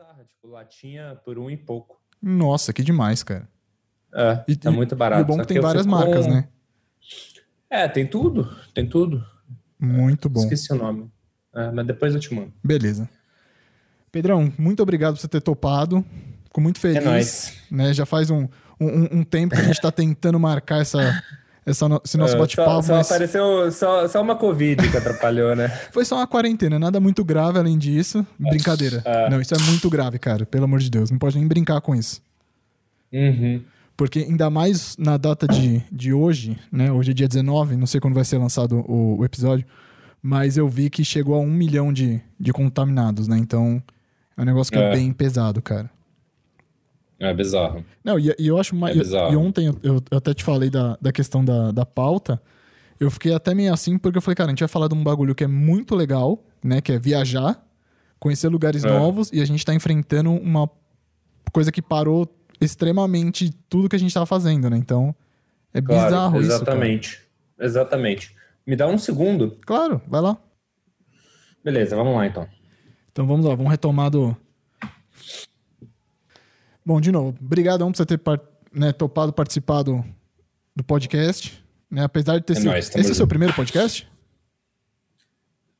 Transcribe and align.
bizarra, 0.00 0.24
tipo, 0.24 0.48
latinha 0.48 1.18
por 1.24 1.38
um 1.38 1.50
e 1.50 1.56
pouco. 1.56 2.00
Nossa, 2.22 2.72
que 2.72 2.82
demais, 2.82 3.22
cara. 3.22 3.46
É, 4.12 4.42
e, 4.48 4.56
tá 4.56 4.70
muito 4.70 4.96
barato. 4.96 5.20
E 5.20 5.24
o 5.24 5.26
bom 5.26 5.38
é 5.38 5.42
que 5.42 5.48
tem 5.48 5.60
várias 5.60 5.86
marcas, 5.86 6.26
com... 6.26 6.32
né? 6.32 6.48
É, 7.68 7.86
tem 7.86 8.06
tudo, 8.06 8.48
tem 8.74 8.88
tudo. 8.88 9.24
Muito 9.78 10.28
bom. 10.28 10.40
Esqueci 10.40 10.72
o 10.72 10.76
nome. 10.76 11.10
É, 11.54 11.70
mas 11.70 11.86
depois 11.86 12.14
eu 12.14 12.20
te 12.20 12.34
mando. 12.34 12.52
Beleza. 12.64 13.08
Pedrão, 14.10 14.52
muito 14.58 14.82
obrigado 14.82 15.14
por 15.14 15.20
você 15.20 15.28
ter 15.28 15.40
topado. 15.40 16.04
Fico 16.44 16.60
muito 16.60 16.80
feliz. 16.80 16.96
É 16.96 17.04
nóis. 17.04 17.56
Né? 17.70 17.92
Já 17.92 18.06
faz 18.06 18.30
um, 18.30 18.48
um, 18.80 19.18
um 19.18 19.24
tempo 19.24 19.54
que 19.54 19.60
a 19.60 19.64
gente 19.64 19.74
está 19.74 19.92
tentando 19.92 20.40
marcar 20.40 20.80
essa, 20.80 21.22
esse 21.66 22.16
nosso 22.16 22.36
uh, 22.36 22.38
bate-papo. 22.38 22.70
Só, 22.70 22.82
só 22.82 22.94
mas... 22.94 23.10
apareceu 23.10 23.70
só, 23.70 24.08
só 24.08 24.22
uma 24.22 24.34
Covid 24.34 24.88
que 24.88 24.96
atrapalhou, 24.96 25.54
né? 25.54 25.68
Foi 25.92 26.04
só 26.04 26.16
uma 26.16 26.26
quarentena, 26.26 26.78
nada 26.78 26.98
muito 27.00 27.24
grave 27.24 27.58
além 27.58 27.76
disso. 27.76 28.26
Brincadeira. 28.38 29.02
Uh. 29.06 29.30
Não, 29.30 29.40
isso 29.40 29.54
é 29.54 29.58
muito 29.58 29.88
grave, 29.90 30.18
cara. 30.18 30.46
Pelo 30.46 30.64
amor 30.64 30.80
de 30.80 30.90
Deus. 30.90 31.10
Não 31.10 31.18
pode 31.18 31.38
nem 31.38 31.46
brincar 31.46 31.80
com 31.80 31.94
isso. 31.94 32.22
Uhum. 33.12 33.62
Porque 33.96 34.20
ainda 34.20 34.48
mais 34.48 34.96
na 34.98 35.18
data 35.18 35.46
de, 35.46 35.82
de 35.92 36.12
hoje, 36.12 36.58
né? 36.72 36.90
Hoje 36.90 37.10
é 37.10 37.14
dia 37.14 37.28
19, 37.28 37.76
não 37.76 37.86
sei 37.86 38.00
quando 38.00 38.14
vai 38.14 38.24
ser 38.24 38.38
lançado 38.38 38.82
o, 38.88 39.18
o 39.18 39.24
episódio, 39.26 39.66
mas 40.22 40.56
eu 40.56 40.66
vi 40.66 40.88
que 40.88 41.04
chegou 41.04 41.34
a 41.34 41.38
um 41.38 41.50
milhão 41.50 41.92
de, 41.92 42.20
de 42.38 42.52
contaminados, 42.52 43.28
né? 43.28 43.36
Então 43.36 43.82
é 44.36 44.40
um 44.40 44.44
negócio 44.46 44.72
que 44.72 44.78
é, 44.78 44.90
é 44.90 44.94
bem 44.94 45.12
pesado, 45.12 45.60
cara. 45.60 45.90
É 47.20 47.34
bizarro. 47.34 47.84
Não, 48.02 48.18
e, 48.18 48.34
e 48.38 48.46
eu 48.46 48.58
acho 48.58 48.74
mais. 48.74 49.12
É 49.12 49.32
e, 49.32 49.36
ontem 49.36 49.66
eu, 49.66 49.78
eu, 49.82 50.02
até 50.16 50.32
te 50.32 50.42
falei 50.42 50.70
da, 50.70 50.96
da 51.00 51.12
questão 51.12 51.44
da, 51.44 51.70
da 51.70 51.84
pauta. 51.84 52.40
Eu 52.98 53.10
fiquei 53.10 53.34
até 53.34 53.54
meio 53.54 53.72
assim, 53.72 53.98
porque 53.98 54.16
eu 54.16 54.22
falei, 54.22 54.34
cara, 54.34 54.48
a 54.48 54.52
gente 54.52 54.60
vai 54.60 54.68
falar 54.68 54.88
de 54.88 54.94
um 54.94 55.04
bagulho 55.04 55.34
que 55.34 55.44
é 55.44 55.46
muito 55.46 55.94
legal, 55.94 56.42
né? 56.64 56.80
Que 56.80 56.92
é 56.92 56.98
viajar, 56.98 57.62
conhecer 58.18 58.48
lugares 58.48 58.84
é. 58.84 58.88
novos, 58.88 59.30
e 59.32 59.40
a 59.40 59.44
gente 59.44 59.64
tá 59.64 59.74
enfrentando 59.74 60.30
uma 60.30 60.68
coisa 61.52 61.70
que 61.70 61.82
parou 61.82 62.26
extremamente 62.58 63.50
tudo 63.68 63.88
que 63.88 63.96
a 63.96 63.98
gente 63.98 64.12
tava 64.12 64.26
fazendo, 64.26 64.70
né? 64.70 64.78
Então, 64.78 65.14
é 65.74 65.80
claro, 65.80 66.04
bizarro 66.04 66.40
exatamente, 66.40 67.08
isso. 67.08 67.20
Exatamente. 67.58 68.30
Exatamente. 68.30 68.36
Me 68.66 68.76
dá 68.76 68.86
um 68.86 68.96
segundo. 68.96 69.56
Claro, 69.66 70.00
vai 70.06 70.20
lá. 70.20 70.38
Beleza, 71.62 71.96
vamos 71.96 72.14
lá 72.14 72.26
então. 72.26 72.46
Então 73.12 73.26
vamos 73.26 73.44
lá, 73.44 73.54
vamos 73.54 73.70
retomar 73.70 74.10
do. 74.10 74.36
Bom, 76.84 77.00
de 77.00 77.12
novo, 77.12 77.36
obrigadão 77.40 77.90
por 77.90 77.98
você 77.98 78.06
ter 78.06 78.20
né, 78.72 78.92
topado 78.92 79.32
participar 79.32 79.82
do, 79.82 80.04
podcast. 80.86 81.62
Né? 81.90 82.04
Apesar 82.04 82.38
de 82.38 82.44
ter 82.44 82.54
é 82.54 82.56
sido. 82.56 82.66
Nóis, 82.66 82.94
Esse 82.94 83.08
é 83.08 83.12
o 83.12 83.14
seu 83.14 83.26
primeiro 83.26 83.54
podcast? 83.54 84.08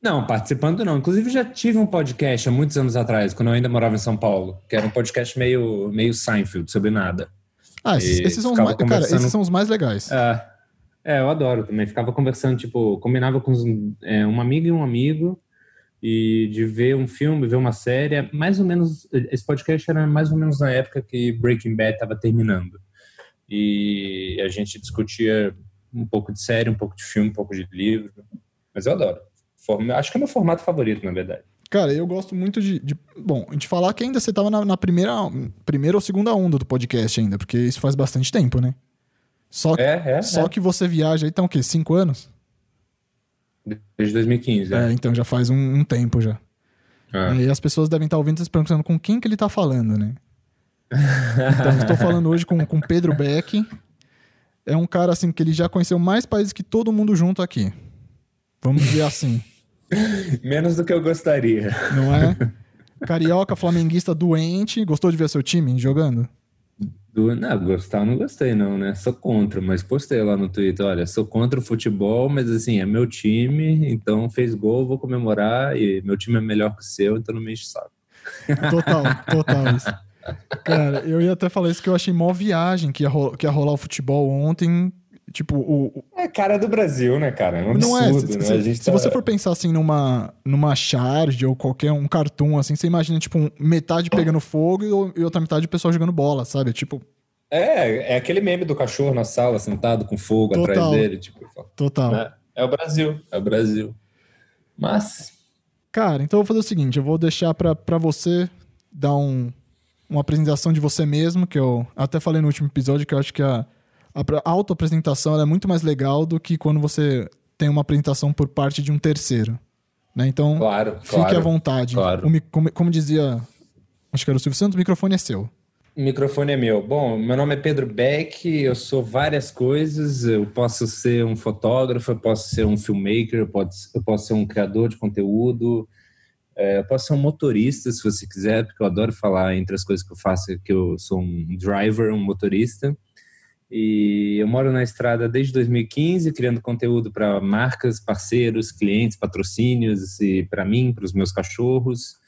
Não, 0.01 0.25
participando 0.25 0.83
não. 0.83 0.97
Inclusive 0.97 1.29
já 1.29 1.45
tive 1.45 1.77
um 1.77 1.85
podcast 1.85 2.49
há 2.49 2.51
muitos 2.51 2.77
anos 2.77 2.95
atrás, 2.95 3.33
quando 3.33 3.49
eu 3.49 3.53
ainda 3.53 3.69
morava 3.69 3.95
em 3.95 3.99
São 3.99 4.17
Paulo, 4.17 4.59
que 4.67 4.75
era 4.75 4.85
um 4.85 4.89
podcast 4.89 5.37
meio, 5.37 5.89
meio 5.89 6.13
Seinfeld, 6.13 6.71
sobre 6.71 6.89
nada. 6.89 7.29
Ah, 7.83 7.97
esses, 7.97 8.19
esses 8.19 8.41
são, 8.41 8.53
os 8.53 8.59
mais, 8.59 8.75
conversando... 8.75 9.09
cara, 9.09 9.15
esses 9.15 9.31
são 9.31 9.41
os 9.41 9.49
mais 9.49 9.69
legais. 9.69 10.11
É, 10.11 10.45
é, 11.03 11.19
eu 11.19 11.29
adoro 11.29 11.63
também. 11.63 11.85
Ficava 11.85 12.11
conversando, 12.11 12.57
tipo, 12.57 12.97
combinava 12.99 13.39
com 13.39 13.53
é, 14.03 14.25
uma 14.25 14.41
amiga 14.43 14.67
e 14.67 14.71
um 14.71 14.83
amigo 14.83 15.39
e 16.01 16.49
de 16.51 16.65
ver 16.65 16.95
um 16.95 17.07
filme, 17.07 17.47
ver 17.47 17.55
uma 17.55 17.71
série. 17.71 18.15
É 18.15 18.29
mais 18.33 18.59
ou 18.59 18.65
menos, 18.65 19.07
esse 19.11 19.45
podcast 19.45 19.89
era 19.89 20.07
mais 20.07 20.31
ou 20.31 20.37
menos 20.37 20.59
na 20.59 20.71
época 20.71 21.01
que 21.01 21.31
Breaking 21.31 21.75
Bad 21.75 21.93
estava 21.93 22.15
terminando. 22.15 22.79
E 23.47 24.41
a 24.43 24.47
gente 24.47 24.79
discutia 24.79 25.53
um 25.93 26.05
pouco 26.05 26.31
de 26.31 26.41
série, 26.41 26.69
um 26.69 26.75
pouco 26.75 26.95
de 26.95 27.03
filme, 27.03 27.29
um 27.29 27.33
pouco 27.33 27.53
de 27.53 27.67
livro. 27.71 28.11
Mas 28.73 28.85
eu 28.85 28.93
adoro. 28.93 29.19
Acho 29.95 30.11
que 30.11 30.17
é 30.17 30.19
meu 30.19 30.27
formato 30.27 30.63
favorito, 30.63 31.05
na 31.05 31.11
verdade. 31.11 31.43
Cara, 31.69 31.93
eu 31.93 32.05
gosto 32.07 32.33
muito 32.35 32.59
de, 32.59 32.79
de. 32.79 32.97
bom, 33.17 33.45
de 33.55 33.67
falar 33.67 33.93
que 33.93 34.03
ainda 34.03 34.19
você 34.19 34.31
estava 34.31 34.49
na, 34.49 34.65
na, 34.65 34.75
primeira, 34.75 35.13
primeira 35.65 35.95
ou 35.95 36.01
segunda 36.01 36.33
onda 36.33 36.57
do 36.57 36.65
podcast 36.65 37.19
ainda, 37.19 37.37
porque 37.37 37.57
isso 37.57 37.79
faz 37.79 37.95
bastante 37.95 38.31
tempo, 38.31 38.59
né? 38.59 38.73
Só, 39.49 39.75
é, 39.75 40.17
é, 40.17 40.21
só 40.21 40.45
é. 40.45 40.49
que 40.49 40.59
você 40.59 40.87
viaja 40.87 41.25
aí, 41.25 41.29
então 41.29 41.45
o 41.45 41.49
quê? 41.49 41.61
Cinco 41.61 41.93
anos? 41.93 42.30
Desde 43.97 44.13
2015. 44.13 44.73
É, 44.73 44.89
é 44.89 44.91
então 44.91 45.13
já 45.13 45.23
faz 45.23 45.49
um, 45.49 45.55
um 45.55 45.83
tempo 45.83 46.21
já. 46.21 46.37
É. 47.13 47.35
E 47.35 47.49
as 47.49 47.59
pessoas 47.59 47.89
devem 47.89 48.05
estar 48.05 48.17
ouvindo 48.17 48.39
e 48.39 48.43
se 48.43 48.49
perguntando 48.49 48.83
com 48.83 48.99
quem 48.99 49.19
que 49.19 49.27
ele 49.27 49.35
está 49.35 49.49
falando, 49.49 49.97
né? 49.97 50.15
então, 50.91 51.77
estou 51.79 51.97
falando 51.97 52.29
hoje 52.29 52.45
com, 52.45 52.65
com 52.65 52.81
Pedro 52.81 53.15
Beck. 53.15 53.65
É 54.65 54.75
um 54.75 54.85
cara 54.85 55.11
assim 55.11 55.31
que 55.31 55.41
ele 55.41 55.53
já 55.53 55.67
conheceu 55.67 55.97
mais 55.97 56.25
países 56.25 56.53
que 56.53 56.63
todo 56.63 56.91
mundo 56.91 57.15
junto 57.15 57.41
aqui. 57.41 57.71
Vamos 58.61 58.83
dizer 58.83 59.01
assim. 59.03 59.41
Menos 60.43 60.75
do 60.75 60.85
que 60.85 60.93
eu 60.93 61.01
gostaria. 61.01 61.75
Não 61.95 62.13
é? 62.13 62.35
Carioca, 63.05 63.55
flamenguista 63.55 64.13
doente. 64.13 64.85
Gostou 64.85 65.11
de 65.11 65.17
ver 65.17 65.29
seu 65.29 65.41
time 65.41 65.77
jogando? 65.79 66.27
Do, 67.13 67.35
não, 67.35 67.59
gostar 67.59 68.05
não 68.05 68.17
gostei 68.17 68.55
não, 68.55 68.77
né? 68.77 68.95
Sou 68.95 69.13
contra, 69.13 69.59
mas 69.59 69.83
postei 69.83 70.23
lá 70.23 70.37
no 70.37 70.47
Twitter, 70.47 70.85
olha, 70.85 71.05
sou 71.05 71.25
contra 71.25 71.59
o 71.59 71.63
futebol, 71.63 72.29
mas 72.29 72.49
assim, 72.49 72.79
é 72.79 72.85
meu 72.85 73.05
time, 73.05 73.91
então 73.91 74.29
fez 74.29 74.55
gol, 74.55 74.87
vou 74.87 74.97
comemorar 74.97 75.75
e 75.75 76.01
meu 76.03 76.15
time 76.15 76.37
é 76.37 76.41
melhor 76.41 76.73
que 76.75 76.81
o 76.81 76.85
seu, 76.85 77.17
então 77.17 77.35
não 77.35 77.41
me 77.41 77.51
enche 77.51 77.63
o 77.63 77.67
saco. 77.67 77.91
Total, 78.69 79.03
total 79.29 79.75
isso. 79.75 79.93
Cara, 80.63 80.99
eu 80.99 81.19
ia 81.19 81.33
até 81.33 81.49
falar 81.49 81.69
isso 81.69 81.81
que 81.81 81.89
eu 81.89 81.95
achei 81.95 82.13
mó 82.13 82.31
viagem 82.31 82.91
que 82.91 83.03
ia, 83.03 83.09
rolar, 83.09 83.35
que 83.35 83.45
ia 83.45 83.51
rolar 83.51 83.73
o 83.73 83.77
futebol 83.77 84.29
ontem, 84.29 84.93
Tipo, 85.31 85.55
o. 85.57 86.03
É 86.15 86.27
cara 86.27 86.57
do 86.57 86.67
Brasil, 86.67 87.19
né, 87.19 87.31
cara? 87.31 87.59
É 87.59 87.63
um 87.63 87.73
não 87.73 87.97
é. 87.97 88.11
Se, 88.13 88.37
né? 88.37 88.61
se, 88.61 88.75
se 88.75 88.85
tá... 88.85 88.91
você 88.91 89.09
for 89.09 89.23
pensar 89.23 89.51
assim 89.51 89.71
numa, 89.71 90.33
numa 90.43 90.75
charge 90.75 91.45
ou 91.45 91.55
qualquer 91.55 91.91
um 91.91 92.07
cartoon, 92.07 92.57
assim, 92.57 92.75
você 92.75 92.87
imagina, 92.87 93.17
tipo, 93.19 93.51
metade 93.59 94.09
pegando 94.09 94.39
fogo 94.39 95.13
e 95.15 95.23
outra 95.23 95.39
metade 95.39 95.65
o 95.65 95.69
pessoal 95.69 95.93
jogando 95.93 96.11
bola, 96.11 96.43
sabe? 96.43 96.73
Tipo. 96.73 97.01
É, 97.49 98.13
é 98.13 98.15
aquele 98.15 98.41
meme 98.41 98.65
do 98.65 98.75
cachorro 98.75 99.13
na 99.13 99.23
sala, 99.23 99.59
sentado 99.59 100.05
com 100.05 100.17
fogo 100.17 100.53
Total. 100.53 100.71
atrás 100.71 100.91
dele. 100.91 101.17
Tipo, 101.17 101.39
Total. 101.75 102.15
É, 102.15 102.33
é 102.55 102.63
o 102.63 102.67
Brasil, 102.67 103.19
é 103.31 103.37
o 103.37 103.41
Brasil. 103.41 103.95
Mas. 104.77 105.33
Cara, 105.91 106.23
então 106.23 106.39
eu 106.39 106.43
vou 106.43 106.47
fazer 106.47 106.59
o 106.59 106.67
seguinte: 106.67 106.97
eu 106.97 107.03
vou 107.03 107.17
deixar 107.17 107.53
pra, 107.53 107.73
pra 107.75 107.97
você 107.97 108.49
dar 108.91 109.15
um, 109.15 109.51
uma 110.09 110.21
apresentação 110.21 110.73
de 110.73 110.79
você 110.79 111.05
mesmo, 111.05 111.47
que 111.47 111.57
eu 111.57 111.87
até 111.95 112.19
falei 112.19 112.41
no 112.41 112.47
último 112.47 112.67
episódio, 112.67 113.05
que 113.05 113.13
eu 113.13 113.19
acho 113.19 113.33
que 113.33 113.41
a 113.41 113.65
a 114.13 114.49
auto-apresentação 114.49 115.39
é 115.39 115.45
muito 115.45 115.67
mais 115.67 115.81
legal 115.81 116.25
do 116.25 116.39
que 116.39 116.57
quando 116.57 116.79
você 116.79 117.29
tem 117.57 117.69
uma 117.69 117.81
apresentação 117.81 118.33
por 118.33 118.47
parte 118.47 118.81
de 118.81 118.91
um 118.91 118.97
terceiro. 118.97 119.57
Né? 120.15 120.27
Então, 120.27 120.57
claro, 120.57 120.97
fique 121.01 121.15
claro, 121.15 121.37
à 121.37 121.39
vontade. 121.39 121.95
Claro. 121.95 122.27
O, 122.27 122.41
como, 122.51 122.71
como, 122.71 122.89
dizia, 122.89 123.39
acho 124.11 124.25
que 124.25 124.31
era 124.31 124.37
o 124.37 124.39
Silvio 124.39 124.57
Santos, 124.57 124.75
o 124.75 124.77
microfone 124.77 125.15
é 125.15 125.17
seu. 125.17 125.49
O 125.95 126.01
microfone 126.01 126.53
é 126.53 126.57
meu. 126.57 126.85
Bom, 126.85 127.17
meu 127.17 127.35
nome 127.35 127.53
é 127.53 127.57
Pedro 127.57 127.85
Beck, 127.85 128.45
eu 128.45 128.75
sou 128.75 129.03
várias 129.03 129.51
coisas. 129.51 130.23
Eu 130.23 130.45
posso 130.45 130.87
ser 130.87 131.25
um 131.25 131.35
fotógrafo, 131.35 132.11
eu 132.11 132.19
posso 132.19 132.49
ser 132.53 132.65
um 132.65 132.77
filmmaker, 132.77 133.39
eu 133.39 133.47
posso, 133.47 133.89
eu 133.93 134.01
posso 134.01 134.27
ser 134.27 134.33
um 134.33 134.45
criador 134.45 134.89
de 134.89 134.97
conteúdo, 134.97 135.87
é, 136.55 136.79
eu 136.79 136.85
posso 136.85 137.07
ser 137.07 137.13
um 137.13 137.17
motorista, 137.17 137.91
se 137.91 138.03
você 138.03 138.25
quiser, 138.25 138.65
porque 138.65 138.81
eu 138.81 138.87
adoro 138.87 139.11
falar 139.11 139.55
entre 139.55 139.75
as 139.75 139.83
coisas 139.83 140.05
que 140.05 140.13
eu 140.13 140.17
faço, 140.17 140.57
que 140.63 140.71
eu 140.71 140.97
sou 140.97 141.19
um 141.19 141.55
driver, 141.57 142.13
um 142.13 142.23
motorista. 142.23 142.95
E 143.71 144.37
eu 144.37 144.47
moro 144.47 144.69
na 144.69 144.83
estrada 144.83 145.29
desde 145.29 145.53
2015, 145.53 146.33
criando 146.33 146.61
conteúdo 146.61 147.09
para 147.09 147.39
marcas, 147.39 148.01
parceiros, 148.01 148.69
clientes, 148.69 149.17
patrocínios 149.17 150.19
e 150.19 150.43
para 150.43 150.65
mim, 150.65 150.91
para 150.91 151.05
os 151.05 151.13
meus 151.13 151.31
cachorros. 151.31 152.19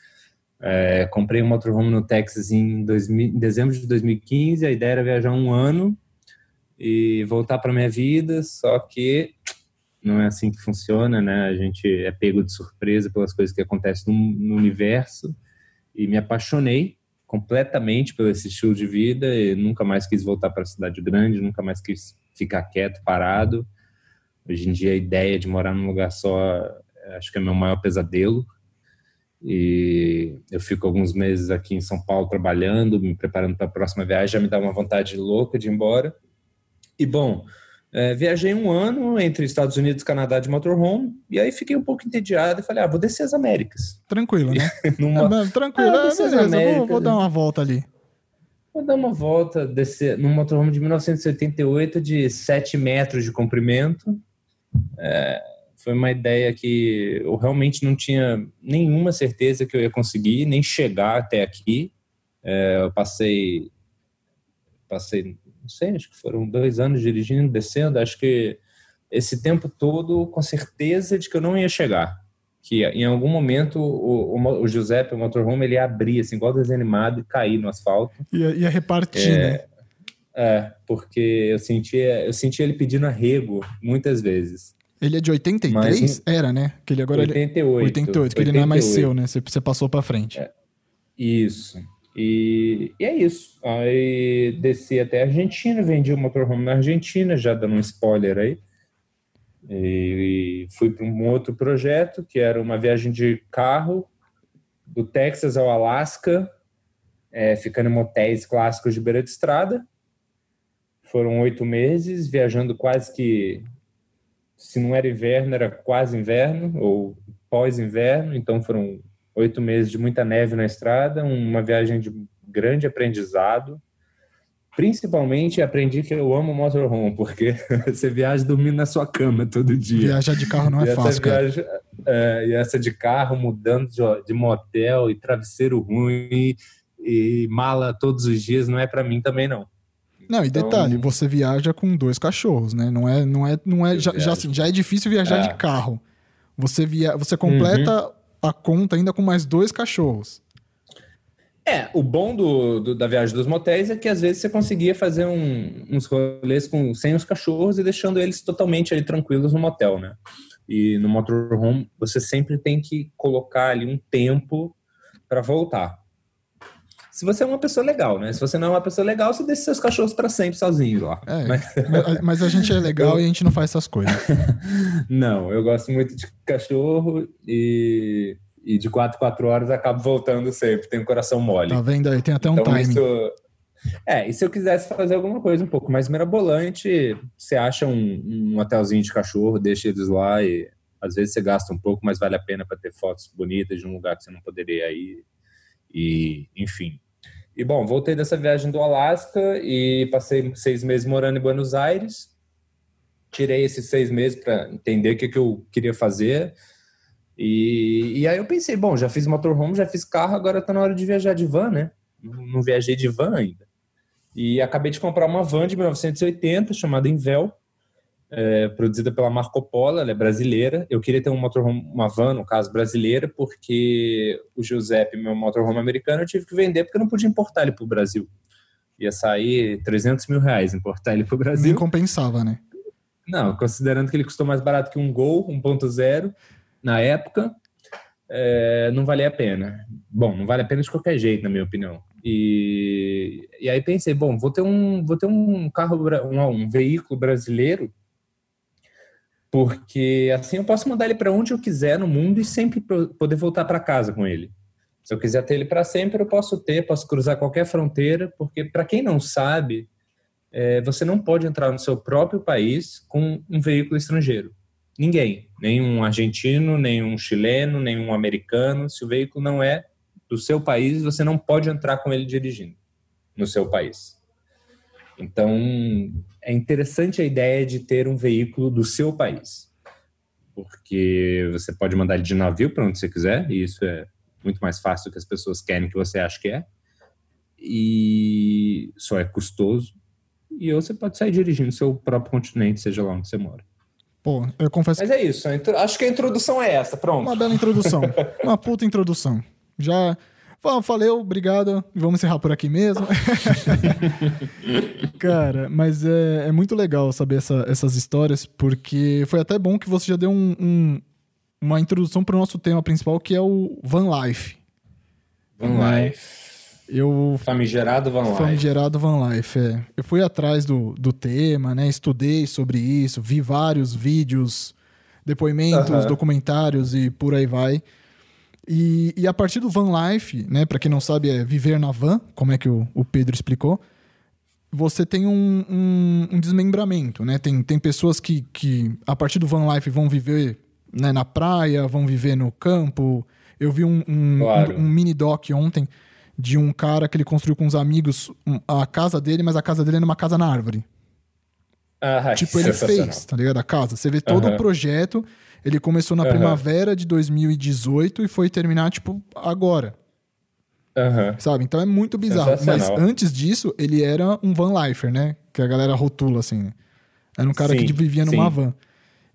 É, 0.61 1.05
comprei 1.07 1.41
um 1.41 1.47
motorhome 1.47 1.89
no 1.89 2.01
Texas 2.01 2.49
em, 2.49 2.85
2000, 2.85 3.27
em, 3.27 3.37
dezembro 3.37 3.77
de 3.77 3.85
2015. 3.85 4.65
A 4.65 4.71
ideia 4.71 4.91
era 4.93 5.03
viajar 5.03 5.33
um 5.33 5.51
ano 5.51 5.97
e 6.79 7.25
voltar 7.25 7.57
para 7.57 7.73
minha 7.73 7.89
vida, 7.89 8.41
só 8.41 8.79
que 8.79 9.33
não 10.01 10.21
é 10.21 10.27
assim 10.27 10.49
que 10.49 10.61
funciona, 10.61 11.21
né? 11.21 11.49
A 11.49 11.55
gente 11.55 11.85
é 12.05 12.11
pego 12.13 12.41
de 12.41 12.53
surpresa 12.53 13.09
pelas 13.09 13.33
coisas 13.33 13.53
que 13.53 13.61
acontecem 13.61 14.13
no, 14.13 14.47
no 14.47 14.55
universo 14.55 15.35
e 15.93 16.07
me 16.07 16.15
apaixonei 16.15 16.97
completamente 17.33 18.13
pelo 18.13 18.29
esse 18.29 18.47
estilo 18.47 18.75
de 18.75 18.85
vida 18.85 19.25
e 19.35 19.55
nunca 19.55 19.83
mais 19.83 20.05
quis 20.05 20.23
voltar 20.23 20.51
para 20.51 20.61
a 20.61 20.67
cidade 20.67 21.01
grande, 21.01 21.41
nunca 21.41 21.63
mais 21.63 21.81
quis 21.81 22.15
ficar 22.35 22.61
quieto, 22.65 23.01
parado. 23.03 23.65
Hoje 24.47 24.69
em 24.69 24.71
dia 24.71 24.91
a 24.91 24.95
ideia 24.95 25.39
de 25.39 25.47
morar 25.47 25.73
num 25.73 25.87
lugar 25.87 26.11
só 26.11 26.63
acho 27.17 27.31
que 27.31 27.39
é 27.39 27.41
meu 27.41 27.55
maior 27.55 27.77
pesadelo. 27.77 28.45
E 29.41 30.37
eu 30.51 30.59
fico 30.59 30.85
alguns 30.85 31.11
meses 31.11 31.49
aqui 31.49 31.73
em 31.73 31.81
São 31.81 31.99
Paulo 32.05 32.27
trabalhando, 32.27 32.99
me 32.99 33.15
preparando 33.15 33.57
para 33.57 33.65
a 33.65 33.71
próxima 33.71 34.05
viagem, 34.05 34.33
já 34.33 34.39
me 34.39 34.47
dá 34.47 34.59
uma 34.59 34.71
vontade 34.71 35.17
louca 35.17 35.57
de 35.57 35.67
ir 35.67 35.71
embora. 35.71 36.15
E 36.99 37.05
bom, 37.07 37.47
é, 37.93 38.15
viajei 38.15 38.55
um 38.55 38.71
ano 38.71 39.19
entre 39.19 39.45
Estados 39.45 39.77
Unidos 39.77 40.01
e 40.01 40.05
Canadá 40.05 40.39
de 40.39 40.49
motorhome, 40.49 41.13
e 41.29 41.39
aí 41.39 41.51
fiquei 41.51 41.75
um 41.75 41.83
pouco 41.83 42.05
entediado 42.05 42.59
e 42.59 42.63
falei, 42.63 42.83
ah, 42.83 42.87
vou 42.87 42.99
descer 42.99 43.21
as 43.21 43.35
Américas. 43.35 44.01
Tranquilo, 44.07 44.51
né? 44.51 44.67
Numa... 44.97 45.43
É, 45.43 45.47
tranquilo, 45.47 45.91
ah, 45.95 46.09
é, 46.11 46.15
beleza, 46.15 46.41
Américas, 46.41 46.77
vou, 46.77 46.87
vou, 46.87 46.99
dar 46.99 47.15
uma 47.15 47.29
volta 47.29 47.61
ali. 47.61 47.85
Vou 48.73 48.83
dar 48.83 48.95
uma 48.95 49.13
volta, 49.13 49.67
descer 49.67 50.17
num 50.17 50.33
motorhome 50.33 50.71
de 50.71 50.79
1978 50.79 52.01
de 52.01 52.27
7 52.31 52.77
metros 52.77 53.23
de 53.23 53.31
comprimento. 53.31 54.19
É, 54.97 55.39
Foi 55.75 55.93
uma 55.93 56.09
ideia 56.09 56.51
que 56.51 57.21
eu 57.23 57.35
realmente 57.35 57.85
não 57.85 57.95
tinha 57.95 58.43
nenhuma 58.59 59.11
certeza 59.11 59.67
que 59.67 59.77
eu 59.77 59.81
ia 59.81 59.91
conseguir, 59.91 60.47
nem 60.47 60.63
chegar 60.63 61.19
até 61.19 61.43
aqui. 61.43 61.91
É, 62.43 62.81
eu 62.81 62.91
passei, 62.91 63.71
passei, 64.89 65.37
não 65.63 65.69
sei, 65.69 65.95
acho 65.95 66.09
que 66.09 66.17
foram 66.17 66.47
dois 66.47 66.79
anos 66.79 67.01
dirigindo, 67.01 67.51
descendo. 67.51 67.97
Acho 67.97 68.19
que 68.19 68.59
esse 69.09 69.41
tempo 69.41 69.69
todo 69.69 70.27
com 70.27 70.41
certeza 70.41 71.17
de 71.17 71.29
que 71.29 71.37
eu 71.37 71.41
não 71.41 71.57
ia 71.57 71.69
chegar. 71.69 72.21
Que 72.61 72.85
em 72.85 73.05
algum 73.05 73.27
momento 73.27 73.79
o, 73.79 74.35
o, 74.35 74.61
o 74.61 74.67
Giuseppe, 74.67 75.15
o 75.15 75.17
motorhome, 75.17 75.65
ele 75.65 75.75
ia 75.75 75.83
abrir, 75.83 76.19
assim, 76.19 76.35
igual 76.35 76.53
desenho 76.53 76.79
animado, 76.79 77.19
e 77.19 77.23
cair 77.23 77.57
no 77.57 77.67
asfalto. 77.67 78.25
Ia, 78.31 78.55
ia 78.55 78.69
repartir, 78.69 79.31
é, 79.31 79.51
né? 79.51 79.59
É, 80.35 80.71
porque 80.87 81.49
eu 81.51 81.59
sentia, 81.59 82.25
eu 82.25 82.33
sentia 82.33 82.63
ele 82.63 82.73
pedindo 82.73 83.05
arrego 83.05 83.61
muitas 83.81 84.21
vezes. 84.21 84.75
Ele 85.01 85.17
é 85.17 85.21
de 85.21 85.31
83? 85.31 86.01
Mas, 86.01 86.21
Era, 86.25 86.53
né? 86.53 86.73
Que 86.85 86.93
ele 86.93 87.01
agora 87.01 87.21
88. 87.21 87.59
Ele, 87.59 87.85
88, 87.85 88.13
que 88.13 88.19
88. 88.19 88.41
ele 88.41 88.57
não 88.57 88.63
é 88.63 88.65
mais 88.65 88.85
seu, 88.85 89.13
né? 89.13 89.27
Você, 89.27 89.41
você 89.41 89.59
passou 89.59 89.89
para 89.89 90.01
frente. 90.01 90.39
É, 90.39 90.51
isso. 91.17 91.77
E, 92.15 92.93
e, 92.99 93.05
é 93.05 93.15
isso. 93.15 93.59
Aí 93.63 94.57
desci 94.61 94.99
até 94.99 95.21
a 95.21 95.25
Argentina, 95.25 95.81
vendi 95.81 96.13
o 96.13 96.17
motorhome 96.17 96.63
na 96.63 96.73
Argentina, 96.73 97.35
já 97.35 97.53
dando 97.53 97.75
um 97.75 97.79
spoiler 97.79 98.37
aí. 98.37 98.59
E, 99.69 100.67
e 100.67 100.77
fui 100.77 100.91
para 100.91 101.05
um 101.05 101.27
outro 101.27 101.55
projeto, 101.55 102.23
que 102.23 102.39
era 102.39 102.61
uma 102.61 102.77
viagem 102.77 103.11
de 103.11 103.43
carro 103.49 104.07
do 104.85 105.03
Texas 105.03 105.57
ao 105.57 105.69
Alasca, 105.69 106.49
é, 107.31 107.55
ficando 107.55 107.89
em 107.89 107.93
motéis 107.93 108.45
clássicos 108.45 108.93
de 108.93 109.01
beira 109.01 109.23
de 109.23 109.29
estrada. 109.29 109.85
Foram 111.01 111.41
oito 111.41 111.65
meses, 111.65 112.27
viajando 112.27 112.75
quase 112.75 113.13
que. 113.15 113.63
Se 114.55 114.79
não 114.79 114.95
era 114.95 115.07
inverno, 115.07 115.55
era 115.55 115.69
quase 115.69 116.17
inverno, 116.17 116.79
ou 116.79 117.17
pós-inverno. 117.49 118.35
Então 118.35 118.61
foram 118.61 119.01
oito 119.35 119.61
meses 119.61 119.91
de 119.91 119.97
muita 119.97 120.23
neve 120.23 120.55
na 120.55 120.65
estrada, 120.65 121.23
uma 121.23 121.61
viagem 121.61 121.99
de 121.99 122.11
grande 122.47 122.87
aprendizado. 122.87 123.81
Principalmente 124.75 125.61
aprendi 125.61 126.01
que 126.01 126.13
eu 126.13 126.33
amo 126.33 126.53
motorhome, 126.53 127.15
porque 127.15 127.55
você 127.85 128.09
viaja 128.09 128.43
dormindo 128.43 128.75
na 128.75 128.87
sua 128.87 129.05
cama 129.05 129.45
todo 129.45 129.77
dia. 129.77 130.07
Viajar 130.07 130.35
de 130.35 130.47
carro 130.47 130.69
não 130.71 130.81
é 130.81 130.95
fácil, 130.95 131.21
viagem, 131.21 131.63
cara. 131.63 131.81
É, 132.07 132.47
e 132.47 132.53
essa 132.53 132.79
de 132.79 132.91
carro, 132.91 133.35
mudando 133.35 133.87
de, 133.87 134.01
de 134.25 134.33
motel 134.33 135.11
e 135.11 135.15
travesseiro 135.15 135.79
ruim 135.79 136.27
e, 136.31 136.57
e 136.99 137.47
mala 137.51 137.93
todos 137.93 138.25
os 138.25 138.41
dias, 138.41 138.67
não 138.67 138.79
é 138.79 138.87
para 138.87 139.03
mim 139.03 139.21
também, 139.21 139.47
não. 139.47 139.67
Não, 140.27 140.43
e 140.43 140.47
então, 140.47 140.63
detalhe, 140.63 140.97
você 140.97 141.27
viaja 141.27 141.73
com 141.73 141.95
dois 141.95 142.17
cachorros, 142.17 142.73
né? 142.73 142.89
Não 142.89 143.07
é, 143.07 143.25
não 143.25 143.45
é, 143.45 143.59
não 143.65 143.85
é, 143.85 143.99
já, 143.99 144.11
já, 144.17 144.31
assim, 144.31 144.53
já 144.53 144.67
é 144.67 144.71
difícil 144.71 145.11
viajar 145.11 145.37
é. 145.37 145.41
de 145.49 145.53
carro. 145.55 146.01
Você 146.57 146.85
via, 146.85 147.15
você 147.17 147.35
completa 147.35 148.05
uhum. 148.05 148.11
A 148.43 148.53
conta 148.53 148.95
ainda 148.95 149.13
com 149.13 149.21
mais 149.21 149.45
dois 149.45 149.71
cachorros. 149.71 150.41
É, 151.65 151.89
o 151.93 152.03
bom 152.03 152.35
do, 152.35 152.79
do, 152.81 152.95
da 152.95 153.07
viagem 153.07 153.33
dos 153.33 153.47
motéis 153.47 153.89
é 153.89 153.95
que 153.95 154.09
às 154.09 154.19
vezes 154.19 154.41
você 154.41 154.49
conseguia 154.49 154.93
fazer 154.93 155.25
um, 155.25 155.85
uns 155.89 156.05
rolês 156.05 156.67
com, 156.67 156.93
sem 156.93 157.15
os 157.15 157.23
cachorros 157.23 157.79
e 157.79 157.83
deixando 157.83 158.19
eles 158.19 158.41
totalmente 158.41 158.93
ali 158.93 159.01
tranquilos 159.01 159.53
no 159.53 159.59
motel, 159.59 159.97
né? 159.97 160.15
E 160.67 160.97
no 160.97 161.07
motorhome 161.07 161.89
você 161.97 162.19
sempre 162.19 162.57
tem 162.57 162.81
que 162.81 163.11
colocar 163.15 163.69
ali 163.69 163.85
um 163.85 163.97
tempo 164.11 164.75
para 165.29 165.41
voltar 165.41 166.02
se 167.13 167.25
você 167.25 167.43
é 167.43 167.45
uma 167.45 167.59
pessoa 167.59 167.85
legal, 167.85 168.17
né? 168.17 168.33
Se 168.33 168.39
você 168.39 168.57
não 168.57 168.69
é 168.69 168.71
uma 168.71 168.81
pessoa 168.81 169.05
legal, 169.05 169.31
você 169.31 169.45
deixa 169.45 169.61
seus 169.61 169.79
cachorros 169.79 170.15
para 170.15 170.27
sempre 170.29 170.57
sozinhos 170.57 171.03
lá. 171.03 171.21
É, 171.27 171.45
mas... 171.45 172.21
mas... 172.23 172.41
a 172.41 172.49
gente 172.49 172.73
é 172.73 172.79
legal 172.79 173.19
e 173.21 173.23
a 173.23 173.27
gente 173.27 173.43
não 173.43 173.51
faz 173.51 173.69
essas 173.69 173.85
coisas. 173.85 174.15
não, 175.07 175.51
eu 175.51 175.61
gosto 175.61 175.91
muito 175.91 176.15
de 176.15 176.25
cachorro 176.43 177.27
e, 177.47 178.35
e 178.65 178.79
de 178.79 178.89
4 178.89 179.19
4 179.19 179.47
horas 179.47 179.69
acabo 179.69 180.01
voltando 180.01 180.51
sempre. 180.51 180.89
Tenho 180.89 181.05
coração 181.05 181.39
mole. 181.39 181.69
Tá 181.69 181.81
vendo 181.81 182.09
aí? 182.09 182.19
Tem 182.19 182.33
até 182.33 182.49
um 182.49 182.57
então. 182.57 182.75
Isso... 182.75 183.31
É, 184.07 184.27
e 184.27 184.33
se 184.33 184.43
eu 184.43 184.49
quisesse 184.49 184.89
fazer 184.89 185.13
alguma 185.13 185.39
coisa 185.39 185.63
um 185.63 185.67
pouco 185.67 185.91
mais 185.91 186.09
mirabolante, 186.09 187.15
você 187.37 187.55
acha 187.55 187.85
um, 187.85 188.23
um 188.25 188.57
hotelzinho 188.57 189.03
de 189.03 189.13
cachorro, 189.13 189.59
deixa 189.59 189.87
eles 189.87 190.07
lá 190.07 190.41
e 190.41 190.67
às 190.99 191.13
vezes 191.13 191.31
você 191.31 191.41
gasta 191.41 191.71
um 191.71 191.77
pouco, 191.77 192.03
mas 192.03 192.17
vale 192.17 192.35
a 192.35 192.39
pena 192.39 192.65
para 192.65 192.75
ter 192.75 192.91
fotos 192.91 193.31
bonitas 193.37 193.77
de 193.77 193.85
um 193.85 193.93
lugar 193.93 194.17
que 194.17 194.23
você 194.23 194.31
não 194.31 194.41
poderia 194.41 194.91
ir. 194.91 195.23
E, 195.93 196.47
enfim, 196.57 196.99
e 197.55 197.63
bom, 197.63 197.85
voltei 197.85 198.15
dessa 198.15 198.35
viagem 198.35 198.71
do 198.71 198.79
Alasca 198.79 199.59
e 199.59 200.07
passei 200.11 200.53
seis 200.55 200.83
meses 200.83 201.05
morando 201.05 201.37
em 201.37 201.41
Buenos 201.41 201.73
Aires. 201.73 202.29
Tirei 203.31 203.63
esses 203.63 203.89
seis 203.89 204.09
meses 204.09 204.43
para 204.43 204.69
entender 204.71 205.11
o 205.11 205.17
que, 205.17 205.29
que 205.29 205.37
eu 205.37 205.65
queria 205.71 205.93
fazer. 205.93 206.53
E, 207.37 208.19
e 208.19 208.27
aí 208.27 208.37
eu 208.37 208.45
pensei, 208.45 208.75
bom, 208.75 208.97
já 208.97 209.09
fiz 209.09 209.27
motorhome, 209.27 209.75
já 209.75 209.85
fiz 209.85 210.03
carro, 210.03 210.35
agora 210.35 210.59
está 210.59 210.73
na 210.73 210.81
hora 210.81 210.95
de 210.95 211.05
viajar 211.05 211.33
de 211.33 211.45
van, 211.45 211.69
né? 211.69 211.91
Não 212.21 212.61
viajei 212.61 212.95
de 212.95 213.07
van 213.07 213.35
ainda. 213.35 213.67
E 214.35 214.61
acabei 214.61 214.91
de 214.91 214.99
comprar 214.99 215.27
uma 215.27 215.43
van 215.43 215.67
de 215.67 215.75
1980 215.75 216.73
chamada 216.73 217.07
Invel 217.07 217.51
é, 218.35 218.67
produzida 218.67 219.11
pela 219.11 219.29
Marco 219.29 219.61
Polo, 219.61 219.99
ela 219.99 220.09
é 220.09 220.15
brasileira. 220.15 220.87
Eu 220.89 220.99
queria 220.99 221.21
ter 221.21 221.29
um 221.29 221.37
motorhome, 221.37 221.87
uma 221.93 222.07
van, 222.07 222.33
no 222.33 222.43
caso, 222.43 222.73
brasileira, 222.73 223.27
porque 223.27 224.39
o 224.55 224.63
Giuseppe, 224.63 225.17
meu 225.17 225.35
motorhome 225.35 225.77
americano, 225.77 226.23
eu 226.23 226.25
tive 226.25 226.45
que 226.45 226.55
vender 226.55 226.83
porque 226.83 226.97
eu 226.97 227.01
não 227.01 227.07
podia 227.07 227.29
importar 227.29 227.61
ele 227.61 227.71
para 227.71 227.83
o 227.83 227.87
Brasil. 227.87 228.27
Ia 228.99 229.11
sair 229.11 229.83
300 229.83 230.25
mil 230.27 230.39
reais 230.39 230.73
importar 230.73 231.13
ele 231.13 231.23
para 231.23 231.35
o 231.35 231.37
Brasil. 231.37 231.65
Nem 231.65 231.75
compensava, 231.75 232.43
né? 232.43 232.57
Não, 233.27 233.55
considerando 233.55 234.09
que 234.09 234.17
ele 234.17 234.23
custou 234.23 234.45
mais 234.45 234.61
barato 234.61 234.89
que 234.89 234.99
um 234.99 235.13
Gol 235.13 235.47
1.0 235.47 236.33
na 236.81 236.99
época, 236.99 237.53
é, 238.29 238.91
não 238.91 239.05
valia 239.05 239.27
a 239.27 239.31
pena. 239.31 239.85
Bom, 240.09 240.35
não 240.35 240.47
vale 240.47 240.63
a 240.63 240.65
pena 240.65 240.81
de 240.81 240.89
qualquer 240.89 241.19
jeito, 241.19 241.43
na 241.43 241.49
minha 241.49 241.63
opinião. 241.63 242.01
E, 242.23 243.47
e 243.59 243.69
aí 243.69 243.81
pensei, 243.81 244.13
bom, 244.13 244.37
vou 244.37 244.51
ter 244.51 244.61
um, 244.61 245.05
vou 245.05 245.17
ter 245.17 245.27
um 245.27 245.69
carro, 245.69 245.97
um, 246.29 246.41
um 246.49 246.69
veículo 246.69 247.19
brasileiro 247.19 247.93
porque 249.53 250.33
assim 250.35 250.57
eu 250.57 250.63
posso 250.63 250.89
mandar 250.89 251.05
ele 251.05 251.13
para 251.13 251.31
onde 251.31 251.53
eu 251.53 251.59
quiser 251.59 251.99
no 251.99 252.07
mundo 252.07 252.41
e 252.41 252.43
sempre 252.43 252.81
poder 252.81 253.35
voltar 253.35 253.63
para 253.65 253.79
casa 253.79 254.11
com 254.11 254.25
ele. 254.25 254.51
Se 255.03 255.13
eu 255.13 255.19
quiser 255.19 255.43
ter 255.43 255.53
ele 255.53 255.65
para 255.65 255.83
sempre, 255.83 256.19
eu 256.19 256.25
posso 256.25 256.59
ter, 256.59 256.87
posso 256.87 257.07
cruzar 257.07 257.37
qualquer 257.37 257.63
fronteira, 257.67 258.33
porque 258.35 258.65
para 258.65 258.83
quem 258.83 259.03
não 259.03 259.19
sabe, 259.19 259.87
é, 260.51 260.81
você 260.81 261.05
não 261.05 261.19
pode 261.19 261.45
entrar 261.45 261.71
no 261.71 261.77
seu 261.77 261.95
próprio 261.95 262.39
país 262.39 263.05
com 263.07 263.43
um 263.47 263.61
veículo 263.61 263.95
estrangeiro. 263.95 264.55
Ninguém, 264.97 265.47
nenhum 265.61 266.03
argentino, 266.03 266.75
nenhum 266.79 267.15
chileno, 267.15 267.79
nenhum 267.79 268.11
americano. 268.11 268.89
Se 268.89 269.05
o 269.05 269.07
veículo 269.07 269.43
não 269.43 269.61
é 269.61 269.85
do 270.27 270.35
seu 270.35 270.59
país, 270.59 271.03
você 271.03 271.23
não 271.23 271.37
pode 271.37 271.69
entrar 271.69 271.97
com 271.97 272.11
ele 272.11 272.25
dirigindo 272.25 272.75
no 273.37 273.45
seu 273.45 273.69
país. 273.69 274.19
Então, 275.15 275.47
é 276.43 276.53
interessante 276.53 277.21
a 277.21 277.25
ideia 277.25 277.65
de 277.65 277.79
ter 277.79 278.07
um 278.07 278.15
veículo 278.15 278.69
do 278.69 278.83
seu 278.83 279.13
país, 279.13 279.71
porque 280.53 281.49
você 281.51 281.73
pode 281.73 281.95
mandar 281.95 282.15
ele 282.15 282.23
de 282.23 282.35
navio 282.35 282.73
para 282.73 282.85
onde 282.85 282.99
você 282.99 283.09
quiser, 283.09 283.49
e 283.49 283.63
isso 283.63 283.83
é 283.83 284.05
muito 284.43 284.59
mais 284.59 284.79
fácil 284.79 285.09
do 285.09 285.13
que 285.13 285.17
as 285.17 285.25
pessoas 285.25 285.61
querem 285.61 285.89
que 285.89 285.95
você 285.95 286.19
ache 286.19 286.39
que 286.39 286.49
é, 286.49 286.65
e 287.57 288.93
só 288.97 289.19
é 289.19 289.23
custoso, 289.23 289.93
e 290.51 290.73
ou 290.73 290.81
você 290.81 290.93
pode 290.93 291.17
sair 291.17 291.31
dirigindo 291.31 291.71
seu 291.71 291.95
próprio 291.95 292.31
continente, 292.31 292.81
seja 292.81 293.01
lá 293.03 293.13
onde 293.13 293.27
você 293.27 293.37
mora. 293.37 293.63
Pô, 294.21 294.47
eu 294.57 294.69
confesso. 294.69 295.01
Mas 295.01 295.11
é 295.11 295.21
isso. 295.21 295.47
Acho 295.75 295.97
que 295.97 296.05
a 296.05 296.07
introdução 296.07 296.61
é 296.61 296.73
essa. 296.73 296.95
Pronto. 296.95 297.27
Uma 297.27 297.35
bela 297.35 297.53
introdução. 297.53 298.01
Uma 298.41 298.57
puta 298.57 298.85
introdução. 298.85 299.43
Já 299.77 300.17
Valeu, 300.81 301.19
obrigado. 301.19 301.83
Vamos 301.93 302.19
encerrar 302.19 302.39
por 302.39 302.51
aqui 302.51 302.69
mesmo. 302.69 303.05
Cara, 305.19 305.69
mas 305.69 306.05
é, 306.05 306.47
é, 306.47 306.51
muito 306.53 306.73
legal 306.73 307.11
saber 307.11 307.35
essa, 307.35 307.65
essas 307.67 307.95
histórias, 307.95 308.45
porque 308.45 309.25
foi 309.27 309.41
até 309.41 309.59
bom 309.59 309.77
que 309.77 309.89
você 309.89 310.07
já 310.07 310.15
deu 310.15 310.31
um, 310.31 310.55
um, 310.57 311.01
uma 311.61 311.81
introdução 311.81 312.23
para 312.23 312.37
o 312.37 312.39
nosso 312.39 312.57
tema 312.57 312.81
principal, 312.81 313.19
que 313.19 313.35
é 313.35 313.41
o 313.41 313.77
Van 313.83 314.09
Life. 314.21 314.55
Van 315.59 315.69
né? 315.69 316.05
Life. 316.05 316.43
Eu, 316.87 317.39
famigerado 317.43 318.09
Van 318.11 318.23
Life. 318.23 318.37
Famigerado 318.37 318.99
Van 318.99 319.29
Life, 319.29 319.59
é. 319.59 319.85
Eu 319.97 320.03
fui 320.03 320.21
atrás 320.21 320.63
do, 320.63 320.93
do 320.97 321.11
tema, 321.11 321.75
né? 321.75 321.87
Estudei 321.89 322.47
sobre 322.47 322.79
isso, 322.79 323.21
vi 323.21 323.41
vários 323.41 323.93
vídeos, 323.93 324.73
depoimentos, 325.25 325.89
uh 325.89 325.95
-huh. 325.95 326.05
documentários 326.05 326.95
e 326.95 327.09
por 327.09 327.33
aí 327.33 327.45
vai. 327.45 327.81
E, 328.67 329.13
e 329.17 329.27
a 329.27 329.33
partir 329.33 329.59
do 329.59 329.69
van 329.69 329.91
life, 330.09 330.45
né, 330.49 330.65
para 330.65 330.79
quem 330.79 330.89
não 330.89 331.01
sabe, 331.01 331.29
é 331.29 331.43
viver 331.43 331.79
na 331.79 331.91
van, 331.91 332.21
como 332.33 332.51
é 332.51 332.57
que 332.57 332.69
o, 332.69 332.87
o 332.93 333.03
Pedro 333.03 333.35
explicou, 333.35 333.79
você 334.71 335.05
tem 335.05 335.27
um, 335.27 335.65
um, 335.69 336.27
um, 336.31 336.39
desmembramento, 336.39 337.23
né? 337.23 337.37
Tem, 337.37 337.61
tem 337.61 337.77
pessoas 337.77 338.19
que, 338.19 338.41
que, 338.51 338.91
a 339.05 339.15
partir 339.15 339.37
do 339.37 339.45
van 339.45 339.71
life, 339.71 339.87
vão 339.89 340.09
viver 340.09 340.57
né, 340.91 341.11
na 341.11 341.23
praia, 341.23 341.87
vão 341.87 342.07
viver 342.07 342.35
no 342.35 342.51
campo. 342.51 343.25
Eu 343.59 343.71
vi 343.71 343.83
um, 343.83 344.03
um, 344.07 344.39
claro. 344.39 344.75
um, 344.75 344.81
mini 344.81 345.13
doc 345.13 345.45
ontem 345.53 345.87
de 346.39 346.57
um 346.57 346.73
cara 346.73 347.07
que 347.07 347.15
ele 347.15 347.23
construiu 347.23 347.55
com 347.55 347.67
os 347.67 347.75
amigos 347.75 348.31
a 348.67 348.85
casa 348.87 349.21
dele, 349.21 349.43
mas 349.43 349.55
a 349.55 349.61
casa 349.61 349.85
dele 349.85 349.97
é 349.97 349.99
numa 349.99 350.15
casa 350.15 350.37
na 350.37 350.47
árvore. 350.47 350.83
Ah, 352.01 352.33
tipo, 352.33 352.59
ele 352.59 352.73
fez, 352.73 353.25
tá 353.25 353.37
ligado? 353.37 353.57
A 353.57 353.63
casa. 353.63 353.95
Você 353.95 354.09
vê 354.09 354.19
todo 354.19 354.45
uhum. 354.47 354.55
o 354.55 354.57
projeto 354.57 355.23
Ele 355.63 355.79
começou 355.79 356.15
na 356.15 356.23
uhum. 356.23 356.29
primavera 356.29 356.95
de 356.95 357.05
2018 357.05 358.23
e 358.23 358.27
foi 358.27 358.49
terminar, 358.49 358.91
tipo, 358.91 359.21
agora. 359.35 359.95
Uhum. 360.95 361.39
Sabe? 361.39 361.63
Então 361.63 361.79
é 361.79 361.85
muito 361.85 362.17
bizarro. 362.17 362.51
Mas 362.65 362.89
antes 362.89 363.33
disso, 363.33 363.73
ele 363.77 364.03
era 364.03 364.37
um 364.43 364.53
van 364.53 364.73
lifer, 364.87 365.11
né? 365.11 365.35
Que 365.51 365.61
a 365.61 365.67
galera 365.67 365.95
rotula, 365.95 366.39
assim, 366.39 366.63
né? 366.63 366.73
Era 367.37 367.49
um 367.49 367.53
cara 367.53 367.73
sim, 367.73 367.85
que 367.85 367.93
vivia 367.93 368.25
numa 368.25 368.49
sim. 368.49 368.55
van. 368.55 368.73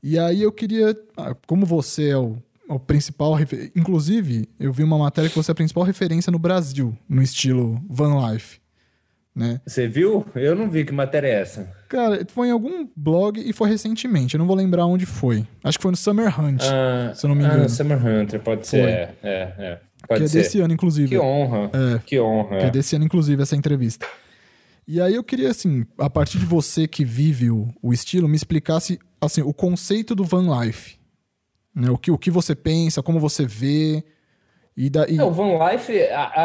E 0.03 0.19
aí 0.19 0.43
eu 0.43 0.53
queria. 0.53 0.97
Ah, 1.17 1.35
como 1.47 1.67
você 1.67 2.11
é 2.11 2.17
o, 2.17 2.37
o 2.69 2.79
principal. 2.79 3.37
Inclusive, 3.75 4.49
eu 4.59 4.73
vi 4.73 4.85
uma 4.85 4.99
matéria 4.99 5.29
que 5.29 5.37
você 5.37 5.51
é 5.51 5.53
a 5.53 5.57
principal 5.57 5.83
referência 5.83 6.31
no 6.31 6.39
Brasil, 6.39 6.97
no 7.09 7.23
estilo 7.23 7.83
van 7.89 8.31
life. 8.31 8.61
Né? 9.35 9.61
Você 9.65 9.87
viu? 9.87 10.27
Eu 10.35 10.57
não 10.57 10.69
vi 10.69 10.85
que 10.85 10.93
matéria 10.93 11.29
é 11.29 11.41
essa. 11.41 11.73
Cara, 11.89 12.27
foi 12.29 12.49
em 12.49 12.51
algum 12.51 12.89
blog 12.97 13.41
e 13.41 13.53
foi 13.53 13.69
recentemente. 13.69 14.35
Eu 14.35 14.39
não 14.39 14.47
vou 14.47 14.57
lembrar 14.57 14.85
onde 14.87 15.07
foi. 15.07 15.47
Acho 15.63 15.79
que 15.79 15.83
foi 15.83 15.93
no 15.93 15.97
Summer 15.97 16.41
Hunt, 16.41 16.63
ah, 16.63 17.13
se 17.15 17.25
eu 17.25 17.29
não 17.29 17.37
me 17.37 17.45
engano. 17.45 17.65
Ah, 17.65 17.69
Summer 17.69 18.05
Hunter, 18.05 18.41
pode 18.41 18.69
foi. 18.69 18.81
ser. 18.81 18.89
É, 18.89 19.15
é, 19.23 19.55
é. 19.59 19.81
Pode 20.07 20.21
que 20.21 20.27
é 20.27 20.41
desse 20.41 20.61
ano, 20.61 20.75
inclusive. 20.75 21.09
Que 21.09 21.19
honra. 21.19 21.71
É, 21.73 21.99
que 22.05 22.19
honra. 22.21 22.59
Que 22.59 22.65
é 22.65 22.71
desse 22.71 22.97
ano, 22.97 23.05
inclusive, 23.05 23.43
essa 23.43 23.57
entrevista. 23.57 24.07
E 24.87 25.01
aí 25.01 25.15
eu 25.15 25.23
queria, 25.23 25.51
assim, 25.51 25.85
a 25.99 26.09
partir 26.09 26.39
de 26.39 26.47
você 26.47 26.89
que 26.89 27.05
vive 27.05 27.51
o, 27.51 27.69
o 27.83 27.93
estilo, 27.93 28.27
me 28.27 28.37
explicasse, 28.37 28.99
assim, 29.21 29.43
o 29.43 29.53
conceito 29.53 30.15
do 30.15 30.25
van 30.25 30.63
life. 30.63 30.97
Né? 31.75 31.91
O, 31.91 31.99
que, 31.99 32.11
o 32.11 32.19
que 32.19 32.31
você 32.31 32.55
pensa, 32.55 33.03
como 33.03 33.21
você 33.21 33.47
vê. 33.47 34.05
E 34.79 34.89
daí... 34.89 35.17
Não, 35.17 35.27
o 35.27 35.33
van 35.33 35.59
life, 35.73 35.93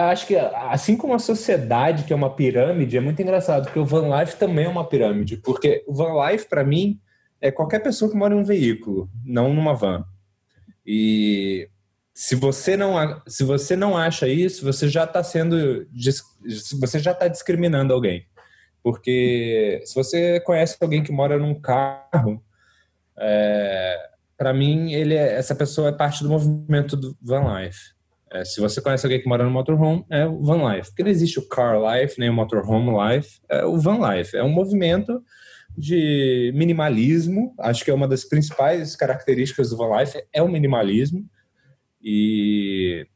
acho 0.10 0.26
que 0.26 0.36
assim 0.36 0.98
como 0.98 1.14
a 1.14 1.20
sociedade, 1.20 2.04
que 2.04 2.12
é 2.12 2.16
uma 2.16 2.36
pirâmide, 2.36 2.98
é 2.98 3.00
muito 3.00 3.22
engraçado, 3.22 3.66
porque 3.66 3.78
o 3.78 3.86
van 3.86 4.10
life 4.20 4.38
também 4.38 4.66
é 4.66 4.68
uma 4.68 4.90
pirâmide. 4.90 5.38
Porque 5.38 5.84
o 5.86 5.94
van 5.94 6.28
life, 6.28 6.50
para 6.50 6.64
mim, 6.64 7.00
é 7.40 7.52
qualquer 7.52 7.84
pessoa 7.84 8.10
que 8.10 8.18
mora 8.18 8.34
em 8.34 8.40
um 8.40 8.44
veículo, 8.44 9.08
não 9.24 9.54
numa 9.54 9.76
van. 9.76 10.04
E 10.84 11.70
se 12.12 12.34
você 12.34 12.76
não 12.76 13.22
se 13.28 13.44
você 13.44 13.76
não 13.76 13.96
acha 13.96 14.28
isso, 14.28 14.66
você 14.66 14.90
já 14.90 15.04
está 15.04 15.24
sendo 15.24 15.86
você 16.80 16.98
já 16.98 17.12
está 17.12 17.28
discriminando 17.28 17.94
alguém. 17.94 18.26
Porque 18.82 19.80
se 19.86 19.94
você 19.94 20.40
conhece 20.40 20.76
alguém 20.82 21.04
que 21.04 21.12
mora 21.12 21.38
num 21.38 21.54
carro, 21.54 22.44
é, 23.16 23.96
para 24.36 24.56
mim, 24.56 24.92
ele 24.92 25.14
é, 25.14 25.36
essa 25.36 25.54
pessoa 25.54 25.90
é 25.90 25.92
parte 25.92 26.24
do 26.24 26.30
movimento 26.30 26.98
do 26.98 27.16
van 27.22 27.62
life. 27.62 27.94
É, 28.34 28.44
se 28.44 28.60
você 28.60 28.82
conhece 28.82 29.06
alguém 29.06 29.22
que 29.22 29.28
mora 29.28 29.44
no 29.44 29.52
motorhome, 29.52 30.04
é 30.10 30.26
o 30.26 30.42
van 30.42 30.74
life. 30.74 30.90
Porque 30.90 31.04
não 31.04 31.12
existe 31.12 31.40
o 31.40 31.48
car 31.48 31.78
life, 31.80 32.20
nem 32.20 32.30
o 32.30 32.34
motorhome 32.34 32.92
life, 32.92 33.40
é 33.48 33.64
o 33.64 33.78
van 33.80 34.00
life. 34.00 34.36
É 34.36 34.44
um 34.44 34.50
movimento 34.50 35.24
de 35.78 36.52
minimalismo. 36.56 37.54
Acho 37.60 37.86
que 37.86 37.92
é 37.92 37.94
uma 37.94 38.08
das 38.08 38.26
principais 38.26 38.96
características 38.96 39.70
do 39.70 39.78
van 39.78 40.00
life 40.00 40.20
é 40.34 40.42
o 40.42 40.48
minimalismo. 40.48 41.26
E 42.02 43.08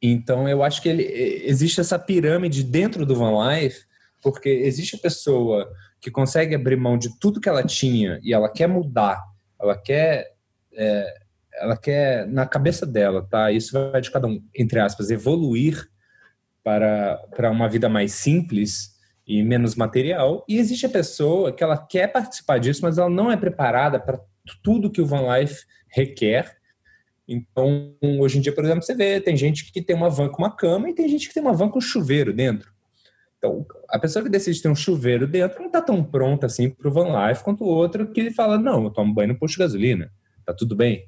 então 0.00 0.48
eu 0.48 0.62
acho 0.62 0.82
que 0.82 0.88
ele, 0.88 1.02
existe 1.46 1.80
essa 1.80 1.98
pirâmide 1.98 2.62
dentro 2.62 3.06
do 3.06 3.14
van 3.14 3.48
life 3.48 3.84
porque 4.24 4.48
existe 4.48 4.96
a 4.96 4.98
pessoa 4.98 5.70
que 6.00 6.10
consegue 6.10 6.54
abrir 6.54 6.76
mão 6.76 6.96
de 6.96 7.18
tudo 7.18 7.40
que 7.40 7.48
ela 7.48 7.62
tinha 7.62 8.18
e 8.22 8.32
ela 8.32 8.50
quer 8.50 8.66
mudar, 8.66 9.22
ela 9.60 9.76
quer, 9.76 10.32
é, 10.72 11.14
ela 11.56 11.76
quer 11.76 12.26
na 12.26 12.46
cabeça 12.46 12.84
dela, 12.86 13.26
tá? 13.28 13.50
Isso 13.52 13.72
vai 13.72 14.00
de 14.00 14.10
cada 14.10 14.26
um, 14.26 14.42
entre 14.54 14.80
aspas, 14.80 15.10
evoluir 15.10 15.88
para, 16.62 17.16
para 17.36 17.50
uma 17.50 17.68
vida 17.68 17.88
mais 17.88 18.12
simples 18.12 18.94
e 19.26 19.42
menos 19.42 19.74
material. 19.74 20.44
E 20.48 20.58
existe 20.58 20.86
a 20.86 20.90
pessoa 20.90 21.52
que 21.52 21.62
ela 21.62 21.76
quer 21.76 22.08
participar 22.08 22.58
disso, 22.58 22.80
mas 22.82 22.98
ela 22.98 23.10
não 23.10 23.30
é 23.30 23.36
preparada 23.36 23.98
para 23.98 24.20
tudo 24.62 24.90
que 24.90 25.00
o 25.00 25.06
Van 25.06 25.22
Life 25.38 25.64
requer. 25.88 26.56
Então, 27.26 27.94
hoje 28.20 28.38
em 28.38 28.40
dia, 28.40 28.54
por 28.54 28.64
exemplo, 28.64 28.82
você 28.82 28.94
vê, 28.94 29.20
tem 29.20 29.36
gente 29.36 29.72
que 29.72 29.80
tem 29.80 29.96
uma 29.96 30.10
van 30.10 30.28
com 30.28 30.42
uma 30.42 30.54
cama 30.54 30.90
e 30.90 30.94
tem 30.94 31.08
gente 31.08 31.28
que 31.28 31.34
tem 31.34 31.42
uma 31.42 31.54
van 31.54 31.70
com 31.70 31.80
chuveiro 31.80 32.32
dentro. 32.32 32.72
Então, 33.38 33.64
a 33.88 33.98
pessoa 33.98 34.22
que 34.22 34.30
decide 34.30 34.60
ter 34.60 34.68
um 34.68 34.74
chuveiro 34.74 35.26
dentro 35.26 35.58
não 35.58 35.66
está 35.66 35.80
tão 35.80 36.02
pronta 36.02 36.46
assim 36.46 36.68
para 36.68 36.88
o 36.88 36.92
van 36.92 37.28
life 37.28 37.42
quanto 37.42 37.64
o 37.64 37.68
outro 37.68 38.10
que 38.10 38.30
fala, 38.30 38.58
não, 38.58 38.84
eu 38.84 38.90
tomo 38.90 39.14
banho 39.14 39.28
no 39.28 39.38
posto 39.38 39.54
de 39.54 39.60
gasolina, 39.60 40.10
tá 40.44 40.52
tudo 40.52 40.74
bem. 40.74 41.06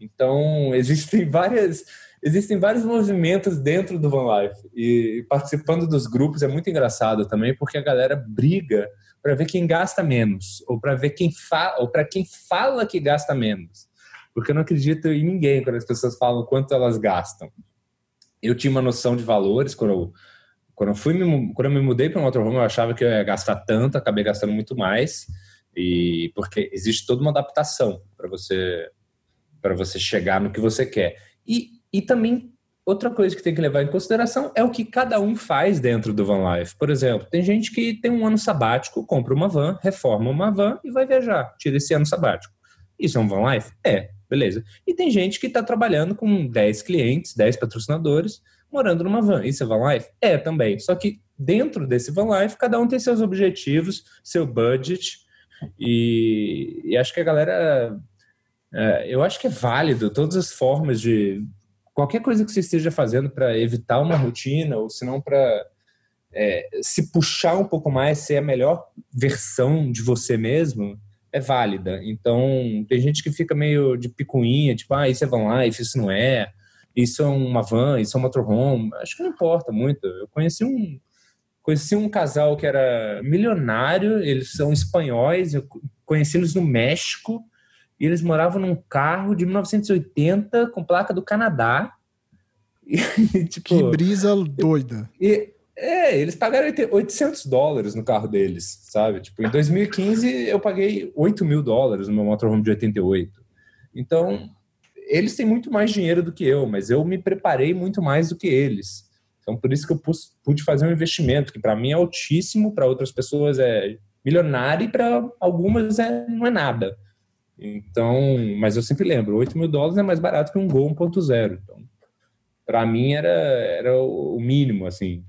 Então, 0.00 0.74
existem 0.74 1.28
várias 1.28 1.84
existem 2.20 2.58
vários 2.58 2.84
movimentos 2.84 3.60
dentro 3.60 3.96
do 3.96 4.10
van 4.10 4.42
life 4.42 4.68
e 4.74 5.24
participando 5.28 5.86
dos 5.86 6.08
grupos 6.08 6.42
é 6.42 6.48
muito 6.48 6.68
engraçado 6.68 7.28
também 7.28 7.54
porque 7.56 7.78
a 7.78 7.82
galera 7.82 8.16
briga 8.16 8.88
para 9.22 9.36
ver 9.36 9.46
quem 9.46 9.68
gasta 9.68 10.02
menos 10.02 10.64
ou 10.66 10.80
para 10.80 10.96
ver 10.96 11.10
quem 11.10 11.30
fala 11.32 11.80
ou 11.80 11.88
para 11.88 12.04
quem 12.04 12.24
fala 12.48 12.86
que 12.86 12.98
gasta 12.98 13.34
menos. 13.34 13.88
Porque 14.34 14.50
eu 14.50 14.54
não 14.54 14.62
acredito 14.62 15.08
em 15.08 15.24
ninguém 15.24 15.62
quando 15.62 15.76
as 15.76 15.84
pessoas 15.84 16.16
falam 16.16 16.44
quanto 16.44 16.74
elas 16.74 16.98
gastam. 16.98 17.50
Eu 18.42 18.54
tinha 18.56 18.70
uma 18.70 18.82
noção 18.82 19.16
de 19.16 19.22
valores 19.22 19.74
quando 19.74 19.90
eu 19.92 20.12
quando 20.74 20.90
eu, 20.90 20.94
fui, 20.94 21.12
quando 21.54 21.64
eu 21.64 21.70
me 21.72 21.80
mudei 21.80 22.08
para 22.08 22.20
um 22.20 22.24
motorhome, 22.24 22.54
eu 22.54 22.60
achava 22.60 22.94
que 22.94 23.02
eu 23.02 23.08
ia 23.08 23.24
gastar 23.24 23.56
tanto, 23.56 23.98
acabei 23.98 24.22
gastando 24.22 24.52
muito 24.52 24.76
mais, 24.76 25.26
e 25.74 26.30
porque 26.36 26.70
existe 26.72 27.04
toda 27.04 27.20
uma 27.20 27.32
adaptação 27.32 28.00
para 28.16 28.28
você 28.28 28.88
para 29.60 29.74
você 29.74 29.98
chegar 29.98 30.40
no 30.40 30.50
que 30.50 30.60
você 30.60 30.84
quer. 30.84 31.16
E, 31.46 31.70
e 31.92 32.02
também 32.02 32.52
outra 32.84 33.10
coisa 33.10 33.36
que 33.36 33.42
tem 33.42 33.54
que 33.54 33.60
levar 33.60 33.82
em 33.82 33.90
consideração 33.90 34.50
é 34.54 34.64
o 34.64 34.70
que 34.70 34.84
cada 34.84 35.20
um 35.20 35.36
faz 35.36 35.78
dentro 35.78 36.12
do 36.12 36.24
van 36.24 36.56
life. 36.56 36.74
Por 36.78 36.88
exemplo, 36.88 37.28
tem 37.30 37.42
gente 37.42 37.70
que 37.70 37.94
tem 37.94 38.10
um 38.10 38.26
ano 38.26 38.38
sabático, 38.38 39.04
compra 39.04 39.34
uma 39.34 39.48
van, 39.48 39.78
reforma 39.82 40.30
uma 40.30 40.50
van 40.50 40.78
e 40.82 40.90
vai 40.90 41.06
viajar, 41.06 41.54
tira 41.58 41.76
esse 41.76 41.92
ano 41.92 42.06
sabático. 42.06 42.54
Isso 42.98 43.18
é 43.18 43.20
um 43.20 43.28
van 43.28 43.52
life? 43.52 43.70
É, 43.84 44.10
beleza. 44.28 44.64
E 44.86 44.94
tem 44.94 45.10
gente 45.10 45.38
que 45.38 45.46
está 45.46 45.62
trabalhando 45.62 46.14
com 46.14 46.46
10 46.46 46.82
clientes, 46.82 47.34
10 47.34 47.56
patrocinadores, 47.56 48.42
morando 48.72 49.04
numa 49.04 49.20
van. 49.20 49.44
Isso 49.44 49.62
é 49.62 49.66
van 49.66 49.92
life? 49.92 50.08
É 50.20 50.36
também. 50.38 50.78
Só 50.78 50.94
que 50.94 51.20
dentro 51.38 51.86
desse 51.86 52.10
van 52.10 52.40
life, 52.40 52.56
cada 52.56 52.78
um 52.80 52.88
tem 52.88 52.98
seus 52.98 53.20
objetivos, 53.20 54.04
seu 54.24 54.46
budget. 54.46 55.18
E, 55.78 56.80
e 56.84 56.96
acho 56.96 57.12
que 57.12 57.20
a 57.20 57.24
galera. 57.24 57.98
É, 58.72 59.06
eu 59.08 59.22
acho 59.22 59.40
que 59.40 59.46
é 59.46 59.50
válido 59.50 60.10
todas 60.10 60.36
as 60.36 60.52
formas 60.52 61.00
de. 61.00 61.44
Qualquer 61.94 62.20
coisa 62.20 62.44
que 62.44 62.52
você 62.52 62.60
esteja 62.60 62.90
fazendo 62.90 63.28
para 63.28 63.58
evitar 63.58 64.00
uma 64.00 64.16
rotina, 64.16 64.76
ou 64.76 64.88
se 64.88 65.04
não 65.04 65.20
para 65.20 65.66
é, 66.32 66.68
se 66.80 67.10
puxar 67.10 67.56
um 67.56 67.64
pouco 67.64 67.90
mais, 67.90 68.18
ser 68.18 68.36
a 68.36 68.42
melhor 68.42 68.84
versão 69.12 69.90
de 69.90 70.00
você 70.02 70.36
mesmo, 70.36 70.96
é 71.32 71.40
válida. 71.40 72.00
Então, 72.04 72.86
tem 72.88 73.00
gente 73.00 73.22
que 73.22 73.32
fica 73.32 73.54
meio 73.54 73.96
de 73.96 74.08
picuinha, 74.08 74.76
tipo, 74.76 74.94
ah, 74.94 75.08
isso 75.08 75.24
é 75.24 75.26
van 75.26 75.60
life, 75.60 75.82
isso 75.82 75.98
não 75.98 76.10
é 76.10 76.52
isso 77.00 77.22
é 77.22 77.26
uma 77.26 77.62
van, 77.62 78.00
isso 78.00 78.16
é 78.16 78.20
um 78.20 78.22
motorhome. 78.22 78.90
Acho 78.96 79.16
que 79.16 79.22
não 79.22 79.30
importa 79.30 79.70
muito. 79.70 80.04
Eu 80.04 80.26
conheci 80.26 80.64
um, 80.64 80.98
conheci 81.62 81.94
um 81.94 82.08
casal 82.08 82.56
que 82.56 82.66
era 82.66 83.20
milionário, 83.22 84.18
eles 84.18 84.52
são 84.52 84.72
espanhóis, 84.72 85.54
eu 85.54 85.64
conheci 86.04 86.36
eles 86.36 86.54
no 86.54 86.62
México, 86.62 87.44
e 87.98 88.06
eles 88.06 88.22
moravam 88.22 88.60
num 88.60 88.76
carro 88.88 89.34
de 89.34 89.44
1980 89.44 90.70
com 90.70 90.84
placa 90.84 91.12
do 91.12 91.22
Canadá. 91.22 91.94
E, 92.90 93.44
tipo, 93.44 93.68
que 93.68 93.82
brisa 93.90 94.34
doida. 94.34 95.10
E, 95.20 95.52
é, 95.76 96.18
eles 96.18 96.34
pagaram 96.34 96.72
800 96.90 97.44
dólares 97.44 97.94
no 97.94 98.02
carro 98.02 98.26
deles, 98.26 98.80
sabe? 98.84 99.20
Tipo, 99.20 99.46
em 99.46 99.50
2015 99.50 100.48
eu 100.48 100.58
paguei 100.58 101.12
8 101.14 101.44
mil 101.44 101.62
dólares 101.62 102.08
no 102.08 102.14
meu 102.14 102.24
motorhome 102.24 102.62
de 102.62 102.70
88. 102.70 103.30
Então, 103.94 104.50
eles 105.06 105.36
têm 105.36 105.46
muito 105.46 105.70
mais 105.70 105.90
dinheiro 105.90 106.22
do 106.22 106.32
que 106.32 106.44
eu, 106.44 106.66
mas 106.66 106.90
eu 106.90 107.04
me 107.04 107.18
preparei 107.18 107.72
muito 107.72 108.02
mais 108.02 108.30
do 108.30 108.36
que 108.36 108.48
eles. 108.48 109.08
Então, 109.40 109.56
por 109.56 109.72
isso 109.72 109.86
que 109.86 109.92
eu 109.92 110.02
pude 110.44 110.64
fazer 110.64 110.86
um 110.86 110.92
investimento, 110.92 111.52
que 111.52 111.60
para 111.60 111.76
mim 111.76 111.90
é 111.90 111.94
altíssimo, 111.94 112.74
para 112.74 112.86
outras 112.86 113.12
pessoas 113.12 113.58
é 113.58 113.96
milionário 114.24 114.86
e 114.86 114.90
para 114.90 115.26
algumas 115.40 115.98
é, 115.98 116.26
não 116.28 116.46
é 116.46 116.50
nada. 116.50 116.96
Então, 117.58 118.38
mas 118.58 118.76
eu 118.76 118.82
sempre 118.82 119.08
lembro, 119.08 119.36
8 119.36 119.58
mil 119.58 119.68
dólares 119.68 119.98
é 119.98 120.02
mais 120.02 120.20
barato 120.20 120.52
que 120.52 120.58
um 120.58 120.68
Gol 120.68 120.94
1.0. 120.94 121.58
Então, 121.62 121.82
para 122.64 122.86
mim 122.86 123.14
era, 123.14 123.28
era 123.28 124.00
o 124.00 124.38
mínimo, 124.40 124.86
assim. 124.86 125.24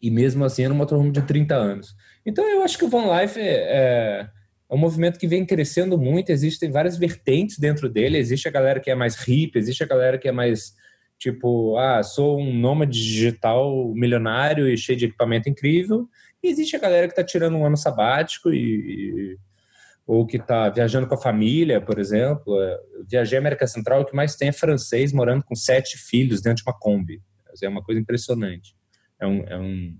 E 0.00 0.10
mesmo 0.10 0.44
assim 0.44 0.64
era 0.64 0.72
um 0.72 0.76
motorhome 0.76 1.12
de 1.12 1.22
30 1.22 1.54
anos. 1.54 1.94
Então, 2.24 2.44
eu 2.48 2.62
acho 2.62 2.78
que 2.78 2.84
o 2.84 2.88
Van 2.88 3.20
Life 3.20 3.38
é, 3.38 3.52
é 3.52 4.30
é 4.72 4.74
um 4.74 4.78
movimento 4.78 5.18
que 5.18 5.28
vem 5.28 5.44
crescendo 5.44 5.98
muito, 5.98 6.30
existem 6.30 6.70
várias 6.70 6.96
vertentes 6.96 7.58
dentro 7.58 7.90
dele, 7.90 8.16
existe 8.16 8.48
a 8.48 8.50
galera 8.50 8.80
que 8.80 8.90
é 8.90 8.94
mais 8.94 9.16
hippie, 9.16 9.58
existe 9.58 9.84
a 9.84 9.86
galera 9.86 10.16
que 10.16 10.26
é 10.26 10.32
mais 10.32 10.72
tipo, 11.18 11.76
ah, 11.76 12.02
sou 12.02 12.40
um 12.40 12.54
nômade 12.54 12.98
digital 12.98 13.92
milionário 13.94 14.66
e 14.66 14.78
cheio 14.78 14.98
de 14.98 15.04
equipamento 15.04 15.46
incrível, 15.46 16.08
e 16.42 16.48
existe 16.48 16.74
a 16.74 16.78
galera 16.78 17.06
que 17.06 17.12
está 17.12 17.22
tirando 17.22 17.54
um 17.54 17.66
ano 17.66 17.76
sabático 17.76 18.50
e, 18.50 18.56
e 18.56 19.38
ou 20.06 20.26
que 20.26 20.36
está 20.36 20.68
viajando 20.68 21.06
com 21.06 21.14
a 21.14 21.20
família, 21.20 21.80
por 21.80 21.98
exemplo. 21.98 22.60
É, 22.60 22.78
viajei 23.08 23.38
à 23.38 23.40
América 23.40 23.66
Central, 23.66 24.02
o 24.02 24.04
que 24.04 24.14
mais 24.14 24.36
tem 24.36 24.48
é 24.48 24.52
francês 24.52 25.12
morando 25.12 25.44
com 25.44 25.54
sete 25.54 25.96
filhos 25.96 26.40
dentro 26.40 26.64
de 26.64 26.70
uma 26.70 26.78
Kombi. 26.78 27.22
É 27.62 27.68
uma 27.68 27.82
coisa 27.82 28.00
impressionante. 28.00 28.74
É 29.20 29.26
um, 29.26 29.44
é 29.44 29.58
um 29.58 29.96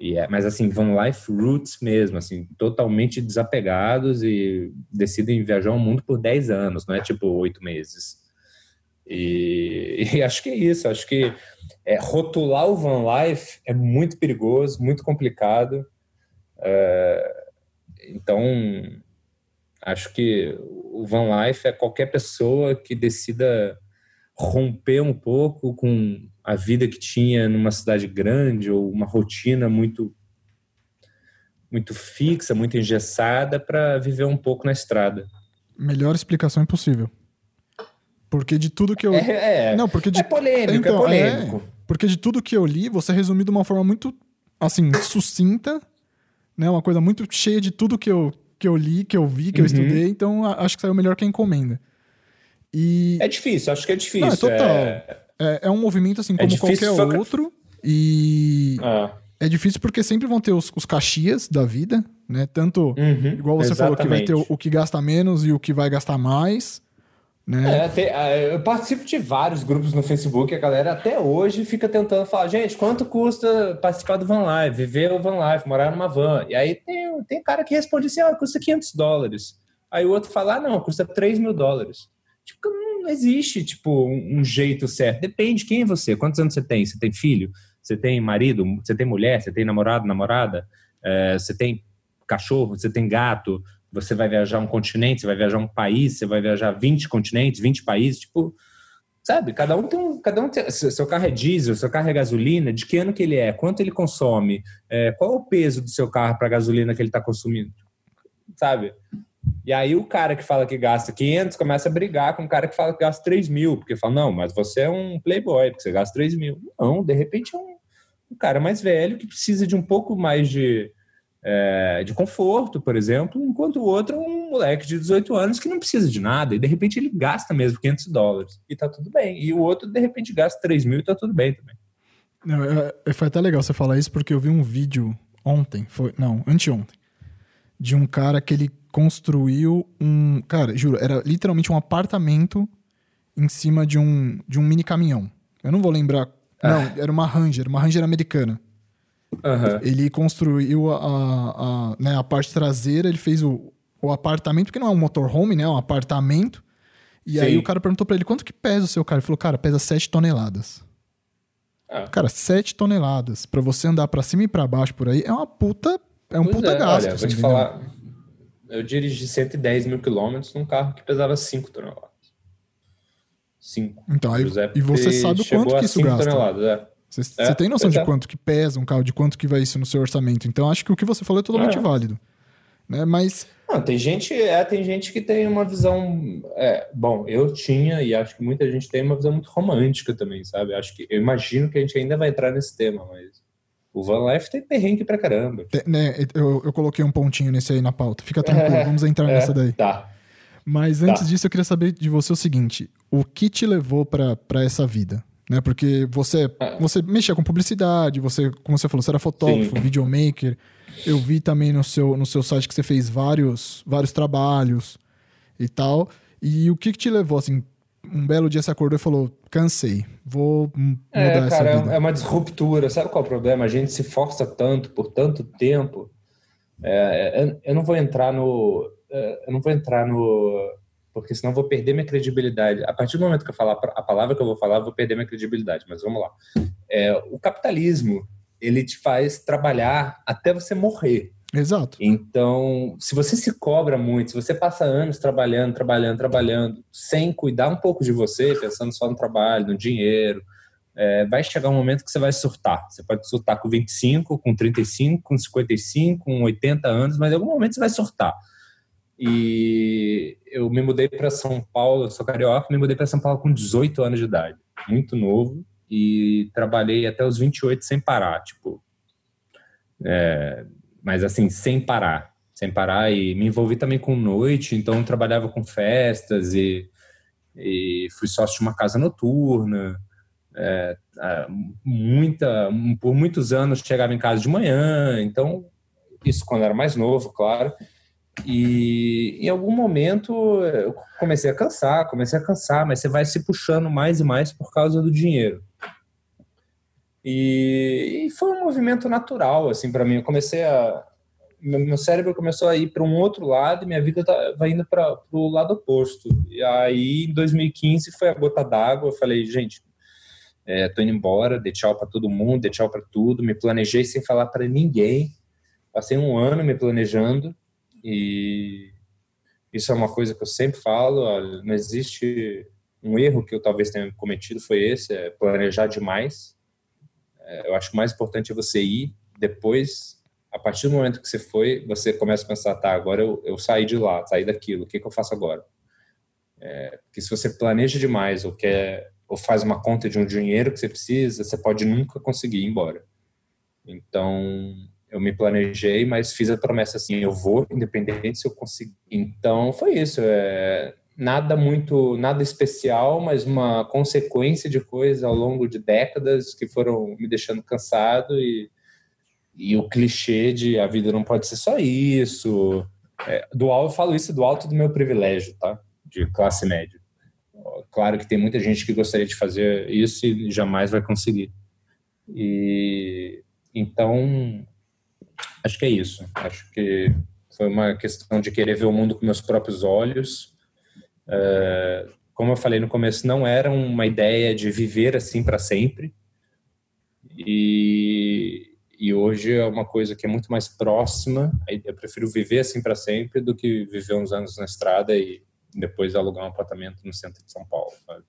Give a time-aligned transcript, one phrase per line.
[0.00, 6.04] é, mas assim, van life roots mesmo, assim, totalmente desapegados e decidem viajar o mundo
[6.04, 8.16] por 10 anos, não é tipo oito meses.
[9.04, 11.34] E, e, acho que é isso, acho que
[11.84, 15.84] é, rotular o van life é muito perigoso, muito complicado.
[16.60, 17.46] É,
[18.10, 18.40] então,
[19.82, 23.78] acho que o van life é qualquer pessoa que decida
[24.36, 30.14] romper um pouco com a vida que tinha numa cidade grande ou uma rotina muito
[31.70, 35.26] muito fixa, muito engessada para viver um pouco na estrada.
[35.76, 37.10] Melhor explicação impossível.
[38.30, 40.98] Porque de tudo que eu é, é não, porque de é polêmico, é então, é
[40.98, 41.56] polêmico.
[41.56, 44.14] É, porque de tudo que eu li, você resumiu de uma forma muito
[44.58, 45.80] assim sucinta,
[46.56, 46.68] né?
[46.70, 49.60] Uma coisa muito cheia de tudo que eu que eu li, que eu vi, que
[49.60, 49.66] uhum.
[49.66, 50.08] eu estudei.
[50.08, 51.80] Então acho que saiu melhor que a encomenda.
[52.72, 53.18] E...
[53.20, 54.26] É difícil, acho que é difícil.
[54.26, 54.68] Não, é total.
[54.68, 55.28] É...
[55.40, 57.52] É, é um movimento assim é como qualquer outro.
[57.82, 59.12] E ah.
[59.38, 62.46] é difícil porque sempre vão ter os, os caxias da vida, né?
[62.46, 63.78] Tanto, uhum, igual você exatamente.
[63.78, 66.82] falou, que vai ter o, o, que gasta menos e o que vai gastar mais.
[67.48, 67.86] Né?
[67.86, 71.88] É, tem, é, eu participo de vários grupos no Facebook, a galera até hoje fica
[71.88, 76.06] tentando falar, gente, quanto custa participar do Van Life, viver o Van Life, morar numa
[76.06, 76.44] van?
[76.46, 79.58] E aí tem, tem cara que responde assim, ah, custa 500 dólares.
[79.90, 82.10] Aí o outro fala, ah, não, custa 3 mil dólares.
[82.44, 85.22] Tipo, não existe, tipo, um, jeito certo.
[85.22, 86.84] Depende quem é você, quantos anos você tem.
[86.84, 87.50] Você tem filho?
[87.82, 88.62] Você tem marido?
[88.84, 89.40] Você tem mulher?
[89.40, 90.68] Você tem namorado, namorada?
[91.02, 91.82] É, você tem
[92.26, 92.76] cachorro?
[92.76, 93.62] Você tem gato?
[93.92, 95.22] Você vai viajar um continente?
[95.22, 96.18] Você vai viajar um país?
[96.18, 98.20] Você vai viajar 20 continentes, 20 países?
[98.20, 98.54] Tipo,
[99.22, 99.52] sabe?
[99.52, 100.20] Cada um tem um.
[100.20, 103.22] Cada um tem, seu carro é diesel, seu carro é gasolina, de que ano que
[103.22, 103.52] ele é?
[103.52, 104.62] Quanto ele consome?
[104.88, 107.70] É, qual o peso do seu carro para a gasolina que ele está consumindo?
[108.56, 108.92] Sabe?
[109.64, 112.66] E aí o cara que fala que gasta 500 começa a brigar com o cara
[112.66, 115.82] que fala que gasta 3 mil, porque fala, não, mas você é um playboy, porque
[115.82, 116.58] você gasta 3 mil.
[116.78, 117.76] Não, de repente é um,
[118.32, 120.90] um cara mais velho que precisa de um pouco mais de,
[121.42, 125.68] é, de conforto, por exemplo, enquanto o outro é um moleque de 18 anos que
[125.68, 129.10] não precisa de nada, e de repente ele gasta mesmo 500 dólares, e tá tudo
[129.10, 129.42] bem.
[129.42, 131.76] E o outro, de repente, gasta 3 mil e tá tudo bem também.
[132.44, 135.86] Não, é, é, foi até legal você falar isso, porque eu vi um vídeo ontem,
[135.88, 136.98] foi não, anteontem,
[137.78, 140.42] de um cara que ele construiu um.
[140.46, 142.68] Cara, juro, era literalmente um apartamento
[143.36, 145.30] em cima de um, de um mini caminhão.
[145.62, 146.28] Eu não vou lembrar.
[146.60, 146.68] Ah.
[146.68, 148.60] Não, era uma Ranger, uma Ranger americana.
[149.32, 149.78] Uhum.
[149.82, 154.88] Ele construiu a, a, né, a parte traseira, ele fez o, o apartamento, porque não
[154.88, 155.64] é um motorhome, né?
[155.64, 156.62] É um apartamento.
[157.26, 157.40] E Sim.
[157.40, 159.18] aí o cara perguntou para ele quanto que pesa o seu carro.
[159.18, 160.82] Ele falou, cara, pesa 7 toneladas.
[161.90, 162.08] Ah.
[162.08, 163.44] Cara, 7 toneladas.
[163.44, 166.00] para você andar para cima e para baixo por aí é uma puta.
[166.30, 167.06] É um pois puta é, gasto.
[167.06, 167.80] Olha, vou te falar
[168.68, 172.08] eu dirigi 110 mil quilômetros num carro que pesava 5 toneladas.
[173.58, 174.04] 5.
[174.08, 176.30] Então, aí, e você sabe o quanto que isso gasta.
[176.30, 176.88] Toneladas, é.
[177.10, 178.04] Você, é, tem noção de é.
[178.04, 180.46] quanto que pesa um carro, de quanto que vai isso no seu orçamento.
[180.46, 181.80] Então, acho que o que você falou é totalmente é.
[181.80, 182.18] válido.
[182.88, 183.04] Né?
[183.04, 183.46] Mas...
[183.68, 186.42] Não, tem gente, é, tem gente que tem uma visão...
[186.56, 190.44] É, bom, eu tinha e acho que muita gente tem uma visão muito romântica também,
[190.44, 190.74] sabe?
[190.74, 193.46] Acho que, eu imagino que a gente ainda vai entrar nesse tema, mas...
[193.92, 195.66] O Van Life tem perrengue pra caramba.
[195.86, 198.22] né, eu, eu coloquei um pontinho nesse aí na pauta.
[198.22, 199.72] Fica tranquilo, vamos entrar nessa daí.
[199.72, 200.08] Tá.
[200.64, 201.28] Mas antes tá.
[201.28, 205.24] disso, eu queria saber de você o seguinte: o que te levou para essa vida?
[205.48, 205.60] Né?
[205.60, 206.78] Porque você, é.
[206.78, 209.80] você mexia com publicidade, você, como você falou, você era fotógrafo, Sim.
[209.80, 210.56] videomaker.
[211.06, 214.98] Eu vi também no seu, no seu site que você fez vários, vários trabalhos
[215.58, 216.08] e tal.
[216.42, 217.62] E o que, que te levou, assim,
[218.12, 221.94] um belo dia você acordou e falou: cansei, vou mudar é, cara, essa vida.
[221.94, 222.90] É uma disruptura.
[222.90, 223.64] Sabe qual é o problema?
[223.64, 226.10] A gente se força tanto por tanto tempo.
[226.82, 228.90] É, eu não vou entrar no.
[229.10, 230.72] É, eu não vou entrar no.
[231.20, 232.82] Porque senão eu vou perder minha credibilidade.
[232.84, 234.92] A partir do momento que eu falar a palavra que eu vou falar, eu vou
[234.92, 235.84] perder minha credibilidade.
[235.88, 236.30] Mas vamos lá.
[236.90, 238.26] É, o capitalismo,
[238.60, 241.32] ele te faz trabalhar até você morrer.
[241.54, 241.96] Exato.
[242.00, 247.68] Então, se você se cobra muito, se você passa anos trabalhando, trabalhando, trabalhando, sem cuidar
[247.68, 250.42] um pouco de você, pensando só no trabalho, no dinheiro,
[250.94, 252.86] é, vai chegar um momento que você vai surtar.
[252.90, 257.46] Você pode surtar com 25, com 35, com 55, com 80 anos, mas em algum
[257.46, 258.34] momento você vai surtar.
[259.18, 263.40] E eu me mudei para São Paulo, eu sou carioca, me mudei para São Paulo
[263.40, 268.82] com 18 anos de idade, muito novo, e trabalhei até os 28 sem parar, tipo,
[270.04, 270.64] é,
[271.02, 273.10] mas assim, sem parar, sem parar.
[273.10, 276.88] E me envolvi também com noite, então trabalhava com festas e,
[277.56, 279.98] e fui sócio de uma casa noturna.
[280.56, 280.96] É,
[281.84, 282.68] muita,
[283.00, 285.66] por muitos anos chegava em casa de manhã, então
[286.24, 287.72] isso quando era mais novo, claro.
[288.46, 293.44] E em algum momento eu comecei a cansar, comecei a cansar, mas você vai se
[293.44, 295.62] puxando mais e mais por causa do dinheiro.
[297.24, 300.16] E, e foi um movimento natural, assim, para mim.
[300.16, 301.04] Eu comecei a.
[301.60, 305.18] Meu cérebro começou a ir para um outro lado e minha vida tá, indo para
[305.32, 306.28] o lado oposto.
[306.48, 309.08] E aí, em 2015, foi a gota d'água.
[309.08, 309.82] Eu falei, gente,
[310.64, 314.04] é, tô indo embora, dei tchau para todo mundo, dei tchau para tudo, me planejei
[314.04, 315.32] sem falar para ninguém.
[315.92, 317.54] Passei um ano me planejando
[318.02, 318.92] e
[319.72, 322.66] isso é uma coisa que eu sempre falo, não existe
[323.02, 326.56] um erro que eu talvez tenha cometido foi esse, é planejar demais.
[327.40, 331.38] É, eu acho mais importante é você ir, depois, a partir do momento que você
[331.38, 334.86] foi, você começa a pensar, tá, agora eu, eu saí de lá, saí daquilo, o
[334.86, 335.64] que, que eu faço agora?
[336.60, 340.72] É, porque se você planeja demais ou quer ou faz uma conta de um dinheiro
[340.72, 343.04] que você precisa, você pode nunca conseguir ir embora.
[343.86, 344.74] Então,
[345.10, 348.94] eu me planejei, mas fiz a promessa assim, eu vou, independente se eu conseguir.
[349.10, 350.20] Então, foi isso.
[350.22, 356.68] É, nada muito, nada especial, mas uma consequência de coisas ao longo de décadas que
[356.68, 358.70] foram me deixando cansado e,
[359.56, 362.86] e o clichê de a vida não pode ser só isso.
[363.26, 365.80] É, do alto, eu falo isso do alto do meu privilégio, tá?
[366.04, 366.98] De classe média.
[367.90, 371.50] Claro que tem muita gente que gostaria de fazer isso e jamais vai conseguir.
[372.28, 373.42] E
[373.74, 374.66] então
[375.64, 376.28] acho que é isso.
[376.34, 377.12] Acho que
[377.56, 380.56] foi uma questão de querer ver o mundo com meus próprios olhos
[381.28, 386.14] é, como eu falei no começo, não era uma ideia de viver assim para sempre.
[387.36, 391.52] E, e hoje é uma coisa que é muito mais próxima.
[391.84, 395.42] Eu prefiro viver assim para sempre do que viver uns anos na estrada e
[395.74, 397.92] depois alugar um apartamento no centro de São Paulo.
[398.06, 398.24] Sabe?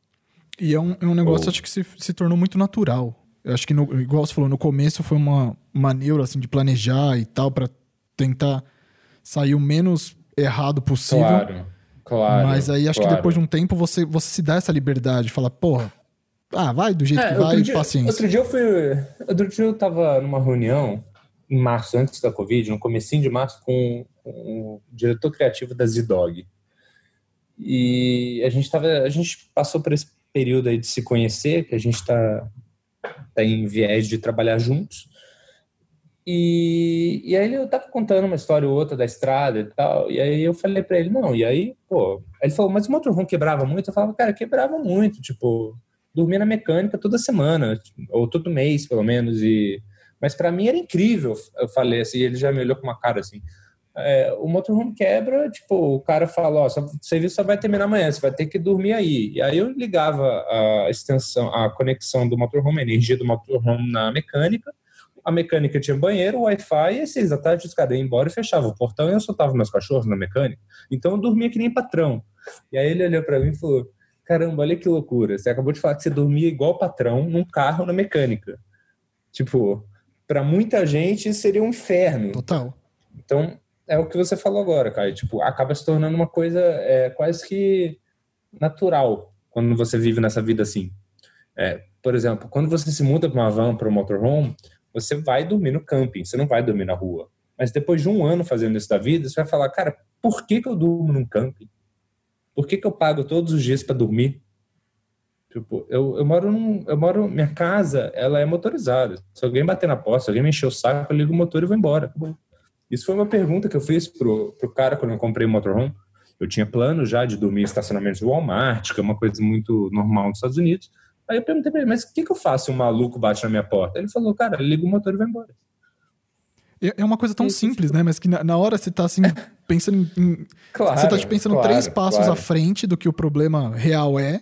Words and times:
E 0.60 0.74
é 0.74 0.80
um, 0.80 0.98
é 1.00 1.06
um 1.06 1.15
negócio, 1.15 1.46
Ou... 1.46 1.52
acho 1.52 1.63
que 1.63 1.70
se, 1.70 1.86
se 1.98 2.13
tornou 2.13 2.38
muito 2.38 2.58
natural. 2.58 3.15
Eu 3.49 3.55
acho 3.55 3.65
que, 3.65 3.73
no, 3.73 3.99
igual 3.99 4.25
você 4.25 4.33
falou, 4.33 4.49
no 4.49 4.57
começo 4.57 5.01
foi 5.01 5.17
uma, 5.17 5.57
neura 5.95 6.23
assim, 6.23 6.39
de 6.39 6.47
planejar 6.47 7.17
e 7.17 7.25
tal, 7.25 7.49
para 7.49 7.67
tentar 8.15 8.63
sair 9.23 9.55
o 9.55 9.59
menos 9.59 10.15
errado 10.38 10.81
possível. 10.81 11.25
Claro. 11.25 11.65
Claro. 12.05 12.47
Mas 12.47 12.69
aí 12.69 12.88
acho 12.88 12.99
claro. 12.99 13.15
que 13.15 13.15
depois 13.17 13.35
de 13.35 13.41
um 13.41 13.47
tempo 13.47 13.75
você, 13.75 14.05
você 14.05 14.27
se 14.27 14.41
dá 14.41 14.55
essa 14.55 14.71
liberdade, 14.71 15.29
fala, 15.29 15.49
porra, 15.49 15.91
ah, 16.53 16.71
vai 16.71 16.93
do 16.93 17.05
jeito 17.05 17.23
é, 17.23 17.33
que 17.33 17.39
vai, 17.39 17.62
dia, 17.62 17.73
paciência. 17.73 18.09
Outro 18.09 18.27
dia 18.27 18.39
eu 18.39 18.45
fui. 18.45 18.62
Outro 19.27 19.47
dia 19.47 19.65
eu 19.65 19.73
tava 19.73 20.21
numa 20.21 20.39
reunião 20.39 21.03
em 21.49 21.59
março, 21.59 21.97
antes 21.97 22.21
da 22.21 22.31
Covid, 22.31 22.69
no 22.69 22.79
comecinho 22.79 23.21
de 23.21 23.29
março, 23.29 23.62
com, 23.63 24.05
com 24.23 24.31
o 24.31 24.81
diretor 24.91 25.31
criativo 25.31 25.73
da 25.73 25.85
Z-Dog. 25.85 26.45
E 27.57 28.43
a 28.45 28.49
gente 28.49 28.69
tava. 28.69 28.88
A 28.88 29.09
gente 29.09 29.49
passou 29.55 29.81
por 29.81 29.93
esse 29.93 30.07
período 30.31 30.69
aí 30.69 30.77
de 30.77 30.88
se 30.88 31.01
conhecer, 31.01 31.65
que 31.65 31.75
a 31.75 31.79
gente 31.79 32.03
tá, 32.05 32.47
tá 33.34 33.43
em 33.43 33.65
viés 33.65 34.08
de 34.08 34.17
trabalhar 34.17 34.58
juntos. 34.60 35.10
E, 36.32 37.22
e 37.26 37.36
aí 37.36 37.52
eu 37.54 37.67
tava 37.67 37.88
contando 37.88 38.26
uma 38.26 38.36
história 38.36 38.67
ou 38.67 38.76
outra 38.76 38.95
da 38.95 39.04
estrada 39.04 39.60
e 39.60 39.63
tal, 39.63 40.12
e 40.12 40.22
aí 40.22 40.41
eu 40.41 40.54
falei 40.54 40.84
para 40.84 41.00
ele, 41.00 41.10
não, 41.10 41.36
e 41.36 41.43
aí, 41.43 41.76
pô, 41.88 42.22
ele 42.39 42.52
falou, 42.52 42.72
mas 42.72 42.88
o 42.88 42.91
motorhome 42.91 43.26
quebrava 43.26 43.65
muito? 43.65 43.89
Eu 43.89 43.93
falava, 43.93 44.13
cara, 44.13 44.32
quebrava 44.32 44.78
muito, 44.78 45.19
tipo, 45.22 45.76
dormia 46.13 46.38
na 46.38 46.45
mecânica 46.45 47.00
toda 47.00 47.17
semana, 47.17 47.80
ou 48.10 48.30
todo 48.30 48.50
mês, 48.50 48.88
pelo 48.88 49.04
menos, 49.04 49.41
e... 49.41 49.82
Mas 50.22 50.36
para 50.36 50.52
mim 50.52 50.67
era 50.67 50.78
incrível, 50.78 51.34
eu 51.58 51.67
falei 51.69 52.02
assim, 52.02 52.19
ele 52.19 52.36
já 52.36 52.52
me 52.52 52.60
olhou 52.60 52.76
com 52.76 52.84
uma 52.84 53.00
cara 53.00 53.22
assim, 53.22 53.41
é, 54.01 54.33
o 54.33 54.47
motorhome 54.47 54.93
quebra, 54.93 55.49
tipo, 55.49 55.95
o 55.95 55.99
cara 56.01 56.27
fala, 56.27 56.62
ó, 56.62 56.65
o 56.67 56.69
serviço 57.01 57.35
só 57.35 57.43
vai 57.43 57.57
terminar 57.57 57.85
amanhã, 57.85 58.12
você 58.12 58.19
vai 58.19 58.31
ter 58.31 58.45
que 58.45 58.59
dormir 58.59 58.93
aí. 58.93 59.31
E 59.33 59.41
aí 59.41 59.57
eu 59.57 59.69
ligava 59.71 60.23
a 60.49 60.88
extensão, 60.89 61.53
a 61.53 61.69
conexão 61.69 62.27
do 62.27 62.38
motorhome, 62.38 62.79
a 62.79 62.83
energia 62.83 63.17
do 63.17 63.25
motorhome 63.25 63.91
na 63.91 64.12
mecânica, 64.12 64.73
a 65.23 65.31
mecânica 65.31 65.79
tinha 65.79 65.95
banheiro, 65.95 66.41
Wi-Fi, 66.41 66.95
e 66.95 67.01
às 67.01 67.12
seis 67.12 67.29
da 67.29 67.38
tarde 67.38 67.65
os 67.65 67.73
caras 67.73 67.97
iam 67.97 68.05
embora 68.05 68.29
e 68.29 68.31
fechava 68.31 68.67
o 68.67 68.75
portão 68.75 69.09
e 69.09 69.13
eu 69.13 69.19
soltava 69.19 69.53
meus 69.53 69.69
cachorros 69.69 70.05
na 70.05 70.15
mecânica. 70.15 70.62
Então 70.89 71.12
eu 71.12 71.17
dormia 71.17 71.49
que 71.49 71.59
nem 71.59 71.71
patrão. 71.71 72.23
E 72.71 72.77
aí 72.77 72.89
ele 72.89 73.05
olhou 73.05 73.23
para 73.23 73.39
mim 73.39 73.49
e 73.49 73.55
falou: 73.55 73.88
Caramba, 74.25 74.62
olha 74.62 74.75
que 74.75 74.88
loucura. 74.88 75.38
Você 75.38 75.49
acabou 75.49 75.71
de 75.71 75.79
falar 75.79 75.95
que 75.95 76.03
você 76.03 76.09
dormia 76.09 76.47
igual 76.47 76.77
patrão 76.77 77.27
num 77.27 77.43
carro 77.43 77.85
na 77.85 77.93
mecânica. 77.93 78.59
Tipo, 79.31 79.85
para 80.27 80.43
muita 80.43 80.85
gente 80.85 81.29
isso 81.29 81.41
seria 81.41 81.62
um 81.63 81.69
inferno. 81.69 82.31
Total. 82.31 82.73
Então, 83.17 83.59
é 83.89 83.97
o 83.97 84.08
que 84.08 84.15
você 84.15 84.38
falou 84.38 84.62
agora, 84.62 84.91
cara. 84.91 85.12
Tipo, 85.12 85.41
acaba 85.41 85.73
se 85.73 85.84
tornando 85.84 86.15
uma 86.15 86.28
coisa 86.28 86.62
é, 86.62 87.10
quase 87.10 87.45
que 87.45 87.99
natural 88.60 89.34
quando 89.49 89.75
você 89.75 89.97
vive 89.97 90.21
nessa 90.21 90.41
vida 90.41 90.62
assim. 90.62 90.91
É, 91.58 91.84
por 92.02 92.15
exemplo, 92.15 92.47
quando 92.47 92.69
você 92.69 92.91
se 92.91 93.04
muda 93.04 93.30
para 93.30 93.41
uma 93.41 93.49
van, 93.49 93.75
para 93.75 93.89
um 93.89 93.91
motorhome, 93.91 94.56
você 94.93 95.15
vai 95.15 95.45
dormir 95.45 95.71
no 95.71 95.84
camping, 95.84 96.23
você 96.23 96.38
não 96.38 96.47
vai 96.47 96.63
dormir 96.63 96.86
na 96.86 96.93
rua. 96.93 97.30
Mas 97.58 97.71
depois 97.71 98.02
de 98.02 98.08
um 98.08 98.25
ano 98.25 98.45
fazendo 98.45 98.78
isso 98.78 98.88
da 98.88 98.97
vida, 98.97 99.28
você 99.28 99.36
vai 99.36 99.45
falar, 99.45 99.69
cara, 99.69 99.97
por 100.21 100.45
que, 100.45 100.62
que 100.62 100.69
eu 100.69 100.75
durmo 100.75 101.12
num 101.12 101.25
camping? 101.25 101.67
Por 102.56 102.67
que, 102.67 102.78
que 102.78 102.88
eu 102.88 102.91
pago 102.91 103.23
todos 103.23 103.54
os 103.54 103.63
dias 103.63 103.84
para 103.84 103.95
dormir? 103.95 104.41
Tipo, 105.52 105.86
eu, 105.89 106.15
eu 106.17 106.25
moro 106.25 106.52
num, 106.52 106.86
eu 106.88 106.95
moro, 106.95 107.28
minha 107.28 107.54
casa, 107.54 108.12
ela 108.13 108.39
é 108.39 108.45
motorizada. 108.45 109.15
Se 109.34 109.43
alguém 109.43 109.65
bater 109.65 109.88
na 109.88 109.95
porta, 109.95 110.25
se 110.25 110.30
alguém 110.30 110.43
me 110.43 110.49
encher 110.49 110.67
o 110.67 110.71
saco, 110.71 111.12
eu 111.12 111.17
ligo 111.17 111.34
o 111.34 111.36
motor 111.36 111.63
e 111.63 111.65
vou 111.65 111.75
embora. 111.75 112.13
Isso 112.89 113.06
foi 113.06 113.15
uma 113.15 113.25
pergunta 113.25 113.69
que 113.69 113.78
eu 113.78 113.82
fiz 113.82 114.08
pro, 114.08 114.54
pro 114.54 114.73
cara 114.73 114.95
quando 114.95 115.12
eu 115.12 115.17
comprei 115.17 115.45
o 115.45 115.49
motorhome. 115.49 115.93
Eu 116.39 116.47
tinha 116.47 116.65
plano 116.65 117.06
já 117.06 117.25
de 117.25 117.36
dormir 117.38 117.62
em 117.62 117.65
estacionamentos 117.65 118.19
de 118.19 118.25
Walmart, 118.25 118.93
que 118.93 118.99
é 118.99 119.04
uma 119.04 119.15
coisa 119.15 119.41
muito 119.41 119.89
normal 119.91 120.30
nos 120.30 120.38
Estados 120.38 120.58
Unidos. 120.58 120.89
Aí 121.30 121.38
eu 121.38 121.43
perguntei 121.43 121.71
pra 121.71 121.82
ele, 121.82 121.89
mas 121.89 122.04
o 122.04 122.13
que, 122.13 122.23
que 122.23 122.32
eu 122.32 122.36
faço 122.36 122.65
se 122.65 122.71
um 122.71 122.75
maluco 122.75 123.19
bate 123.19 123.43
na 123.43 123.49
minha 123.49 123.63
porta? 123.63 123.99
Ele 123.99 124.10
falou, 124.10 124.34
cara, 124.34 124.58
liga 124.62 124.84
o 124.84 124.89
motor 124.89 125.13
e 125.13 125.17
vai 125.17 125.28
embora. 125.28 125.49
É, 126.82 126.93
é 126.97 127.06
uma 127.06 127.17
coisa 127.17 127.36
tão 127.36 127.47
é 127.47 127.49
simples, 127.49 127.91
né? 127.91 128.02
Mas 128.02 128.17
que 128.17 128.28
na, 128.28 128.43
na 128.43 128.58
hora 128.58 128.78
você 128.78 128.89
tá 128.89 129.06
assim, 129.06 129.21
pensando 129.67 130.10
em. 130.17 130.47
Claro, 130.73 130.99
você 130.99 131.08
tá 131.08 131.17
te 131.17 131.28
pensando 131.28 131.54
claro, 131.54 131.67
três 131.67 131.88
passos 131.88 132.19
claro. 132.19 132.34
à 132.34 132.36
frente 132.36 132.88
do 132.88 132.97
que 132.97 133.08
o 133.08 133.13
problema 133.13 133.75
real 133.75 134.17
é, 134.19 134.41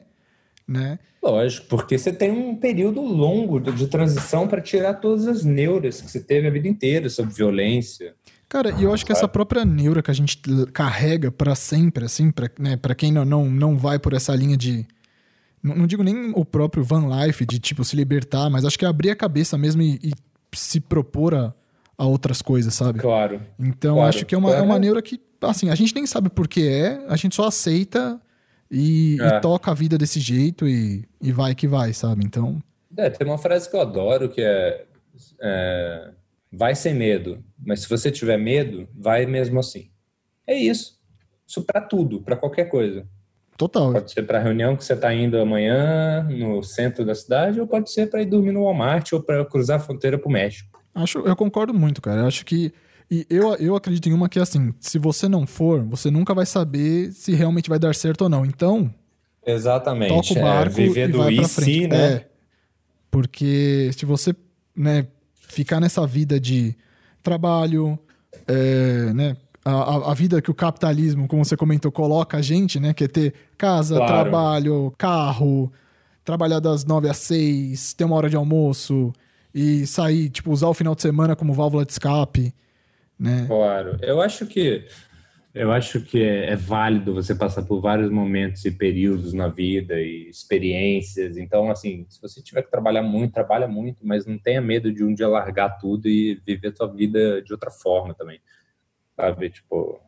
né? 0.68 1.00
Lógico, 1.22 1.68
porque 1.68 1.98
você 1.98 2.14
tem 2.14 2.32
um 2.32 2.56
período 2.56 3.02
longo 3.02 3.60
de, 3.60 3.72
de 3.72 3.88
transição 3.88 4.48
para 4.48 4.62
tirar 4.62 4.94
todas 4.94 5.28
as 5.28 5.44
neuras 5.44 6.00
que 6.00 6.10
você 6.10 6.22
teve 6.22 6.48
a 6.48 6.52
vida 6.52 6.68
inteira 6.68 7.10
sobre 7.10 7.34
violência. 7.34 8.16
Cara, 8.50 8.72
e 8.72 8.84
eu 8.84 8.94
acho 8.94 9.06
que 9.06 9.12
essa 9.12 9.28
própria 9.28 9.66
neura 9.66 10.02
que 10.02 10.10
a 10.10 10.14
gente 10.14 10.40
carrega 10.72 11.30
para 11.30 11.54
sempre, 11.54 12.06
assim, 12.06 12.32
para 12.32 12.50
né, 12.58 12.78
pra 12.78 12.96
quem 12.96 13.12
não, 13.12 13.26
não, 13.26 13.50
não 13.50 13.78
vai 13.78 14.00
por 14.00 14.14
essa 14.14 14.34
linha 14.34 14.56
de 14.56 14.88
não, 15.62 15.76
não, 15.76 15.88
digo 15.88 16.04
nem 16.04 16.32
o 16.34 16.46
próprio 16.46 16.84
van 16.84 17.08
life, 17.24 17.46
de 17.46 17.60
tipo 17.60 17.84
se 17.84 17.96
libertar, 17.96 18.50
mas 18.50 18.64
acho 18.64 18.80
que 18.80 18.86
é 18.86 18.88
abrir 18.88 19.10
a 19.10 19.16
cabeça 19.16 19.58
mesmo 19.58 19.82
e, 19.82 20.00
e 20.02 20.12
se 20.54 20.80
propor 20.80 21.36
a, 21.36 21.54
a, 21.98 22.06
outras 22.06 22.42
coisas, 22.42 22.74
sabe? 22.74 23.00
Claro. 23.00 23.42
Então 23.60 23.96
claro. 23.96 24.10
acho 24.10 24.26
que 24.26 24.34
é 24.34 24.38
uma, 24.38 24.54
é 24.54 24.62
uma 24.62 24.80
neura 24.80 25.02
que, 25.02 25.20
assim, 25.42 25.70
a 25.70 25.76
gente 25.76 25.94
nem 25.94 26.06
sabe 26.06 26.30
por 26.30 26.48
que 26.48 26.68
é, 26.68 27.04
a 27.10 27.18
gente 27.18 27.36
só 27.36 27.48
aceita 27.48 28.20
e, 28.72 29.18
é. 29.20 29.28
e 29.28 29.42
toca 29.42 29.72
a 29.72 29.74
vida 29.74 29.98
desse 29.98 30.22
jeito 30.22 30.66
e, 30.68 31.06
e 31.22 31.34
vai 31.34 31.54
que 31.54 31.68
vai, 31.68 31.92
sabe? 31.92 32.24
Então. 32.24 32.62
É, 32.96 33.10
tem 33.10 33.28
uma 33.28 33.38
frase 33.38 33.70
que 33.70 33.76
eu 33.76 33.82
adoro 33.82 34.30
que 34.30 34.42
é, 34.42 34.86
é 35.42 36.12
vai 36.52 36.74
sem 36.76 36.94
medo, 36.94 37.44
mas 37.66 37.82
se 37.82 37.90
você 37.90 38.12
tiver 38.12 38.38
medo, 38.38 38.88
vai 38.96 39.26
mesmo 39.26 39.60
assim. 39.60 39.90
É 40.46 40.56
isso. 40.56 40.98
Isso 41.46 41.64
para 41.64 41.82
tudo, 41.82 42.22
para 42.22 42.36
qualquer 42.36 42.66
coisa. 42.66 43.08
Total. 43.58 43.92
Pode 43.92 44.12
ser 44.12 44.22
para 44.24 44.38
a 44.38 44.42
reunião 44.42 44.76
que 44.76 44.86
você 44.86 44.94
está 44.94 45.12
indo 45.14 45.40
amanhã 45.40 46.24
no 46.24 46.62
centro 46.62 47.04
da 47.04 47.16
cidade, 47.16 47.60
ou 47.60 47.66
pode 47.66 47.92
ser 47.92 48.08
para 48.08 48.22
ir 48.22 48.28
dormir 48.28 48.52
no 48.52 48.64
Walmart 48.64 49.12
ou 49.14 49.22
para 49.22 49.44
cruzar 49.46 49.78
a 49.78 49.80
fronteira 49.80 50.18
para 50.18 50.30
o 50.30 50.32
México. 50.32 50.80
Acho, 50.94 51.20
eu 51.20 51.36
concordo 51.36 51.74
muito, 51.74 52.02
cara. 52.02 52.22
Eu 52.22 52.28
acho 52.28 52.46
que. 52.46 52.72
E 53.10 53.26
eu, 53.30 53.56
eu 53.56 53.76
acredito 53.76 54.08
em 54.10 54.14
uma 54.14 54.30
que 54.30 54.38
é 54.38 54.42
assim: 54.42 54.74
se 54.80 55.00
você 55.00 55.28
não 55.28 55.48
for, 55.48 55.84
você 55.84 56.12
nunca 56.12 56.36
vai 56.36 56.46
saber 56.46 57.12
se 57.14 57.34
realmente 57.34 57.70
vai 57.70 57.80
dar 57.80 57.96
certo 57.96 58.22
ou 58.22 58.30
não. 58.30 58.46
Então. 58.46 58.94
Exatamente. 59.46 60.10
Toca 60.10 60.34
o 60.34 60.38
é, 60.38 60.42
barco 60.42 60.80
é, 60.80 60.84
viver 60.84 61.08
do 61.08 61.30
e 61.30 61.42
vai 61.42 61.88
né? 61.88 62.14
É. 62.14 62.28
Porque 63.10 63.90
se 63.98 64.06
você 64.06 64.36
né, 64.76 65.08
ficar 65.34 65.80
nessa 65.80 66.06
vida 66.06 66.40
de 66.40 66.76
trabalho, 67.28 68.00
é, 68.48 69.12
né, 69.14 69.36
a, 69.66 70.12
a, 70.12 70.14
vida 70.14 70.42
que 70.42 70.50
o 70.50 70.54
capitalismo, 70.54 71.28
como 71.28 71.44
você 71.44 71.58
comentou, 71.58 71.92
coloca 71.92 72.38
a 72.38 72.42
gente, 72.42 72.80
né? 72.80 72.94
Que 72.94 73.04
é 73.04 73.08
ter 73.08 73.34
casa, 73.58 73.98
claro. 73.98 74.14
trabalho, 74.14 74.94
carro, 74.98 75.70
trabalhar 76.24 76.62
das 76.62 76.86
nove 76.86 77.10
às 77.10 77.18
seis, 77.18 77.94
ter 77.94 78.06
uma 78.06 78.16
hora 78.16 78.30
de 78.30 78.38
almoço 78.38 79.12
e 79.54 79.86
sair, 79.86 80.30
tipo, 80.30 80.52
usar 80.52 80.70
o 80.70 80.74
final 80.74 80.96
de 80.96 81.02
semana 81.02 81.36
como 81.36 81.54
válvula 81.54 81.84
de 81.86 81.92
escape, 81.92 82.54
né? 83.20 83.46
Claro. 83.46 83.98
Eu 84.02 84.22
acho 84.22 84.46
que 84.46 84.86
eu 85.62 85.72
acho 85.72 86.02
que 86.02 86.22
é, 86.22 86.52
é, 86.52 86.56
válido 86.56 87.14
você 87.14 87.34
passar 87.36 87.64
por 87.64 87.82
vários 87.82 88.10
momentos 88.10 88.64
e 88.66 88.72
períodos 88.72 89.34
na 89.34 89.48
vida 89.48 90.00
e 90.00 90.30
experiências. 90.30 91.38
Então, 91.38 91.70
assim, 91.70 92.06
se 92.10 92.22
você 92.22 92.42
tiver 92.42 92.62
que 92.62 92.72
trabalhar 92.72 93.04
muito, 93.04 93.34
trabalha 93.34 93.68
muito, 93.68 94.06
mas 94.06 94.26
não 94.26 94.38
tenha 94.38 94.62
medo 94.62 94.92
de 94.92 95.04
um 95.04 95.14
dia 95.14 95.28
largar 95.28 95.78
tudo 95.78 96.08
e 96.08 96.36
viver 96.46 96.76
sua 96.76 96.88
vida 96.88 97.42
de 97.42 97.52
outra 97.52 97.72
forma 97.72 98.14
também. 98.14 98.40
Sabe? 99.16 99.50
Tipo, 99.50 100.00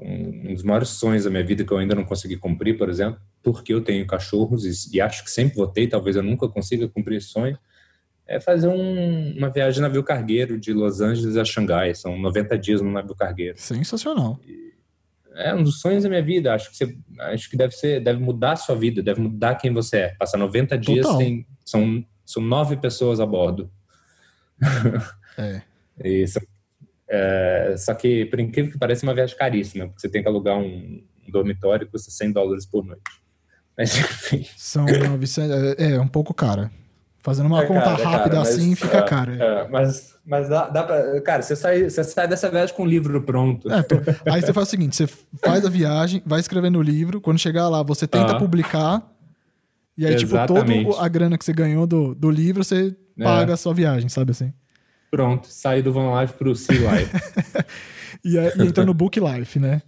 um, 0.00 0.50
um 0.50 0.54
dos 0.54 0.62
maiores 0.62 0.88
sonhos 0.88 1.24
da 1.24 1.30
minha 1.30 1.44
vida 1.44 1.64
que 1.64 1.72
eu 1.72 1.78
ainda 1.78 1.94
não 1.94 2.04
consegui 2.04 2.36
cumprir, 2.36 2.76
por 2.76 2.88
exemplo, 2.88 3.20
porque 3.42 3.72
eu 3.72 3.82
tenho 3.82 4.06
cachorros 4.06 4.64
e, 4.64 4.96
e 4.96 5.00
acho 5.00 5.24
que 5.24 5.30
sempre 5.30 5.56
vou 5.56 5.66
ter, 5.66 5.86
talvez 5.86 6.16
eu 6.16 6.22
nunca 6.22 6.48
consiga 6.48 6.88
cumprir 6.88 7.16
esse 7.16 7.28
sonho, 7.28 7.58
é 8.28 8.38
fazer 8.38 8.68
um, 8.68 9.36
uma 9.36 9.48
viagem 9.48 9.80
navio 9.80 10.04
cargueiro 10.04 10.60
de 10.60 10.72
Los 10.74 11.00
Angeles 11.00 11.36
a 11.36 11.44
Xangai. 11.44 11.94
São 11.94 12.18
90 12.18 12.58
dias 12.58 12.82
no 12.82 12.92
navio 12.92 13.14
cargueiro. 13.14 13.58
Sensacional. 13.58 14.38
E 14.46 14.68
é 15.34 15.54
um 15.54 15.62
dos 15.62 15.80
sonhos 15.80 16.02
da 16.02 16.10
minha 16.10 16.22
vida. 16.22 16.52
Acho 16.52 16.70
que, 16.70 16.76
você, 16.76 16.98
acho 17.20 17.48
que 17.48 17.56
deve 17.56 17.74
ser, 17.74 18.02
deve 18.02 18.20
mudar 18.20 18.52
a 18.52 18.56
sua 18.56 18.76
vida, 18.76 19.02
deve 19.02 19.20
mudar 19.20 19.54
quem 19.54 19.72
você 19.72 19.96
é. 19.96 20.08
Passar 20.18 20.36
90 20.36 20.76
dias 20.76 21.06
tem, 21.16 21.46
são, 21.64 22.04
são 22.24 22.42
nove 22.42 22.76
pessoas 22.76 23.18
a 23.18 23.24
bordo. 23.24 23.70
É. 25.38 25.62
Isso. 26.04 26.38
É, 27.08 27.74
só 27.78 27.94
que, 27.94 28.26
por 28.26 28.38
incrível 28.38 28.72
que 28.72 28.78
pareça, 28.78 29.06
é 29.06 29.08
uma 29.08 29.14
viagem 29.14 29.36
caríssima, 29.36 29.86
porque 29.86 30.02
você 30.02 30.08
tem 30.10 30.22
que 30.22 30.28
alugar 30.28 30.58
um, 30.58 31.02
um 31.26 31.30
dormitório 31.30 31.86
que 31.86 31.92
custa 31.92 32.10
100 32.10 32.32
dólares 32.32 32.66
por 32.66 32.84
noite. 32.84 33.02
Mas, 33.76 33.96
enfim. 33.96 34.44
São 34.56 34.84
900, 34.84 35.78
é, 35.78 35.92
é 35.92 36.00
um 36.00 36.08
pouco 36.08 36.34
cara. 36.34 36.70
Fazendo 37.28 37.46
uma 37.46 37.62
é 37.62 37.66
conta 37.66 37.80
cara, 37.82 38.00
é 38.00 38.04
rápida 38.04 38.36
cara, 38.36 38.40
assim, 38.40 38.70
mas, 38.70 38.78
fica 38.78 38.96
é, 38.96 39.02
caro. 39.02 39.32
É, 39.32 39.68
mas 39.68 40.18
mas 40.28 40.46
dá, 40.46 40.68
dá 40.68 40.82
pra. 40.82 41.20
Cara, 41.22 41.42
você 41.42 41.56
sai, 41.56 41.84
você 41.84 42.04
sai 42.04 42.28
dessa 42.28 42.50
viagem 42.50 42.74
com 42.74 42.82
o 42.82 42.86
livro 42.86 43.22
pronto. 43.22 43.66
É, 43.70 44.32
aí 44.32 44.42
você 44.42 44.52
faz 44.52 44.68
o 44.68 44.70
seguinte: 44.70 44.94
você 44.94 45.06
faz 45.42 45.64
a 45.64 45.70
viagem, 45.70 46.22
vai 46.24 46.38
escrevendo 46.38 46.78
o 46.78 46.82
livro, 46.82 47.18
quando 47.18 47.38
chegar 47.38 47.68
lá, 47.68 47.82
você 47.82 48.06
tenta 48.06 48.32
ah. 48.32 48.38
publicar. 48.38 49.02
E 49.96 50.06
aí, 50.06 50.14
Exatamente. 50.14 50.80
tipo, 50.80 50.92
toda 50.92 51.04
a 51.04 51.08
grana 51.08 51.36
que 51.36 51.44
você 51.44 51.52
ganhou 51.52 51.86
do, 51.86 52.14
do 52.14 52.30
livro, 52.30 52.62
você 52.62 52.94
é. 53.18 53.24
paga 53.24 53.54
a 53.54 53.56
sua 53.56 53.72
viagem, 53.74 54.08
sabe 54.08 54.30
assim? 54.30 54.52
Pronto, 55.10 55.48
sair 55.48 55.82
do 55.82 55.92
Van 55.92 56.20
Life 56.20 56.34
pro 56.34 56.54
Sea 56.54 56.76
Life. 56.76 57.10
e, 58.22 58.38
aí, 58.38 58.52
e 58.54 58.62
entra 58.62 58.84
no 58.84 58.94
Book 58.94 59.18
Life, 59.18 59.58
né? 59.58 59.82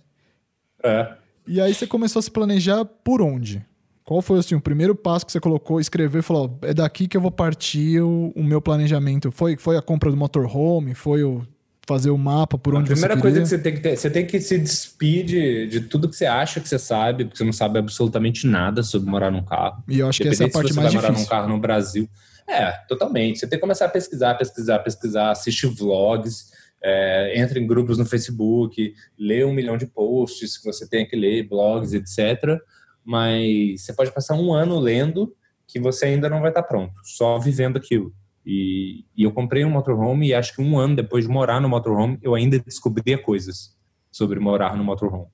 É. 0.83 1.13
E 1.47 1.61
aí 1.61 1.75
você 1.75 1.87
começou 1.87 2.21
a 2.21 2.23
se 2.23 2.31
planejar 2.31 2.85
por 2.85 3.21
onde? 3.21 3.65
Qual 4.11 4.21
foi 4.21 4.41
assim, 4.41 4.57
o 4.57 4.61
primeiro 4.61 4.93
passo 4.93 5.25
que 5.25 5.31
você 5.31 5.39
colocou, 5.39 5.79
escreveu 5.79 6.19
e 6.19 6.23
falou: 6.23 6.59
é 6.63 6.75
daqui 6.75 7.07
que 7.07 7.17
eu 7.17 7.21
vou 7.21 7.31
partir 7.31 8.01
o, 8.01 8.33
o 8.35 8.43
meu 8.43 8.61
planejamento? 8.61 9.31
Foi, 9.31 9.57
foi 9.57 9.77
a 9.77 9.81
compra 9.81 10.11
do 10.11 10.17
motorhome? 10.17 10.95
Foi 10.95 11.23
o 11.23 11.47
fazer 11.87 12.11
o 12.11 12.19
mapa 12.19 12.59
por 12.59 12.75
onde 12.75 12.89
você? 12.89 12.95
A 12.95 12.97
primeira 12.97 13.23
coisa 13.23 13.41
que 13.41 13.47
você 13.47 13.59
tem 13.59 13.73
que 13.73 13.81
ter, 13.81 13.97
você 13.97 14.11
tem 14.11 14.27
que 14.27 14.41
se 14.41 14.59
despedir 14.59 15.25
de, 15.25 15.67
de 15.69 15.81
tudo 15.83 16.09
que 16.09 16.17
você 16.17 16.27
acha 16.27 16.59
que 16.59 16.69
você 16.69 16.77
sabe, 16.77 17.25
porque 17.25 17.39
você 17.39 17.45
não 17.45 17.53
sabe 17.53 17.79
absolutamente 17.79 18.49
nada 18.49 18.83
sobre 18.83 19.09
morar 19.09 19.31
num 19.31 19.45
carro. 19.45 19.81
E 19.87 20.01
eu 20.01 20.09
acho 20.09 20.21
que 20.21 20.27
essa 20.27 20.43
é 20.43 20.47
a 20.49 20.51
parte 20.51 20.75
mais 20.75 20.91
difícil. 20.91 21.09
morar 21.09 21.21
num 21.21 21.27
carro 21.29 21.49
no 21.49 21.61
Brasil. 21.61 22.09
É, 22.49 22.73
totalmente. 22.89 23.39
Você 23.39 23.47
tem 23.47 23.59
que 23.59 23.61
começar 23.61 23.85
a 23.85 23.91
pesquisar, 23.91 24.35
pesquisar, 24.35 24.81
pesquisar, 24.81 25.31
assistir 25.31 25.69
vlogs, 25.69 26.47
é, 26.83 27.41
entra 27.41 27.61
em 27.61 27.67
grupos 27.67 27.97
no 27.97 28.05
Facebook, 28.05 28.93
lê 29.17 29.45
um 29.45 29.53
milhão 29.53 29.79
de 29.79 29.87
posts 29.87 30.59
que 30.59 30.65
você 30.65 30.85
tem 30.85 31.07
que 31.07 31.15
ler, 31.15 31.49
blogs, 31.49 31.95
etc 31.95 32.61
mas 33.05 33.83
você 33.83 33.93
pode 33.93 34.13
passar 34.13 34.35
um 34.35 34.53
ano 34.53 34.79
lendo 34.79 35.35
que 35.67 35.79
você 35.79 36.07
ainda 36.07 36.29
não 36.29 36.41
vai 36.41 36.51
estar 36.51 36.63
pronto, 36.63 37.01
só 37.05 37.39
vivendo 37.39 37.77
aquilo. 37.77 38.13
E, 38.45 39.05
e, 39.17 39.23
eu 39.23 39.33
comprei 39.33 39.65
um 39.65 39.71
motorhome 39.71 40.29
e 40.29 40.35
acho 40.35 40.55
que 40.55 40.63
um 40.63 40.79
ano 40.79 40.97
depois 40.97 41.25
de 41.25 41.31
morar 41.31 41.61
no 41.61 41.69
motorhome, 41.69 42.19
eu 42.23 42.35
ainda 42.35 42.59
descobria 42.59 43.19
coisas 43.19 43.77
sobre 44.11 44.41
morar 44.41 44.77
no 44.77 44.83
motorhome. 44.83 45.29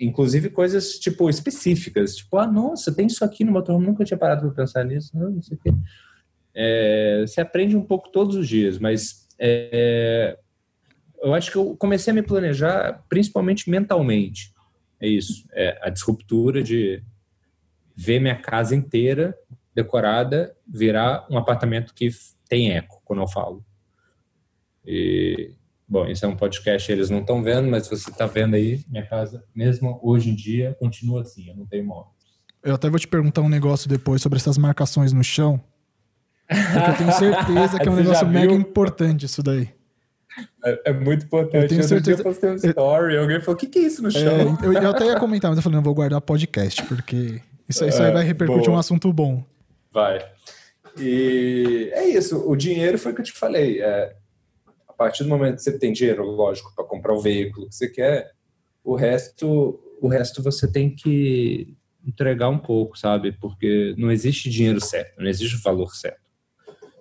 Inclusive 0.00 0.50
coisas, 0.50 0.98
tipo, 0.98 1.30
específicas. 1.30 2.16
Tipo, 2.16 2.38
ah, 2.38 2.46
nossa, 2.46 2.94
tem 2.94 3.06
isso 3.06 3.24
aqui 3.24 3.44
no 3.44 3.52
motorhome, 3.52 3.86
nunca 3.86 4.04
tinha 4.04 4.18
parado 4.18 4.42
para 4.42 4.64
pensar 4.64 4.84
nisso. 4.84 5.16
Não, 5.16 5.30
não 5.30 5.42
sei 5.42 5.56
o 5.56 5.60
quê. 5.60 5.70
É, 6.54 7.24
você 7.26 7.40
aprende 7.40 7.76
um 7.76 7.82
pouco 7.82 8.10
todos 8.10 8.36
os 8.36 8.48
dias, 8.48 8.78
mas 8.78 9.28
é, 9.38 10.36
eu 11.22 11.34
acho 11.34 11.50
que 11.50 11.56
eu 11.56 11.76
comecei 11.76 12.10
a 12.10 12.14
me 12.14 12.22
planejar 12.22 13.04
principalmente 13.08 13.70
mentalmente. 13.70 14.52
É 15.00 15.06
isso. 15.06 15.46
É 15.52 15.78
a 15.82 15.90
disruptura 15.90 16.62
de 16.62 17.02
ver 17.96 18.20
minha 18.20 18.36
casa 18.36 18.74
inteira 18.74 19.36
decorada 19.74 20.56
virar 20.66 21.26
um 21.30 21.38
apartamento 21.38 21.94
que 21.94 22.10
tem 22.48 22.72
eco, 22.72 23.00
quando 23.04 23.22
eu 23.22 23.28
falo. 23.28 23.64
E, 24.84 25.54
bom, 25.86 26.06
isso 26.06 26.24
é 26.24 26.28
um 26.28 26.36
podcast, 26.36 26.90
eles 26.90 27.10
não 27.10 27.20
estão 27.20 27.42
vendo, 27.42 27.68
mas 27.68 27.86
você 27.86 28.10
está 28.10 28.26
vendo 28.26 28.54
aí, 28.54 28.84
minha 28.88 29.06
casa, 29.06 29.44
mesmo 29.54 30.00
hoje 30.02 30.30
em 30.30 30.34
dia, 30.34 30.76
continua 30.80 31.22
assim, 31.22 31.48
eu 31.48 31.56
não 31.56 31.66
tenho 31.66 31.86
móveis. 31.86 32.16
Eu 32.62 32.74
até 32.74 32.90
vou 32.90 32.98
te 32.98 33.06
perguntar 33.06 33.42
um 33.42 33.48
negócio 33.48 33.88
depois 33.88 34.20
sobre 34.20 34.38
essas 34.38 34.58
marcações 34.58 35.12
no 35.12 35.22
chão, 35.22 35.60
porque 36.48 36.90
eu 36.90 36.96
tenho 36.96 37.12
certeza 37.12 37.78
que 37.78 37.88
é 37.88 37.90
um 37.90 37.96
negócio 38.02 38.26
mega 38.26 38.52
importante 38.52 39.26
isso 39.26 39.42
daí. 39.42 39.77
É, 40.64 40.82
é, 40.86 40.92
muito 40.92 41.24
importante. 41.24 41.62
Eu 41.62 41.68
tenho 41.68 41.84
certeza. 41.84 42.20
Eu 42.20 42.24
postei 42.24 42.50
um 42.50 42.54
story, 42.54 43.14
eu... 43.14 43.22
alguém 43.22 43.40
falou: 43.40 43.54
o 43.54 43.58
que, 43.58 43.66
que 43.66 43.78
é 43.78 43.82
isso 43.82 44.02
no 44.02 44.10
chão? 44.10 44.58
É, 44.62 44.66
eu, 44.66 44.72
eu, 44.72 44.90
até 44.90 45.06
ia 45.06 45.18
comentar, 45.18 45.50
mas 45.50 45.58
eu 45.58 45.62
falei: 45.62 45.76
não, 45.76 45.82
vou 45.82 45.94
guardar 45.94 46.20
podcast, 46.20 46.82
porque 46.84 47.40
isso, 47.68 47.84
isso 47.84 48.02
aí 48.02 48.10
é, 48.10 48.12
vai 48.12 48.24
repercutir 48.24 48.66
boa. 48.66 48.76
um 48.76 48.78
assunto 48.78 49.12
bom. 49.12 49.44
Vai. 49.92 50.24
E 50.98 51.90
é 51.92 52.08
isso. 52.08 52.48
O 52.48 52.56
dinheiro 52.56 52.98
foi 52.98 53.12
o 53.12 53.14
que 53.14 53.20
eu 53.20 53.26
te 53.26 53.32
falei. 53.32 53.80
É, 53.80 54.14
a 54.88 54.92
partir 54.92 55.22
do 55.22 55.28
momento 55.28 55.56
que 55.56 55.62
você 55.62 55.78
tem 55.78 55.92
dinheiro, 55.92 56.24
lógico, 56.24 56.72
para 56.74 56.84
comprar 56.84 57.14
o 57.14 57.20
veículo 57.20 57.68
que 57.68 57.74
você 57.74 57.88
quer, 57.88 58.32
o 58.82 58.94
resto, 58.94 59.80
o 60.00 60.08
resto 60.08 60.42
você 60.42 60.70
tem 60.70 60.90
que 60.90 61.76
entregar 62.04 62.48
um 62.48 62.58
pouco, 62.58 62.98
sabe? 62.98 63.32
Porque 63.32 63.94
não 63.96 64.10
existe 64.10 64.50
dinheiro 64.50 64.80
certo, 64.80 65.20
não 65.20 65.28
existe 65.28 65.56
valor 65.62 65.94
certo 65.94 66.27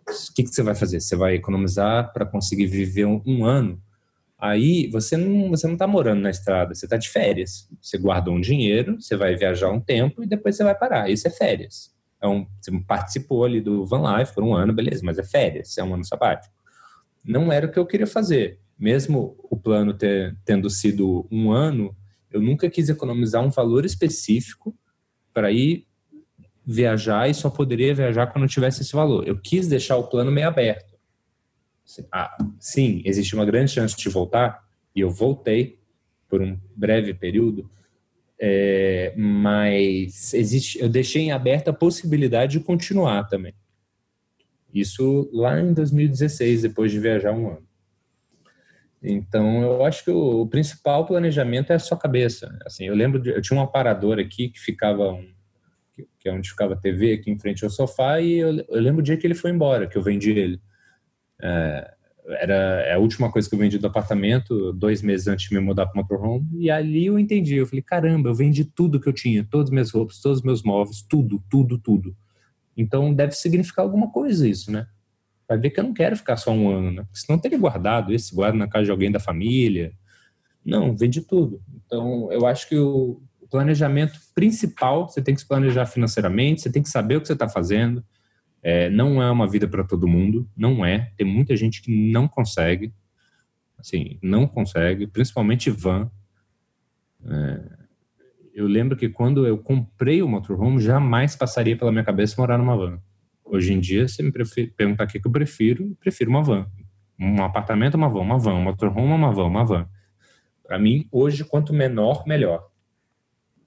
o 0.07 0.33
que, 0.33 0.43
que 0.43 0.49
você 0.49 0.63
vai 0.63 0.75
fazer? 0.75 1.01
Você 1.01 1.15
vai 1.15 1.35
economizar 1.35 2.13
para 2.13 2.25
conseguir 2.25 2.67
viver 2.67 3.05
um, 3.05 3.21
um, 3.25 3.45
ano? 3.45 3.81
Aí 4.39 4.89
você 4.89 5.17
não 5.17 5.49
você 5.49 5.67
não 5.67 5.73
está 5.73 5.87
morando 5.87 6.21
na 6.21 6.29
estrada, 6.29 6.73
você 6.73 6.85
está 6.85 6.95
de 6.95 7.09
férias. 7.09 7.67
Você 7.81 7.97
guardou 7.97 8.33
um 8.33 8.41
dinheiro, 8.41 9.01
você 9.01 9.15
vai 9.15 9.35
viajar 9.35 9.69
um 9.69 9.79
tempo 9.79 10.23
e 10.23 10.27
depois 10.27 10.55
você 10.55 10.63
vai 10.63 10.75
parar. 10.75 11.09
Isso 11.09 11.27
é 11.27 11.31
férias. 11.31 11.95
É 12.21 12.27
um, 12.27 12.47
você 12.59 12.71
participou 12.87 13.43
ali 13.43 13.61
do 13.61 13.85
Van 13.85 14.17
Life 14.17 14.33
por 14.33 14.43
um 14.43 14.55
ano, 14.55 14.73
beleza, 14.73 15.01
mas 15.03 15.19
é 15.19 15.23
férias, 15.23 15.77
é 15.77 15.83
um 15.83 15.93
ano 15.93 16.05
sabático. 16.05 16.53
Não 17.23 17.51
era 17.51 17.67
o 17.67 17.71
que 17.71 17.77
eu 17.77 17.85
queria 17.85 18.07
fazer. 18.07 18.59
Mesmo 18.79 19.35
o 19.49 19.57
plano 19.57 19.93
ter, 19.93 20.35
tendo 20.45 20.69
sido 20.69 21.27
um 21.31 21.51
ano, 21.51 21.95
eu 22.31 22.41
nunca 22.41 22.69
quis 22.69 22.89
economizar 22.89 23.43
um 23.43 23.49
valor 23.49 23.85
específico 23.85 24.75
para 25.33 25.51
ir 25.51 25.86
viajar 26.67 27.29
e 27.29 27.33
só 27.33 27.49
poderia 27.49 27.95
viajar 27.95 28.27
quando 28.27 28.45
tivesse 28.45 28.81
esse 28.81 28.91
valor. 28.91 29.25
Eu 29.25 29.39
quis 29.39 29.69
deixar 29.69 29.95
o 29.95 30.09
plano 30.09 30.29
meio 30.29 30.49
aberto. 30.49 30.97
Ah, 32.11 32.37
sim, 32.59 33.01
existe 33.05 33.33
uma 33.33 33.45
grande 33.45 33.71
chance 33.71 33.95
de 33.95 34.09
voltar, 34.09 34.61
e 34.93 34.99
eu 34.99 35.09
voltei 35.09 35.79
por 36.27 36.41
um 36.41 36.59
breve 36.75 37.13
período, 37.13 37.71
é, 38.37 39.13
mas 39.15 40.33
existe, 40.33 40.77
eu 40.79 40.89
deixei 40.89 41.23
em 41.23 41.31
aberta 41.31 41.71
a 41.71 41.73
possibilidade 41.73 42.59
de 42.59 42.65
continuar 42.65 43.23
também. 43.29 43.53
Isso 44.73 45.29
lá 45.31 45.57
em 45.61 45.73
2016, 45.73 46.63
depois 46.63 46.91
de 46.91 46.99
viajar 46.99 47.31
um 47.31 47.51
ano. 47.51 47.67
Então, 49.01 49.61
eu 49.61 49.85
acho 49.85 50.03
que 50.03 50.11
o, 50.11 50.45
principal 50.47 51.05
planejamento 51.05 51.71
é 51.71 51.75
a 51.75 51.79
sua 51.79 51.97
cabeça. 51.97 52.53
Assim, 52.65 52.85
eu 52.85 52.95
lembro, 52.95 53.21
de, 53.21 53.29
eu 53.29 53.41
tinha 53.41 53.57
um 53.57 53.63
aparador 53.63 54.19
aqui 54.19 54.49
que 54.49 54.59
ficava 54.59 55.13
um, 55.13 55.33
que 56.19 56.29
é 56.29 56.33
onde 56.33 56.49
ficava 56.49 56.73
a 56.73 56.77
TV, 56.77 57.13
aqui 57.13 57.31
em 57.31 57.39
frente 57.39 57.63
ao 57.63 57.69
sofá, 57.69 58.19
e 58.19 58.37
eu, 58.37 58.65
eu 58.69 58.81
lembro 58.81 58.99
o 58.99 59.03
dia 59.03 59.17
que 59.17 59.25
ele 59.25 59.35
foi 59.35 59.51
embora, 59.51 59.87
que 59.87 59.97
eu 59.97 60.01
vendi 60.01 60.31
ele. 60.31 60.61
É, 61.41 61.93
era 62.27 62.53
é 62.85 62.93
a 62.93 62.99
última 62.99 63.31
coisa 63.31 63.47
que 63.47 63.55
eu 63.55 63.59
vendi 63.59 63.77
do 63.77 63.87
apartamento, 63.87 64.73
dois 64.73 65.01
meses 65.01 65.27
antes 65.27 65.47
de 65.47 65.55
me 65.55 65.61
mudar 65.61 65.85
para 65.85 65.99
o 65.99 66.03
motorhome, 66.03 66.47
e 66.53 66.69
ali 66.69 67.05
eu 67.05 67.17
entendi. 67.17 67.55
Eu 67.55 67.67
falei, 67.67 67.81
caramba, 67.81 68.29
eu 68.29 68.35
vendi 68.35 68.65
tudo 68.65 68.99
que 68.99 69.07
eu 69.07 69.13
tinha, 69.13 69.45
todas 69.49 69.67
as 69.67 69.71
minhas 69.71 69.91
roupas, 69.91 70.19
todos 70.19 70.39
os 70.39 70.43
meus 70.43 70.63
móveis, 70.63 71.01
tudo, 71.01 71.41
tudo, 71.49 71.77
tudo. 71.77 72.15
Então 72.75 73.13
deve 73.13 73.31
significar 73.33 73.83
alguma 73.83 74.11
coisa 74.11 74.47
isso, 74.47 74.71
né? 74.71 74.87
Vai 75.47 75.57
ver 75.57 75.69
que 75.69 75.79
eu 75.79 75.83
não 75.83 75.93
quero 75.93 76.17
ficar 76.17 76.35
só 76.35 76.51
um 76.51 76.69
ano, 76.69 76.91
né? 76.91 77.03
Porque 77.03 77.19
senão 77.19 77.39
teria 77.39 77.57
guardado 77.57 78.13
esse, 78.13 78.35
guarda 78.35 78.57
na 78.57 78.67
casa 78.67 78.85
de 78.85 78.91
alguém 78.91 79.11
da 79.11 79.19
família. 79.19 79.93
Não, 80.63 80.95
vendi 80.95 81.21
tudo. 81.21 81.61
Então 81.85 82.29
eu 82.31 82.45
acho 82.45 82.67
que 82.67 82.77
o, 82.77 83.21
planejamento 83.49 84.19
principal, 84.35 85.07
você 85.09 85.21
tem 85.21 85.33
que 85.33 85.41
se 85.41 85.47
planejar 85.47 85.85
financeiramente, 85.85 86.61
você 86.61 86.71
tem 86.71 86.83
que 86.83 86.89
saber 86.89 87.17
o 87.17 87.21
que 87.21 87.27
você 87.27 87.33
está 87.33 87.47
fazendo, 87.49 88.03
É, 88.63 88.89
não 88.89 89.21
é 89.21 89.31
uma 89.31 89.47
vida 89.47 89.67
para 89.67 89.83
todo 89.83 90.07
mundo, 90.07 90.49
não 90.57 90.83
é. 90.83 91.11
Tem 91.15 91.25
muita 91.25 91.55
gente 91.55 91.81
que 91.81 92.11
não 92.11 92.27
consegue, 92.27 92.91
assim, 93.77 94.17
não 94.21 94.47
consegue, 94.47 95.07
principalmente 95.07 95.69
van. 95.69 96.11
É, 97.23 97.61
eu 98.53 98.67
lembro 98.67 98.97
que 98.97 99.07
quando 99.09 99.45
eu 99.45 99.57
comprei 99.59 100.21
o 100.21 100.27
motorhome, 100.27 100.81
jamais 100.81 101.35
passaria 101.35 101.77
pela 101.77 101.91
minha 101.91 102.03
cabeça 102.03 102.35
morar 102.37 102.57
numa 102.57 102.75
van. 102.75 102.99
Hoje 103.45 103.73
em 103.73 103.79
dia, 103.79 104.07
se 104.07 104.21
me 104.23 104.31
perguntar 104.75 105.05
o 105.05 105.07
que 105.07 105.21
eu 105.23 105.31
prefiro, 105.31 105.83
eu 105.91 105.95
prefiro 105.95 106.29
uma 106.29 106.43
van. 106.43 106.67
Um 107.17 107.43
apartamento, 107.43 107.95
uma 107.95 108.09
van, 108.09 108.21
uma 108.21 108.39
van, 108.39 108.55
um 108.55 108.63
motorhome, 108.63 109.13
uma 109.13 109.31
van, 109.31 109.47
uma 109.47 109.63
van. 109.63 109.87
Para 110.63 110.77
mim, 110.77 111.07
hoje, 111.11 111.45
quanto 111.45 111.73
menor, 111.73 112.25
melhor. 112.27 112.67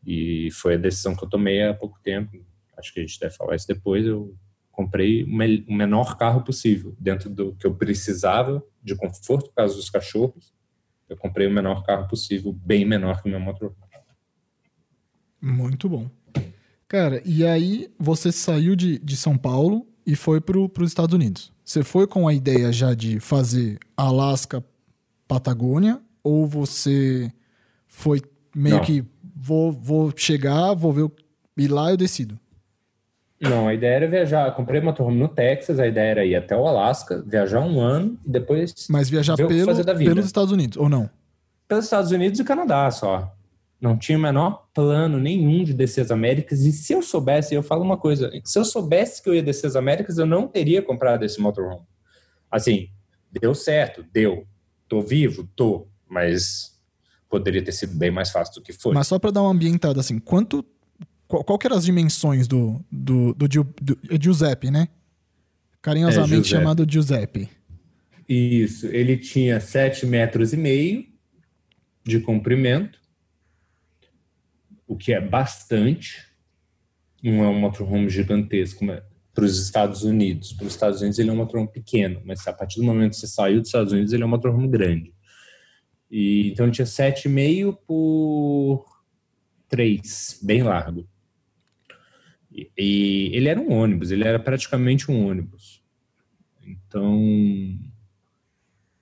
E 0.05 0.49
foi 0.53 0.75
a 0.75 0.79
decisão 0.79 1.15
que 1.15 1.25
eu 1.25 1.29
tomei 1.29 1.63
há 1.63 1.75
pouco 1.75 1.99
tempo. 2.03 2.45
Acho 2.77 2.93
que 2.93 3.01
a 3.01 3.03
gente 3.03 3.19
deve 3.21 3.35
falar 3.35 3.57
isso 3.57 3.67
depois. 3.67 4.07
Eu 4.07 4.35
comprei 4.73 5.25
o 5.25 5.73
menor 5.73 6.17
carro 6.17 6.43
possível, 6.43 6.97
dentro 6.99 7.29
do 7.29 7.55
que 7.55 7.67
eu 7.67 7.75
precisava 7.75 8.65
de 8.83 8.95
conforto 8.95 9.49
por 9.49 9.55
causa 9.55 9.75
dos 9.75 9.91
cachorros. 9.91 10.55
Eu 11.09 11.17
comprei 11.17 11.47
o 11.47 11.51
menor 11.51 11.85
carro 11.85 12.09
possível, 12.09 12.53
bem 12.53 12.85
menor 12.85 13.21
que 13.21 13.29
o 13.29 13.31
meu 13.31 13.41
motor. 13.41 13.75
Muito 15.41 15.89
bom. 15.89 16.09
Cara, 16.87 17.23
e 17.25 17.47
aí 17.47 17.91
você 17.99 18.31
saiu 18.33 18.77
de, 18.77 18.99
de 18.99 19.17
São 19.17 19.37
Paulo 19.39 19.87
e 20.05 20.15
foi 20.15 20.41
para 20.41 20.59
os 20.59 20.89
Estados 20.89 21.15
Unidos. 21.15 21.53
Você 21.65 21.85
foi 21.85 22.07
com 22.07 22.27
a 22.27 22.35
ideia 22.35 22.73
já 22.73 22.95
de 22.95 23.21
fazer 23.21 23.79
Alasca, 23.97 24.65
Patagônia, 25.29 26.01
ou 26.23 26.47
você 26.47 27.33
foi 27.87 28.21
meio 28.55 28.77
Não. 28.77 28.85
que 28.85 29.05
vou, 29.41 29.73
vou 29.73 30.13
chegar, 30.15 30.75
vou 30.75 30.93
ver, 30.93 31.11
e 31.57 31.67
lá 31.67 31.91
eu 31.91 31.97
decido? 31.97 32.39
Não, 33.41 33.69
a 33.69 33.75
ideia 33.75 33.95
era 33.95 34.09
viajar. 34.09 34.55
Comprei 34.55 34.81
uma 34.81 34.91
motorhome 34.91 35.19
no 35.19 35.29
Texas, 35.29 35.81
a 35.81 35.87
ideia 35.87 36.11
era 36.11 36.25
ir 36.27 36.37
até 36.37 36.55
o 36.55 36.67
Alasca, 36.67 37.23
viajar 37.27 37.61
um 37.61 37.81
ano 37.81 38.19
e 38.27 38.31
depois. 38.31 38.75
Mas 38.91 39.09
viajar 39.09 39.35
pelo, 39.35 39.49
pelos 39.49 40.27
Estados 40.27 40.53
Unidos, 40.53 40.77
ou 40.77 40.91
não? 40.91 41.09
Pelos 41.67 41.85
Estados 41.85 42.11
Unidos 42.11 42.39
e 42.39 42.45
Canadá 42.45 42.91
só. 42.91 43.35
Não 43.81 43.97
tinha 43.97 44.19
o 44.19 44.21
menor 44.21 44.67
plano 44.75 45.19
nenhum 45.19 45.65
de 45.65 45.73
descer 45.73 46.03
as 46.03 46.11
Américas. 46.11 46.61
E 46.61 46.73
se 46.73 46.93
eu 46.93 47.01
soubesse, 47.01 47.55
eu 47.55 47.63
falo 47.63 47.83
uma 47.83 47.97
coisa: 47.97 48.31
se 48.45 48.59
eu 48.59 48.65
soubesse 48.65 49.23
que 49.23 49.31
eu 49.31 49.35
ia 49.35 49.43
descer 49.43 49.69
as 49.69 49.77
Américas, 49.77 50.19
eu 50.19 50.27
não 50.27 50.47
teria 50.47 50.83
comprado 50.83 51.25
esse 51.25 51.41
motorhome. 51.41 51.87
Assim, 52.51 52.91
deu 53.33 53.55
certo, 53.55 54.05
deu. 54.13 54.47
Tô 54.87 55.01
vivo? 55.01 55.49
Tô. 55.57 55.87
Mas 56.07 56.79
poderia 57.31 57.63
ter 57.63 57.73
sido 57.73 57.97
bem 57.97 58.11
mais 58.11 58.31
fácil 58.31 58.57
do 58.57 58.63
que 58.63 58.73
foi. 58.73 58.93
Mas 58.93 59.07
só 59.07 59.19
para 59.19 59.31
dar 59.31 59.43
uma 59.43 59.53
ambientada, 59.53 60.01
assim, 60.01 60.19
quanto 60.19 60.65
qual, 61.31 61.45
qual 61.45 61.59
eram 61.65 61.77
as 61.77 61.85
dimensões 61.85 62.49
do, 62.49 62.85
do, 62.91 63.33
do, 63.35 63.47
do, 63.81 63.99
é 64.11 64.21
Giuseppe, 64.21 64.69
né? 64.69 64.89
Carinhosamente 65.81 66.53
é, 66.53 66.59
chamado 66.59 66.85
Giuseppe. 66.87 67.49
Isso, 68.29 68.87
ele 68.89 69.17
tinha 69.17 69.61
7 69.61 70.07
metros 70.07 70.53
e 70.53 70.57
meio 70.57 71.07
de 72.05 72.19
comprimento, 72.19 72.99
o 74.87 74.97
que 74.97 75.13
é 75.13 75.21
bastante. 75.21 76.29
Não 77.23 77.45
é 77.45 77.49
um 77.49 77.61
motorhome 77.61 78.09
gigantesco 78.09 78.85
para 79.33 79.45
os 79.45 79.59
Estados 79.59 80.03
Unidos. 80.03 80.53
Para 80.53 80.67
os 80.67 80.73
Estados 80.73 81.01
Unidos 81.01 81.19
ele 81.19 81.31
é 81.31 81.33
um 81.33 81.37
motorhome 81.37 81.71
pequeno, 81.71 82.21
mas 82.25 82.47
a 82.47 82.53
partir 82.53 82.81
do 82.81 82.87
momento 82.87 83.11
que 83.11 83.19
você 83.19 83.29
saiu 83.29 83.61
dos 83.61 83.69
Estados 83.69 83.93
Unidos 83.93 84.13
ele 84.13 84.23
é 84.23 84.27
um 84.27 84.31
motorhome 84.31 84.67
grande. 84.67 85.15
E, 86.11 86.51
então 86.51 86.71
tinha 86.71 86.87
7,5 86.87 87.79
por 87.87 88.85
3, 89.69 90.41
bem 90.43 90.63
largo. 90.63 91.09
E, 92.53 93.31
ele 93.33 93.49
era 93.49 93.61
um 93.61 93.73
ônibus, 93.73 94.11
ele 94.11 94.25
era 94.25 94.39
praticamente 94.39 95.11
um 95.11 95.29
ônibus. 95.29 95.81
Então, 96.67 97.79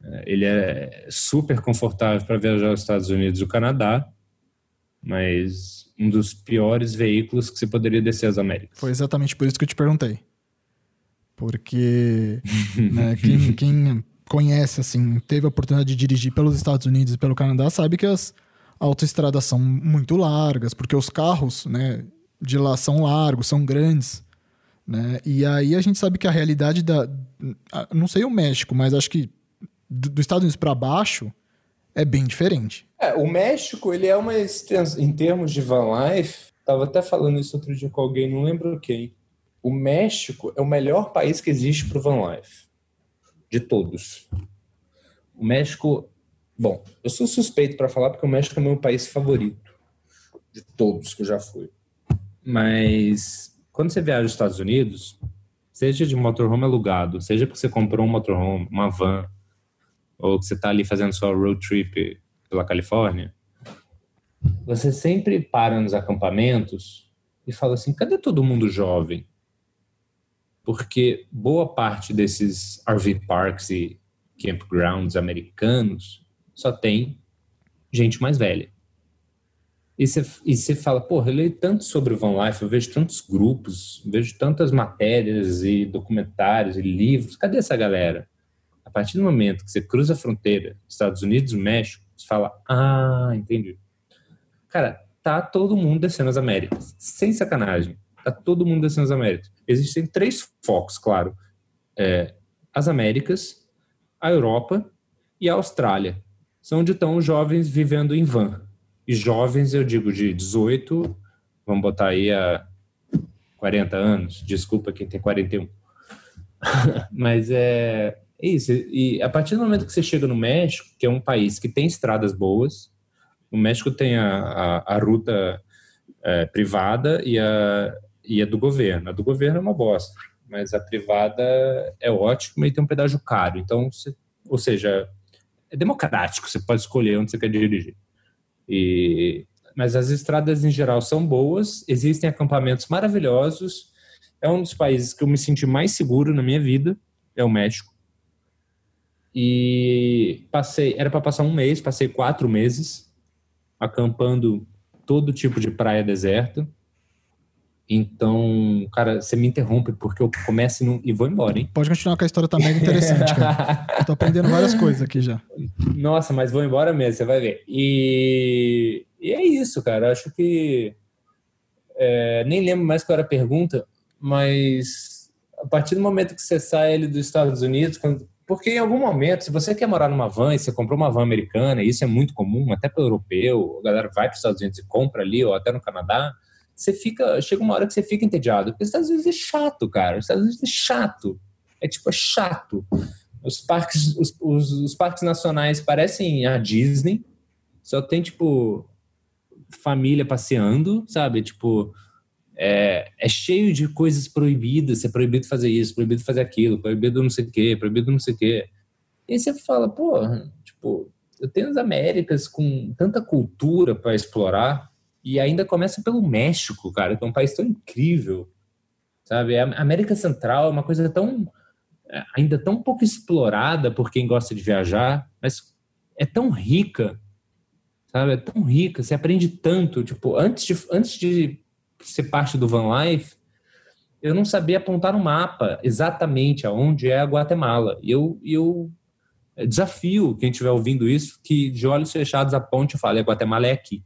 é, 0.05 0.25
ele 0.27 0.45
é 0.45 1.07
super 1.09 1.61
confortável 1.61 2.27
para 2.27 2.37
viajar 2.37 2.69
aos 2.69 2.81
Estados 2.81 3.09
Unidos 3.09 3.41
e 3.41 3.45
o 3.45 3.49
Canadá, 3.49 4.07
mas 5.03 5.93
um 5.99 6.11
dos 6.11 6.35
piores 6.35 6.95
veículos 6.95 7.51
que 7.51 7.59
você 7.59 7.67
poderia 7.67 8.03
descer 8.03 8.27
as 8.27 8.39
Américas. 8.39 8.79
Foi 8.79 8.91
exatamente 8.91 9.35
por 9.35 9.47
isso 9.47 9.59
que 9.59 9.65
eu 9.65 9.69
te 9.69 9.75
perguntei. 9.75 10.21
Porque 11.35 12.43
né, 12.93 13.17
quem, 13.17 13.53
quem, 13.53 14.05
conhece, 14.29 14.81
assim, 14.81 15.19
teve 15.21 15.47
a 15.47 15.49
oportunidade 15.49 15.89
de 15.89 15.97
dirigir 15.97 16.33
pelos 16.33 16.55
Estados 16.57 16.87
Unidos 16.87 17.15
e 17.15 17.19
pelo 17.19 17.35
Canadá, 17.35 17.69
sabe 17.71 17.97
que 17.97 18.07
as 18.07 18.35
autoestradas 18.79 19.45
são 19.45 19.59
muito 19.59 20.17
largas, 20.17 20.75
porque 20.75 20.95
os 20.95 21.11
carros, 21.11 21.67
né, 21.67 22.05
de 22.41 22.59
lá 22.59 22.77
são 22.77 23.03
largos, 23.03 23.47
são 23.47 23.65
grandes, 23.65 24.25
né? 24.87 25.21
E 25.25 25.45
aí 25.45 25.75
a 25.75 25.81
gente 25.81 25.99
sabe 25.99 26.19
que 26.19 26.27
a 26.27 26.31
realidade 26.31 26.83
da 26.83 27.09
não 27.93 28.09
sei 28.09 28.25
o 28.25 28.31
México, 28.31 28.75
mas 28.75 28.95
acho 28.95 29.11
que 29.11 29.29
dos 29.89 30.21
Estados 30.21 30.43
Unidos 30.43 30.57
para 30.57 30.75
baixo 30.75 31.33
é 31.95 32.05
bem 32.05 32.25
diferente. 32.25 32.87
É, 32.99 33.15
o 33.15 33.27
México, 33.27 33.93
ele 33.93 34.07
é 34.07 34.17
uma 34.17 34.35
extensão 34.35 35.03
em 35.03 35.13
termos 35.13 35.53
de 35.53 35.61
van 35.61 36.09
life, 36.09 36.53
tava 36.65 36.85
até 36.85 37.03
falando 37.03 37.39
isso 37.39 37.57
outro 37.57 37.75
dia 37.75 37.91
com 37.91 38.01
alguém, 38.01 38.31
não 38.31 38.43
lembro 38.43 38.79
quem. 38.81 39.15
O 39.63 39.73
México 39.73 40.53
é 40.57 40.61
o 40.61 40.67
melhor 40.67 41.13
país 41.13 41.41
que 41.41 41.51
existe 41.51 41.89
para 41.89 42.01
van 42.01 42.31
life. 42.31 42.68
De 43.51 43.61
todos. 43.61 44.29
O 45.35 45.45
México, 45.45 46.09
bom, 46.59 46.85
eu 47.03 47.11
sou 47.11 47.27
suspeito 47.27 47.77
para 47.77 47.89
falar 47.89 48.11
porque 48.11 48.27
o 48.27 48.29
México 48.29 48.59
é 48.59 48.63
meu 48.63 48.77
país 48.77 49.07
favorito 49.07 49.73
de 50.53 50.63
todos 50.63 51.15
que 51.15 51.23
eu 51.23 51.27
já 51.27 51.39
fui. 51.39 51.71
Mas 52.45 53.57
quando 53.73 53.91
você 53.91 54.01
viaja 54.01 54.23
aos 54.23 54.33
Estados 54.33 54.59
Unidos, 54.59 55.19
seja 55.73 56.05
de 56.05 56.17
motorhome 56.17 56.65
alugado, 56.65 57.21
seja 57.21 57.47
porque 57.47 57.61
você 57.61 57.69
comprou 57.69 58.05
um 58.05 58.11
motorhome, 58.11 58.67
uma 58.71 58.91
van, 58.91 59.27
ou 60.19 60.39
que 60.39 60.47
você 60.47 60.55
está 60.55 60.71
ali 60.71 60.85
fazendo 60.85 61.13
sua 61.13 61.33
road 61.33 61.61
trip 61.67 62.21
pela 62.51 62.65
Califórnia, 62.65 63.33
você 64.65 64.93
sempre 64.93 65.41
para 65.41 65.81
nos 65.81 65.95
acampamentos 65.95 67.09
e 67.47 67.53
fala 67.53 67.75
assim: 67.75 67.95
cadê 67.95 68.19
todo 68.19 68.43
mundo 68.43 68.69
jovem? 68.69 69.27
Porque 70.69 71.27
boa 71.33 71.75
parte 71.75 72.13
desses 72.13 72.85
RV 72.87 73.21
parks 73.27 73.71
e 73.71 73.99
campgrounds 74.39 75.17
americanos 75.17 76.23
só 76.55 76.71
tem 76.71 77.19
gente 77.91 78.21
mais 78.21 78.37
velha. 78.37 78.71
E 79.99 80.07
você, 80.07 80.75
fala, 80.75 81.01
porra, 81.01 81.31
eu 81.31 81.37
leio 81.37 81.53
tanto 81.53 81.85
sobre 81.85 82.13
o 82.13 82.19
Van 82.19 82.45
Life, 82.45 82.61
eu 82.61 82.69
vejo 82.69 82.93
tantos 82.93 83.23
grupos, 83.23 84.03
vejo 84.05 84.37
tantas 84.37 84.71
matérias 84.71 85.65
e 85.65 85.87
documentários 85.87 86.77
e 86.77 86.83
livros. 86.83 87.35
Cadê 87.35 87.57
essa 87.57 87.75
galera? 87.75 88.29
A 88.85 88.91
partir 88.91 89.17
do 89.17 89.25
momento 89.25 89.65
que 89.65 89.71
você 89.71 89.81
cruza 89.81 90.13
a 90.13 90.17
fronteira, 90.17 90.77
Estados 90.87 91.23
Unidos, 91.23 91.55
México, 91.55 92.05
você 92.15 92.27
fala, 92.27 92.53
ah, 92.69 93.33
entendi. 93.35 93.79
Cara, 94.69 95.03
tá 95.23 95.41
todo 95.41 95.79
mundo 95.79 96.01
descendo 96.01 96.29
as 96.29 96.37
Américas. 96.37 96.95
Sem 96.99 97.33
sacanagem. 97.33 97.97
Tá 98.31 98.43
todo 98.43 98.67
mundo 98.67 98.83
descendo 98.83 99.05
as 99.05 99.11
Américas. 99.11 99.51
Existem 99.67 100.07
três 100.07 100.49
focos, 100.65 100.99
claro. 100.99 101.35
É, 101.97 102.35
as 102.75 102.89
Américas, 102.89 103.67
a 104.21 104.31
Europa 104.31 104.89
e 105.41 105.49
a 105.49 105.55
Austrália. 105.55 106.23
São 106.61 106.81
onde 106.81 106.93
estão 106.93 107.17
os 107.17 107.25
jovens 107.25 107.69
vivendo 107.69 108.15
em 108.15 108.25
van 108.25 108.69
e 109.09 109.15
jovens, 109.15 109.73
eu 109.73 109.83
digo 109.83 110.13
de 110.13 110.35
18, 110.35 111.17
vamos 111.67 111.81
botar 111.81 112.09
aí 112.09 112.31
a 112.31 112.67
40 113.57 113.97
anos, 113.97 114.43
desculpa 114.47 114.93
quem 114.93 115.09
tem 115.09 115.19
41. 115.19 115.67
Mas 117.11 117.51
é, 117.51 118.19
é 118.39 118.47
isso. 118.47 118.71
E 118.71 119.23
a 119.23 119.31
partir 119.31 119.57
do 119.57 119.63
momento 119.63 119.87
que 119.87 119.93
você 119.95 120.03
chega 120.03 120.27
no 120.27 120.37
México, 120.37 120.91
que 120.99 121.07
é 121.07 121.11
um 121.11 121.23
país 121.23 121.59
que 121.59 121.71
tem 121.71 121.87
estradas 121.87 122.35
boas, 122.35 122.93
o 123.51 123.57
México 123.57 123.91
tem 123.91 124.19
a, 124.19 124.41
a, 124.41 124.97
a 124.97 124.99
ruta 124.99 125.59
é, 126.23 126.45
privada 126.45 127.23
e 127.25 127.39
a, 127.39 127.95
e 128.29 128.43
a 128.43 128.47
do 128.47 128.59
governo. 128.59 129.09
A 129.09 129.13
do 129.13 129.25
governo 129.25 129.57
é 129.57 129.61
uma 129.61 129.73
bosta, 129.73 130.13
mas 130.47 130.75
a 130.75 130.79
privada 130.79 131.43
é 131.99 132.11
ótima 132.11 132.67
e 132.67 132.71
tem 132.71 132.85
um 132.85 132.87
pedágio 132.87 133.19
caro. 133.19 133.59
Então, 133.59 133.91
você, 133.91 134.15
ou 134.47 134.59
seja, 134.59 135.09
é 135.71 135.77
democrático, 135.77 136.49
você 136.49 136.61
pode 136.61 136.83
escolher 136.83 137.19
onde 137.19 137.31
você 137.31 137.39
quer 137.39 137.49
dirigir. 137.49 137.97
E, 138.69 139.47
mas 139.75 139.97
as 139.97 140.11
estradas 140.11 140.63
em 140.63 140.71
geral 140.71 141.01
são 141.01 141.27
boas, 141.27 141.85
existem 141.89 142.29
acampamentos 142.29 142.87
maravilhosos. 142.89 143.91
É 144.43 144.49
um 144.49 144.61
dos 144.61 144.75
países 144.75 145.15
que 145.15 145.25
eu 145.25 145.29
me 145.29 145.39
senti 145.39 145.65
mais 145.65 145.93
seguro 145.93 146.35
na 146.35 146.43
minha 146.43 146.61
vida, 146.61 146.97
é 147.35 147.43
o 147.43 147.49
México. 147.49 147.95
E 149.35 150.47
passei, 150.51 150.95
era 150.99 151.09
para 151.09 151.21
passar 151.21 151.45
um 151.45 151.53
mês, 151.53 151.81
passei 151.81 152.09
quatro 152.09 152.49
meses 152.49 153.09
acampando 153.79 154.67
todo 155.07 155.33
tipo 155.33 155.61
de 155.61 155.71
praia 155.71 156.03
deserta. 156.03 156.69
Então, 157.91 158.87
cara, 158.93 159.21
você 159.23 159.35
me 159.35 159.47
interrompe 159.47 159.93
porque 159.93 160.23
eu 160.23 160.31
começo 160.45 160.83
e, 160.83 160.87
não, 160.87 161.01
e 161.03 161.13
vou 161.13 161.27
embora, 161.27 161.59
hein? 161.59 161.71
Pode 161.73 161.89
continuar 161.89 162.19
que 162.19 162.25
a 162.25 162.27
história 162.27 162.49
tá 162.49 162.59
mega 162.59 162.79
interessante, 162.79 163.35
cara. 163.35 163.87
eu 163.99 164.05
tô 164.05 164.13
aprendendo 164.13 164.49
várias 164.49 164.75
coisas 164.75 165.01
aqui 165.01 165.23
já. 165.23 165.41
Nossa, 165.97 166.35
mas 166.35 166.53
vou 166.53 166.63
embora 166.63 166.93
mesmo, 166.93 167.15
você 167.15 167.25
vai 167.25 167.41
ver. 167.41 167.65
E, 167.67 169.07
e 169.19 169.33
é 169.33 169.43
isso, 169.43 169.83
cara. 169.83 170.13
Acho 170.13 170.31
que. 170.31 170.95
É, 171.97 172.45
nem 172.45 172.65
lembro 172.65 172.85
mais 172.85 173.03
qual 173.03 173.15
era 173.15 173.23
a 173.23 173.29
pergunta, 173.29 173.87
mas 174.21 175.31
a 175.59 175.67
partir 175.67 175.95
do 175.95 176.01
momento 176.01 176.35
que 176.35 176.43
você 176.43 176.61
sai 176.61 176.95
ali 176.95 177.07
dos 177.07 177.27
Estados 177.27 177.63
Unidos, 177.63 177.99
quando, 177.99 178.29
porque 178.47 178.71
em 178.71 178.79
algum 178.79 178.99
momento, 178.99 179.45
se 179.45 179.51
você 179.51 179.75
quer 179.75 179.87
morar 179.87 180.09
numa 180.09 180.29
van 180.29 180.55
e 180.55 180.59
você 180.59 180.71
comprou 180.71 180.97
uma 180.97 181.11
van 181.11 181.23
americana, 181.23 181.83
e 181.83 181.89
isso 181.89 182.05
é 182.05 182.07
muito 182.07 182.35
comum, 182.35 182.73
até 182.73 182.89
para 182.89 183.03
o 183.03 183.07
europeu, 183.07 183.79
a 183.81 183.85
galera 183.85 184.11
vai 184.15 184.27
para 184.27 184.33
os 184.33 184.39
Estados 184.39 184.61
Unidos 184.61 184.79
e 184.79 184.87
compra 184.87 185.23
ali, 185.23 185.45
ou 185.45 185.55
até 185.55 185.73
no 185.73 185.81
Canadá, 185.81 186.33
você 186.79 186.93
fica, 186.93 187.41
chega 187.41 187.61
uma 187.61 187.75
hora 187.75 187.89
que 187.89 187.93
você 187.93 188.05
fica 188.05 188.25
entediado. 188.25 188.71
Porque 188.71 188.85
os 188.85 188.89
Estados 188.89 189.09
Unidos 189.09 189.27
é 189.27 189.33
chato, 189.33 189.89
cara. 189.91 190.17
Os 190.17 190.25
Estados 190.25 190.45
Unidos 190.45 190.63
é 190.63 190.67
chato. 190.67 191.41
É 191.81 191.89
tipo, 191.89 192.09
é 192.09 192.13
chato. 192.13 192.87
Os 193.43 193.61
parques, 193.61 194.17
os, 194.17 194.33
os, 194.41 194.71
os 194.71 194.95
parques 194.95 195.25
nacionais 195.25 195.81
parecem 195.81 196.47
a 196.47 196.57
Disney, 196.57 197.25
só 197.83 198.01
tem, 198.01 198.23
tipo, 198.23 198.89
família 199.83 200.25
passeando, 200.25 201.05
sabe? 201.09 201.43
Tipo, 201.43 201.93
é, 202.57 203.11
é, 203.19 203.29
cheio 203.29 203.73
de 203.73 203.89
coisas 203.89 204.29
proibidas, 204.29 205.05
é 205.05 205.09
proibido 205.09 205.49
fazer 205.49 205.71
isso, 205.71 205.97
proibido 205.97 206.23
fazer 206.23 206.41
aquilo, 206.41 206.79
proibido 206.79 207.23
não 207.23 207.31
sei 207.31 207.45
o 207.45 207.51
quê, 207.51 207.77
proibido 207.77 208.13
não 208.13 208.21
sei 208.21 208.35
o 208.35 208.37
quê. 208.37 208.69
E 209.27 209.33
aí 209.33 209.39
você 209.39 209.53
fala, 209.53 209.89
pô, 209.89 210.21
tipo, 210.65 211.11
eu 211.41 211.49
tenho 211.49 211.71
as 211.71 211.77
Américas 211.77 212.47
com 212.47 212.95
tanta 212.97 213.21
cultura 213.21 213.97
para 213.97 214.15
explorar 214.15 214.93
e 215.29 215.39
ainda 215.39 215.63
começa 215.63 216.03
pelo 216.03 216.27
México, 216.27 216.91
cara, 216.91 217.15
que 217.15 217.23
é 217.23 217.27
um 217.27 217.33
país 217.33 217.55
tão 217.55 217.63
incrível, 217.63 218.51
sabe? 219.25 219.59
A 219.59 219.65
América 219.79 220.17
Central 220.17 220.69
é 220.69 220.71
uma 220.71 220.83
coisa 220.83 221.07
tão 221.11 221.47
é, 222.09 222.25
ainda 222.35 222.59
tão 222.59 222.83
pouco 222.83 223.05
explorada 223.05 223.91
por 223.91 224.11
quem 224.11 224.27
gosta 224.27 224.55
de 224.55 224.63
viajar, 224.63 225.29
mas 225.43 225.75
é 226.19 226.25
tão 226.25 226.49
rica, 226.49 227.21
sabe? 228.11 228.33
É 228.33 228.37
tão 228.39 228.63
rica, 228.63 229.03
você 229.03 229.13
aprende 229.13 229.51
tanto, 229.51 230.03
tipo, 230.03 230.35
antes 230.35 230.65
de 230.65 230.75
antes 230.91 231.19
de 231.19 231.61
ser 232.01 232.31
parte 232.31 232.57
do 232.57 232.67
Van 232.67 232.89
Life, 233.05 233.37
eu 234.23 234.35
não 234.35 234.47
sabia 234.47 234.79
apontar 234.79 235.13
no 235.13 235.19
mapa 235.23 235.79
exatamente 235.83 236.67
aonde 236.67 237.11
é 237.11 237.21
a 237.21 237.27
Guatemala. 237.27 237.99
E 238.03 238.11
eu, 238.11 238.41
eu 238.43 238.91
desafio 239.69 240.35
quem 240.37 240.51
estiver 240.51 240.71
ouvindo 240.71 241.07
isso 241.07 241.39
que 241.45 241.71
de 241.71 241.87
olhos 241.87 242.11
fechados 242.11 242.55
aponte 242.55 242.97
e 242.97 242.99
fale: 242.99 243.21
a 243.21 243.25
Guatemala 243.25 243.67
é 243.67 243.73
aqui. 243.73 244.03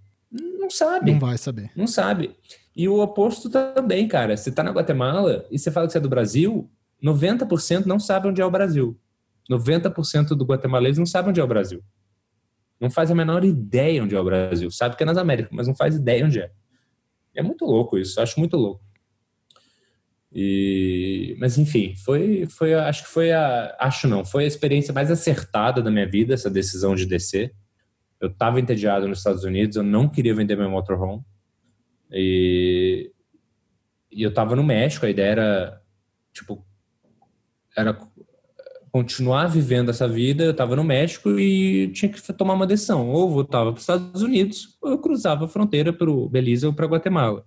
Não 0.62 0.70
sabe. 0.70 1.10
Não 1.10 1.18
vai 1.18 1.36
saber. 1.36 1.72
Não 1.74 1.88
sabe. 1.88 2.36
E 2.74 2.88
o 2.88 3.00
oposto 3.00 3.50
também, 3.50 4.06
cara. 4.06 4.36
Você 4.36 4.50
está 4.50 4.62
na 4.62 4.70
Guatemala 4.70 5.44
e 5.50 5.58
você 5.58 5.72
fala 5.72 5.86
que 5.86 5.92
você 5.92 5.98
é 5.98 6.00
do 6.00 6.08
Brasil, 6.08 6.70
90% 7.02 7.84
não 7.84 7.98
sabe 7.98 8.28
onde 8.28 8.40
é 8.40 8.46
o 8.46 8.50
Brasil. 8.50 8.96
90% 9.50 10.28
do 10.28 10.44
guatemalês 10.44 10.96
não 10.96 11.04
sabe 11.04 11.30
onde 11.30 11.40
é 11.40 11.44
o 11.44 11.48
Brasil. 11.48 11.82
Não 12.80 12.88
faz 12.88 13.10
a 13.10 13.14
menor 13.14 13.44
ideia 13.44 14.04
onde 14.04 14.14
é 14.14 14.20
o 14.20 14.24
Brasil. 14.24 14.70
Sabe 14.70 14.96
que 14.96 15.02
é 15.02 15.06
nas 15.06 15.18
Américas, 15.18 15.50
mas 15.52 15.66
não 15.66 15.74
faz 15.74 15.96
ideia 15.96 16.24
onde 16.24 16.38
é. 16.38 16.52
É 17.34 17.42
muito 17.42 17.64
louco 17.64 17.98
isso, 17.98 18.20
acho 18.20 18.38
muito 18.38 18.56
louco. 18.56 18.84
E, 20.32 21.36
mas 21.40 21.58
enfim, 21.58 21.94
foi, 21.96 22.46
foi, 22.46 22.72
acho 22.72 23.02
que 23.02 23.10
foi 23.10 23.32
a, 23.32 23.76
acho 23.80 24.06
não, 24.06 24.24
foi 24.24 24.44
a 24.44 24.46
experiência 24.46 24.94
mais 24.94 25.10
acertada 25.10 25.82
da 25.82 25.90
minha 25.90 26.08
vida 26.08 26.32
essa 26.32 26.48
decisão 26.48 26.94
de 26.94 27.04
descer. 27.04 27.52
Eu 28.22 28.28
estava 28.28 28.60
entediado 28.60 29.08
nos 29.08 29.18
Estados 29.18 29.42
Unidos, 29.42 29.76
eu 29.76 29.82
não 29.82 30.08
queria 30.08 30.32
vender 30.32 30.56
meu 30.56 30.70
motorhome 30.70 31.24
e, 32.08 33.10
e 34.12 34.22
eu 34.22 34.28
estava 34.28 34.54
no 34.54 34.62
México. 34.62 35.04
A 35.04 35.10
ideia 35.10 35.32
era 35.32 35.82
tipo 36.32 36.64
era 37.76 37.98
continuar 38.92 39.46
vivendo 39.46 39.90
essa 39.90 40.06
vida. 40.06 40.44
Eu 40.44 40.50
estava 40.52 40.76
no 40.76 40.84
México 40.84 41.30
e 41.38 41.88
tinha 41.88 42.12
que 42.12 42.32
tomar 42.32 42.54
uma 42.54 42.66
decisão. 42.66 43.10
Ou 43.10 43.30
voltava 43.30 43.72
para 43.72 43.78
os 43.78 43.82
Estados 43.82 44.22
Unidos, 44.22 44.76
ou 44.80 44.90
eu 44.90 44.98
cruzava 44.98 45.46
a 45.46 45.48
fronteira 45.48 45.92
para 45.92 46.10
o 46.10 46.28
Belize 46.28 46.66
ou 46.66 46.72
para 46.72 46.86
Guatemala. 46.86 47.44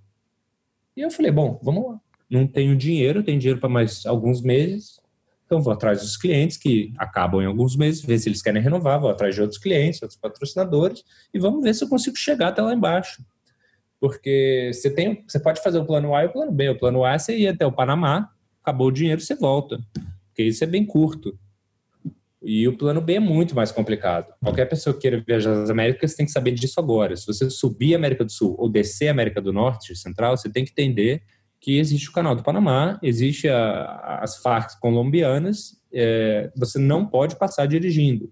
E 0.97 1.01
eu 1.01 1.11
falei, 1.11 1.31
bom, 1.31 1.59
vamos 1.63 1.87
lá. 1.87 2.01
Não 2.29 2.47
tenho 2.47 2.75
dinheiro, 2.75 3.23
tenho 3.23 3.39
dinheiro 3.39 3.59
para 3.59 3.69
mais 3.69 4.05
alguns 4.05 4.41
meses. 4.41 4.99
Então 5.45 5.61
vou 5.61 5.73
atrás 5.73 6.01
dos 6.01 6.17
clientes 6.17 6.57
que 6.57 6.93
acabam 6.97 7.41
em 7.41 7.45
alguns 7.45 7.75
meses, 7.75 8.01
ver 8.01 8.17
se 8.17 8.27
eles 8.29 8.41
querem 8.41 8.61
renovar, 8.61 8.99
vou 8.99 9.09
atrás 9.09 9.35
de 9.35 9.41
outros 9.41 9.59
clientes, 9.59 10.01
outros 10.01 10.19
patrocinadores 10.19 11.03
e 11.33 11.39
vamos 11.39 11.63
ver 11.63 11.73
se 11.73 11.83
eu 11.83 11.89
consigo 11.89 12.17
chegar 12.17 12.49
até 12.49 12.61
lá 12.61 12.73
embaixo. 12.73 13.23
Porque 13.99 14.71
você 14.73 14.89
tem, 14.89 15.23
você 15.27 15.39
pode 15.39 15.61
fazer 15.61 15.79
o 15.79 15.85
plano 15.85 16.15
A 16.15 16.23
e 16.23 16.27
o 16.27 16.31
plano 16.31 16.51
B. 16.51 16.69
O 16.69 16.77
plano 16.77 17.03
A 17.03 17.13
é 17.13 17.19
você 17.19 17.37
ir 17.37 17.47
até 17.47 17.65
o 17.65 17.71
Panamá, 17.71 18.29
acabou 18.61 18.87
o 18.87 18.91
dinheiro, 18.91 19.21
você 19.21 19.35
volta 19.35 19.79
porque 20.35 20.43
isso 20.43 20.65
é 20.65 20.67
bem 20.67 20.85
curto. 20.85 21.39
E 22.43 22.67
o 22.67 22.77
plano 22.77 22.99
B 22.99 23.15
é 23.15 23.19
muito 23.19 23.55
mais 23.55 23.71
complicado. 23.71 24.31
Qualquer 24.43 24.65
pessoa 24.65 24.93
que 24.93 24.99
queira 24.99 25.23
viajar 25.25 25.63
às 25.63 25.69
Américas 25.69 26.13
tem 26.13 26.25
que 26.25 26.31
saber 26.31 26.51
disso 26.51 26.77
agora. 26.77 27.15
Se 27.15 27.25
você 27.25 27.49
subir 27.49 27.95
a 27.95 27.97
América 27.97 28.25
do 28.25 28.31
Sul 28.31 28.53
ou 28.59 28.69
descer 28.69 29.07
a 29.07 29.11
América 29.11 29.41
do 29.41 29.53
Norte, 29.53 29.95
Central, 29.95 30.35
você 30.35 30.49
tem 30.49 30.65
que 30.65 30.71
entender 30.71 31.23
que 31.65 31.79
existe 31.79 32.09
o 32.09 32.11
Canal 32.11 32.35
do 32.35 32.43
Panamá, 32.43 32.99
existe 33.01 33.49
a, 33.49 34.19
as 34.21 34.37
Farc 34.37 34.79
colombianas, 34.79 35.81
é, 35.91 36.51
você 36.55 36.77
não 36.77 37.07
pode 37.07 37.37
passar 37.37 37.65
dirigindo. 37.65 38.31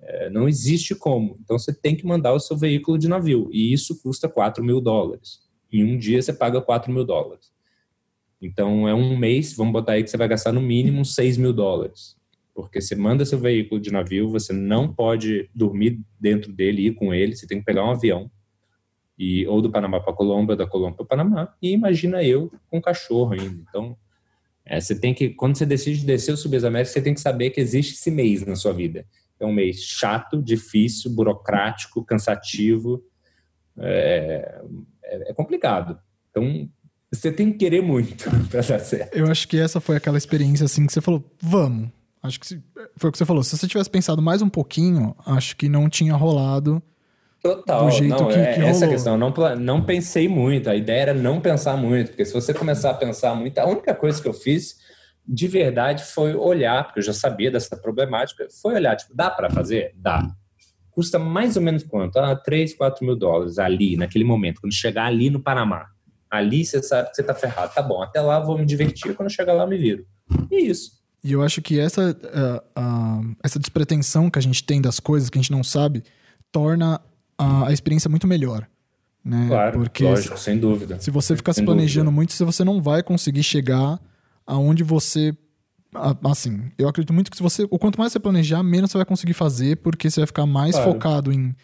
É, 0.00 0.30
não 0.30 0.48
existe 0.48 0.94
como. 0.94 1.38
Então 1.44 1.58
você 1.58 1.70
tem 1.70 1.94
que 1.94 2.06
mandar 2.06 2.32
o 2.32 2.40
seu 2.40 2.56
veículo 2.56 2.96
de 2.96 3.08
navio. 3.08 3.50
E 3.52 3.74
isso 3.74 4.00
custa 4.02 4.26
4 4.26 4.64
mil 4.64 4.80
dólares. 4.80 5.40
Em 5.70 5.84
um 5.84 5.98
dia 5.98 6.22
você 6.22 6.32
paga 6.32 6.58
4 6.62 6.90
mil 6.90 7.04
dólares. 7.04 7.52
Então, 8.40 8.88
é 8.88 8.94
um 8.94 9.18
mês, 9.18 9.52
vamos 9.52 9.74
botar 9.74 9.92
aí 9.92 10.02
que 10.02 10.08
você 10.08 10.16
vai 10.16 10.28
gastar 10.28 10.50
no 10.50 10.62
mínimo 10.62 11.04
6 11.04 11.36
mil 11.36 11.52
dólares. 11.52 12.16
Porque 12.54 12.80
você 12.80 12.94
manda 12.94 13.26
seu 13.26 13.38
veículo 13.38 13.78
de 13.78 13.92
navio, 13.92 14.30
você 14.30 14.54
não 14.54 14.90
pode 14.90 15.50
dormir 15.54 16.00
dentro 16.18 16.50
dele 16.50 16.82
e 16.82 16.86
ir 16.86 16.94
com 16.94 17.12
ele, 17.12 17.36
você 17.36 17.46
tem 17.46 17.58
que 17.58 17.66
pegar 17.66 17.84
um 17.84 17.90
avião. 17.90 18.30
E, 19.18 19.46
ou 19.46 19.62
do 19.62 19.70
Panamá 19.70 20.00
para 20.00 20.12
Colômbia, 20.12 20.56
da 20.56 20.66
Colômbia 20.66 20.96
para 20.96 21.04
o 21.04 21.06
Panamá. 21.06 21.54
E 21.60 21.72
imagina 21.72 22.22
eu 22.22 22.52
com 22.68 22.78
um 22.78 22.80
cachorro 22.80 23.32
ainda. 23.32 23.62
Então, 23.68 23.96
é, 24.64 24.80
você 24.80 24.98
tem 24.98 25.14
que, 25.14 25.30
quando 25.30 25.56
você 25.56 25.64
decide 25.64 26.04
descer 26.04 26.32
ou 26.32 26.36
subir 26.36 26.56
as 26.56 26.64
Américas, 26.64 26.92
você 26.92 27.00
tem 27.00 27.14
que 27.14 27.20
saber 27.20 27.50
que 27.50 27.60
existe 27.60 27.94
esse 27.94 28.10
mês 28.10 28.44
na 28.44 28.56
sua 28.56 28.72
vida. 28.72 29.06
É 29.38 29.46
um 29.46 29.52
mês 29.52 29.82
chato, 29.82 30.42
difícil, 30.42 31.10
burocrático, 31.10 32.04
cansativo. 32.04 33.02
É, 33.78 34.60
é, 35.04 35.30
é 35.30 35.34
complicado. 35.34 35.98
Então, 36.30 36.68
você 37.12 37.30
tem 37.30 37.52
que 37.52 37.58
querer 37.58 37.82
muito 37.82 38.24
pra 38.50 38.60
dar 38.60 38.78
certo. 38.78 39.16
Eu 39.16 39.26
acho 39.30 39.46
que 39.46 39.58
essa 39.58 39.80
foi 39.80 39.96
aquela 39.96 40.18
experiência 40.18 40.64
assim 40.64 40.86
que 40.86 40.92
você 40.92 41.00
falou, 41.00 41.24
vamos. 41.40 41.90
Acho 42.22 42.40
que 42.40 42.60
foi 42.96 43.10
o 43.10 43.12
que 43.12 43.18
você 43.18 43.24
falou. 43.24 43.42
Se 43.42 43.56
você 43.56 43.68
tivesse 43.68 43.88
pensado 43.88 44.20
mais 44.20 44.42
um 44.42 44.48
pouquinho, 44.48 45.14
acho 45.24 45.56
que 45.56 45.68
não 45.68 45.88
tinha 45.88 46.14
rolado. 46.14 46.82
Total, 47.42 47.84
do 47.84 47.90
jeito 47.90 48.10
não, 48.10 48.28
que, 48.28 48.34
é, 48.34 48.54
que 48.54 48.60
essa 48.60 48.80
rolou. 48.80 48.88
questão. 48.90 49.16
Não, 49.16 49.32
não 49.56 49.82
pensei 49.84 50.28
muito. 50.28 50.68
A 50.68 50.74
ideia 50.74 51.02
era 51.02 51.14
não 51.14 51.40
pensar 51.40 51.76
muito, 51.76 52.08
porque 52.08 52.24
se 52.24 52.32
você 52.32 52.52
começar 52.52 52.90
a 52.90 52.94
pensar 52.94 53.34
muito, 53.34 53.58
a 53.58 53.66
única 53.66 53.94
coisa 53.94 54.20
que 54.20 54.28
eu 54.28 54.32
fiz 54.32 54.76
de 55.26 55.48
verdade 55.48 56.04
foi 56.04 56.34
olhar, 56.34 56.84
porque 56.84 57.00
eu 57.00 57.04
já 57.04 57.12
sabia 57.12 57.50
dessa 57.50 57.76
problemática, 57.76 58.46
foi 58.62 58.74
olhar, 58.74 58.96
tipo, 58.96 59.14
dá 59.14 59.28
para 59.28 59.50
fazer? 59.50 59.92
Dá. 59.96 60.28
Custa 60.90 61.18
mais 61.18 61.56
ou 61.56 61.62
menos 61.62 61.82
quanto? 61.82 62.16
Ah, 62.18 62.34
3, 62.34 62.74
4 62.74 63.04
mil 63.04 63.16
dólares 63.16 63.58
ali, 63.58 63.96
naquele 63.96 64.24
momento, 64.24 64.60
quando 64.60 64.72
chegar 64.72 65.06
ali 65.06 65.28
no 65.28 65.40
Panamá. 65.40 65.86
Ali 66.30 66.64
você 66.64 66.82
sabe 66.82 67.10
que 67.10 67.16
você 67.16 67.22
tá 67.22 67.34
ferrado. 67.34 67.74
Tá 67.74 67.82
bom, 67.82 68.02
até 68.02 68.20
lá 68.20 68.40
vou 68.40 68.58
me 68.58 68.64
divertir, 68.64 69.14
quando 69.14 69.30
chegar 69.30 69.52
lá 69.52 69.64
eu 69.64 69.68
me 69.68 69.76
viro. 69.76 70.06
E 70.50 70.68
isso. 70.68 70.92
E 71.22 71.32
eu 71.32 71.42
acho 71.42 71.60
que 71.60 71.78
essa, 71.78 72.10
uh, 72.10 72.80
uh, 72.80 73.36
essa 73.42 73.58
despretensão 73.58 74.30
que 74.30 74.38
a 74.38 74.42
gente 74.42 74.64
tem 74.64 74.80
das 74.80 75.00
coisas 75.00 75.28
que 75.28 75.38
a 75.38 75.42
gente 75.42 75.50
não 75.50 75.64
sabe 75.64 76.04
torna 76.52 77.00
a, 77.38 77.68
a 77.68 77.72
experiência 77.72 78.08
muito 78.08 78.26
melhor. 78.26 78.66
Né? 79.24 79.46
Claro, 79.48 79.80
Porque 79.80 80.04
lógico, 80.04 80.38
sem 80.38 80.58
dúvida. 80.58 81.00
Se 81.00 81.10
você 81.10 81.36
ficar 81.36 81.52
sem 81.52 81.62
se 81.62 81.66
planejando 81.66 82.06
dúvida. 82.06 82.16
muito, 82.16 82.32
você 82.32 82.64
não 82.64 82.80
vai 82.80 83.02
conseguir 83.02 83.42
chegar 83.42 84.00
aonde 84.46 84.84
você 84.84 85.36
assim, 86.30 86.70
eu 86.76 86.88
acredito 86.88 87.12
muito 87.14 87.30
que 87.30 87.36
se 87.38 87.42
você, 87.42 87.66
o 87.70 87.78
quanto 87.78 87.98
mais 87.98 88.12
você 88.12 88.20
planejar, 88.20 88.62
menos 88.62 88.90
você 88.90 88.98
vai 88.98 89.04
conseguir 89.06 89.32
fazer, 89.32 89.76
porque 89.78 90.10
você 90.10 90.20
vai 90.20 90.26
ficar 90.26 90.44
mais 90.44 90.76
claro. 90.76 90.92
focado 90.92 91.32
em 91.32 91.54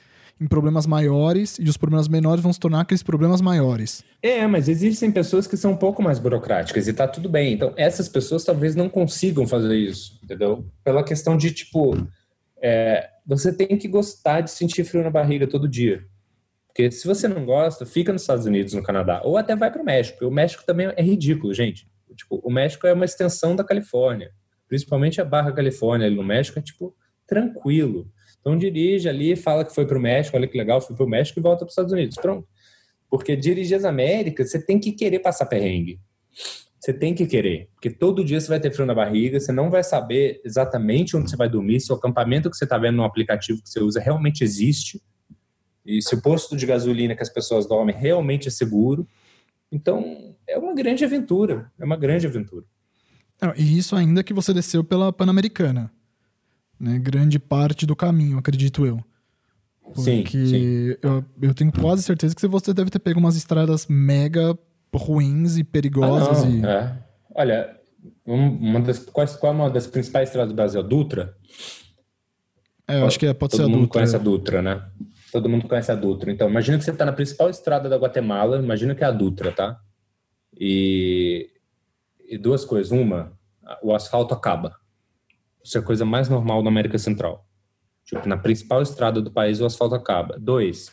em 0.43 0.47
problemas 0.47 0.87
maiores 0.87 1.57
e 1.59 1.69
os 1.69 1.77
problemas 1.77 2.09
menores 2.09 2.43
vão 2.43 2.53
se 2.53 2.59
tornar 2.59 2.81
aqueles 2.81 3.03
problemas 3.03 3.41
maiores. 3.41 4.03
É, 4.21 4.45
mas 4.47 4.69
existem 4.69 5.11
pessoas 5.11 5.47
que 5.47 5.57
são 5.57 5.73
um 5.73 5.77
pouco 5.77 6.03
mais 6.03 6.19
burocráticas 6.19 6.89
e 6.89 6.93
tá 6.93 7.07
tudo 7.07 7.29
bem. 7.29 7.53
Então, 7.53 7.73
essas 7.77 8.09
pessoas 8.09 8.45
talvez 8.45 8.75
não 8.75 8.89
consigam 8.89 9.47
fazer 9.47 9.77
isso, 9.77 10.19
entendeu? 10.23 10.65
Pela 10.83 11.05
questão 11.05 11.37
de, 11.37 11.53
tipo, 11.53 11.97
é, 12.63 13.11
você 13.27 13.53
tem 13.53 13.77
que 13.77 13.89
gostar 13.89 14.41
de 14.41 14.51
sentir 14.51 14.85
frio 14.85 15.03
na 15.03 15.11
barriga 15.11 15.47
todo 15.47 15.69
dia. 15.69 16.07
Porque 16.69 16.91
se 16.91 17.07
você 17.07 17.29
não 17.29 17.45
gosta, 17.45 17.85
fica 17.85 18.13
nos 18.13 18.23
Estados 18.23 18.47
Unidos, 18.47 18.73
no 18.73 18.83
Canadá, 18.83 19.21
ou 19.25 19.37
até 19.37 19.55
vai 19.55 19.71
para 19.71 19.83
o 19.83 19.85
México. 19.85 20.25
O 20.27 20.31
México 20.31 20.65
também 20.65 20.91
é 20.97 21.03
ridículo, 21.03 21.53
gente. 21.53 21.87
Tipo, 22.17 22.41
o 22.43 22.51
México 22.51 22.87
é 22.87 22.93
uma 22.93 23.05
extensão 23.05 23.55
da 23.57 23.65
Califórnia. 23.65 24.31
Principalmente 24.69 25.21
a 25.21 25.25
Barra 25.25 25.53
Califórnia 25.53 26.07
ali 26.07 26.17
no 26.17 26.23
México 26.23 26.59
é, 26.59 26.63
tipo, 26.63 26.97
tranquilo. 27.27 28.11
Então 28.41 28.57
dirige 28.57 29.09
ali, 29.09 29.37
fala 29.37 29.65
que 29.65 29.75
foi 29.75 29.87
para 29.87 29.99
o 29.99 30.01
México, 30.01 30.37
olha 30.37 30.49
que 30.49 30.57
legal, 30.57 30.81
foi 30.81 30.97
para 30.97 31.05
o 31.05 31.09
México 31.09 31.39
e 31.39 31.43
volta 31.43 31.59
para 31.59 31.67
os 31.67 31.73
Estados 31.73 31.93
Unidos. 31.93 32.17
Pronto. 32.17 32.49
Porque 33.11 33.37
dirigir 33.37 33.77
as 33.77 33.85
Américas, 33.85 34.51
você 34.51 34.65
tem 34.65 34.81
que 34.81 34.93
querer 34.93 35.19
passar 35.19 35.47
perrengue. 35.47 36.01
Você 36.83 36.93
tem 36.93 37.15
que 37.15 37.27
querer, 37.27 37.69
porque 37.75 37.89
todo 37.89 38.25
dia 38.25 38.41
você 38.41 38.49
vai 38.49 38.59
ter 38.59 38.73
frio 38.73 38.85
na 38.85 38.93
barriga, 38.93 39.39
você 39.39 39.53
não 39.53 39.71
vai 39.71 39.85
saber 39.85 40.41
exatamente 40.45 41.17
onde 41.17 41.31
você 41.31 41.37
vai 41.37 41.49
dormir, 41.49 41.79
se 41.79 41.93
o 41.93 41.95
acampamento 41.95 42.51
que 42.51 42.57
você 42.57 42.65
está 42.65 42.77
vendo 42.77 42.97
no 42.97 43.05
aplicativo 43.05 43.63
que 43.63 43.71
você 43.71 43.79
usa 43.79 44.01
realmente 44.01 44.43
existe, 44.43 45.01
e 45.87 46.03
se 46.03 46.13
o 46.17 46.21
posto 46.21 46.57
de 46.57 46.67
gasolina 46.67 47.15
que 47.15 47.23
as 47.23 47.29
pessoas 47.29 47.69
dormem 47.69 47.95
realmente 47.95 48.49
é 48.49 48.51
seguro. 48.51 49.07
Então, 49.71 50.35
é 50.49 50.59
uma 50.59 50.75
grande 50.75 51.05
aventura, 51.05 51.71
é 51.79 51.85
uma 51.85 51.97
grande 51.97 52.27
aventura. 52.27 52.65
e 53.57 53.79
isso 53.79 53.95
ainda 53.95 54.25
que 54.25 54.35
você 54.35 54.53
desceu 54.53 54.83
pela 54.83 55.13
Pan-Americana. 55.13 55.89
Né? 56.81 56.99
Grande 56.99 57.39
parte 57.39 57.87
do 57.87 57.95
caminho, 57.95 58.39
acredito 58.39 58.85
eu. 58.85 59.01
Porque 59.83 60.01
sim, 60.03 60.27
sim. 60.27 60.97
Eu, 61.01 61.25
eu 61.41 61.55
tenho 61.55 61.71
quase 61.71 62.03
certeza 62.03 62.35
que 62.35 62.47
você 62.49 62.75
deve 62.75 62.91
ter 62.91 62.99
pego 62.99 63.21
umas 63.21 63.37
estradas 63.37 63.87
mega 63.87 64.59
ruins 64.99 65.57
e 65.57 65.65
perigosas. 65.65 66.45
Ah, 66.45 66.49
e... 66.49 66.65
é. 66.65 66.99
Olha, 67.35 67.77
uma 68.25 68.81
das, 68.81 68.99
qual, 68.99 69.27
qual 69.39 69.53
é 69.53 69.57
uma 69.57 69.71
das 69.71 69.87
principais 69.87 70.29
estradas 70.29 70.53
do 70.53 70.57
Brasil? 70.57 70.81
A 70.81 70.83
Dutra? 70.83 71.37
É, 72.87 73.01
eu 73.01 73.07
acho 73.07 73.19
que 73.19 73.27
é, 73.27 73.33
pode 73.33 73.53
Todo 73.53 73.61
ser 73.61 73.65
a 73.65 73.67
Dutra. 73.67 73.73
Todo 73.73 73.81
mundo 73.81 73.89
conhece 73.89 74.15
é. 74.15 74.19
a 74.19 74.23
Dutra, 74.23 74.63
né? 74.63 74.91
Todo 75.33 75.49
mundo 75.49 75.69
conhece 75.69 75.93
a 75.93 75.95
Dutra. 75.95 76.31
Então, 76.31 76.49
imagina 76.49 76.79
que 76.79 76.85
você 76.85 76.91
está 76.91 77.05
na 77.05 77.13
principal 77.13 77.49
estrada 77.49 77.89
da 77.89 77.97
Guatemala, 77.97 78.59
imagina 78.59 78.95
que 78.95 79.03
é 79.03 79.07
a 79.07 79.11
Dutra, 79.11 79.51
tá? 79.51 79.81
E, 80.59 81.49
e 82.29 82.37
duas 82.37 82.65
coisas. 82.65 82.93
Uma, 82.93 83.33
o 83.83 83.95
asfalto 83.95 84.35
acaba. 84.35 84.77
Isso 85.65 85.79
é 85.79 85.81
a 85.81 85.85
coisa 85.85 86.05
mais 86.05 86.29
normal 86.29 86.63
da 86.63 86.69
América 86.69 86.99
Central. 86.99 87.47
Tipo, 88.05 88.29
na 88.29 88.37
principal 88.37 88.83
estrada 88.83 89.23
do 89.23 89.31
país, 89.31 89.61
o 89.61 89.65
asfalto 89.65 89.95
acaba. 89.95 90.37
Dois, 90.39 90.93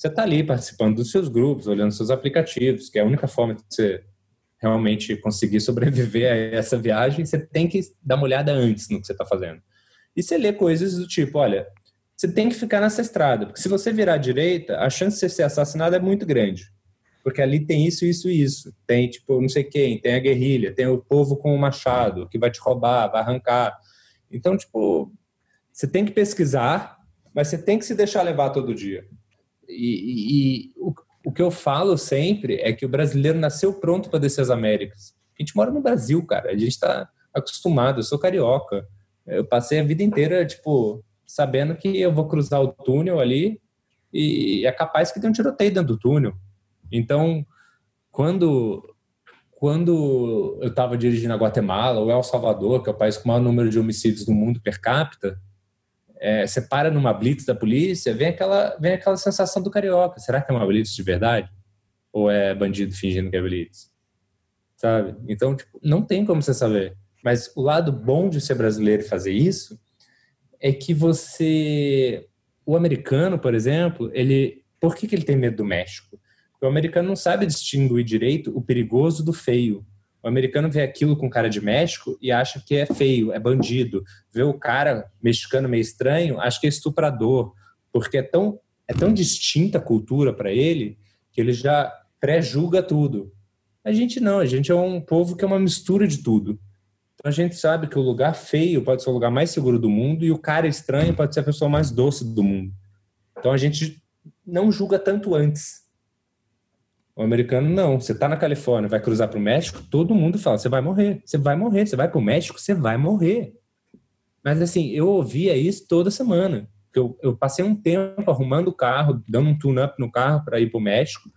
você 0.00 0.08
está 0.08 0.22
ali 0.22 0.42
participando 0.42 0.96
dos 0.96 1.10
seus 1.10 1.28
grupos, 1.28 1.66
olhando 1.66 1.92
seus 1.92 2.08
aplicativos, 2.08 2.88
que 2.88 2.98
é 2.98 3.02
a 3.02 3.04
única 3.04 3.28
forma 3.28 3.54
de 3.54 3.60
você 3.68 4.02
realmente 4.58 5.14
conseguir 5.18 5.60
sobreviver 5.60 6.32
a 6.32 6.56
essa 6.56 6.78
viagem, 6.78 7.26
você 7.26 7.38
tem 7.38 7.68
que 7.68 7.82
dar 8.02 8.14
uma 8.14 8.24
olhada 8.24 8.50
antes 8.50 8.88
no 8.88 8.98
que 8.98 9.06
você 9.06 9.12
está 9.12 9.26
fazendo. 9.26 9.60
E 10.16 10.22
você 10.22 10.38
lê 10.38 10.54
coisas 10.54 10.96
do 10.96 11.06
tipo, 11.06 11.38
olha, 11.38 11.66
você 12.16 12.32
tem 12.32 12.48
que 12.48 12.54
ficar 12.54 12.80
nessa 12.80 13.02
estrada, 13.02 13.44
porque 13.44 13.60
se 13.60 13.68
você 13.68 13.92
virar 13.92 14.14
à 14.14 14.16
direita, 14.16 14.78
a 14.78 14.88
chance 14.88 15.16
de 15.16 15.20
você 15.20 15.28
ser 15.28 15.42
assassinado 15.42 15.94
é 15.94 16.00
muito 16.00 16.24
grande. 16.24 16.72
Porque 17.22 17.42
ali 17.42 17.60
tem 17.60 17.86
isso, 17.86 18.06
isso 18.06 18.30
e 18.30 18.40
isso. 18.42 18.74
Tem, 18.86 19.06
tipo, 19.06 19.38
não 19.38 19.50
sei 19.50 19.64
quem, 19.64 20.00
tem 20.00 20.14
a 20.14 20.18
guerrilha, 20.18 20.74
tem 20.74 20.86
o 20.86 20.96
povo 20.96 21.36
com 21.36 21.54
o 21.54 21.58
machado 21.58 22.26
que 22.30 22.38
vai 22.38 22.50
te 22.50 22.58
roubar, 22.58 23.12
vai 23.12 23.20
arrancar. 23.20 23.76
Então, 24.30 24.56
tipo, 24.56 25.12
você 25.70 25.86
tem 25.86 26.06
que 26.06 26.12
pesquisar, 26.12 26.96
mas 27.34 27.48
você 27.48 27.58
tem 27.58 27.78
que 27.78 27.84
se 27.84 27.94
deixar 27.94 28.22
levar 28.22 28.48
todo 28.48 28.74
dia. 28.74 29.04
E, 29.70 30.68
e 30.68 30.72
o, 30.76 30.92
o 31.26 31.32
que 31.32 31.42
eu 31.42 31.50
falo 31.50 31.96
sempre 31.96 32.56
é 32.56 32.72
que 32.72 32.84
o 32.84 32.88
brasileiro 32.88 33.38
nasceu 33.38 33.72
pronto 33.74 34.10
para 34.10 34.18
descer 34.18 34.42
as 34.42 34.50
Américas. 34.50 35.14
A 35.38 35.42
gente 35.42 35.56
mora 35.56 35.70
no 35.70 35.80
Brasil, 35.80 36.24
cara. 36.26 36.50
A 36.50 36.56
gente 36.56 36.68
está 36.68 37.08
acostumado. 37.32 38.00
Eu 38.00 38.04
sou 38.04 38.18
carioca. 38.18 38.86
Eu 39.26 39.44
passei 39.44 39.78
a 39.78 39.84
vida 39.84 40.02
inteira, 40.02 40.44
tipo, 40.44 41.04
sabendo 41.26 41.76
que 41.76 42.00
eu 42.00 42.12
vou 42.12 42.26
cruzar 42.28 42.60
o 42.60 42.68
túnel 42.68 43.20
ali 43.20 43.60
e 44.12 44.66
é 44.66 44.72
capaz 44.72 45.12
que 45.12 45.20
tenha 45.20 45.30
um 45.30 45.34
tiroteio 45.34 45.72
dentro 45.72 45.94
do 45.94 45.98
túnel. 45.98 46.34
Então, 46.90 47.46
quando 48.10 48.84
quando 49.52 50.58
eu 50.62 50.68
estava 50.68 50.96
dirigindo 50.96 51.34
a 51.34 51.36
Guatemala 51.36 52.00
ou 52.00 52.10
El 52.10 52.22
Salvador, 52.22 52.82
que 52.82 52.88
é 52.88 52.92
o 52.92 52.96
país 52.96 53.18
com 53.18 53.24
o 53.24 53.28
maior 53.28 53.42
número 53.42 53.68
de 53.68 53.78
homicídios 53.78 54.24
do 54.24 54.32
mundo 54.32 54.58
per 54.58 54.80
capita, 54.80 55.38
é, 56.20 56.46
você 56.46 56.60
para 56.60 56.90
numa 56.90 57.14
blitz 57.14 57.46
da 57.46 57.54
polícia, 57.54 58.14
vem 58.14 58.28
aquela, 58.28 58.76
vem 58.78 58.92
aquela 58.92 59.16
sensação 59.16 59.62
do 59.62 59.70
carioca. 59.70 60.20
Será 60.20 60.42
que 60.42 60.52
é 60.52 60.54
uma 60.54 60.66
blitz 60.66 60.94
de 60.94 61.02
verdade? 61.02 61.50
Ou 62.12 62.30
é 62.30 62.54
bandido 62.54 62.92
fingindo 62.94 63.30
que 63.30 63.36
é 63.36 63.40
blitz? 63.40 63.90
Sabe? 64.76 65.16
Então, 65.26 65.56
tipo, 65.56 65.80
não 65.82 66.02
tem 66.02 66.24
como 66.26 66.42
você 66.42 66.52
saber. 66.52 66.96
Mas 67.24 67.50
o 67.56 67.62
lado 67.62 67.90
bom 67.90 68.28
de 68.28 68.40
ser 68.40 68.54
brasileiro 68.54 69.02
e 69.02 69.08
fazer 69.08 69.32
isso 69.32 69.80
é 70.60 70.72
que 70.72 70.92
você. 70.92 72.26
O 72.66 72.76
americano, 72.76 73.38
por 73.38 73.54
exemplo, 73.54 74.10
ele. 74.12 74.62
Por 74.78 74.94
que, 74.94 75.06
que 75.06 75.14
ele 75.14 75.24
tem 75.24 75.36
medo 75.36 75.58
do 75.58 75.64
México? 75.64 76.20
Porque 76.52 76.66
o 76.66 76.68
americano 76.68 77.08
não 77.08 77.16
sabe 77.16 77.46
distinguir 77.46 78.04
direito 78.04 78.56
o 78.56 78.60
perigoso 78.60 79.24
do 79.24 79.32
feio. 79.32 79.86
O 80.22 80.28
americano 80.28 80.70
vê 80.70 80.82
aquilo 80.82 81.16
com 81.16 81.30
cara 81.30 81.48
de 81.48 81.60
México 81.60 82.18
e 82.20 82.30
acha 82.30 82.62
que 82.64 82.74
é 82.76 82.86
feio, 82.86 83.32
é 83.32 83.38
bandido. 83.38 84.04
Vê 84.32 84.42
o 84.42 84.54
cara 84.54 85.10
mexicano 85.22 85.68
meio 85.68 85.80
estranho, 85.80 86.38
acha 86.38 86.60
que 86.60 86.66
é 86.66 86.68
estuprador, 86.68 87.54
porque 87.92 88.18
é 88.18 88.22
tão, 88.22 88.60
é 88.86 88.92
tão 88.92 89.12
distinta 89.12 89.78
a 89.78 89.80
cultura 89.80 90.32
para 90.32 90.52
ele 90.52 90.98
que 91.32 91.40
ele 91.40 91.52
já 91.52 91.92
pré-julga 92.20 92.82
tudo. 92.82 93.32
A 93.82 93.92
gente 93.92 94.20
não, 94.20 94.38
a 94.38 94.46
gente 94.46 94.70
é 94.70 94.74
um 94.74 95.00
povo 95.00 95.34
que 95.34 95.44
é 95.44 95.46
uma 95.46 95.58
mistura 95.58 96.06
de 96.06 96.18
tudo. 96.18 96.60
Então 97.14 97.28
a 97.28 97.32
gente 97.32 97.56
sabe 97.56 97.86
que 97.86 97.98
o 97.98 98.02
lugar 98.02 98.34
feio 98.34 98.82
pode 98.82 99.02
ser 99.02 99.10
o 99.10 99.12
lugar 99.12 99.30
mais 99.30 99.50
seguro 99.50 99.78
do 99.78 99.88
mundo 99.88 100.24
e 100.24 100.30
o 100.30 100.38
cara 100.38 100.66
estranho 100.66 101.14
pode 101.14 101.32
ser 101.32 101.40
a 101.40 101.44
pessoa 101.44 101.68
mais 101.68 101.90
doce 101.90 102.24
do 102.24 102.42
mundo. 102.42 102.72
Então 103.38 103.52
a 103.52 103.56
gente 103.56 104.02
não 104.46 104.70
julga 104.70 104.98
tanto 104.98 105.34
antes. 105.34 105.82
O 107.14 107.22
americano 107.22 107.68
não. 107.68 108.00
Você 108.00 108.12
está 108.12 108.28
na 108.28 108.36
Califórnia, 108.36 108.88
vai 108.88 109.00
cruzar 109.00 109.28
para 109.28 109.38
o 109.38 109.42
México, 109.42 109.82
todo 109.90 110.14
mundo 110.14 110.38
fala: 110.38 110.58
você 110.58 110.68
vai 110.68 110.80
morrer, 110.80 111.20
você 111.24 111.36
vai 111.36 111.56
morrer, 111.56 111.86
você 111.86 111.96
vai 111.96 112.08
para 112.08 112.18
o 112.18 112.22
México, 112.22 112.60
você 112.60 112.74
vai 112.74 112.96
morrer. 112.96 113.54
Mas 114.44 114.60
assim, 114.62 114.90
eu 114.90 115.08
ouvia 115.08 115.56
isso 115.56 115.86
toda 115.86 116.10
semana. 116.10 116.68
Eu, 116.94 117.16
eu 117.22 117.36
passei 117.36 117.64
um 117.64 117.74
tempo 117.74 118.30
arrumando 118.30 118.68
o 118.68 118.72
carro, 118.72 119.22
dando 119.28 119.50
um 119.50 119.58
tune-up 119.58 119.94
no 119.98 120.10
carro 120.10 120.44
para 120.44 120.58
ir 120.58 120.70
para 120.70 120.78
o 120.78 120.82
México. 120.82 121.30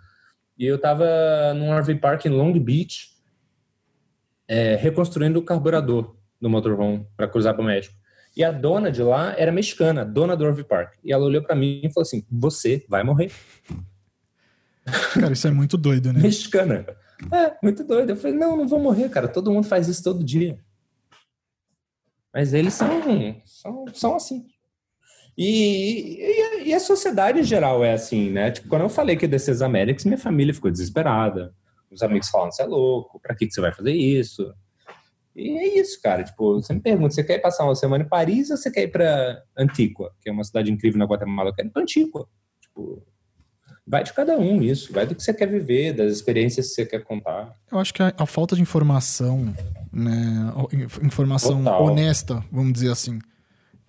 E 0.57 0.65
eu 0.65 0.75
estava 0.75 1.05
num 1.55 1.77
RV 1.77 1.95
Park 1.95 2.25
em 2.25 2.29
Long 2.29 2.57
Beach, 2.57 3.09
é, 4.47 4.75
reconstruindo 4.75 5.39
o 5.39 5.43
carburador 5.43 6.15
do 6.39 6.49
motorhome 6.49 7.05
para 7.15 7.27
cruzar 7.27 7.53
para 7.53 7.61
o 7.61 7.65
México. 7.65 7.95
E 8.35 8.43
a 8.43 8.51
dona 8.51 8.91
de 8.91 9.03
lá 9.03 9.35
era 9.37 9.51
mexicana, 9.51 10.03
dona 10.03 10.35
do 10.35 10.47
RV 10.47 10.63
Park. 10.63 10.93
E 11.03 11.13
ela 11.13 11.25
olhou 11.25 11.43
para 11.43 11.55
mim 11.55 11.81
e 11.83 11.93
falou 11.93 12.01
assim: 12.01 12.25
Você 12.31 12.83
vai 12.89 13.03
morrer. 13.03 13.31
Cara, 15.13 15.33
isso 15.33 15.47
é 15.47 15.51
muito 15.51 15.77
doido, 15.77 16.11
né? 16.11 16.19
Mexicana. 16.19 16.85
É, 17.31 17.55
muito 17.63 17.83
doido. 17.83 18.11
Eu 18.11 18.17
falei: 18.17 18.35
Não, 18.35 18.57
não 18.57 18.67
vou 18.67 18.79
morrer, 18.79 19.09
cara. 19.09 19.27
Todo 19.27 19.51
mundo 19.51 19.67
faz 19.67 19.87
isso 19.87 20.03
todo 20.03 20.23
dia. 20.23 20.57
Mas 22.33 22.53
eles 22.53 22.73
são, 22.73 22.89
são, 23.45 23.85
são 23.93 24.15
assim. 24.15 24.45
E, 25.37 26.17
e, 26.19 26.69
e, 26.69 26.73
a 26.73 26.79
sociedade 26.79 27.39
em 27.39 27.43
geral 27.43 27.83
é 27.83 27.93
assim, 27.93 28.29
né? 28.29 28.51
Tipo, 28.51 28.67
quando 28.67 28.83
eu 28.83 28.89
falei 28.89 29.15
que 29.15 29.25
ia 29.25 29.29
descer 29.29 29.51
as 29.51 29.61
Américas, 29.61 30.05
minha 30.05 30.17
família 30.17 30.53
ficou 30.53 30.71
desesperada. 30.71 31.53
Os 31.91 32.01
amigos 32.01 32.29
falam, 32.29 32.51
você 32.51 32.63
é 32.63 32.65
louco, 32.65 33.19
pra 33.19 33.35
que, 33.35 33.47
que 33.47 33.53
você 33.53 33.61
vai 33.61 33.73
fazer 33.73 33.91
isso? 33.91 34.51
E 35.35 35.57
é 35.57 35.79
isso, 35.79 35.99
cara. 36.01 36.23
Tipo, 36.23 36.55
você 36.61 36.73
me 36.73 36.79
pergunta, 36.79 37.13
você 37.13 37.23
quer 37.23 37.39
passar 37.39 37.65
uma 37.65 37.75
semana 37.75 38.03
em 38.03 38.07
Paris 38.07 38.51
ou 38.51 38.57
você 38.57 38.71
quer 38.71 38.83
ir 38.83 38.91
pra 38.91 39.41
Antíqua, 39.57 40.11
que 40.21 40.29
é 40.29 40.31
uma 40.31 40.43
cidade 40.43 40.71
incrível 40.71 40.99
na 40.99 41.05
Guatemala? 41.05 41.49
Eu 41.49 41.55
quero 41.55 41.67
ir 41.67 41.71
pra 41.71 41.81
Antíqua. 41.81 42.27
Tipo, 42.61 43.03
vai 43.85 44.03
de 44.03 44.13
cada 44.13 44.37
um 44.37 44.61
isso, 44.61 44.93
vai 44.93 45.05
do 45.05 45.13
que 45.13 45.21
você 45.21 45.33
quer 45.33 45.47
viver, 45.47 45.93
das 45.93 46.11
experiências 46.13 46.69
que 46.69 46.73
você 46.73 46.85
quer 46.85 47.03
contar. 47.03 47.53
Eu 47.71 47.79
acho 47.79 47.93
que 47.93 48.01
a, 48.01 48.13
a 48.17 48.25
falta 48.25 48.55
de 48.55 48.61
informação, 48.61 49.53
né, 49.91 50.53
informação 51.01 51.63
Total. 51.63 51.85
honesta, 51.85 52.43
vamos 52.51 52.73
dizer 52.73 52.91
assim, 52.91 53.19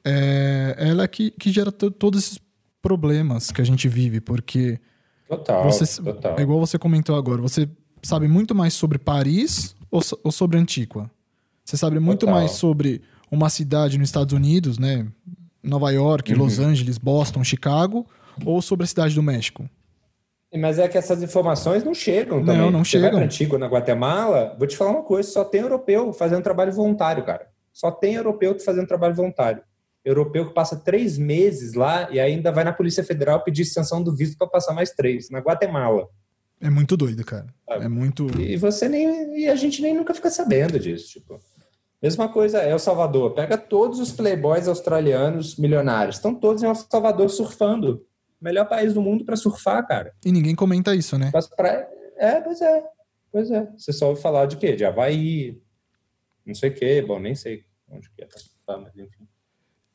é 0.05 0.75
ela 0.79 1.05
é 1.05 1.09
que, 1.09 1.31
que 1.31 1.51
gera 1.51 1.71
todos 1.73 2.25
esses 2.25 2.41
problemas 2.83 3.51
que 3.51 3.63
a 3.63 3.65
gente 3.65 3.89
vive, 3.89 4.21
porque 4.21 4.79
Total, 5.29 5.65
você, 5.65 6.03
total. 6.03 6.39
É 6.39 6.43
igual 6.43 6.61
você 6.61 6.79
comentou 6.79 7.17
agora, 7.17 7.41
você 7.41 7.69
sabe 8.03 8.29
muito 8.29 8.55
mais 8.55 8.75
sobre 8.75 8.99
Paris 8.99 9.75
ou, 9.91 10.03
ou 10.23 10.31
sobre 10.31 10.59
Antíqua? 10.59 11.11
Você 11.65 11.77
sabe 11.77 11.99
muito 11.99 12.21
Total. 12.21 12.35
mais 12.35 12.51
sobre 12.53 13.01
uma 13.31 13.49
cidade 13.49 13.97
nos 13.97 14.09
Estados 14.09 14.35
Unidos, 14.35 14.79
né? 14.79 15.07
Nova 15.63 15.91
York, 15.91 16.31
uhum. 16.33 16.41
Los 16.41 16.59
Angeles, 16.59 16.99
Boston, 16.99 17.43
Chicago, 17.43 18.07
ou 18.45 18.61
sobre 18.61 18.85
a 18.85 18.87
cidade 18.87 19.15
do 19.15 19.23
México? 19.23 19.69
Mas 20.57 20.79
é 20.79 20.87
que 20.87 20.97
essas 20.97 21.23
informações 21.23 21.83
não 21.83 21.95
chegam 21.95 22.39
também. 22.39 22.59
Não, 22.59 22.71
não 22.71 22.85
Você 22.85 22.93
chegam. 22.93 23.11
Vai 23.11 23.19
para 23.19 23.25
Antigua, 23.27 23.59
na 23.59 23.67
Guatemala, 23.67 24.55
vou 24.59 24.69
te 24.69 24.77
falar 24.77 24.93
uma 24.93 25.03
coisa, 25.03 25.29
só 25.29 25.45
tem 25.45 25.63
europeu 25.63 26.13
fazendo 26.13 26.43
trabalho 26.43 26.73
voluntário, 26.73 27.25
cara. 27.25 27.49
Só 27.73 27.91
tem 27.91 28.15
europeu 28.15 28.59
fazendo 28.61 28.87
trabalho 28.87 29.15
voluntário. 29.15 29.63
Europeu 30.05 30.47
que 30.47 30.55
passa 30.55 30.77
três 30.77 31.19
meses 31.19 31.75
lá 31.75 32.09
e 32.11 32.21
ainda 32.21 32.53
vai 32.53 32.63
na 32.63 32.73
Polícia 32.73 33.03
Federal 33.03 33.43
pedir 33.43 33.63
extensão 33.63 34.03
do 34.03 34.15
visto 34.15 34.37
para 34.37 34.47
passar 34.47 34.75
mais 34.75 34.91
três, 34.91 35.31
na 35.31 35.41
Guatemala. 35.41 36.09
É 36.61 36.71
muito 36.71 36.97
doido, 36.97 37.25
cara. 37.25 37.47
Sabe? 37.69 37.85
É 37.85 37.89
muito. 37.89 38.27
E 38.39 38.57
você 38.57 38.89
nem. 38.89 39.41
E 39.41 39.49
a 39.49 39.57
gente 39.57 39.83
nem 39.83 39.95
nunca 39.95 40.15
fica 40.15 40.31
sabendo 40.31 40.79
disso. 40.79 41.09
Tipo. 41.09 41.41
Mesma 42.03 42.29
coisa 42.29 42.59
é 42.59 42.71
El 42.71 42.79
Salvador. 42.79 43.33
Pega 43.33 43.57
todos 43.57 43.99
os 43.99 44.13
playboys 44.13 44.69
australianos 44.69 45.57
milionários. 45.57 46.17
Estão 46.17 46.35
todos 46.35 46.63
em 46.63 46.67
El 46.67 46.75
Salvador 46.75 47.31
surfando. 47.31 48.05
Melhor 48.45 48.67
país 48.67 48.93
do 48.93 49.01
mundo 49.01 49.25
para 49.25 49.37
surfar, 49.37 49.87
cara. 49.87 50.13
E 50.23 50.31
ninguém 50.31 50.55
comenta 50.55 50.95
isso, 50.95 51.17
né? 51.17 51.31
Mas 51.33 51.49
pra... 51.49 51.89
É, 52.19 52.43
pois 52.43 52.61
é. 52.61 52.85
Pois 53.33 53.51
é. 53.51 53.67
Você 53.79 53.91
só 53.91 54.11
ouve 54.11 54.21
falar 54.21 54.45
de 54.45 54.59
quê? 54.59 54.77
De 54.77 54.85
Havaí, 54.85 55.59
não 56.45 56.55
sei 56.55 56.69
o 56.69 56.75
quê. 56.75 57.01
Bom, 57.01 57.19
nem 57.19 57.35
sei 57.35 57.65
onde 57.91 58.11
que 58.11 58.23
é 58.23 58.27
pra 58.27 58.39
surfar, 58.39 58.83
mas 58.83 58.95
enfim. 58.99 59.27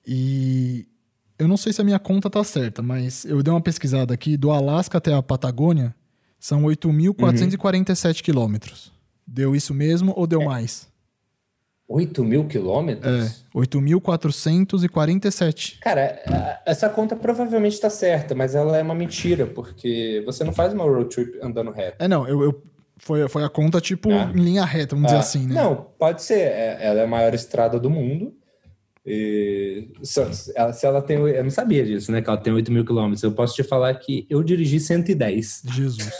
E 0.03 0.87
eu 1.37 1.47
não 1.47 1.57
sei 1.57 1.71
se 1.71 1.79
a 1.79 1.83
minha 1.83 1.99
conta 1.99 2.27
tá 2.27 2.43
certa, 2.43 2.81
mas 2.81 3.23
eu 3.23 3.43
dei 3.43 3.53
uma 3.53 3.61
pesquisada 3.61 4.15
aqui. 4.15 4.35
Do 4.35 4.49
Alasca 4.49 4.97
até 4.97 5.13
a 5.13 5.21
Patagônia 5.21 5.93
são 6.39 6.63
8.447 6.63 8.07
uhum. 8.07 8.23
quilômetros. 8.23 8.91
Deu 9.27 9.55
isso 9.55 9.75
mesmo 9.75 10.11
ou 10.17 10.25
deu 10.25 10.41
é. 10.41 10.45
mais? 10.45 10.91
8 11.89 12.23
mil 12.23 12.45
quilômetros? 12.45 13.11
É, 13.11 13.31
8.447. 13.57 15.79
Cara, 15.81 16.61
essa 16.63 16.87
conta 16.87 17.15
provavelmente 17.15 17.73
está 17.73 17.89
certa, 17.89 18.35
mas 18.35 18.53
ela 18.53 18.77
é 18.77 18.83
uma 18.83 18.93
mentira, 18.93 19.47
porque 19.47 20.21
você 20.23 20.43
não 20.43 20.53
faz 20.53 20.71
uma 20.71 20.83
road 20.83 21.09
trip 21.09 21.39
andando 21.41 21.71
reto. 21.71 21.95
É, 21.97 22.07
não, 22.07 22.27
eu, 22.27 22.43
eu 22.43 22.61
Foi, 22.99 23.27
foi 23.27 23.43
a 23.43 23.49
conta, 23.49 23.81
tipo, 23.81 24.11
ah. 24.11 24.31
em 24.35 24.39
linha 24.39 24.63
reta, 24.63 24.95
vamos 24.95 25.11
ah. 25.11 25.15
dizer 25.15 25.27
assim, 25.27 25.47
né? 25.47 25.55
Não, 25.55 25.87
pode 25.97 26.21
ser. 26.21 26.41
É, 26.41 26.77
ela 26.79 26.99
é 26.99 27.05
a 27.05 27.07
maior 27.07 27.33
estrada 27.33 27.79
do 27.79 27.89
mundo. 27.89 28.35
E, 29.03 29.89
se, 30.03 30.53
ela, 30.55 30.73
se 30.73 30.85
ela 30.85 31.01
tem. 31.01 31.17
Eu 31.17 31.43
não 31.43 31.49
sabia 31.49 31.83
disso, 31.83 32.11
né? 32.11 32.21
Que 32.21 32.29
ela 32.29 32.37
tem 32.37 32.53
8 32.53 32.71
mil 32.71 32.85
quilômetros. 32.85 33.23
Eu 33.23 33.31
posso 33.31 33.55
te 33.55 33.63
falar 33.63 33.95
que 33.95 34.27
eu 34.29 34.43
dirigi 34.43 34.79
110. 34.79 35.63
Jesus. 35.73 36.19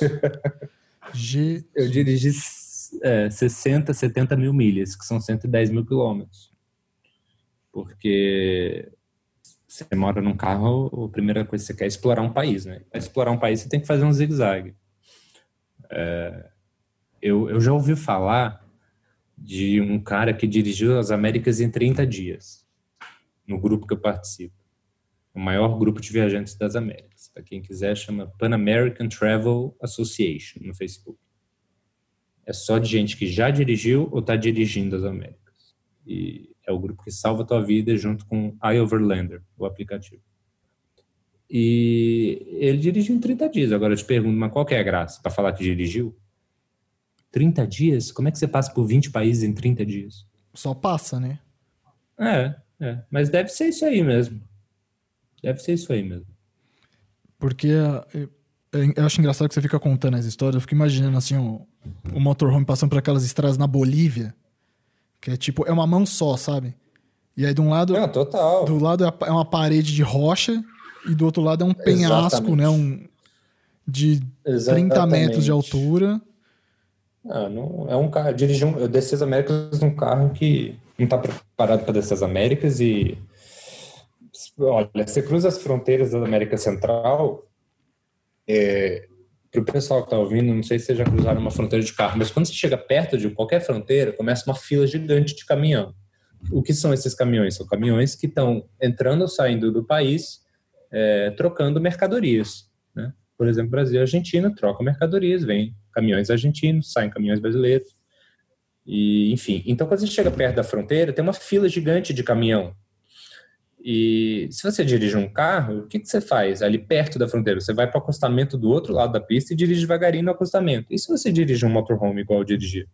Jesus. 1.13 1.65
Eu 1.75 1.87
dirigi 1.89 2.31
é, 3.01 3.29
60, 3.29 3.93
70 3.93 4.35
mil 4.35 4.53
milhas, 4.53 4.95
que 4.95 5.05
são 5.05 5.19
110 5.19 5.69
mil 5.69 5.85
quilômetros. 5.85 6.51
Porque 7.71 8.91
você 9.67 9.85
mora 9.95 10.21
num 10.21 10.35
carro, 10.35 11.05
a 11.05 11.09
primeira 11.09 11.45
coisa 11.45 11.63
que 11.63 11.67
você 11.67 11.77
quer 11.77 11.85
é 11.85 11.87
explorar 11.87 12.21
um 12.21 12.33
país, 12.33 12.65
né? 12.65 12.81
Para 12.89 12.99
explorar 12.99 13.31
um 13.31 13.37
país, 13.37 13.61
você 13.61 13.69
tem 13.69 13.79
que 13.79 13.87
fazer 13.87 14.03
um 14.03 14.11
zigue-zague. 14.11 14.75
É, 15.91 16.49
eu, 17.21 17.49
eu 17.49 17.61
já 17.61 17.71
ouvi 17.71 17.95
falar 17.95 18.65
de 19.37 19.79
um 19.79 19.99
cara 19.99 20.33
que 20.33 20.47
dirigiu 20.47 20.97
as 20.97 21.11
Américas 21.11 21.59
em 21.59 21.69
30 21.69 22.05
dias, 22.05 22.67
no 23.47 23.59
grupo 23.59 23.87
que 23.87 23.93
eu 23.93 23.99
participo. 23.99 24.55
O 25.33 25.39
maior 25.39 25.77
grupo 25.77 26.01
de 26.01 26.11
viajantes 26.11 26.55
das 26.55 26.75
Américas. 26.75 27.29
Para 27.33 27.43
quem 27.43 27.61
quiser, 27.61 27.95
chama 27.95 28.27
Pan 28.37 28.53
American 28.53 29.07
Travel 29.07 29.75
Association 29.81 30.59
no 30.63 30.73
Facebook. 30.73 31.19
É 32.49 32.53
só 32.53 32.79
de 32.79 32.89
gente 32.89 33.15
que 33.15 33.27
já 33.27 33.51
dirigiu 33.51 34.09
ou 34.11 34.21
está 34.21 34.35
dirigindo 34.35 34.95
as 34.95 35.03
Américas. 35.03 35.75
E 36.03 36.49
é 36.65 36.71
o 36.71 36.79
grupo 36.79 37.03
que 37.03 37.11
salva 37.11 37.43
a 37.43 37.45
tua 37.45 37.61
vida 37.61 37.95
junto 37.95 38.25
com 38.25 38.57
iOverlander, 38.65 39.43
o 39.55 39.67
aplicativo. 39.67 40.23
E 41.47 42.57
ele 42.59 42.79
dirigiu 42.79 43.15
em 43.15 43.19
30 43.19 43.49
dias. 43.49 43.71
Agora 43.71 43.93
eu 43.93 43.97
te 43.97 44.03
pergunto, 44.03 44.35
mas 44.35 44.51
qual 44.51 44.65
que 44.65 44.73
é 44.73 44.79
a 44.79 44.83
graça? 44.83 45.21
Para 45.21 45.29
falar 45.31 45.53
que 45.53 45.63
dirigiu? 45.63 46.17
30 47.31 47.67
dias? 47.67 48.11
Como 48.11 48.27
é 48.27 48.31
que 48.31 48.39
você 48.39 48.47
passa 48.47 48.73
por 48.73 48.83
20 48.83 49.11
países 49.11 49.43
em 49.43 49.53
30 49.53 49.85
dias? 49.85 50.25
Só 50.55 50.73
passa, 50.73 51.19
né? 51.19 51.39
É, 52.19 52.55
é. 52.79 53.03
Mas 53.11 53.29
deve 53.29 53.49
ser 53.49 53.67
isso 53.67 53.85
aí 53.85 54.01
mesmo. 54.01 54.41
Deve 55.43 55.59
ser 55.59 55.73
isso 55.73 55.93
aí 55.93 56.01
mesmo. 56.01 56.33
Porque 57.37 57.67
é, 57.67 58.27
eu 58.71 59.05
acho 59.05 59.19
engraçado 59.19 59.47
que 59.47 59.53
você 59.53 59.61
fica 59.61 59.79
contando 59.79 60.15
as 60.15 60.25
histórias. 60.25 60.55
Eu 60.55 60.61
fico 60.61 60.73
imaginando 60.73 61.17
assim 61.17 61.37
o, 61.37 61.65
o 62.13 62.19
motorhome 62.19 62.65
passando 62.65 62.89
por 62.89 62.99
aquelas 62.99 63.23
estradas 63.23 63.57
na 63.57 63.65
Bolívia, 63.65 64.33
que 65.19 65.31
é 65.31 65.37
tipo, 65.37 65.65
é 65.67 65.71
uma 65.71 65.87
mão 65.87 66.05
só, 66.05 66.37
sabe? 66.37 66.75
E 67.35 67.45
aí 67.45 67.53
de 67.53 67.61
um 67.61 67.69
lado. 67.69 67.93
Não, 67.93 68.07
total. 68.07 68.65
Do 68.65 68.77
lado 68.77 69.05
é, 69.05 69.13
é 69.25 69.31
uma 69.31 69.45
parede 69.45 69.93
de 69.93 70.03
rocha 70.03 70.63
e 71.07 71.15
do 71.15 71.25
outro 71.25 71.41
lado 71.41 71.63
é 71.63 71.67
um 71.67 71.73
penhasco, 71.73 72.37
Exatamente. 72.37 72.57
né? 72.57 72.69
Um, 72.69 73.07
de 73.87 74.21
Exatamente. 74.45 74.89
30 74.89 75.07
metros 75.07 75.45
de 75.45 75.51
altura. 75.51 76.21
Ah, 77.27 77.49
não, 77.49 77.87
é 77.89 77.95
um 77.95 78.09
carro. 78.09 78.33
Dirigi 78.33 78.63
um, 78.63 78.77
eu 78.77 78.87
desci 78.87 79.15
as 79.15 79.21
Américas 79.21 79.79
num 79.79 79.95
carro 79.95 80.29
que 80.29 80.77
não 80.97 81.05
está 81.05 81.17
preparado 81.17 81.83
para 81.83 81.93
descer 81.93 82.13
as 82.13 82.23
Américas 82.23 82.79
e. 82.79 83.17
Olha, 84.59 84.89
você 85.05 85.21
cruza 85.21 85.47
as 85.47 85.57
fronteiras 85.57 86.11
da 86.11 86.19
América 86.19 86.57
Central. 86.57 87.48
É, 88.49 89.07
para 89.51 89.61
o 89.61 89.65
pessoal 89.65 90.01
que 90.01 90.07
está 90.07 90.17
ouvindo, 90.17 90.51
não 90.53 90.63
sei 90.63 90.79
se 90.79 90.87
vocês 90.87 90.97
já 90.97 91.05
cruzaram 91.05 91.39
uma 91.39 91.51
fronteira 91.51 91.85
de 91.85 91.93
carro, 91.93 92.17
mas 92.17 92.31
quando 92.31 92.47
você 92.47 92.53
chega 92.53 92.77
perto 92.77 93.15
de 93.15 93.29
qualquer 93.29 93.61
fronteira, 93.61 94.11
começa 94.11 94.49
uma 94.49 94.55
fila 94.55 94.87
gigante 94.87 95.35
de 95.35 95.45
caminhão. 95.45 95.93
O 96.51 96.63
que 96.63 96.73
são 96.73 96.91
esses 96.91 97.13
caminhões? 97.13 97.55
São 97.55 97.67
caminhões 97.67 98.15
que 98.15 98.25
estão 98.25 98.67
entrando 98.81 99.21
ou 99.21 99.27
saindo 99.27 99.71
do 99.71 99.83
país, 99.83 100.39
é, 100.91 101.29
trocando 101.31 101.79
mercadorias. 101.79 102.71
Né? 102.95 103.13
Por 103.37 103.47
exemplo, 103.47 103.69
Brasil 103.69 103.99
e 103.99 104.01
Argentina 104.01 104.53
trocam 104.55 104.83
mercadorias, 104.83 105.43
vem 105.43 105.75
caminhões 105.93 106.31
argentinos, 106.31 106.91
saem 106.91 107.09
caminhões 107.09 107.39
brasileiros. 107.39 107.95
E, 108.85 109.31
enfim, 109.31 109.63
então 109.67 109.85
quando 109.85 109.99
você 109.99 110.07
chega 110.07 110.31
perto 110.31 110.55
da 110.55 110.63
fronteira, 110.63 111.13
tem 111.13 111.21
uma 111.21 111.33
fila 111.33 111.69
gigante 111.69 112.13
de 112.13 112.23
caminhão 112.23 112.73
e 113.81 114.49
se 114.51 114.61
você 114.63 114.83
dirige 114.83 115.15
um 115.15 115.31
carro, 115.31 115.79
o 115.79 115.87
que, 115.87 115.99
que 115.99 116.07
você 116.07 116.19
faz 116.19 116.61
ali 116.61 116.77
perto 116.77 117.17
da 117.17 117.27
fronteira? 117.27 117.61
Você 117.61 117.73
vai 117.73 117.89
para 117.89 117.97
o 117.97 118.01
acostamento 118.01 118.57
do 118.57 118.69
outro 118.69 118.93
lado 118.93 119.13
da 119.13 119.21
pista 119.21 119.53
e 119.53 119.55
dirige 119.55 119.81
devagarinho 119.81 120.25
no 120.25 120.31
acostamento. 120.31 120.93
E 120.93 120.99
se 120.99 121.07
você 121.07 121.31
dirige 121.31 121.65
um 121.65 121.69
motorhome 121.69 122.21
igual 122.21 122.39
eu 122.39 122.45
dirigi? 122.45 122.87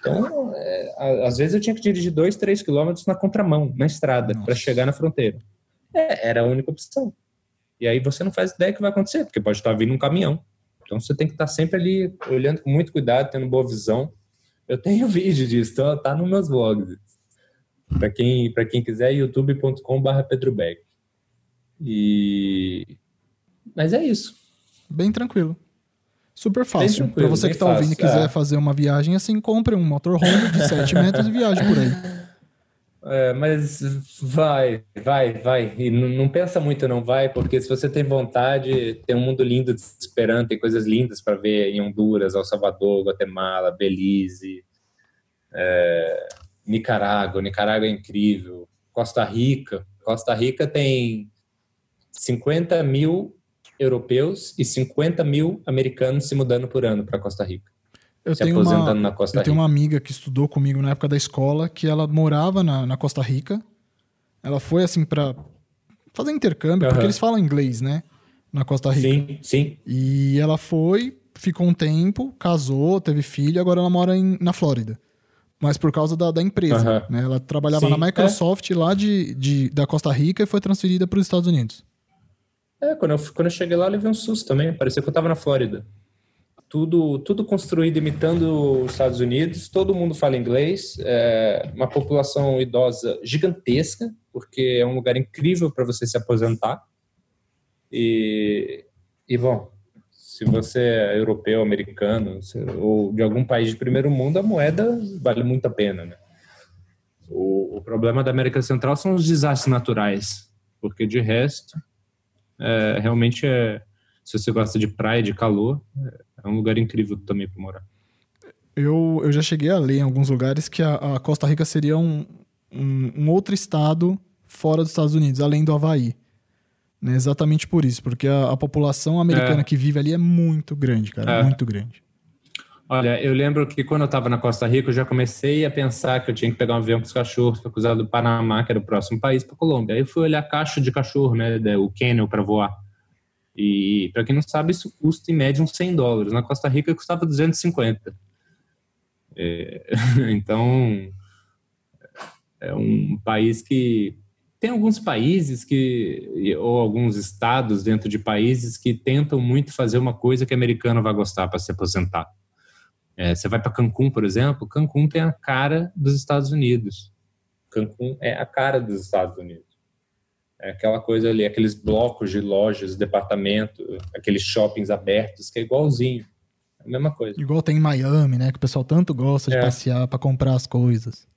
Então, 0.00 0.52
é, 0.54 1.26
às 1.26 1.36
vezes 1.38 1.54
eu 1.54 1.60
tinha 1.60 1.74
que 1.74 1.80
dirigir 1.80 2.10
dois, 2.10 2.36
três 2.36 2.62
quilômetros 2.62 3.06
na 3.06 3.14
contramão, 3.14 3.72
na 3.76 3.86
estrada, 3.86 4.32
para 4.44 4.54
chegar 4.54 4.84
na 4.84 4.92
fronteira. 4.92 5.38
É, 5.94 6.28
era 6.28 6.40
a 6.40 6.44
única 6.44 6.70
opção. 6.70 7.12
E 7.80 7.86
aí 7.86 8.00
você 8.00 8.24
não 8.24 8.32
faz 8.32 8.52
ideia 8.52 8.72
do 8.72 8.76
que 8.76 8.82
vai 8.82 8.90
acontecer, 8.90 9.24
porque 9.24 9.40
pode 9.40 9.58
estar 9.58 9.72
vindo 9.74 9.92
um 9.92 9.98
caminhão. 9.98 10.42
Então 10.84 10.98
você 10.98 11.14
tem 11.14 11.26
que 11.26 11.34
estar 11.34 11.46
sempre 11.46 11.78
ali 11.78 12.14
olhando 12.28 12.62
com 12.62 12.70
muito 12.70 12.90
cuidado, 12.90 13.30
tendo 13.30 13.46
boa 13.46 13.66
visão. 13.66 14.12
Eu 14.66 14.78
tenho 14.78 15.06
vídeo 15.08 15.46
disso, 15.46 15.72
então 15.72 15.96
tá 16.02 16.16
nos 16.16 16.28
meus 16.28 16.48
vlogs. 16.48 16.96
Para 17.88 18.10
quem, 18.10 18.52
quem 18.70 18.82
quiser, 18.82 19.12
youtube.com.br 19.12 20.22
pedrobeck. 20.28 20.82
E... 21.80 22.86
Mas 23.74 23.92
é 23.92 24.02
isso. 24.04 24.34
Bem 24.90 25.12
tranquilo. 25.12 25.56
Super 26.34 26.64
fácil. 26.64 27.08
Para 27.08 27.26
você 27.26 27.48
que 27.48 27.54
está 27.54 27.66
ouvindo 27.66 27.92
e 27.92 27.96
quiser 27.96 28.24
é. 28.24 28.28
fazer 28.28 28.56
uma 28.56 28.72
viagem 28.72 29.16
assim, 29.16 29.40
compre 29.40 29.74
um 29.74 29.84
motorhome 29.84 30.50
de 30.52 30.68
7 30.68 30.94
metros 30.94 31.26
e 31.26 31.30
viaje 31.32 31.64
por 31.64 31.78
aí. 31.78 31.90
É, 33.10 33.32
mas 33.32 33.80
vai, 34.20 34.84
vai, 35.02 35.32
vai. 35.32 35.74
E 35.78 35.88
não, 35.88 36.08
não, 36.08 36.28
pensa 36.28 36.60
muito, 36.60 36.86
não 36.88 37.02
vai, 37.02 37.28
porque 37.32 37.60
se 37.60 37.68
você 37.68 37.88
tem 37.88 38.02
vontade, 38.02 39.00
tem 39.06 39.16
um 39.16 39.20
mundo 39.20 39.42
lindo 39.42 39.74
te 39.74 39.80
esperando, 40.00 40.48
tem 40.48 40.58
coisas 40.58 40.84
lindas 40.84 41.22
para 41.22 41.36
ver 41.36 41.70
em 41.70 41.80
Honduras, 41.80 42.34
El 42.34 42.44
Salvador, 42.44 43.06
Guatemala, 43.06 43.70
Belize. 43.70 44.64
É, 45.54 46.28
Nicarágua, 46.68 47.40
Nicarágua 47.40 47.88
é 47.88 47.90
incrível, 47.90 48.68
Costa 48.92 49.24
Rica. 49.24 49.86
Costa 50.04 50.34
Rica 50.34 50.66
tem 50.66 51.30
50 52.12 52.82
mil 52.82 53.34
europeus 53.78 54.54
e 54.58 54.64
50 54.64 55.24
mil 55.24 55.62
americanos 55.64 56.28
se 56.28 56.34
mudando 56.34 56.68
por 56.68 56.84
ano 56.84 57.04
para 57.04 57.18
Costa 57.18 57.42
Rica. 57.42 57.72
Eu 58.22 58.34
se 58.34 58.44
tenho 58.44 58.60
aposentando 58.60 58.90
uma, 58.90 58.94
na 58.94 59.12
Costa 59.12 59.38
eu 59.38 59.40
Rica. 59.40 59.50
Eu 59.50 59.54
tenho 59.54 59.56
uma 59.56 59.64
amiga 59.64 59.98
que 59.98 60.10
estudou 60.10 60.46
comigo 60.46 60.82
na 60.82 60.90
época 60.90 61.08
da 61.08 61.16
escola, 61.16 61.70
que 61.70 61.86
ela 61.86 62.06
morava 62.06 62.62
na, 62.62 62.84
na 62.84 62.96
Costa 62.98 63.22
Rica. 63.22 63.62
Ela 64.42 64.60
foi 64.60 64.84
assim 64.84 65.06
para 65.06 65.34
fazer 66.12 66.32
intercâmbio, 66.32 66.86
uhum. 66.86 66.92
porque 66.92 67.06
eles 67.06 67.18
falam 67.18 67.38
inglês, 67.38 67.80
né? 67.80 68.02
Na 68.52 68.64
Costa 68.64 68.90
Rica. 68.90 69.08
Sim, 69.08 69.38
sim. 69.40 69.78
E 69.86 70.38
ela 70.38 70.58
foi, 70.58 71.16
ficou 71.34 71.66
um 71.66 71.72
tempo, 71.72 72.34
casou, 72.38 73.00
teve 73.00 73.22
filho, 73.22 73.60
agora 73.60 73.80
ela 73.80 73.90
mora 73.90 74.14
em, 74.14 74.36
na 74.38 74.52
Flórida 74.52 74.98
mas 75.60 75.76
por 75.76 75.90
causa 75.90 76.16
da, 76.16 76.30
da 76.30 76.40
empresa. 76.40 77.06
Né? 77.10 77.22
Ela 77.22 77.40
trabalhava 77.40 77.86
Sim, 77.86 77.96
na 77.96 78.06
Microsoft 78.06 78.70
é. 78.70 78.74
lá 78.74 78.94
de, 78.94 79.34
de, 79.34 79.70
da 79.70 79.86
Costa 79.86 80.12
Rica 80.12 80.42
e 80.42 80.46
foi 80.46 80.60
transferida 80.60 81.06
para 81.06 81.18
os 81.18 81.26
Estados 81.26 81.48
Unidos. 81.48 81.84
É, 82.80 82.94
quando 82.94 83.12
eu, 83.12 83.18
quando 83.34 83.46
eu 83.46 83.50
cheguei 83.50 83.76
lá, 83.76 83.86
eu 83.86 83.90
levei 83.90 84.10
um 84.10 84.14
susto 84.14 84.46
também. 84.46 84.72
Parecia 84.72 85.02
que 85.02 85.08
eu 85.08 85.10
estava 85.10 85.28
na 85.28 85.34
Flórida. 85.34 85.84
Tudo, 86.68 87.18
tudo 87.20 87.44
construído 87.44 87.96
imitando 87.96 88.82
os 88.82 88.92
Estados 88.92 89.20
Unidos, 89.20 89.68
todo 89.68 89.94
mundo 89.94 90.14
fala 90.14 90.36
inglês, 90.36 90.98
é 91.00 91.72
uma 91.74 91.88
população 91.88 92.60
idosa 92.60 93.18
gigantesca, 93.24 94.14
porque 94.30 94.78
é 94.80 94.86
um 94.86 94.94
lugar 94.94 95.16
incrível 95.16 95.72
para 95.72 95.84
você 95.84 96.06
se 96.06 96.16
aposentar. 96.16 96.84
E, 97.90 98.84
e 99.26 99.38
bom, 99.38 99.72
se 100.38 100.44
você 100.44 100.78
é 100.78 101.18
europeu, 101.18 101.60
americano 101.60 102.38
ou 102.76 103.12
de 103.12 103.20
algum 103.22 103.44
país 103.44 103.70
de 103.70 103.76
primeiro 103.76 104.08
mundo, 104.08 104.38
a 104.38 104.42
moeda 104.42 104.96
vale 105.20 105.42
muito 105.42 105.66
a 105.66 105.70
pena, 105.70 106.04
né? 106.04 106.16
O, 107.28 107.78
o 107.78 107.82
problema 107.82 108.22
da 108.22 108.30
América 108.30 108.62
Central 108.62 108.94
são 108.94 109.16
os 109.16 109.26
desastres 109.26 109.68
naturais, 109.68 110.48
porque 110.80 111.08
de 111.08 111.18
resto, 111.18 111.76
é, 112.56 113.00
realmente 113.02 113.48
é, 113.48 113.82
se 114.24 114.38
você 114.38 114.52
gosta 114.52 114.78
de 114.78 114.86
praia, 114.86 115.24
de 115.24 115.34
calor, 115.34 115.82
é 116.44 116.46
um 116.46 116.54
lugar 116.54 116.78
incrível 116.78 117.18
também 117.18 117.48
para 117.48 117.60
morar. 117.60 117.84
Eu, 118.76 119.20
eu 119.24 119.32
já 119.32 119.42
cheguei 119.42 119.70
a 119.70 119.78
ler 119.80 119.98
em 119.98 120.02
alguns 120.02 120.30
lugares 120.30 120.68
que 120.68 120.84
a, 120.84 121.16
a 121.16 121.18
Costa 121.18 121.48
Rica 121.48 121.64
seria 121.64 121.98
um, 121.98 122.24
um, 122.70 123.24
um 123.24 123.28
outro 123.28 123.56
estado 123.56 124.16
fora 124.46 124.82
dos 124.82 124.92
Estados 124.92 125.16
Unidos, 125.16 125.40
além 125.40 125.64
do 125.64 125.74
Havaí. 125.74 126.14
Né? 127.00 127.14
Exatamente 127.14 127.66
por 127.66 127.84
isso, 127.84 128.02
porque 128.02 128.26
a, 128.26 128.50
a 128.50 128.56
população 128.56 129.20
americana 129.20 129.60
é. 129.60 129.64
que 129.64 129.76
vive 129.76 129.98
ali 129.98 130.12
é 130.12 130.18
muito 130.18 130.74
grande, 130.74 131.12
cara, 131.12 131.32
é. 131.32 131.42
muito 131.42 131.64
grande. 131.64 132.02
Olha, 132.90 133.22
eu 133.22 133.34
lembro 133.34 133.66
que 133.66 133.84
quando 133.84 134.02
eu 134.02 134.06
estava 134.06 134.30
na 134.30 134.38
Costa 134.38 134.66
Rica, 134.66 134.88
eu 134.88 134.94
já 134.94 135.04
comecei 135.04 135.64
a 135.66 135.70
pensar 135.70 136.24
que 136.24 136.30
eu 136.30 136.34
tinha 136.34 136.50
que 136.50 136.56
pegar 136.56 136.74
um 136.74 136.78
avião 136.78 136.98
com 136.98 137.04
os 137.04 137.12
cachorros 137.12 137.60
para 137.60 137.70
cruzar 137.70 137.94
do 137.94 138.06
Panamá, 138.06 138.64
que 138.64 138.72
era 138.72 138.78
o 138.78 138.82
próximo 138.82 139.20
país, 139.20 139.44
para 139.44 139.54
Colômbia. 139.54 139.94
Aí 139.94 140.00
eu 140.00 140.06
fui 140.06 140.22
olhar 140.22 140.38
a 140.38 140.42
caixa 140.42 140.80
de 140.80 140.90
cachorro, 140.90 141.34
né, 141.34 141.58
o 141.76 141.90
kennel 141.90 142.26
para 142.26 142.42
voar. 142.42 142.74
E, 143.54 144.10
para 144.14 144.24
quem 144.24 144.34
não 144.34 144.40
sabe, 144.40 144.70
isso 144.70 144.90
custa 145.02 145.30
em 145.30 145.34
média 145.34 145.62
uns 145.62 145.72
100 145.72 145.96
dólares. 145.96 146.32
Na 146.32 146.42
Costa 146.42 146.66
Rica 146.66 146.94
custava 146.94 147.26
250. 147.26 148.14
É, 149.36 149.96
então, 150.30 151.12
é 152.58 152.74
um 152.74 153.18
país 153.18 153.60
que 153.60 154.16
tem 154.60 154.70
alguns 154.70 154.98
países 154.98 155.64
que, 155.64 156.56
ou 156.58 156.78
alguns 156.78 157.16
estados 157.16 157.84
dentro 157.84 158.08
de 158.08 158.18
países 158.18 158.76
que 158.76 158.92
tentam 158.92 159.40
muito 159.40 159.72
fazer 159.72 159.98
uma 159.98 160.12
coisa 160.12 160.44
que 160.44 160.52
o 160.52 160.56
americano 160.56 161.02
vai 161.02 161.14
gostar 161.14 161.46
para 161.48 161.58
se 161.58 161.70
aposentar. 161.70 162.26
É, 163.16 163.34
você 163.34 163.48
vai 163.48 163.60
para 163.60 163.72
Cancún, 163.72 164.10
por 164.10 164.24
exemplo, 164.24 164.68
Cancún 164.68 165.08
tem 165.08 165.22
a 165.22 165.32
cara 165.32 165.92
dos 165.94 166.14
Estados 166.14 166.50
Unidos. 166.50 167.12
Cancún 167.70 168.16
é 168.20 168.34
a 168.34 168.46
cara 168.46 168.80
dos 168.80 169.00
Estados 169.00 169.36
Unidos. 169.38 169.66
É 170.60 170.70
aquela 170.70 171.00
coisa 171.00 171.28
ali, 171.28 171.44
aqueles 171.44 171.74
blocos 171.74 172.30
de 172.30 172.40
lojas, 172.40 172.96
departamento, 172.96 173.84
aqueles 174.14 174.42
shoppings 174.42 174.90
abertos, 174.90 175.50
que 175.50 175.60
é 175.60 175.62
igualzinho. 175.62 176.26
É 176.80 176.84
a 176.84 176.88
mesma 176.88 177.14
coisa. 177.14 177.40
Igual 177.40 177.62
tem 177.62 177.76
em 177.76 177.80
Miami, 177.80 178.38
né? 178.38 178.50
Que 178.50 178.56
o 178.56 178.60
pessoal 178.60 178.84
tanto 178.84 179.14
gosta 179.14 179.50
de 179.52 179.56
é. 179.56 179.60
passear 179.60 180.08
para 180.08 180.18
comprar 180.18 180.54
as 180.54 180.66
coisas. 180.66 181.28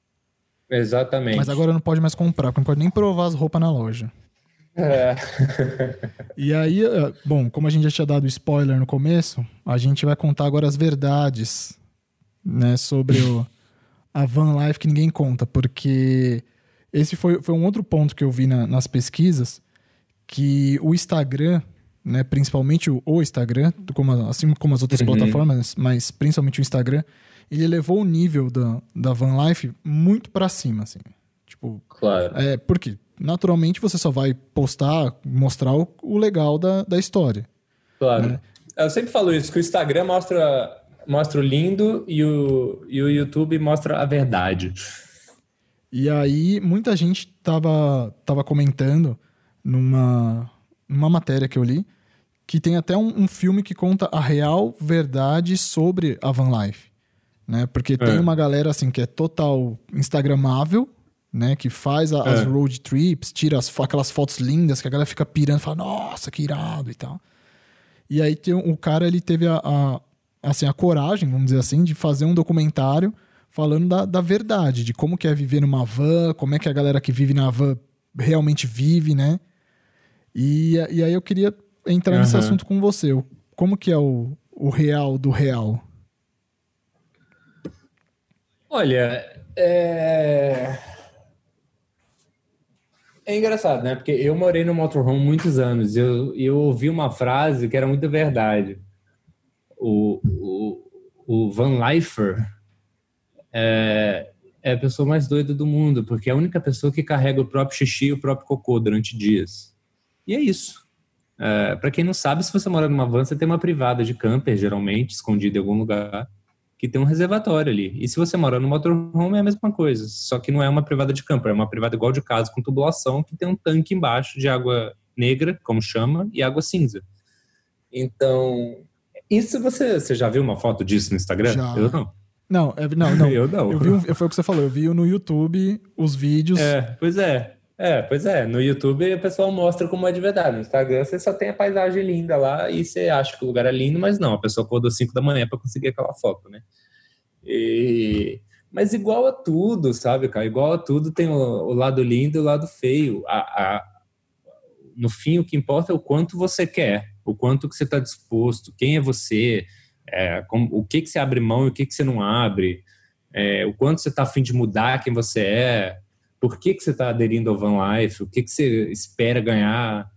Exatamente. 0.71 1.35
Mas 1.35 1.49
agora 1.49 1.73
não 1.73 1.81
pode 1.81 1.99
mais 1.99 2.15
comprar, 2.15 2.51
porque 2.51 2.61
não 2.61 2.65
pode 2.65 2.79
nem 2.79 2.89
provar 2.89 3.25
as 3.25 3.33
roupas 3.33 3.59
na 3.59 3.69
loja. 3.69 4.09
É. 4.73 5.15
e 6.37 6.53
aí, 6.53 6.85
eh, 6.85 7.13
bom, 7.25 7.49
como 7.49 7.67
a 7.67 7.69
gente 7.69 7.83
já 7.83 7.91
tinha 7.91 8.05
dado 8.05 8.25
spoiler 8.27 8.79
no 8.79 8.85
começo, 8.85 9.45
a 9.65 9.77
gente 9.77 10.05
vai 10.05 10.15
contar 10.15 10.45
agora 10.45 10.65
as 10.65 10.77
verdades, 10.77 11.77
né, 12.43 12.77
sobre 12.77 13.19
o, 13.21 13.45
a 14.13 14.25
van 14.25 14.65
life 14.65 14.79
que 14.79 14.87
ninguém 14.87 15.09
conta, 15.09 15.45
porque 15.45 16.41
esse 16.93 17.17
foi, 17.17 17.41
foi 17.41 17.53
um 17.53 17.65
outro 17.65 17.83
ponto 17.83 18.15
que 18.15 18.23
eu 18.23 18.31
vi 18.31 18.47
na, 18.47 18.65
nas 18.65 18.87
pesquisas, 18.87 19.61
que 20.25 20.79
o 20.81 20.95
Instagram, 20.95 21.61
né, 22.03 22.23
principalmente 22.23 22.89
o, 22.89 23.03
o 23.05 23.21
Instagram, 23.21 23.73
como, 23.93 24.13
assim 24.29 24.53
como 24.53 24.73
as 24.73 24.81
outras 24.81 25.01
uhum. 25.01 25.07
plataformas, 25.07 25.75
mas 25.75 26.11
principalmente 26.11 26.59
o 26.59 26.61
Instagram, 26.61 27.03
ele 27.51 27.65
elevou 27.65 27.99
o 27.99 28.05
nível 28.05 28.49
da, 28.49 28.81
da 28.95 29.13
van 29.13 29.47
life 29.47 29.71
muito 29.83 30.31
para 30.31 30.47
cima, 30.49 30.83
assim. 30.83 30.99
Tipo, 31.45 31.81
claro. 31.89 32.37
É, 32.37 32.57
por 32.57 32.79
quê? 32.79 32.97
naturalmente 33.21 33.79
você 33.79 33.97
só 33.97 34.09
vai 34.09 34.33
postar, 34.33 35.13
mostrar 35.23 35.73
o, 35.73 35.87
o 36.01 36.17
legal 36.17 36.57
da, 36.57 36.83
da 36.83 36.97
história. 36.97 37.47
Claro. 37.99 38.29
Né? 38.29 38.39
Eu 38.75 38.89
sempre 38.89 39.11
falo 39.11 39.33
isso, 39.33 39.51
que 39.51 39.59
o 39.59 39.61
Instagram 39.61 40.05
mostra, 40.05 40.81
mostra 41.07 41.39
o 41.39 41.43
lindo 41.43 42.03
e 42.07 42.23
o, 42.23 42.83
e 42.89 43.01
o 43.01 43.09
YouTube 43.09 43.59
mostra 43.59 44.01
a 44.01 44.05
verdade. 44.05 44.73
E 45.91 46.09
aí, 46.09 46.59
muita 46.59 46.95
gente 46.95 47.27
tava, 47.43 48.15
tava 48.25 48.43
comentando 48.43 49.17
numa, 49.63 50.49
numa 50.89 51.09
matéria 51.09 51.47
que 51.47 51.57
eu 51.57 51.63
li 51.63 51.85
que 52.47 52.59
tem 52.59 52.75
até 52.75 52.97
um, 52.97 53.21
um 53.21 53.27
filme 53.29 53.63
que 53.63 53.73
conta 53.73 54.09
a 54.11 54.19
real 54.19 54.75
verdade 54.79 55.57
sobre 55.57 56.17
a 56.21 56.33
van 56.33 56.49
life. 56.65 56.90
Né? 57.51 57.67
Porque 57.67 57.95
é. 57.95 57.97
tem 57.97 58.17
uma 58.17 58.33
galera 58.33 58.69
assim 58.69 58.89
que 58.89 59.01
é 59.01 59.05
total 59.05 59.77
instagramável, 59.93 60.87
né? 61.33 61.53
Que 61.53 61.69
faz 61.69 62.13
a, 62.13 62.19
é. 62.19 62.29
as 62.29 62.45
road 62.45 62.79
trips, 62.79 63.33
tira 63.33 63.59
as, 63.59 63.77
aquelas 63.77 64.09
fotos 64.09 64.37
lindas 64.37 64.81
que 64.81 64.87
a 64.87 64.91
galera 64.91 65.05
fica 65.05 65.25
pirando, 65.25 65.59
fala, 65.59 65.75
nossa, 65.75 66.31
que 66.31 66.43
irado 66.43 66.89
e 66.89 66.95
tal. 66.95 67.19
E 68.09 68.21
aí 68.21 68.37
tem, 68.37 68.53
o 68.53 68.77
cara, 68.77 69.05
ele 69.05 69.19
teve 69.19 69.47
a, 69.47 69.61
a, 69.61 69.99
assim, 70.41 70.65
a 70.65 70.71
coragem, 70.71 71.29
vamos 71.29 71.47
dizer 71.47 71.59
assim, 71.59 71.83
de 71.83 71.93
fazer 71.93 72.23
um 72.23 72.33
documentário 72.33 73.13
falando 73.49 73.89
da, 73.89 74.05
da 74.05 74.21
verdade, 74.21 74.85
de 74.85 74.93
como 74.93 75.17
que 75.17 75.27
é 75.27 75.35
viver 75.35 75.59
numa 75.59 75.83
van, 75.83 76.33
como 76.33 76.55
é 76.55 76.59
que 76.59 76.69
a 76.69 76.73
galera 76.73 77.01
que 77.01 77.11
vive 77.11 77.33
na 77.33 77.49
van 77.49 77.77
realmente 78.17 78.65
vive, 78.65 79.13
né? 79.13 79.41
E, 80.33 80.77
e 80.89 81.03
aí 81.03 81.11
eu 81.11 81.21
queria 81.21 81.53
entrar 81.85 82.13
uhum. 82.13 82.21
nesse 82.21 82.37
assunto 82.37 82.65
com 82.65 82.79
você. 82.79 83.09
Como 83.57 83.75
que 83.75 83.91
é 83.91 83.97
o, 83.97 84.37
o 84.53 84.69
real 84.69 85.17
do 85.17 85.29
real? 85.31 85.85
Olha, 88.73 89.25
é 89.57 90.77
é 93.25 93.37
engraçado, 93.37 93.83
né? 93.83 93.95
Porque 93.95 94.11
eu 94.11 94.33
morei 94.33 94.63
no 94.63 94.73
motorhome 94.73 95.19
muitos 95.19 95.59
anos 95.59 95.97
e 95.97 95.99
eu, 95.99 96.33
eu 96.35 96.57
ouvi 96.57 96.89
uma 96.89 97.11
frase 97.11 97.67
que 97.67 97.75
era 97.75 97.85
muito 97.85 98.09
verdade. 98.09 98.79
O, 99.77 100.21
o, 100.25 100.89
o 101.27 101.51
Van 101.51 101.85
Leifer 101.85 102.37
é, 103.51 104.31
é 104.63 104.71
a 104.71 104.77
pessoa 104.77 105.05
mais 105.05 105.27
doida 105.27 105.53
do 105.53 105.67
mundo, 105.67 106.05
porque 106.05 106.29
é 106.29 106.33
a 106.33 106.37
única 106.37 106.61
pessoa 106.61 106.93
que 106.93 107.03
carrega 107.03 107.41
o 107.41 107.47
próprio 107.47 107.77
xixi 107.77 108.05
e 108.05 108.13
o 108.13 108.21
próprio 108.21 108.47
cocô 108.47 108.79
durante 108.79 109.17
dias. 109.17 109.75
E 110.25 110.33
é 110.33 110.39
isso. 110.39 110.87
É, 111.37 111.75
para 111.75 111.91
quem 111.91 112.05
não 112.05 112.13
sabe, 112.13 112.45
se 112.45 112.53
você 112.53 112.69
mora 112.69 112.87
numa 112.87 113.05
van, 113.05 113.25
você 113.25 113.35
tem 113.35 113.45
uma 113.45 113.59
privada 113.59 114.05
de 114.05 114.13
camper, 114.13 114.55
geralmente, 114.55 115.11
escondida 115.11 115.57
em 115.57 115.59
algum 115.59 115.77
lugar 115.77 116.29
que 116.81 116.89
tem 116.89 116.99
um 116.99 117.05
reservatório 117.05 117.71
ali. 117.71 117.93
E 118.03 118.07
se 118.07 118.15
você 118.15 118.35
mora 118.35 118.59
no 118.59 118.67
motorhome, 118.67 119.37
é 119.37 119.39
a 119.39 119.43
mesma 119.43 119.71
coisa, 119.71 120.07
só 120.09 120.39
que 120.39 120.51
não 120.51 120.63
é 120.63 120.67
uma 120.67 120.83
privada 120.83 121.13
de 121.13 121.23
campo, 121.23 121.47
é 121.47 121.53
uma 121.53 121.69
privada 121.69 121.95
igual 121.95 122.11
de 122.11 122.23
casa, 122.23 122.51
com 122.51 122.59
tubulação, 122.59 123.21
que 123.21 123.37
tem 123.37 123.47
um 123.47 123.55
tanque 123.55 123.93
embaixo 123.93 124.39
de 124.39 124.49
água 124.49 124.91
negra, 125.15 125.59
como 125.63 125.79
chama, 125.79 126.27
e 126.33 126.41
água 126.41 126.59
cinza. 126.59 127.03
Então, 127.93 128.77
isso 129.29 129.61
você, 129.61 129.99
você 129.99 130.15
já 130.15 130.27
viu 130.27 130.41
uma 130.41 130.55
foto 130.55 130.83
disso 130.83 131.11
no 131.11 131.17
Instagram? 131.17 131.53
Já. 131.53 131.75
Eu 131.77 131.91
não. 131.91 132.11
Não, 132.49 132.73
é, 132.75 132.87
não, 132.95 133.15
não. 133.15 133.29
eu 133.29 133.47
não. 133.47 133.71
Eu 133.71 133.79
vi 133.79 133.89
um, 133.91 134.01
foi 134.15 134.25
o 134.25 134.29
que 134.31 134.35
você 134.35 134.41
falou, 134.41 134.63
eu 134.63 134.69
vi 134.69 134.89
no 134.89 135.05
YouTube 135.05 135.79
os 135.95 136.15
vídeos. 136.15 136.59
É, 136.59 136.97
pois 136.99 137.15
é. 137.15 137.57
É, 137.83 137.99
pois 138.03 138.27
é. 138.27 138.45
No 138.45 138.61
YouTube 138.61 139.11
o 139.11 139.19
pessoal 139.19 139.51
mostra 139.51 139.87
como 139.87 140.07
é 140.07 140.11
de 140.11 140.21
verdade. 140.21 140.55
No 140.55 140.61
Instagram 140.61 141.03
você 141.03 141.17
só 141.17 141.33
tem 141.33 141.49
a 141.49 141.53
paisagem 141.53 142.03
linda 142.03 142.37
lá 142.37 142.69
e 142.69 142.85
você 142.85 143.09
acha 143.09 143.35
que 143.35 143.43
o 143.43 143.47
lugar 143.47 143.65
é 143.65 143.71
lindo, 143.71 143.97
mas 143.97 144.19
não. 144.19 144.33
A 144.33 144.39
pessoa 144.39 144.63
acordou 144.63 144.91
5 144.91 145.11
da 145.15 145.21
manhã 145.21 145.47
para 145.47 145.57
conseguir 145.57 145.87
aquela 145.87 146.13
foto, 146.13 146.47
né? 146.47 146.61
E... 147.43 148.39
Mas 148.71 148.93
igual 148.93 149.25
a 149.25 149.31
tudo, 149.33 149.95
sabe, 149.95 150.29
cara? 150.29 150.45
Igual 150.45 150.73
a 150.73 150.77
tudo 150.77 151.11
tem 151.11 151.27
o, 151.27 151.33
o 151.33 151.73
lado 151.73 152.03
lindo 152.03 152.37
e 152.37 152.39
o 152.39 152.43
lado 152.43 152.67
feio. 152.67 153.23
A, 153.27 153.39
a... 153.39 153.83
No 154.95 155.09
fim, 155.09 155.39
o 155.39 155.43
que 155.43 155.57
importa 155.57 155.91
é 155.91 155.95
o 155.95 155.99
quanto 155.99 156.37
você 156.37 156.67
quer, 156.67 157.07
o 157.25 157.33
quanto 157.33 157.67
que 157.67 157.75
você 157.75 157.83
está 157.83 157.97
disposto, 157.97 158.71
quem 158.77 158.97
é 158.97 159.01
você, 159.01 159.65
é, 160.07 160.43
como, 160.43 160.69
o 160.71 160.85
que 160.85 161.01
que 161.01 161.07
você 161.07 161.17
abre 161.17 161.39
mão 161.39 161.65
e 161.65 161.69
o 161.69 161.73
que 161.73 161.87
que 161.87 161.95
você 161.95 162.03
não 162.03 162.21
abre, 162.21 162.83
é, 163.33 163.65
o 163.65 163.73
quanto 163.73 164.01
você 164.01 164.09
está 164.09 164.21
afim 164.21 164.43
de 164.43 164.53
mudar 164.53 165.03
quem 165.03 165.11
você 165.11 165.41
é, 165.41 165.97
por 166.41 166.57
que, 166.59 166.73
que 166.73 166.83
você 166.83 166.89
está 166.89 167.09
aderindo 167.09 167.51
ao 167.51 167.57
Van 167.57 167.77
Life, 167.95 168.23
o 168.23 168.27
que, 168.27 168.41
que 168.41 168.49
você 168.49 168.89
espera 168.91 169.39
ganhar, 169.39 170.11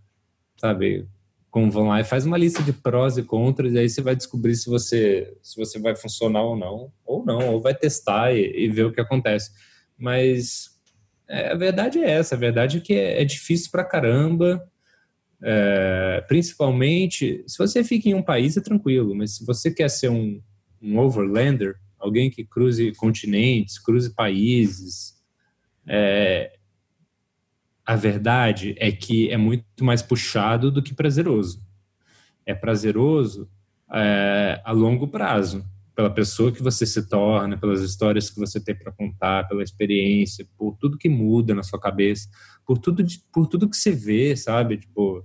sabe, 0.57 1.07
com 1.51 1.67
o 1.67 1.71
Van 1.71 1.95
Life. 1.95 2.09
Faz 2.09 2.25
uma 2.25 2.37
lista 2.37 2.63
de 2.63 2.73
prós 2.73 3.15
e 3.15 3.23
contras 3.23 3.71
e 3.71 3.77
aí 3.77 3.87
você 3.87 4.01
vai 4.01 4.15
descobrir 4.15 4.55
se 4.55 4.67
você, 4.67 5.37
se 5.41 5.55
você 5.55 5.79
vai 5.79 5.95
funcionar 5.95 6.41
ou 6.41 6.57
não, 6.57 6.91
ou 7.05 7.23
não, 7.23 7.53
ou 7.53 7.61
vai 7.61 7.75
testar 7.75 8.33
e, 8.33 8.65
e 8.65 8.67
ver 8.67 8.85
o 8.85 8.91
que 8.91 8.99
acontece. 8.99 9.51
Mas 9.95 10.71
é, 11.29 11.51
a 11.51 11.55
verdade 11.55 11.99
é 11.99 12.09
essa, 12.09 12.33
a 12.33 12.37
verdade 12.39 12.79
é 12.79 12.81
que 12.81 12.93
é, 12.95 13.21
é 13.21 13.23
difícil 13.23 13.69
pra 13.71 13.85
caramba, 13.85 14.67
é, 15.43 16.25
principalmente 16.27 17.43
se 17.45 17.57
você 17.57 17.83
fica 17.83 18.09
em 18.09 18.15
um 18.15 18.23
país 18.23 18.57
é 18.57 18.61
tranquilo, 18.61 19.13
mas 19.13 19.35
se 19.35 19.45
você 19.45 19.69
quer 19.69 19.89
ser 19.89 20.09
um, 20.09 20.41
um 20.81 20.97
overlander, 20.97 21.75
alguém 21.99 22.31
que 22.31 22.43
cruze 22.43 22.91
continentes, 22.93 23.77
cruze 23.77 24.13
países, 24.13 25.14
é, 25.87 26.57
a 27.85 27.95
verdade 27.95 28.75
é 28.79 28.91
que 28.91 29.29
é 29.29 29.37
muito 29.37 29.83
mais 29.83 30.01
puxado 30.01 30.71
do 30.71 30.81
que 30.81 30.93
prazeroso. 30.93 31.61
É 32.45 32.53
prazeroso 32.53 33.49
é, 33.93 34.61
a 34.63 34.71
longo 34.71 35.07
prazo, 35.07 35.63
pela 35.95 36.09
pessoa 36.09 36.51
que 36.51 36.61
você 36.61 36.85
se 36.85 37.07
torna, 37.07 37.57
pelas 37.57 37.81
histórias 37.81 38.29
que 38.29 38.39
você 38.39 38.59
tem 38.59 38.75
para 38.75 38.91
contar, 38.91 39.47
pela 39.47 39.63
experiência, 39.63 40.47
por 40.57 40.75
tudo 40.77 40.97
que 40.97 41.07
muda 41.07 41.53
na 41.53 41.63
sua 41.63 41.79
cabeça, 41.79 42.27
por 42.65 42.77
tudo, 42.77 43.03
de, 43.03 43.19
por 43.31 43.47
tudo 43.47 43.69
que 43.69 43.77
você 43.77 43.91
vê, 43.91 44.35
sabe? 44.35 44.77
Tipo, 44.77 45.23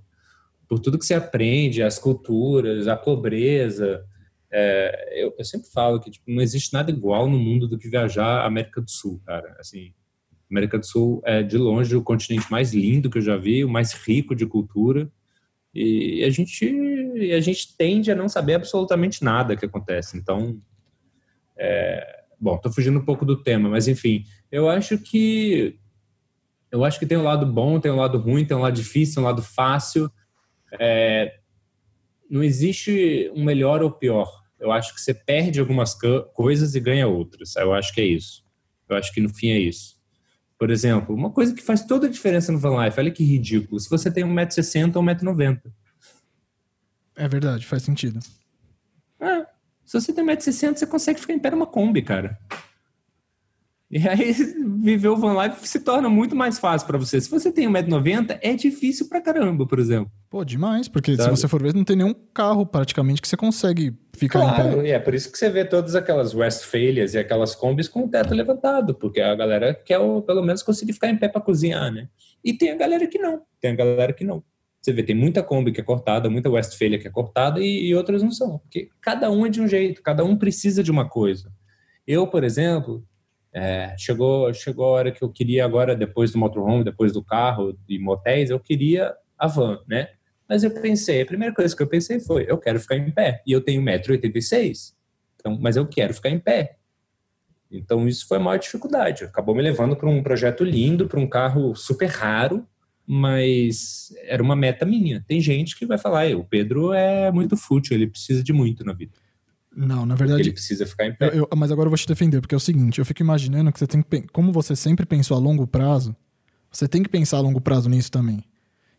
por 0.68 0.78
tudo 0.78 0.98
que 0.98 1.04
você 1.04 1.14
aprende, 1.14 1.82
as 1.82 1.98
culturas, 1.98 2.86
a 2.86 2.96
pobreza. 2.96 4.04
É, 4.52 5.24
eu, 5.24 5.34
eu, 5.36 5.44
sempre 5.44 5.68
falo 5.70 5.98
que 5.98 6.10
tipo, 6.10 6.30
não 6.30 6.42
existe 6.42 6.72
nada 6.72 6.90
igual 6.90 7.28
no 7.28 7.38
mundo 7.38 7.66
do 7.66 7.78
que 7.78 7.88
viajar 7.88 8.42
à 8.42 8.46
América 8.46 8.80
do 8.80 8.90
Sul, 8.90 9.20
cara. 9.26 9.56
Assim, 9.58 9.92
América 10.50 10.78
do 10.78 10.86
Sul 10.86 11.22
é 11.24 11.42
de 11.42 11.56
longe 11.56 11.94
o 11.94 12.02
continente 12.02 12.50
mais 12.50 12.74
lindo 12.74 13.10
que 13.10 13.18
eu 13.18 13.22
já 13.22 13.36
vi, 13.36 13.64
o 13.64 13.68
mais 13.68 13.92
rico 13.92 14.34
de 14.34 14.46
cultura. 14.46 15.10
E 15.72 16.24
a 16.24 16.30
gente, 16.30 16.66
a 17.32 17.40
gente 17.40 17.76
tende 17.76 18.10
a 18.10 18.14
não 18.14 18.28
saber 18.28 18.54
absolutamente 18.54 19.22
nada 19.22 19.56
que 19.56 19.64
acontece. 19.64 20.16
Então, 20.16 20.60
é, 21.56 22.24
bom, 22.40 22.56
estou 22.56 22.72
fugindo 22.72 22.98
um 22.98 23.04
pouco 23.04 23.24
do 23.24 23.40
tema, 23.40 23.68
mas 23.68 23.86
enfim, 23.86 24.24
eu 24.50 24.68
acho 24.68 24.98
que 24.98 25.78
eu 26.72 26.84
acho 26.84 26.98
que 26.98 27.06
tem 27.06 27.18
um 27.18 27.24
lado 27.24 27.44
bom, 27.46 27.80
tem 27.80 27.90
um 27.90 27.96
lado 27.96 28.18
ruim, 28.18 28.44
tem 28.44 28.56
um 28.56 28.60
lado 28.60 28.74
difícil, 28.74 29.22
um 29.22 29.24
lado 29.24 29.42
fácil. 29.42 30.10
É, 30.78 31.40
não 32.28 32.44
existe 32.44 33.30
um 33.34 33.44
melhor 33.44 33.82
ou 33.82 33.90
pior. 33.90 34.40
Eu 34.58 34.70
acho 34.70 34.94
que 34.94 35.00
você 35.00 35.12
perde 35.12 35.58
algumas 35.58 35.96
coisas 36.34 36.74
e 36.74 36.80
ganha 36.80 37.08
outras. 37.08 37.56
Eu 37.56 37.74
acho 37.74 37.92
que 37.92 38.00
é 38.00 38.04
isso. 38.04 38.44
Eu 38.88 38.96
acho 38.96 39.12
que 39.12 39.20
no 39.20 39.28
fim 39.28 39.48
é 39.48 39.58
isso. 39.58 39.99
Por 40.60 40.70
exemplo, 40.70 41.14
uma 41.14 41.30
coisa 41.30 41.54
que 41.54 41.62
faz 41.62 41.86
toda 41.86 42.06
a 42.06 42.10
diferença 42.10 42.52
no 42.52 42.58
Van 42.58 42.84
Life, 42.84 43.00
olha 43.00 43.10
que 43.10 43.24
ridículo, 43.24 43.80
se 43.80 43.88
você 43.88 44.10
tem 44.10 44.24
1,60m 44.24 44.94
ou 44.94 45.02
1,90m. 45.02 45.58
É 47.16 47.26
verdade, 47.26 47.64
faz 47.64 47.82
sentido. 47.82 48.20
É, 49.18 49.46
se 49.86 49.98
você 49.98 50.12
tem 50.12 50.22
1,60m, 50.22 50.76
você 50.76 50.86
consegue 50.86 51.18
ficar 51.18 51.32
em 51.32 51.38
pé 51.38 51.50
numa 51.50 51.66
Kombi, 51.66 52.02
cara. 52.02 52.38
E 53.90 54.06
aí, 54.08 54.32
viver 54.80 55.08
o 55.08 55.16
van 55.16 55.34
life 55.42 55.66
se 55.66 55.80
torna 55.80 56.08
muito 56.08 56.36
mais 56.36 56.58
fácil 56.58 56.86
para 56.86 56.96
você. 56.96 57.20
Se 57.20 57.28
você 57.28 57.50
tem 57.50 57.68
1,90m, 57.68 58.38
é 58.40 58.54
difícil 58.54 59.08
pra 59.08 59.20
caramba, 59.20 59.66
por 59.66 59.78
exemplo. 59.78 60.10
Pô, 60.30 60.44
demais, 60.44 60.86
porque 60.86 61.16
Sabe? 61.16 61.24
se 61.24 61.40
você 61.40 61.48
for 61.48 61.60
ver, 61.60 61.74
não 61.74 61.82
tem 61.82 61.96
nenhum 61.96 62.14
carro 62.32 62.64
praticamente 62.64 63.20
que 63.20 63.26
você 63.26 63.36
consegue 63.36 63.92
ficar 64.16 64.40
claro, 64.40 64.70
em 64.70 64.82
pé. 64.82 64.88
E 64.88 64.90
é 64.92 64.98
por 65.00 65.12
isso 65.12 65.30
que 65.32 65.36
você 65.36 65.50
vê 65.50 65.64
todas 65.64 65.96
aquelas 65.96 66.32
Westphalias 66.34 67.14
e 67.14 67.18
aquelas 67.18 67.56
combis 67.56 67.88
com 67.88 68.04
o 68.04 68.08
teto 68.08 68.32
levantado, 68.32 68.94
porque 68.94 69.20
a 69.20 69.34
galera 69.34 69.74
quer 69.74 69.98
pelo 70.24 70.42
menos 70.42 70.62
conseguir 70.62 70.92
ficar 70.92 71.08
em 71.08 71.16
pé 71.16 71.28
para 71.28 71.40
cozinhar, 71.40 71.90
né? 71.92 72.08
E 72.44 72.52
tem 72.52 72.70
a 72.70 72.76
galera 72.76 73.08
que 73.08 73.18
não, 73.18 73.42
tem 73.60 73.72
a 73.72 73.74
galera 73.74 74.12
que 74.12 74.24
não. 74.24 74.42
Você 74.80 74.92
vê, 74.92 75.02
tem 75.02 75.14
muita 75.14 75.42
Kombi 75.42 75.72
que 75.72 75.80
é 75.80 75.84
cortada, 75.84 76.30
muita 76.30 76.48
Westphalia 76.48 76.98
que 76.98 77.06
é 77.06 77.10
cortada 77.10 77.60
e, 77.60 77.88
e 77.88 77.94
outras 77.94 78.22
não 78.22 78.30
são. 78.30 78.58
Porque 78.60 78.88
cada 79.00 79.30
um 79.30 79.44
é 79.44 79.50
de 79.50 79.60
um 79.60 79.68
jeito, 79.68 80.00
cada 80.00 80.24
um 80.24 80.36
precisa 80.36 80.82
de 80.82 80.90
uma 80.90 81.06
coisa. 81.06 81.52
Eu, 82.06 82.26
por 82.26 82.44
exemplo, 82.44 83.04
é, 83.52 83.94
chegou, 83.98 84.52
chegou 84.54 84.86
a 84.86 84.90
hora 84.90 85.12
que 85.12 85.22
eu 85.22 85.28
queria 85.28 85.64
agora, 85.64 85.94
depois 85.94 86.30
do 86.30 86.38
motorhome, 86.38 86.84
depois 86.84 87.12
do 87.12 87.22
carro 87.22 87.76
e 87.88 87.98
motéis, 87.98 88.50
eu 88.50 88.60
queria 88.60 89.14
a 89.38 89.46
van, 89.46 89.80
né? 89.88 90.08
Mas 90.48 90.64
eu 90.64 90.70
pensei, 90.70 91.22
a 91.22 91.26
primeira 91.26 91.54
coisa 91.54 91.74
que 91.74 91.82
eu 91.82 91.86
pensei 91.86 92.20
foi, 92.20 92.44
eu 92.48 92.58
quero 92.58 92.80
ficar 92.80 92.96
em 92.96 93.10
pé. 93.10 93.42
E 93.46 93.52
eu 93.52 93.60
tenho 93.60 93.82
1,86m, 93.82 94.92
então, 95.36 95.58
mas 95.60 95.76
eu 95.76 95.86
quero 95.86 96.12
ficar 96.14 96.30
em 96.30 96.38
pé. 96.38 96.76
Então 97.70 98.08
isso 98.08 98.26
foi 98.26 98.38
a 98.38 98.40
maior 98.40 98.58
dificuldade. 98.58 99.24
Acabou 99.24 99.54
me 99.54 99.62
levando 99.62 99.96
para 99.96 100.08
um 100.08 100.22
projeto 100.22 100.64
lindo, 100.64 101.06
para 101.06 101.20
um 101.20 101.26
carro 101.26 101.74
super 101.76 102.08
raro, 102.08 102.66
mas 103.06 104.12
era 104.24 104.42
uma 104.42 104.56
meta 104.56 104.84
minha. 104.84 105.24
Tem 105.26 105.40
gente 105.40 105.76
que 105.76 105.86
vai 105.86 105.98
falar, 105.98 106.34
o 106.36 106.44
Pedro 106.44 106.92
é 106.92 107.30
muito 107.30 107.56
fútil, 107.56 107.96
ele 107.96 108.06
precisa 108.08 108.42
de 108.42 108.52
muito 108.52 108.84
na 108.84 108.92
vida. 108.92 109.12
Não, 109.74 110.04
na 110.04 110.14
verdade. 110.14 110.42
Ele 110.42 110.52
precisa 110.52 110.84
ficar 110.84 111.06
em 111.06 111.14
pé. 111.14 111.28
Eu, 111.28 111.48
eu, 111.50 111.56
mas 111.56 111.70
agora 111.70 111.86
eu 111.86 111.90
vou 111.90 111.98
te 111.98 112.06
defender, 112.06 112.40
porque 112.40 112.54
é 112.54 112.58
o 112.58 112.60
seguinte: 112.60 112.98
eu 112.98 113.04
fico 113.04 113.22
imaginando 113.22 113.72
que 113.72 113.78
você 113.78 113.86
tem 113.86 114.02
que. 114.02 114.22
Como 114.32 114.52
você 114.52 114.74
sempre 114.74 115.06
pensou 115.06 115.36
a 115.36 115.40
longo 115.40 115.66
prazo, 115.66 116.14
você 116.70 116.88
tem 116.88 117.02
que 117.02 117.08
pensar 117.08 117.38
a 117.38 117.40
longo 117.40 117.60
prazo 117.60 117.88
nisso 117.88 118.10
também. 118.10 118.44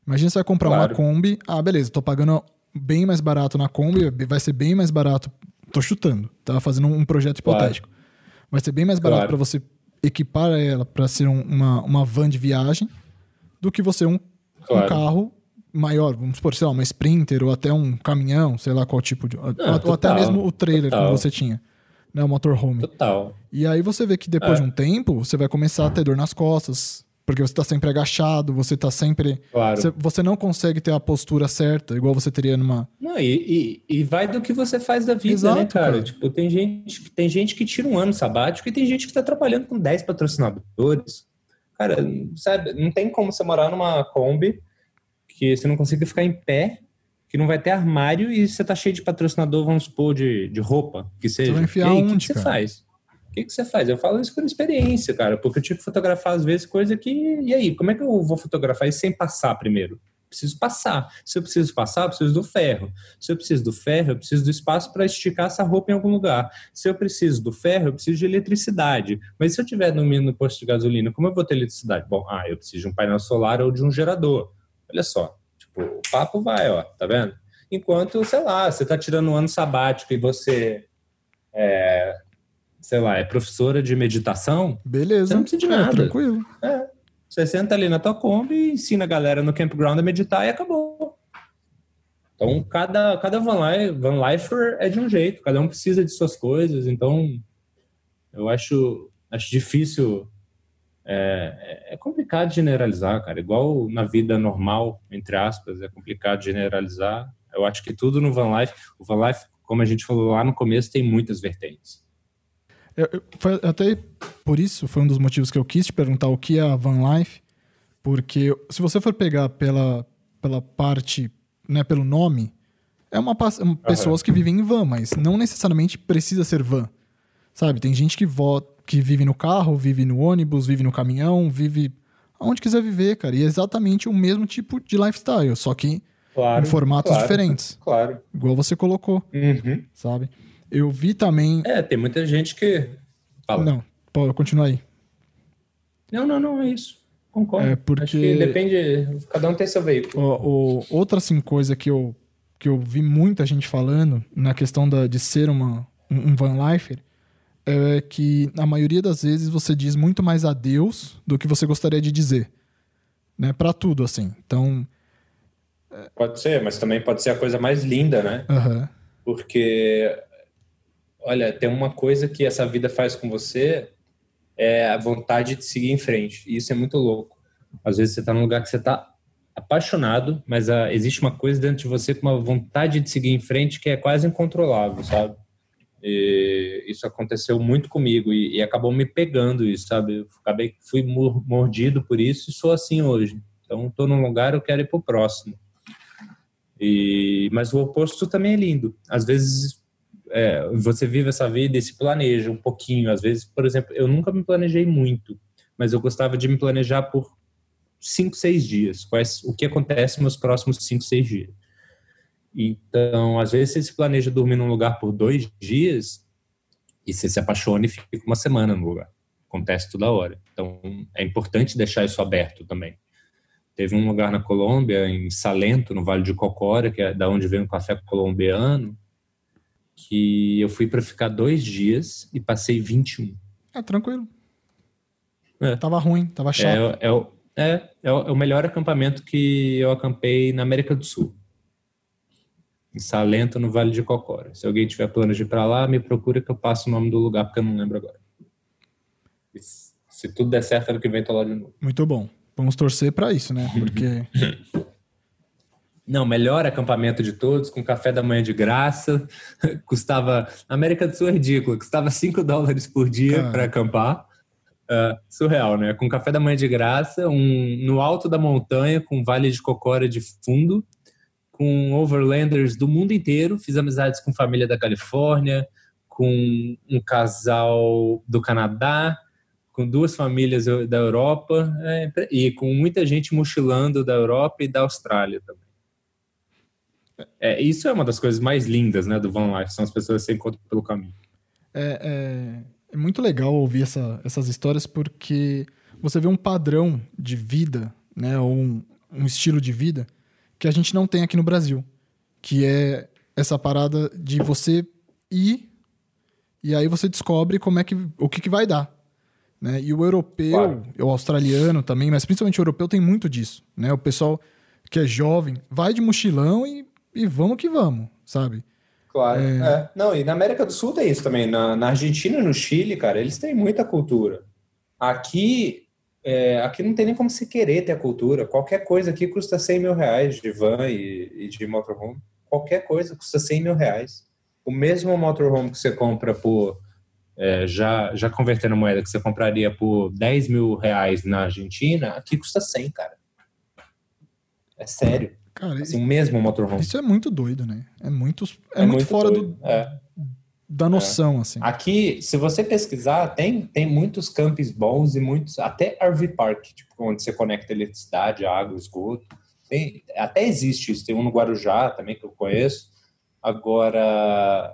Imagina 0.05 0.29
você 0.29 0.39
vai 0.39 0.43
comprar 0.43 0.69
claro. 0.69 0.93
uma 0.93 0.95
Kombi. 0.95 1.37
Ah, 1.47 1.61
beleza, 1.61 1.91
tô 1.91 2.01
pagando 2.01 2.43
bem 2.73 3.05
mais 3.05 3.21
barato 3.21 3.57
na 3.57 3.67
Kombi, 3.67 4.09
vai 4.25 4.39
ser 4.39 4.53
bem 4.53 4.73
mais 4.73 4.91
barato. 4.91 5.29
Tô 5.71 5.81
chutando, 5.81 6.29
tá 6.43 6.59
fazendo 6.59 6.87
um 6.87 7.05
projeto 7.05 7.39
hipotético. 7.39 7.87
Claro. 7.87 8.01
Vai 8.49 8.61
ser 8.61 8.71
bem 8.71 8.85
mais 8.85 8.99
barato 8.99 9.21
claro. 9.21 9.29
para 9.29 9.37
você 9.37 9.61
equipar 10.03 10.51
ela 10.51 10.85
para 10.85 11.07
ser 11.07 11.27
um, 11.27 11.41
uma, 11.41 11.83
uma 11.83 12.05
van 12.05 12.27
de 12.27 12.37
viagem 12.37 12.89
do 13.59 13.71
que 13.71 13.81
você 13.81 14.05
um, 14.05 14.19
claro. 14.65 14.85
um 14.85 14.89
carro 14.89 15.33
maior, 15.73 16.15
vamos 16.15 16.37
supor, 16.37 16.53
sei 16.55 16.65
lá, 16.65 16.73
uma 16.73 16.83
Sprinter 16.83 17.43
ou 17.43 17.51
até 17.51 17.71
um 17.71 17.95
caminhão, 17.97 18.57
sei 18.57 18.73
lá 18.73 18.85
qual 18.85 19.01
tipo 19.01 19.27
de. 19.27 19.37
Não, 19.37 19.45
ou, 19.45 19.55
total, 19.55 19.93
até 19.93 20.13
mesmo 20.13 20.45
o 20.45 20.51
trailer 20.51 20.91
total. 20.91 21.05
que 21.05 21.11
você 21.11 21.29
tinha, 21.29 21.61
né? 22.13 22.23
O 22.23 22.27
motorhome. 22.27 22.81
Total. 22.81 23.35
E 23.51 23.65
aí 23.65 23.81
você 23.81 24.05
vê 24.05 24.17
que 24.17 24.29
depois 24.29 24.59
é. 24.59 24.61
de 24.61 24.67
um 24.67 24.71
tempo, 24.71 25.13
você 25.23 25.37
vai 25.37 25.47
começar 25.47 25.85
a 25.85 25.89
ter 25.89 26.03
dor 26.03 26.17
nas 26.17 26.33
costas, 26.33 27.05
porque 27.25 27.41
você 27.41 27.51
está 27.51 27.63
sempre 27.63 27.89
agachado, 27.89 28.53
você 28.53 28.73
está 28.73 28.91
sempre. 28.91 29.41
Claro. 29.51 29.81
Você, 29.81 29.93
você, 29.95 30.23
não 30.23 30.35
consegue 30.35 30.81
ter 30.81 30.91
a 30.91 30.99
postura 30.99 31.47
certa, 31.47 31.95
igual 31.95 32.13
você 32.13 32.29
teria 32.29 32.57
numa. 32.57 32.87
Não, 32.99 33.17
e, 33.17 33.81
e, 33.89 33.99
e 33.99 34.03
vai 34.03 34.27
do 34.27 34.41
que 34.41 34.53
você 34.53 34.79
faz 34.79 35.05
da 35.05 35.13
vida, 35.13 35.27
né, 35.27 35.33
Exato, 35.33 35.57
né, 35.59 35.65
cara? 35.65 35.91
cara? 35.91 36.03
Tipo, 36.03 36.29
tem 36.29 36.49
gente, 36.49 37.09
tem 37.11 37.29
gente 37.29 37.55
que 37.55 37.65
tira 37.65 37.87
um 37.87 37.97
ano 37.97 38.13
sabático 38.13 38.67
e 38.67 38.71
tem 38.71 38.85
gente 38.85 39.05
que 39.05 39.11
está 39.11 39.23
trabalhando 39.23 39.67
com 39.67 39.79
10 39.79 40.03
patrocinadores. 40.03 41.25
Cara, 41.77 41.97
sabe, 42.35 42.73
não 42.73 42.91
tem 42.91 43.09
como 43.09 43.31
você 43.31 43.43
morar 43.43 43.71
numa 43.71 44.03
Kombi 44.03 44.61
que 45.41 45.57
você 45.57 45.67
não 45.67 45.75
consiga 45.75 46.05
ficar 46.05 46.23
em 46.23 46.31
pé, 46.31 46.81
que 47.27 47.35
não 47.35 47.47
vai 47.47 47.59
ter 47.59 47.71
armário 47.71 48.31
e 48.31 48.47
você 48.47 48.63
tá 48.63 48.75
cheio 48.75 48.93
de 48.93 49.01
patrocinador, 49.01 49.65
vamos 49.65 49.85
supor, 49.85 50.13
de, 50.13 50.47
de 50.49 50.59
roupa, 50.59 51.11
que 51.19 51.27
seja. 51.27 51.49
Você 51.49 51.55
vai 51.55 51.63
enfiar 51.63 51.89
aí, 51.89 51.97
onde, 51.97 52.13
o 52.13 52.17
que, 52.19 52.27
que 52.27 52.33
você 52.33 52.39
faz? 52.43 52.85
O 53.27 53.33
que, 53.33 53.43
que 53.45 53.51
você 53.51 53.65
faz? 53.65 53.89
Eu 53.89 53.97
falo 53.97 54.21
isso 54.21 54.35
por 54.35 54.43
experiência, 54.43 55.15
cara, 55.15 55.37
porque 55.37 55.57
eu 55.57 55.63
tive 55.63 55.79
que 55.79 55.85
fotografar 55.85 56.35
às 56.35 56.45
vezes 56.45 56.67
coisa 56.67 56.95
que. 56.95 57.09
E 57.41 57.55
aí, 57.55 57.73
como 57.73 57.89
é 57.89 57.95
que 57.95 58.03
eu 58.03 58.21
vou 58.21 58.37
fotografar 58.37 58.87
isso 58.87 58.99
sem 58.99 59.11
passar 59.11 59.55
primeiro? 59.55 59.99
Preciso 60.29 60.59
passar. 60.59 61.09
Se 61.25 61.39
eu 61.39 61.41
preciso 61.41 61.73
passar, 61.73 62.03
eu 62.03 62.09
preciso 62.09 62.33
do 62.35 62.43
ferro. 62.43 62.93
Se 63.19 63.31
eu 63.31 63.35
preciso 63.35 63.63
do 63.63 63.73
ferro, 63.73 64.11
eu 64.11 64.17
preciso 64.17 64.43
do 64.43 64.51
espaço 64.51 64.93
para 64.93 65.05
esticar 65.05 65.47
essa 65.47 65.63
roupa 65.63 65.91
em 65.91 65.95
algum 65.95 66.09
lugar. 66.09 66.51
Se 66.71 66.87
eu 66.87 66.93
preciso 66.93 67.43
do 67.43 67.51
ferro, 67.51 67.87
eu 67.87 67.93
preciso 67.93 68.19
de 68.19 68.25
eletricidade. 68.25 69.19
Mas 69.39 69.55
se 69.55 69.61
eu 69.61 69.65
tiver 69.65 69.91
no 69.91 70.05
no 70.05 70.33
posto 70.35 70.59
de 70.59 70.67
gasolina, 70.67 71.11
como 71.11 71.27
eu 71.27 71.33
vou 71.33 71.43
ter 71.43 71.55
eletricidade? 71.55 72.07
Bom, 72.07 72.27
ah, 72.29 72.47
eu 72.47 72.57
preciso 72.57 72.83
de 72.83 72.87
um 72.89 72.93
painel 72.93 73.17
solar 73.17 73.59
ou 73.59 73.71
de 73.71 73.83
um 73.83 73.91
gerador. 73.91 74.51
Olha 74.91 75.03
só, 75.03 75.37
tipo, 75.57 75.81
o 75.81 76.01
papo 76.11 76.41
vai, 76.41 76.69
ó, 76.69 76.81
tá 76.83 77.05
vendo? 77.05 77.33
Enquanto, 77.71 78.23
sei 78.25 78.43
lá, 78.43 78.69
você 78.69 78.85
tá 78.85 78.97
tirando 78.97 79.29
um 79.29 79.35
ano 79.35 79.47
sabático 79.47 80.13
e 80.13 80.17
você 80.17 80.85
é, 81.53 82.17
sei 82.81 82.99
lá, 82.99 83.17
é 83.17 83.23
professora 83.23 83.81
de 83.81 83.95
meditação, 83.95 84.79
beleza. 84.83 85.27
Você 85.27 85.33
não 85.35 85.41
precisa 85.43 85.59
de 85.59 85.65
é, 85.65 85.69
nada. 85.69 85.95
Tranquilo. 85.95 86.45
É. 86.61 86.87
Você 87.29 87.45
senta 87.45 87.75
ali 87.75 87.87
na 87.87 87.99
tua 87.99 88.13
Kombi, 88.13 88.71
ensina 88.71 89.05
a 89.05 89.07
galera 89.07 89.41
no 89.41 89.53
campground 89.53 89.99
a 89.99 90.03
meditar 90.03 90.45
e 90.45 90.49
acabou. 90.49 91.17
Então, 92.35 92.63
cada, 92.63 93.17
cada 93.17 93.39
van, 93.39 93.71
life, 93.71 93.91
van 93.99 94.19
lifer 94.19 94.77
é 94.79 94.89
de 94.89 94.99
um 94.99 95.07
jeito, 95.07 95.43
cada 95.43 95.61
um 95.61 95.67
precisa 95.67 96.03
de 96.03 96.11
suas 96.11 96.35
coisas, 96.35 96.87
então 96.87 97.39
eu 98.33 98.49
acho, 98.49 99.11
acho 99.29 99.49
difícil 99.51 100.27
é, 101.05 101.93
é, 101.93 101.97
complicado 101.97 102.53
generalizar, 102.53 103.23
cara. 103.23 103.39
Igual 103.39 103.89
na 103.89 104.03
vida 104.03 104.37
normal, 104.37 105.01
entre 105.09 105.35
aspas, 105.35 105.81
é 105.81 105.87
complicado 105.87 106.43
generalizar. 106.43 107.31
Eu 107.53 107.65
acho 107.65 107.83
que 107.83 107.93
tudo 107.93 108.21
no 108.21 108.33
van 108.33 108.59
life, 108.59 108.73
o 108.99 109.03
van 109.03 109.27
life, 109.27 109.45
como 109.63 109.81
a 109.81 109.85
gente 109.85 110.05
falou 110.05 110.31
lá 110.31 110.43
no 110.43 110.53
começo, 110.53 110.91
tem 110.91 111.03
muitas 111.03 111.41
vertentes. 111.41 112.03
Eu, 112.95 113.09
eu, 113.11 113.23
foi 113.39 113.59
até 113.63 113.97
por 114.43 114.59
isso 114.59 114.87
foi 114.87 115.01
um 115.01 115.07
dos 115.07 115.17
motivos 115.17 115.49
que 115.49 115.57
eu 115.57 115.63
quis 115.63 115.85
te 115.85 115.93
perguntar 115.93 116.27
o 116.27 116.37
que 116.37 116.59
é 116.59 116.61
a 116.61 116.75
van 116.75 117.17
life, 117.17 117.41
porque 118.03 118.55
se 118.69 118.81
você 118.81 118.99
for 118.99 119.13
pegar 119.13 119.49
pela, 119.49 120.05
pela 120.41 120.61
parte, 120.61 121.31
né, 121.67 121.83
pelo 121.83 122.03
nome, 122.03 122.53
é 123.09 123.19
uma, 123.19 123.35
pessoas 123.85 124.21
que 124.23 124.31
vivem 124.31 124.59
em 124.59 124.63
van, 124.63 124.85
mas 124.85 125.11
não 125.11 125.37
necessariamente 125.37 125.97
precisa 125.97 126.43
ser 126.43 126.63
van. 126.63 126.89
Sabe? 127.53 127.79
Tem 127.81 127.93
gente 127.93 128.15
que 128.15 128.25
vota 128.25 128.70
que 128.85 129.01
vive 129.01 129.25
no 129.25 129.33
carro, 129.33 129.75
vive 129.75 130.05
no 130.05 130.19
ônibus, 130.19 130.67
vive 130.67 130.83
no 130.83 130.91
caminhão, 130.91 131.49
vive 131.49 131.91
aonde 132.39 132.61
quiser 132.61 132.81
viver, 132.81 133.15
cara. 133.15 133.35
E 133.35 133.43
é 133.43 133.45
exatamente 133.45 134.09
o 134.09 134.13
mesmo 134.13 134.45
tipo 134.45 134.79
de 134.79 134.97
lifestyle, 134.97 135.55
só 135.55 135.73
que 135.73 136.01
claro, 136.33 136.63
em 136.63 136.67
formatos 136.67 137.11
claro, 137.11 137.27
diferentes. 137.27 137.77
Claro. 137.81 138.17
Igual 138.33 138.55
você 138.55 138.75
colocou, 138.75 139.23
uhum. 139.33 139.83
sabe? 139.93 140.29
Eu 140.69 140.89
vi 140.89 141.13
também. 141.13 141.61
É, 141.65 141.81
tem 141.81 141.97
muita 141.97 142.25
gente 142.25 142.55
que. 142.55 142.89
Fala. 143.45 143.63
Não, 143.63 143.83
pode 144.11 144.33
continuar 144.33 144.65
aí. 144.65 144.79
Não, 146.11 146.25
não, 146.25 146.39
não, 146.39 146.61
é 146.61 146.69
isso. 146.69 146.99
Concordo. 147.31 147.67
É 147.67 147.75
porque. 147.75 148.03
Acho 148.03 148.17
que 148.17 148.35
depende. 148.35 149.25
Cada 149.29 149.49
um 149.49 149.53
tem 149.53 149.67
seu 149.67 149.81
veículo. 149.81 150.23
O, 150.23 150.79
o, 150.79 150.85
outra 150.89 151.19
assim, 151.19 151.39
coisa 151.39 151.75
que 151.75 151.89
eu, 151.89 152.15
que 152.57 152.67
eu 152.67 152.79
vi 152.79 153.01
muita 153.01 153.45
gente 153.45 153.67
falando 153.67 154.23
na 154.35 154.53
questão 154.53 154.87
da, 154.87 155.07
de 155.07 155.19
ser 155.19 155.49
uma, 155.49 155.87
um, 156.09 156.31
um 156.31 156.35
van 156.35 156.71
lifer 156.71 156.99
é 157.65 158.01
que 158.01 158.51
na 158.55 158.65
maioria 158.65 159.01
das 159.01 159.23
vezes 159.23 159.49
você 159.49 159.75
diz 159.75 159.95
muito 159.95 160.23
mais 160.23 160.45
adeus 160.45 161.21
do 161.25 161.37
que 161.37 161.47
você 161.47 161.65
gostaria 161.65 162.01
de 162.01 162.11
dizer, 162.11 162.51
né? 163.37 163.53
Para 163.53 163.73
tudo 163.73 164.03
assim. 164.03 164.33
Então 164.45 164.87
pode 166.15 166.39
ser, 166.39 166.61
mas 166.63 166.77
também 166.77 167.01
pode 167.01 167.21
ser 167.21 167.31
a 167.31 167.37
coisa 167.37 167.59
mais 167.59 167.83
linda, 167.83 168.23
né? 168.23 168.45
Uhum. 168.49 168.87
Porque 169.23 170.17
olha, 171.19 171.53
tem 171.53 171.69
uma 171.69 171.91
coisa 171.91 172.27
que 172.27 172.45
essa 172.45 172.65
vida 172.65 172.89
faz 172.89 173.15
com 173.15 173.29
você 173.29 173.89
é 174.57 174.89
a 174.89 174.97
vontade 174.97 175.55
de 175.55 175.65
seguir 175.65 175.91
em 175.91 175.97
frente. 175.97 176.43
E 176.47 176.57
isso 176.57 176.71
é 176.71 176.75
muito 176.75 176.97
louco. 176.97 177.37
Às 177.83 177.97
vezes 177.97 178.13
você 178.13 178.19
está 178.19 178.33
num 178.33 178.41
lugar 178.41 178.61
que 178.61 178.69
você 178.69 178.77
está 178.77 179.11
apaixonado, 179.55 180.41
mas 180.45 180.69
uh, 180.69 180.87
existe 180.91 181.21
uma 181.21 181.31
coisa 181.31 181.59
dentro 181.59 181.77
de 181.77 181.87
você 181.87 182.13
com 182.13 182.27
uma 182.27 182.39
vontade 182.39 182.99
de 182.99 183.09
seguir 183.09 183.31
em 183.31 183.39
frente 183.39 183.79
que 183.79 183.89
é 183.89 183.97
quase 183.97 184.27
incontrolável, 184.27 185.03
sabe? 185.03 185.35
E 186.03 186.83
isso 186.87 187.05
aconteceu 187.05 187.59
muito 187.59 187.87
comigo 187.87 188.33
e, 188.33 188.57
e, 188.57 188.61
acabou 188.61 188.91
me 188.91 189.05
pegando 189.05 189.63
isso, 189.63 189.87
sabe? 189.87 190.19
Eu 190.19 190.27
acabei, 190.41 190.75
fui 190.81 191.03
mordido 191.03 192.03
por 192.03 192.19
isso 192.19 192.49
e 192.49 192.53
sou 192.53 192.71
assim 192.71 193.01
hoje. 193.01 193.39
Então, 193.63 193.87
estou 193.87 194.07
num 194.07 194.21
lugar, 194.21 194.53
eu 194.53 194.61
quero 194.61 194.81
ir 194.81 194.89
para 194.89 194.97
o 194.97 195.03
próximo. 195.03 195.57
E, 196.79 197.49
mas 197.51 197.71
o 197.73 197.79
oposto 197.79 198.25
também 198.25 198.53
é 198.53 198.57
lindo. 198.57 198.95
Às 199.07 199.25
vezes 199.25 199.79
é, 200.31 200.67
você 200.69 201.05
vive 201.05 201.29
essa 201.29 201.47
vida 201.49 201.77
e 201.77 201.81
se 201.81 201.95
planeja 201.95 202.49
um 202.49 202.57
pouquinho. 202.57 203.11
Às 203.11 203.21
vezes, 203.21 203.45
por 203.45 203.65
exemplo, 203.65 203.93
eu 203.93 204.07
nunca 204.07 204.31
me 204.31 204.43
planejei 204.43 204.85
muito, 204.85 205.39
mas 205.77 205.93
eu 205.93 206.01
gostava 206.01 206.35
de 206.35 206.47
me 206.47 206.57
planejar 206.57 207.03
por 207.03 207.31
cinco, 207.99 208.35
seis 208.35 208.67
dias. 208.67 209.05
Quais, 209.05 209.43
o 209.43 209.55
que 209.55 209.65
acontece 209.65 210.21
nos 210.23 210.35
próximos 210.35 210.77
cinco, 210.77 211.03
seis 211.03 211.27
dias. 211.27 211.60
Então, 212.55 213.39
às 213.39 213.51
vezes 213.51 213.73
você 213.73 213.83
se 213.83 213.95
planeja 213.95 214.29
dormir 214.29 214.55
num 214.55 214.67
lugar 214.67 214.99
por 214.99 215.11
dois 215.11 215.49
dias 215.59 216.25
e 217.05 217.13
você 217.13 217.29
se 217.29 217.39
apaixona 217.39 217.85
e 217.85 217.89
fica 217.89 218.07
uma 218.25 218.35
semana 218.35 218.75
no 218.75 218.87
lugar. 218.87 219.09
Acontece 219.47 219.91
toda 219.91 220.11
hora. 220.11 220.39
Então, 220.51 220.79
é 221.15 221.23
importante 221.23 221.77
deixar 221.77 222.05
isso 222.05 222.21
aberto 222.21 222.65
também. 222.65 222.97
Teve 223.75 223.95
um 223.95 224.07
lugar 224.07 224.31
na 224.31 224.39
Colômbia, 224.39 225.07
em 225.09 225.29
Salento, 225.29 225.93
no 225.93 226.03
Vale 226.03 226.23
de 226.23 226.33
Cocora, 226.33 226.91
que 226.91 227.01
é 227.01 227.13
da 227.13 227.29
onde 227.29 227.47
vem 227.47 227.61
o 227.61 227.67
café 227.67 227.99
colombiano, 228.05 228.97
que 229.95 230.59
eu 230.59 230.69
fui 230.69 230.87
para 230.87 231.01
ficar 231.01 231.29
dois 231.29 231.63
dias 231.63 232.29
e 232.33 232.39
passei 232.39 232.79
21. 232.79 233.35
É 233.73 233.81
tranquilo. 233.81 234.27
É. 235.59 235.75
Tava 235.75 235.99
ruim, 235.99 236.25
tava 236.25 236.51
chato. 236.51 236.97
É, 236.99 237.07
é, 237.07 237.73
é, 237.73 237.89
é 238.03 238.11
o 238.11 238.35
melhor 238.35 238.65
acampamento 238.65 239.23
que 239.23 239.77
eu 239.77 239.91
acampei 239.91 240.51
na 240.51 240.63
América 240.63 240.95
do 240.95 241.03
Sul. 241.03 241.35
Em 242.93 242.99
Salento, 242.99 243.59
no 243.59 243.71
Vale 243.71 243.91
de 243.91 244.03
Cocora. 244.03 244.53
Se 244.53 244.67
alguém 244.67 244.85
tiver 244.85 245.07
planos 245.07 245.37
de 245.37 245.43
ir 245.43 245.47
para 245.47 245.65
lá, 245.65 245.87
me 245.87 245.99
procure 245.99 246.41
que 246.41 246.51
eu 246.51 246.55
passo 246.55 246.89
o 246.89 246.91
nome 246.91 247.09
do 247.09 247.17
lugar, 247.17 247.45
porque 247.45 247.59
eu 247.59 247.63
não 247.63 247.75
lembro 247.75 247.97
agora. 247.97 248.19
Se 250.09 250.33
tudo 250.33 250.49
der 250.49 250.61
certo, 250.61 250.89
ano 250.89 250.99
que 250.99 251.09
vem 251.09 251.23
tô 251.23 251.33
lá 251.33 251.43
de 251.43 251.55
novo. 251.55 251.73
Muito 251.81 252.05
bom. 252.05 252.29
Vamos 252.55 252.75
torcer 252.75 253.11
para 253.11 253.31
isso, 253.31 253.53
né? 253.53 253.69
Porque. 253.77 254.27
Não, 256.07 256.25
melhor 256.25 256.65
acampamento 256.65 257.23
de 257.23 257.31
todos, 257.33 257.69
com 257.69 257.81
café 257.81 258.11
da 258.11 258.21
manhã 258.21 258.43
de 258.43 258.51
graça. 258.51 259.25
custava. 259.85 260.47
Na 260.67 260.75
América 260.75 261.07
do 261.07 261.15
Sul 261.15 261.29
é 261.29 261.31
ridículo, 261.31 261.77
custava 261.77 262.09
5 262.09 262.43
dólares 262.43 262.85
por 262.85 263.09
dia 263.09 263.49
para 263.49 263.63
acampar. 263.63 264.25
Uh, 264.89 265.17
surreal, 265.29 265.77
né? 265.77 265.93
Com 265.93 266.09
café 266.09 266.31
da 266.31 266.39
manhã 266.39 266.57
de 266.57 266.67
graça, 266.67 267.29
um, 267.29 267.77
no 267.85 268.01
alto 268.01 268.27
da 268.27 268.37
montanha, 268.37 268.99
com 268.99 269.23
vale 269.23 269.49
de 269.49 269.61
cocora 269.61 270.09
de 270.09 270.19
fundo, 270.43 270.85
com 271.61 271.93
overlanders 271.93 272.75
do 272.75 272.87
mundo 272.87 273.11
inteiro. 273.11 273.59
Fiz 273.59 273.77
amizades 273.77 274.19
com 274.19 274.33
família 274.33 274.67
da 274.67 274.79
Califórnia, 274.79 275.67
com 276.09 276.75
um 276.89 276.99
casal 276.99 278.23
do 278.27 278.41
Canadá, 278.41 279.15
com 279.71 279.87
duas 279.87 280.15
famílias 280.15 280.65
da 280.65 280.97
Europa 280.97 281.71
é, 281.83 282.27
e 282.31 282.51
com 282.51 282.73
muita 282.73 283.05
gente 283.05 283.35
mochilando 283.35 284.03
da 284.03 284.13
Europa 284.13 284.63
e 284.63 284.67
da 284.67 284.79
Austrália 284.79 285.39
também. 285.45 285.61
É, 287.39 287.61
isso 287.61 287.87
é 287.87 287.93
uma 287.93 288.03
das 288.03 288.19
coisas 288.19 288.39
mais 288.39 288.65
lindas 288.65 289.05
né, 289.05 289.19
do 289.19 289.31
Van 289.31 289.55
Life, 289.59 289.71
são 289.71 289.83
as 289.83 289.91
pessoas 289.91 290.23
que 290.23 290.31
se 290.31 290.33
encontram 290.33 290.61
pelo 290.67 290.81
caminho. 290.81 291.13
É, 291.75 291.99
é, 292.01 292.63
é 292.91 292.97
muito 292.97 293.21
legal 293.21 293.53
ouvir 293.53 293.83
essa, 293.83 294.19
essas 294.23 294.47
histórias 294.47 294.87
porque 294.87 295.67
você 296.01 296.19
vê 296.19 296.27
um 296.27 296.35
padrão 296.35 296.99
de 297.19 297.35
vida, 297.35 297.93
né, 298.15 298.39
ou 298.39 298.51
um, 298.51 298.83
um 299.11 299.27
estilo 299.27 299.61
de 299.61 299.71
vida 299.71 300.07
que 300.61 300.67
a 300.67 300.71
gente 300.71 300.93
não 300.93 301.07
tem 301.07 301.23
aqui 301.23 301.35
no 301.35 301.41
Brasil, 301.41 301.83
que 302.39 302.63
é 302.63 303.09
essa 303.35 303.57
parada 303.57 304.11
de 304.15 304.37
você 304.43 304.85
ir 305.31 305.71
e 306.63 306.75
aí 306.75 306.87
você 306.87 307.09
descobre 307.09 307.57
como 307.57 307.79
é 307.79 307.83
que 307.83 307.97
o 308.19 308.29
que, 308.29 308.39
que 308.39 308.47
vai 308.47 308.67
dar. 308.67 308.95
Né? 309.59 309.81
E 309.81 309.91
o 309.91 310.05
europeu, 310.05 310.51
claro. 310.51 310.83
o 310.99 311.09
australiano 311.09 311.81
também, 311.81 312.11
mas 312.11 312.25
principalmente 312.25 312.59
o 312.59 312.61
europeu 312.61 312.87
tem 312.87 312.99
muito 312.99 313.27
disso. 313.27 313.63
Né? 313.75 313.91
O 313.91 313.97
pessoal 313.97 314.39
que 314.91 314.99
é 314.99 315.05
jovem 315.05 315.55
vai 315.67 315.95
de 315.95 316.01
mochilão 316.01 316.67
e, 316.67 316.85
e 317.15 317.25
vamos 317.25 317.57
que 317.57 317.67
vamos, 317.67 318.07
sabe? 318.23 318.63
Claro. 319.09 319.41
É... 319.41 319.57
É. 319.57 319.89
Não, 319.95 320.15
e 320.15 320.23
na 320.23 320.33
América 320.33 320.63
do 320.63 320.71
Sul 320.71 320.93
tem 320.93 321.09
isso 321.09 321.23
também. 321.23 321.47
Na, 321.47 321.75
na 321.75 321.87
Argentina 321.87 322.37
e 322.37 322.43
no 322.43 322.53
Chile, 322.53 322.95
cara, 322.97 323.19
eles 323.19 323.39
têm 323.39 323.55
muita 323.55 323.83
cultura. 323.83 324.43
Aqui, 324.99 325.87
é, 326.23 326.61
aqui 326.61 326.83
não 326.83 326.93
tem 326.93 327.05
nem 327.05 327.15
como 327.15 327.29
se 327.29 327.47
querer 327.47 327.83
ter 327.83 327.93
a 327.93 327.99
cultura. 327.99 328.45
Qualquer 328.45 328.83
coisa 328.83 329.11
aqui 329.11 329.27
custa 329.27 329.57
100 329.57 329.79
mil 329.79 329.93
reais 329.93 330.39
de 330.39 330.51
van 330.51 330.87
e, 330.87 331.31
e 331.35 331.47
de 331.47 331.65
motorhome. 331.65 332.19
Qualquer 332.45 332.85
coisa 332.85 333.15
custa 333.15 333.39
100 333.39 333.63
mil 333.63 333.75
reais. 333.75 334.27
O 334.63 334.71
mesmo 334.71 335.17
motorhome 335.17 335.71
que 335.71 335.77
você 335.77 335.91
compra 335.91 336.33
por 336.33 336.79
é, 337.37 337.65
já, 337.65 338.13
já 338.15 338.29
convertendo 338.29 338.75
moeda 338.75 339.01
que 339.01 339.09
você 339.09 339.19
compraria 339.19 339.75
por 339.75 340.11
10 340.11 340.47
mil 340.47 340.75
reais 340.75 341.23
na 341.23 341.45
Argentina, 341.45 342.09
aqui 342.09 342.37
custa 342.37 342.61
100, 342.61 342.91
cara. 342.91 343.13
É 344.77 344.85
sério. 344.85 345.35
Cara, 345.53 345.81
assim, 345.81 346.03
mesmo 346.05 346.39
motorhome. 346.41 346.81
Isso 346.81 346.97
é 346.97 347.01
muito 347.01 347.29
doido, 347.29 347.65
né? 347.65 347.85
É 347.99 348.09
muito, 348.09 348.45
é, 348.75 348.81
é 348.81 348.85
muito, 348.85 348.93
muito, 348.93 349.05
fora 349.07 349.31
do, 349.31 349.57
é. 349.63 349.91
Da 350.73 350.87
noção, 350.87 351.39
é. 351.39 351.41
assim. 351.41 351.59
Aqui, 351.61 352.21
se 352.21 352.37
você 352.37 352.63
pesquisar, 352.63 353.27
tem, 353.29 353.63
tem 353.63 353.85
muitos 353.85 354.29
campos 354.29 354.71
bons 354.71 355.15
e 355.15 355.19
muitos, 355.19 355.59
até 355.59 355.97
RV 356.01 356.29
Park, 356.29 356.63
tipo, 356.73 356.95
onde 356.97 357.21
você 357.21 357.33
conecta 357.33 357.73
eletricidade, 357.73 358.45
água, 358.45 358.77
esgoto. 358.77 359.25
Tem, 359.67 360.01
até 360.15 360.45
existe 360.45 360.93
isso, 360.93 361.05
tem 361.05 361.13
um 361.13 361.23
no 361.23 361.29
Guarujá 361.29 361.89
também 361.89 362.15
que 362.15 362.25
eu 362.25 362.29
conheço. 362.29 362.89
Agora, 363.41 364.73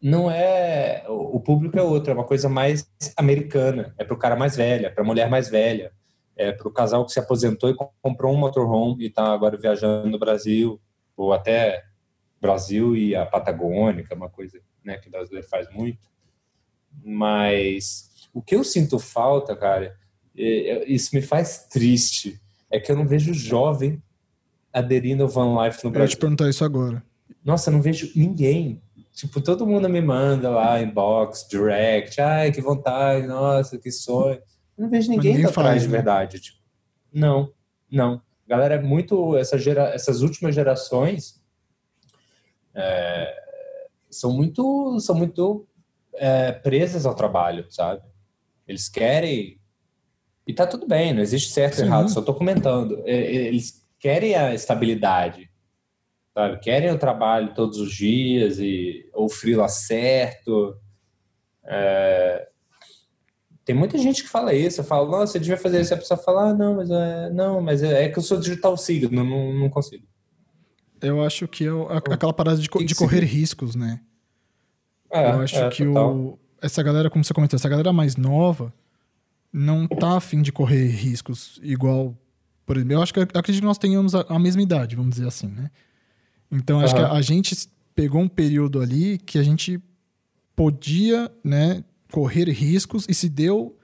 não 0.00 0.30
é. 0.30 1.04
O 1.08 1.40
público 1.40 1.78
é 1.78 1.82
outro, 1.82 2.10
é 2.10 2.14
uma 2.14 2.24
coisa 2.24 2.48
mais 2.50 2.86
americana. 3.16 3.94
É 3.96 4.04
para 4.04 4.14
o 4.14 4.18
cara 4.18 4.36
mais 4.36 4.56
velho, 4.56 4.86
é 4.86 4.90
para 4.90 5.02
a 5.02 5.06
mulher 5.06 5.30
mais 5.30 5.48
velha, 5.48 5.90
é 6.36 6.52
para 6.52 6.68
o 6.68 6.72
casal 6.72 7.06
que 7.06 7.12
se 7.12 7.18
aposentou 7.18 7.70
e 7.70 7.76
comprou 8.02 8.34
um 8.34 8.38
motorhome 8.38 9.04
e 9.04 9.06
está 9.06 9.32
agora 9.32 9.56
viajando 9.56 10.10
no 10.10 10.18
Brasil, 10.18 10.78
ou 11.16 11.32
até 11.32 11.82
Brasil 12.38 12.94
e 12.94 13.16
a 13.16 13.22
é 13.22 14.14
uma 14.14 14.28
coisa 14.28 14.60
né, 14.88 14.98
que 14.98 15.08
o 15.08 15.10
brasileiro 15.10 15.46
faz 15.46 15.70
muito. 15.70 16.08
Mas 17.04 18.10
o 18.34 18.42
que 18.42 18.54
eu 18.54 18.64
sinto 18.64 18.98
falta, 18.98 19.54
cara, 19.54 19.96
é, 20.36 20.42
é, 20.42 20.88
isso 20.88 21.14
me 21.14 21.22
faz 21.22 21.66
triste, 21.70 22.40
é 22.70 22.80
que 22.80 22.90
eu 22.90 22.96
não 22.96 23.06
vejo 23.06 23.32
jovem 23.32 24.02
aderindo 24.72 25.22
ao 25.22 25.28
Van 25.28 25.64
Life 25.64 25.84
no 25.84 25.90
Brasil. 25.90 26.04
Eu 26.04 26.04
ia 26.04 26.08
te 26.08 26.16
perguntar 26.16 26.48
isso 26.48 26.64
agora. 26.64 27.02
Nossa, 27.44 27.70
eu 27.70 27.74
não 27.74 27.82
vejo 27.82 28.10
ninguém 28.14 28.82
Tipo, 29.18 29.40
todo 29.40 29.66
mundo 29.66 29.88
me 29.88 30.00
manda 30.00 30.48
lá, 30.48 30.80
inbox, 30.80 31.44
direct, 31.50 32.20
ai, 32.20 32.52
que 32.52 32.60
vontade, 32.60 33.26
nossa, 33.26 33.76
que 33.76 33.90
sonho. 33.90 34.40
Eu 34.76 34.84
não 34.84 34.88
vejo 34.88 35.10
ninguém, 35.10 35.32
ninguém 35.32 35.50
atrás 35.50 35.82
de 35.82 35.88
né? 35.88 35.96
verdade. 35.96 36.38
Tipo, 36.38 36.58
não, 37.12 37.52
não. 37.90 38.22
Galera, 38.46 38.76
é 38.76 38.80
muito. 38.80 39.36
Essa 39.36 39.58
gera, 39.58 39.88
essas 39.92 40.22
últimas 40.22 40.54
gerações 40.54 41.42
é, 42.72 43.47
são 44.10 44.32
muito, 44.32 44.98
são 45.00 45.14
muito 45.14 45.66
é, 46.14 46.52
presas 46.52 47.06
ao 47.06 47.14
trabalho, 47.14 47.66
sabe? 47.70 48.02
Eles 48.66 48.88
querem. 48.88 49.60
E 50.46 50.52
tá 50.52 50.66
tudo 50.66 50.86
bem, 50.86 51.12
não 51.12 51.20
existe 51.20 51.50
certo 51.50 51.78
e 51.78 51.82
errado, 51.82 52.08
só 52.08 52.22
tô 52.22 52.34
comentando. 52.34 53.02
Eles 53.06 53.86
querem 53.98 54.34
a 54.34 54.54
estabilidade 54.54 55.48
sabe? 56.38 56.60
Querem 56.60 56.92
o 56.92 56.98
trabalho 56.98 57.52
todos 57.52 57.78
os 57.78 57.92
dias 57.92 58.60
e 58.60 59.10
ou 59.12 59.28
frila 59.28 59.66
certo. 59.68 60.76
É... 61.64 62.48
Tem 63.64 63.74
muita 63.74 63.98
gente 63.98 64.22
que 64.22 64.28
fala 64.28 64.54
isso, 64.54 64.84
fala, 64.84 65.10
nossa, 65.10 65.32
você 65.32 65.40
devia 65.40 65.56
fazer 65.56 65.80
isso. 65.80 65.92
A 65.92 65.96
pessoa 65.96 66.16
fala, 66.16 66.50
ah, 66.50 66.54
não, 66.54 66.76
mas 66.76 66.90
é, 66.90 67.30
não, 67.30 67.60
mas 67.60 67.82
é, 67.82 68.04
é 68.04 68.08
que 68.08 68.18
eu 68.18 68.22
sou 68.22 68.38
digital 68.38 68.76
signo, 68.76 69.10
não, 69.10 69.52
não 69.52 69.68
consigo. 69.68 70.06
Eu 71.00 71.24
acho 71.24 71.46
que 71.46 71.64
é 71.66 72.12
aquela 72.12 72.32
parada 72.32 72.58
de, 72.58 72.68
de 72.68 72.94
correr 72.94 73.24
riscos, 73.24 73.74
né? 73.74 74.00
É, 75.10 75.30
eu 75.30 75.40
acho 75.40 75.56
é, 75.56 75.68
que 75.70 75.86
o, 75.86 76.38
essa 76.60 76.82
galera, 76.82 77.08
como 77.08 77.24
você 77.24 77.32
comentou, 77.32 77.56
essa 77.56 77.68
galera 77.68 77.92
mais 77.92 78.16
nova 78.16 78.72
não 79.52 79.86
tá 79.86 80.16
afim 80.16 80.42
de 80.42 80.52
correr 80.52 80.88
riscos 80.88 81.58
igual. 81.62 82.14
Por 82.66 82.76
exemplo, 82.76 82.94
eu 82.94 83.02
acho 83.02 83.14
que 83.14 83.20
eu 83.20 83.22
acredito 83.22 83.60
que 83.62 83.66
nós 83.66 83.78
tenhamos 83.78 84.14
a, 84.14 84.20
a 84.28 84.38
mesma 84.38 84.60
idade, 84.60 84.96
vamos 84.96 85.12
dizer 85.16 85.28
assim, 85.28 85.48
né? 85.48 85.70
Então, 86.50 86.80
acho 86.80 86.94
uhum. 86.94 87.00
que 87.00 87.10
a, 87.10 87.12
a, 87.12 87.22
gente 87.22 87.68
pegou 87.94 88.20
um 88.20 88.28
período 88.28 88.80
ali 88.80 89.18
que 89.18 89.38
a 89.38 89.42
gente 89.42 89.80
podia 90.54 91.30
né, 91.44 91.84
correr 92.10 92.48
riscos 92.50 93.06
e 93.08 93.14
se 93.14 93.28
deu 93.28 93.76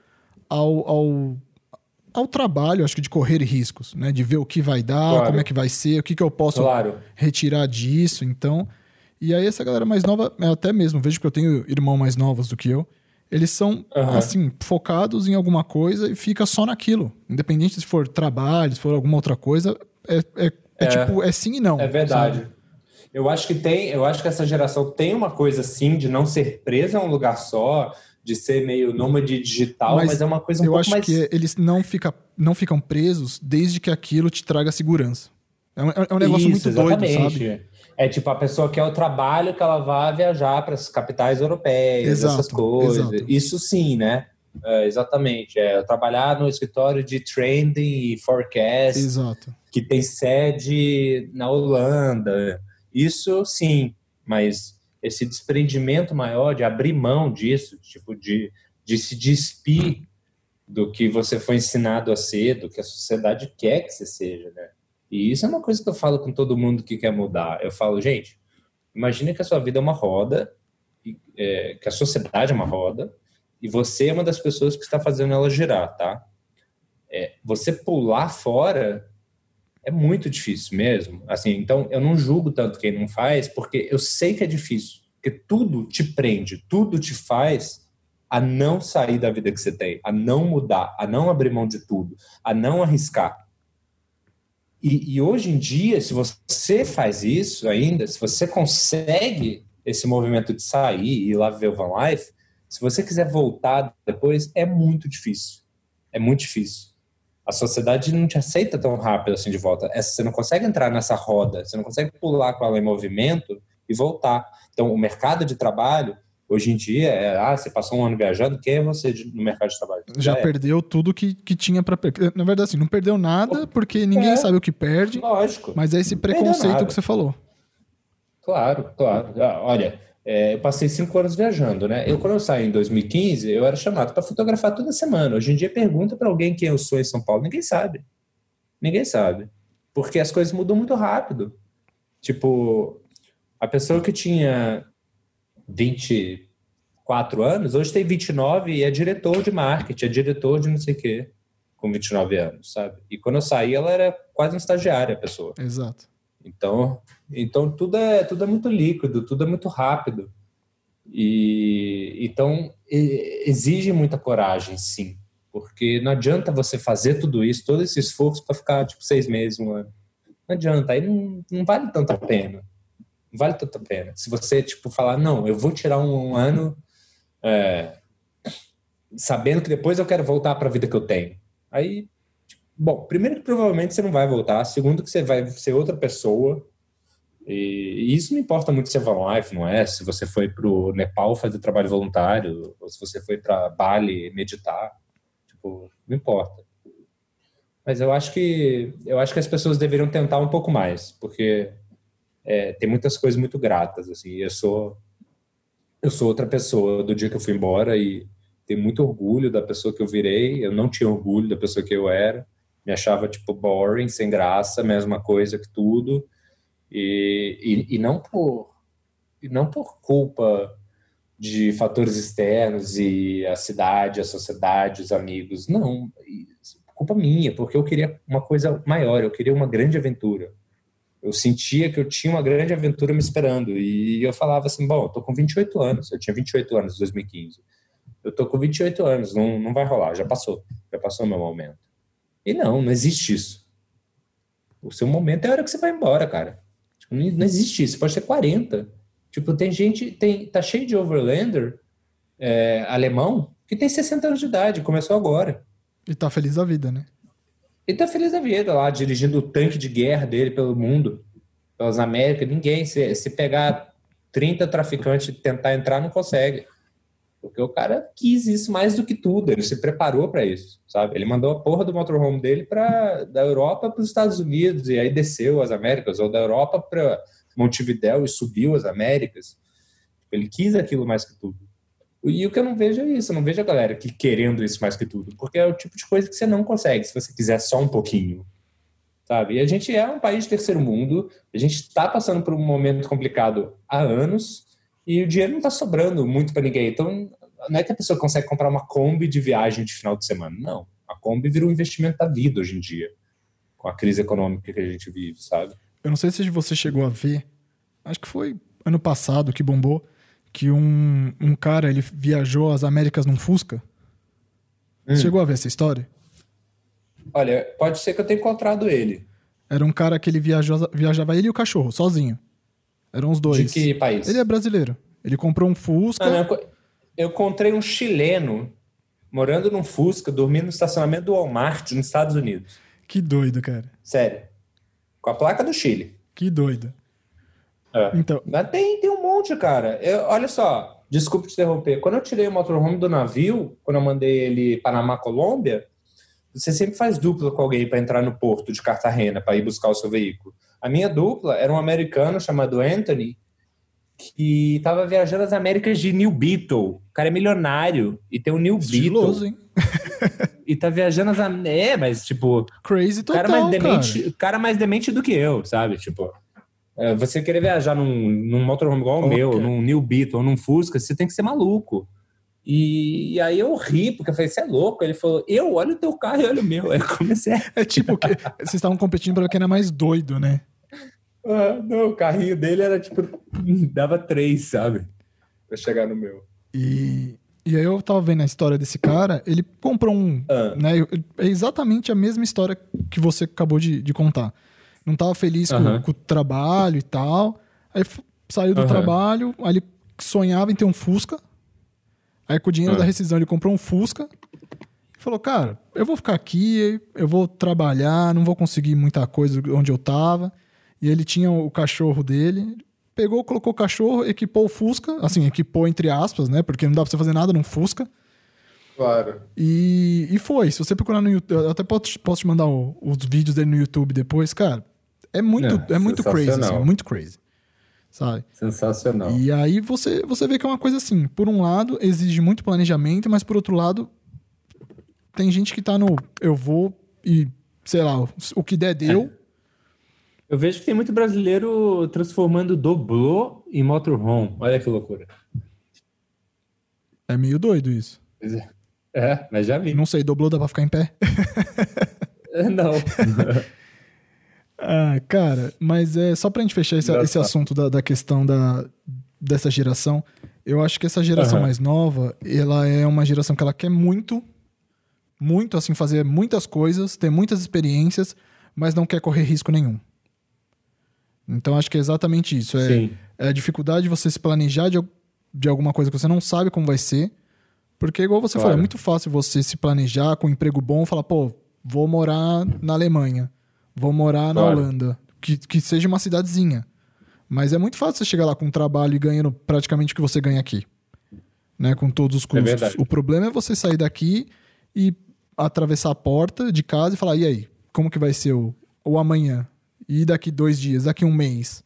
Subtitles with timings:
[0.49, 1.37] ao, ao,
[2.15, 4.11] ao trabalho, acho que de correr riscos, né?
[4.11, 5.25] De ver o que vai dar, claro.
[5.27, 6.95] como é que vai ser, o que, que eu posso claro.
[7.15, 8.23] retirar disso.
[8.23, 8.67] Então,
[9.19, 12.47] e aí essa galera mais nova, até mesmo, vejo que eu tenho irmãos mais novos
[12.47, 12.87] do que eu,
[13.29, 14.17] eles são, uhum.
[14.17, 17.11] assim, focados em alguma coisa e fica só naquilo.
[17.29, 21.31] Independente se for trabalho, se for alguma outra coisa, é, é, é, é tipo, é
[21.31, 21.79] sim e não.
[21.79, 22.37] É verdade.
[22.37, 22.55] Sabe?
[23.13, 26.25] Eu acho que tem, eu acho que essa geração tem uma coisa assim de não
[26.25, 27.93] ser presa a um lugar só,
[28.25, 31.05] de ser meio nômade digital, mas, mas é uma coisa um eu pouco acho mais...
[31.05, 35.29] que eles não, fica, não ficam presos desde que aquilo te traga segurança.
[35.75, 37.17] É um, é um negócio Isso, muito exatamente.
[37.17, 37.61] doido, sabe?
[37.97, 42.09] É tipo, a pessoa quer o trabalho que ela vá viajar para as capitais europeias,
[42.09, 43.13] exato, essas coisas.
[43.13, 43.25] Exato.
[43.27, 44.25] Isso sim, né?
[44.63, 45.59] É, exatamente.
[45.59, 49.55] É trabalhar no escritório de trending e forecast, exato.
[49.71, 52.59] que tem sede na Holanda.
[52.93, 53.93] Isso sim,
[54.25, 54.75] mas
[55.05, 58.51] esse desprendimento maior de abrir mão disso, tipo de,
[58.83, 60.07] de se despir
[60.67, 64.51] do que você foi ensinado a ser, do que a sociedade quer que você seja,
[64.51, 64.69] né?
[65.11, 67.63] E isso é uma coisa que eu falo com todo mundo que quer mudar.
[67.63, 68.39] Eu falo, gente,
[68.95, 70.51] imagine que a sua vida é uma roda,
[71.37, 73.13] é, que a sociedade é uma roda,
[73.61, 76.25] e você é uma das pessoas que está fazendo ela girar, tá?
[77.11, 79.07] É, você pular fora
[79.85, 81.23] é muito difícil mesmo.
[81.27, 85.01] Assim, então eu não julgo tanto quem não faz, porque eu sei que é difícil,
[85.15, 87.85] porque tudo te prende, tudo te faz
[88.27, 91.67] a não sair da vida que você tem, a não mudar, a não abrir mão
[91.67, 93.45] de tudo, a não arriscar.
[94.81, 100.53] E, e, hoje em dia, se você faz isso ainda, se você consegue esse movimento
[100.53, 102.31] de sair e ir lá ver o Van Life,
[102.67, 105.61] se você quiser voltar depois, é muito difícil.
[106.11, 106.94] É muito difícil.
[107.45, 109.89] A sociedade não te aceita tão rápido assim de volta.
[109.95, 113.95] Você não consegue entrar nessa roda, você não consegue pular com ela em movimento e
[113.95, 114.45] voltar.
[114.73, 116.17] Então, o mercado de trabalho,
[116.47, 119.69] Hoje em dia, é, ah, você passou um ano viajando, quem é você no mercado
[119.69, 120.03] de trabalho?
[120.15, 120.41] Já, Já é.
[120.43, 122.31] perdeu tudo que, que tinha para perder.
[122.35, 125.19] Na verdade, assim, não perdeu nada, porque ninguém é, sabe o que perde.
[125.19, 125.73] Lógico.
[125.75, 127.33] Mas é esse preconceito que você falou.
[128.43, 129.33] Claro, claro.
[129.41, 132.09] Ah, olha, é, eu passei cinco anos viajando, né?
[132.09, 135.35] Eu, quando eu saí em 2015, eu era chamado para fotografar toda semana.
[135.35, 138.03] Hoje em dia, pergunta para alguém quem eu sou em São Paulo, ninguém sabe.
[138.81, 139.47] Ninguém sabe.
[139.93, 141.55] Porque as coisas mudam muito rápido.
[142.19, 142.99] Tipo,
[143.59, 144.83] a pessoa que tinha
[145.67, 150.95] 24 anos, hoje tem 29 e é diretor de marketing, é diretor de não sei
[150.95, 151.31] o quê,
[151.77, 152.97] com 29 anos, sabe?
[153.11, 155.53] E quando eu saí, ela era quase uma estagiária, a pessoa.
[155.59, 156.09] Exato.
[156.45, 160.31] Então, então tudo é tudo é muito líquido, tudo é muito rápido.
[161.07, 165.17] E então exige muita coragem, sim,
[165.51, 169.59] porque não adianta você fazer tudo isso, todo esse esforço para ficar tipo seis meses,
[169.59, 169.91] um ano.
[170.47, 172.63] Não adianta, aí não, não vale tanto a pena
[173.35, 174.13] vale tanto a pena.
[174.15, 176.77] Se você, tipo, falar, não, eu vou tirar um, um ano
[177.43, 177.97] é,
[179.15, 181.37] sabendo que depois eu quero voltar para a vida que eu tenho.
[181.69, 182.07] Aí,
[182.77, 186.65] bom, primeiro que provavelmente você não vai voltar, segundo que você vai ser outra pessoa,
[187.45, 189.85] e, isso não importa muito se é Van Life, não é?
[189.85, 194.31] Se você foi para o Nepal fazer trabalho voluntário, ou se você foi para Bali
[194.33, 194.91] meditar,
[195.47, 196.63] tipo, não importa.
[197.85, 201.71] Mas eu acho que eu acho que as pessoas deveriam tentar um pouco mais, porque
[202.43, 204.97] é, tem muitas coisas muito gratas, assim, eu sou
[206.01, 208.27] eu sou outra pessoa do dia que eu fui embora e
[208.65, 211.95] tenho muito orgulho da pessoa que eu virei, eu não tinha orgulho da pessoa que
[211.95, 212.45] eu era,
[212.85, 216.27] me achava, tipo, boring, sem graça, mesma coisa que tudo,
[216.91, 218.73] e, e, e não por
[219.41, 220.75] e não por culpa
[221.37, 226.11] de fatores externos e a cidade, a sociedade, os amigos, não,
[226.85, 230.51] culpa minha, porque eu queria uma coisa maior, eu queria uma grande aventura,
[231.21, 233.71] eu sentia que eu tinha uma grande aventura me esperando.
[233.71, 236.99] E eu falava assim: bom, eu tô com 28 anos, eu tinha 28 anos em
[236.99, 237.59] 2015.
[238.23, 241.77] Eu tô com 28 anos, não, não vai rolar, já passou, já passou meu momento.
[242.45, 243.65] E não, não existe isso.
[244.81, 246.59] O seu momento é a hora que você vai embora, cara.
[246.99, 248.87] Tipo, não, existe isso, pode ser 40.
[249.31, 251.79] Tipo, tem gente, tem, tá cheio de overlander
[252.37, 255.63] é, alemão que tem 60 anos de idade, começou agora.
[256.07, 257.05] E tá feliz da vida, né?
[257.87, 261.23] Ele tá feliz da vida lá, dirigindo o tanque de guerra dele pelo mundo,
[261.77, 262.47] pelas Américas.
[262.47, 263.91] Ninguém, se, se pegar
[264.31, 266.65] 30 traficantes e tentar entrar, não consegue.
[267.45, 271.15] Porque o cara quis isso mais do que tudo, ele se preparou para isso, sabe?
[271.15, 274.97] Ele mandou a porra do motorhome dele para da Europa para os Estados Unidos e
[274.97, 277.23] aí desceu as Américas, ou da Europa para
[277.55, 279.55] Montevidéu e subiu as Américas.
[280.31, 281.59] Ele quis aquilo mais que tudo.
[282.23, 284.63] E o que eu não vejo é isso, eu não vejo a galera que querendo
[284.63, 287.13] isso mais que tudo, porque é o tipo de coisa que você não consegue se
[287.13, 288.43] você quiser só um pouquinho,
[289.23, 289.53] sabe?
[289.53, 292.59] E a gente é um país de terceiro mundo, a gente está passando por um
[292.59, 294.65] momento complicado há anos
[295.05, 296.87] e o dinheiro não está sobrando muito para ninguém.
[296.87, 297.29] Então,
[297.69, 300.55] não é que a pessoa consegue comprar uma Kombi de viagem de final de semana,
[300.59, 300.87] não.
[301.07, 303.09] A Kombi virou um investimento da vida hoje em dia,
[303.77, 305.73] com a crise econômica que a gente vive, sabe?
[306.03, 307.45] Eu não sei se você chegou a ver,
[308.03, 310.05] acho que foi ano passado que bombou
[310.55, 313.83] que um, um cara ele viajou às Américas num Fusca.
[315.05, 315.15] Hum.
[315.15, 316.07] Chegou a ver essa história?
[317.33, 319.27] Olha, pode ser que eu tenha encontrado ele.
[319.69, 322.39] Era um cara que ele viajou, viajava ele e o cachorro, sozinho.
[323.15, 323.57] Eram os dois.
[323.57, 324.27] De que país?
[324.27, 324.97] Ele é brasileiro.
[325.23, 326.25] Ele comprou um Fusca.
[326.25, 326.59] Não, não,
[327.17, 328.73] eu encontrei um chileno
[329.31, 332.77] morando num Fusca, dormindo no estacionamento do Walmart nos Estados Unidos.
[333.07, 333.89] Que doido, cara.
[334.03, 334.41] Sério.
[335.21, 336.17] Com a placa do Chile.
[336.35, 336.93] Que doido.
[337.93, 338.11] É.
[338.15, 338.41] Então.
[338.45, 339.97] Mas tem, tem um monte, cara.
[340.01, 342.01] Eu, olha só, desculpe te interromper.
[342.01, 345.87] Quando eu tirei o motorhome do navio, quando eu mandei ele Panamá, Colômbia,
[346.53, 349.87] você sempre faz dupla com alguém para entrar no porto de Cartagena para ir buscar
[349.87, 350.53] o seu veículo.
[350.85, 353.35] A minha dupla era um americano chamado Anthony,
[354.15, 357.01] que estava viajando as Américas de New Beetle.
[357.01, 359.59] O cara é milionário e tem um New Estiloso, Beetle.
[359.59, 360.59] Hein?
[360.67, 362.67] e tá viajando as É, mas tipo.
[362.83, 364.35] Crazy total, cara mais demente, cara.
[364.37, 365.97] cara mais demente do que eu, sabe?
[365.97, 366.31] Tipo.
[366.95, 369.37] É, você querer viajar num, num motorhome igual o okay.
[369.39, 372.07] meu, num New Beetle ou num Fusca, você tem que ser maluco.
[372.63, 375.03] E, e, aí eu ri, porque eu falei, você é louco?
[375.03, 376.91] Ele falou, eu olho o teu carro e olho o meu.
[376.91, 377.61] Aí eu comecei a...
[377.75, 378.27] É tipo, que
[378.59, 380.61] vocês estavam competindo para quem era mais doido, né?
[381.45, 383.21] Ah, não, o carrinho dele era tipo,
[383.91, 385.05] dava três, sabe?
[385.67, 386.43] Pra chegar no meu.
[386.73, 390.43] E, e aí eu tava vendo a história desse cara, ele comprou um.
[390.49, 390.75] Ah.
[390.75, 391.05] Né,
[391.37, 392.77] é exatamente a mesma história
[393.11, 394.53] que você acabou de, de contar.
[395.05, 395.97] Não tava feliz uh -huh.
[395.97, 397.61] com, com, o trabalho e tal.
[397.93, 398.03] Aí
[398.49, 398.87] saiu do uh -huh.
[398.87, 399.83] trabalho, aí ele
[400.19, 401.37] sonhava em ter um Fusca.
[402.47, 402.97] Aí com o dinheiro uh ah.
[402.97, 403.01] -huh.
[403.01, 404.27] da rescisão ele comprou um Fusca.
[405.19, 409.61] E falou, cara, eu vou ficar aqui, eu vou trabalhar, não vou conseguir muita coisa
[409.71, 410.51] onde eu tava.
[411.01, 412.77] E ele tinha o cachorro dele.
[413.13, 415.17] Pegou, colocou o cachorro, equipou o Fusca.
[415.21, 416.61] Assim, equipou entre aspas, né?
[416.61, 418.07] Porque não dá pra você fazer nada num Fusca.
[418.95, 419.41] Claro.
[419.55, 420.71] E, e foi.
[420.71, 423.69] Se você procurar no YouTube, eu até posso, posso te mandar o, os vídeos dele
[423.71, 424.85] no YouTube depois, cara.
[425.33, 427.37] É muito, é, é muito crazy, assim, muito crazy.
[428.09, 428.45] Sabe?
[428.53, 429.29] Sensacional.
[429.31, 432.63] E aí você, você vê que é uma coisa assim, por um lado, exige muito
[432.63, 434.09] planejamento, mas por outro lado,
[435.35, 437.49] tem gente que tá no eu vou e,
[437.83, 439.23] sei lá, o que der deu.
[439.23, 439.44] É.
[440.47, 444.55] Eu vejo que tem muito brasileiro transformando doblô em motorhome.
[444.59, 445.27] Olha que loucura.
[447.27, 448.21] É meio doido isso.
[448.41, 448.69] É,
[449.13, 449.93] é mas já vi.
[449.93, 451.13] Não sei, doblô dá pra ficar em pé?
[452.71, 452.93] Não.
[454.77, 458.85] Ah, cara, mas é só pra gente fechar esse, esse assunto da, da questão da,
[459.39, 460.23] dessa geração.
[460.65, 461.63] Eu acho que essa geração uhum.
[461.63, 464.43] mais nova, ela é uma geração que ela quer muito,
[465.39, 468.35] muito, assim, fazer muitas coisas, ter muitas experiências,
[468.75, 469.97] mas não quer correr risco nenhum.
[471.47, 472.77] Então acho que é exatamente isso.
[472.77, 474.99] É, é a dificuldade de você se planejar de,
[475.53, 477.31] de alguma coisa que você não sabe como vai ser.
[477.97, 478.63] Porque, igual você claro.
[478.63, 481.53] falou, é muito fácil você se planejar com um emprego bom e falar, pô,
[481.83, 483.49] vou morar na Alemanha.
[483.95, 484.79] Vou morar na claro.
[484.79, 485.17] Holanda.
[485.39, 486.85] Que, que seja uma cidadezinha.
[487.47, 490.21] Mas é muito fácil você chegar lá com um trabalho e ganhando praticamente o que
[490.21, 490.83] você ganha aqui.
[491.77, 491.93] Né?
[491.95, 492.81] Com todos os é custos.
[492.81, 494.47] É o problema é você sair daqui
[494.95, 495.13] e
[495.55, 497.69] atravessar a porta de casa e falar: e aí?
[497.93, 498.73] Como que vai ser o,
[499.03, 499.67] o amanhã?
[500.07, 501.05] E daqui dois dias?
[501.05, 501.83] Daqui um mês?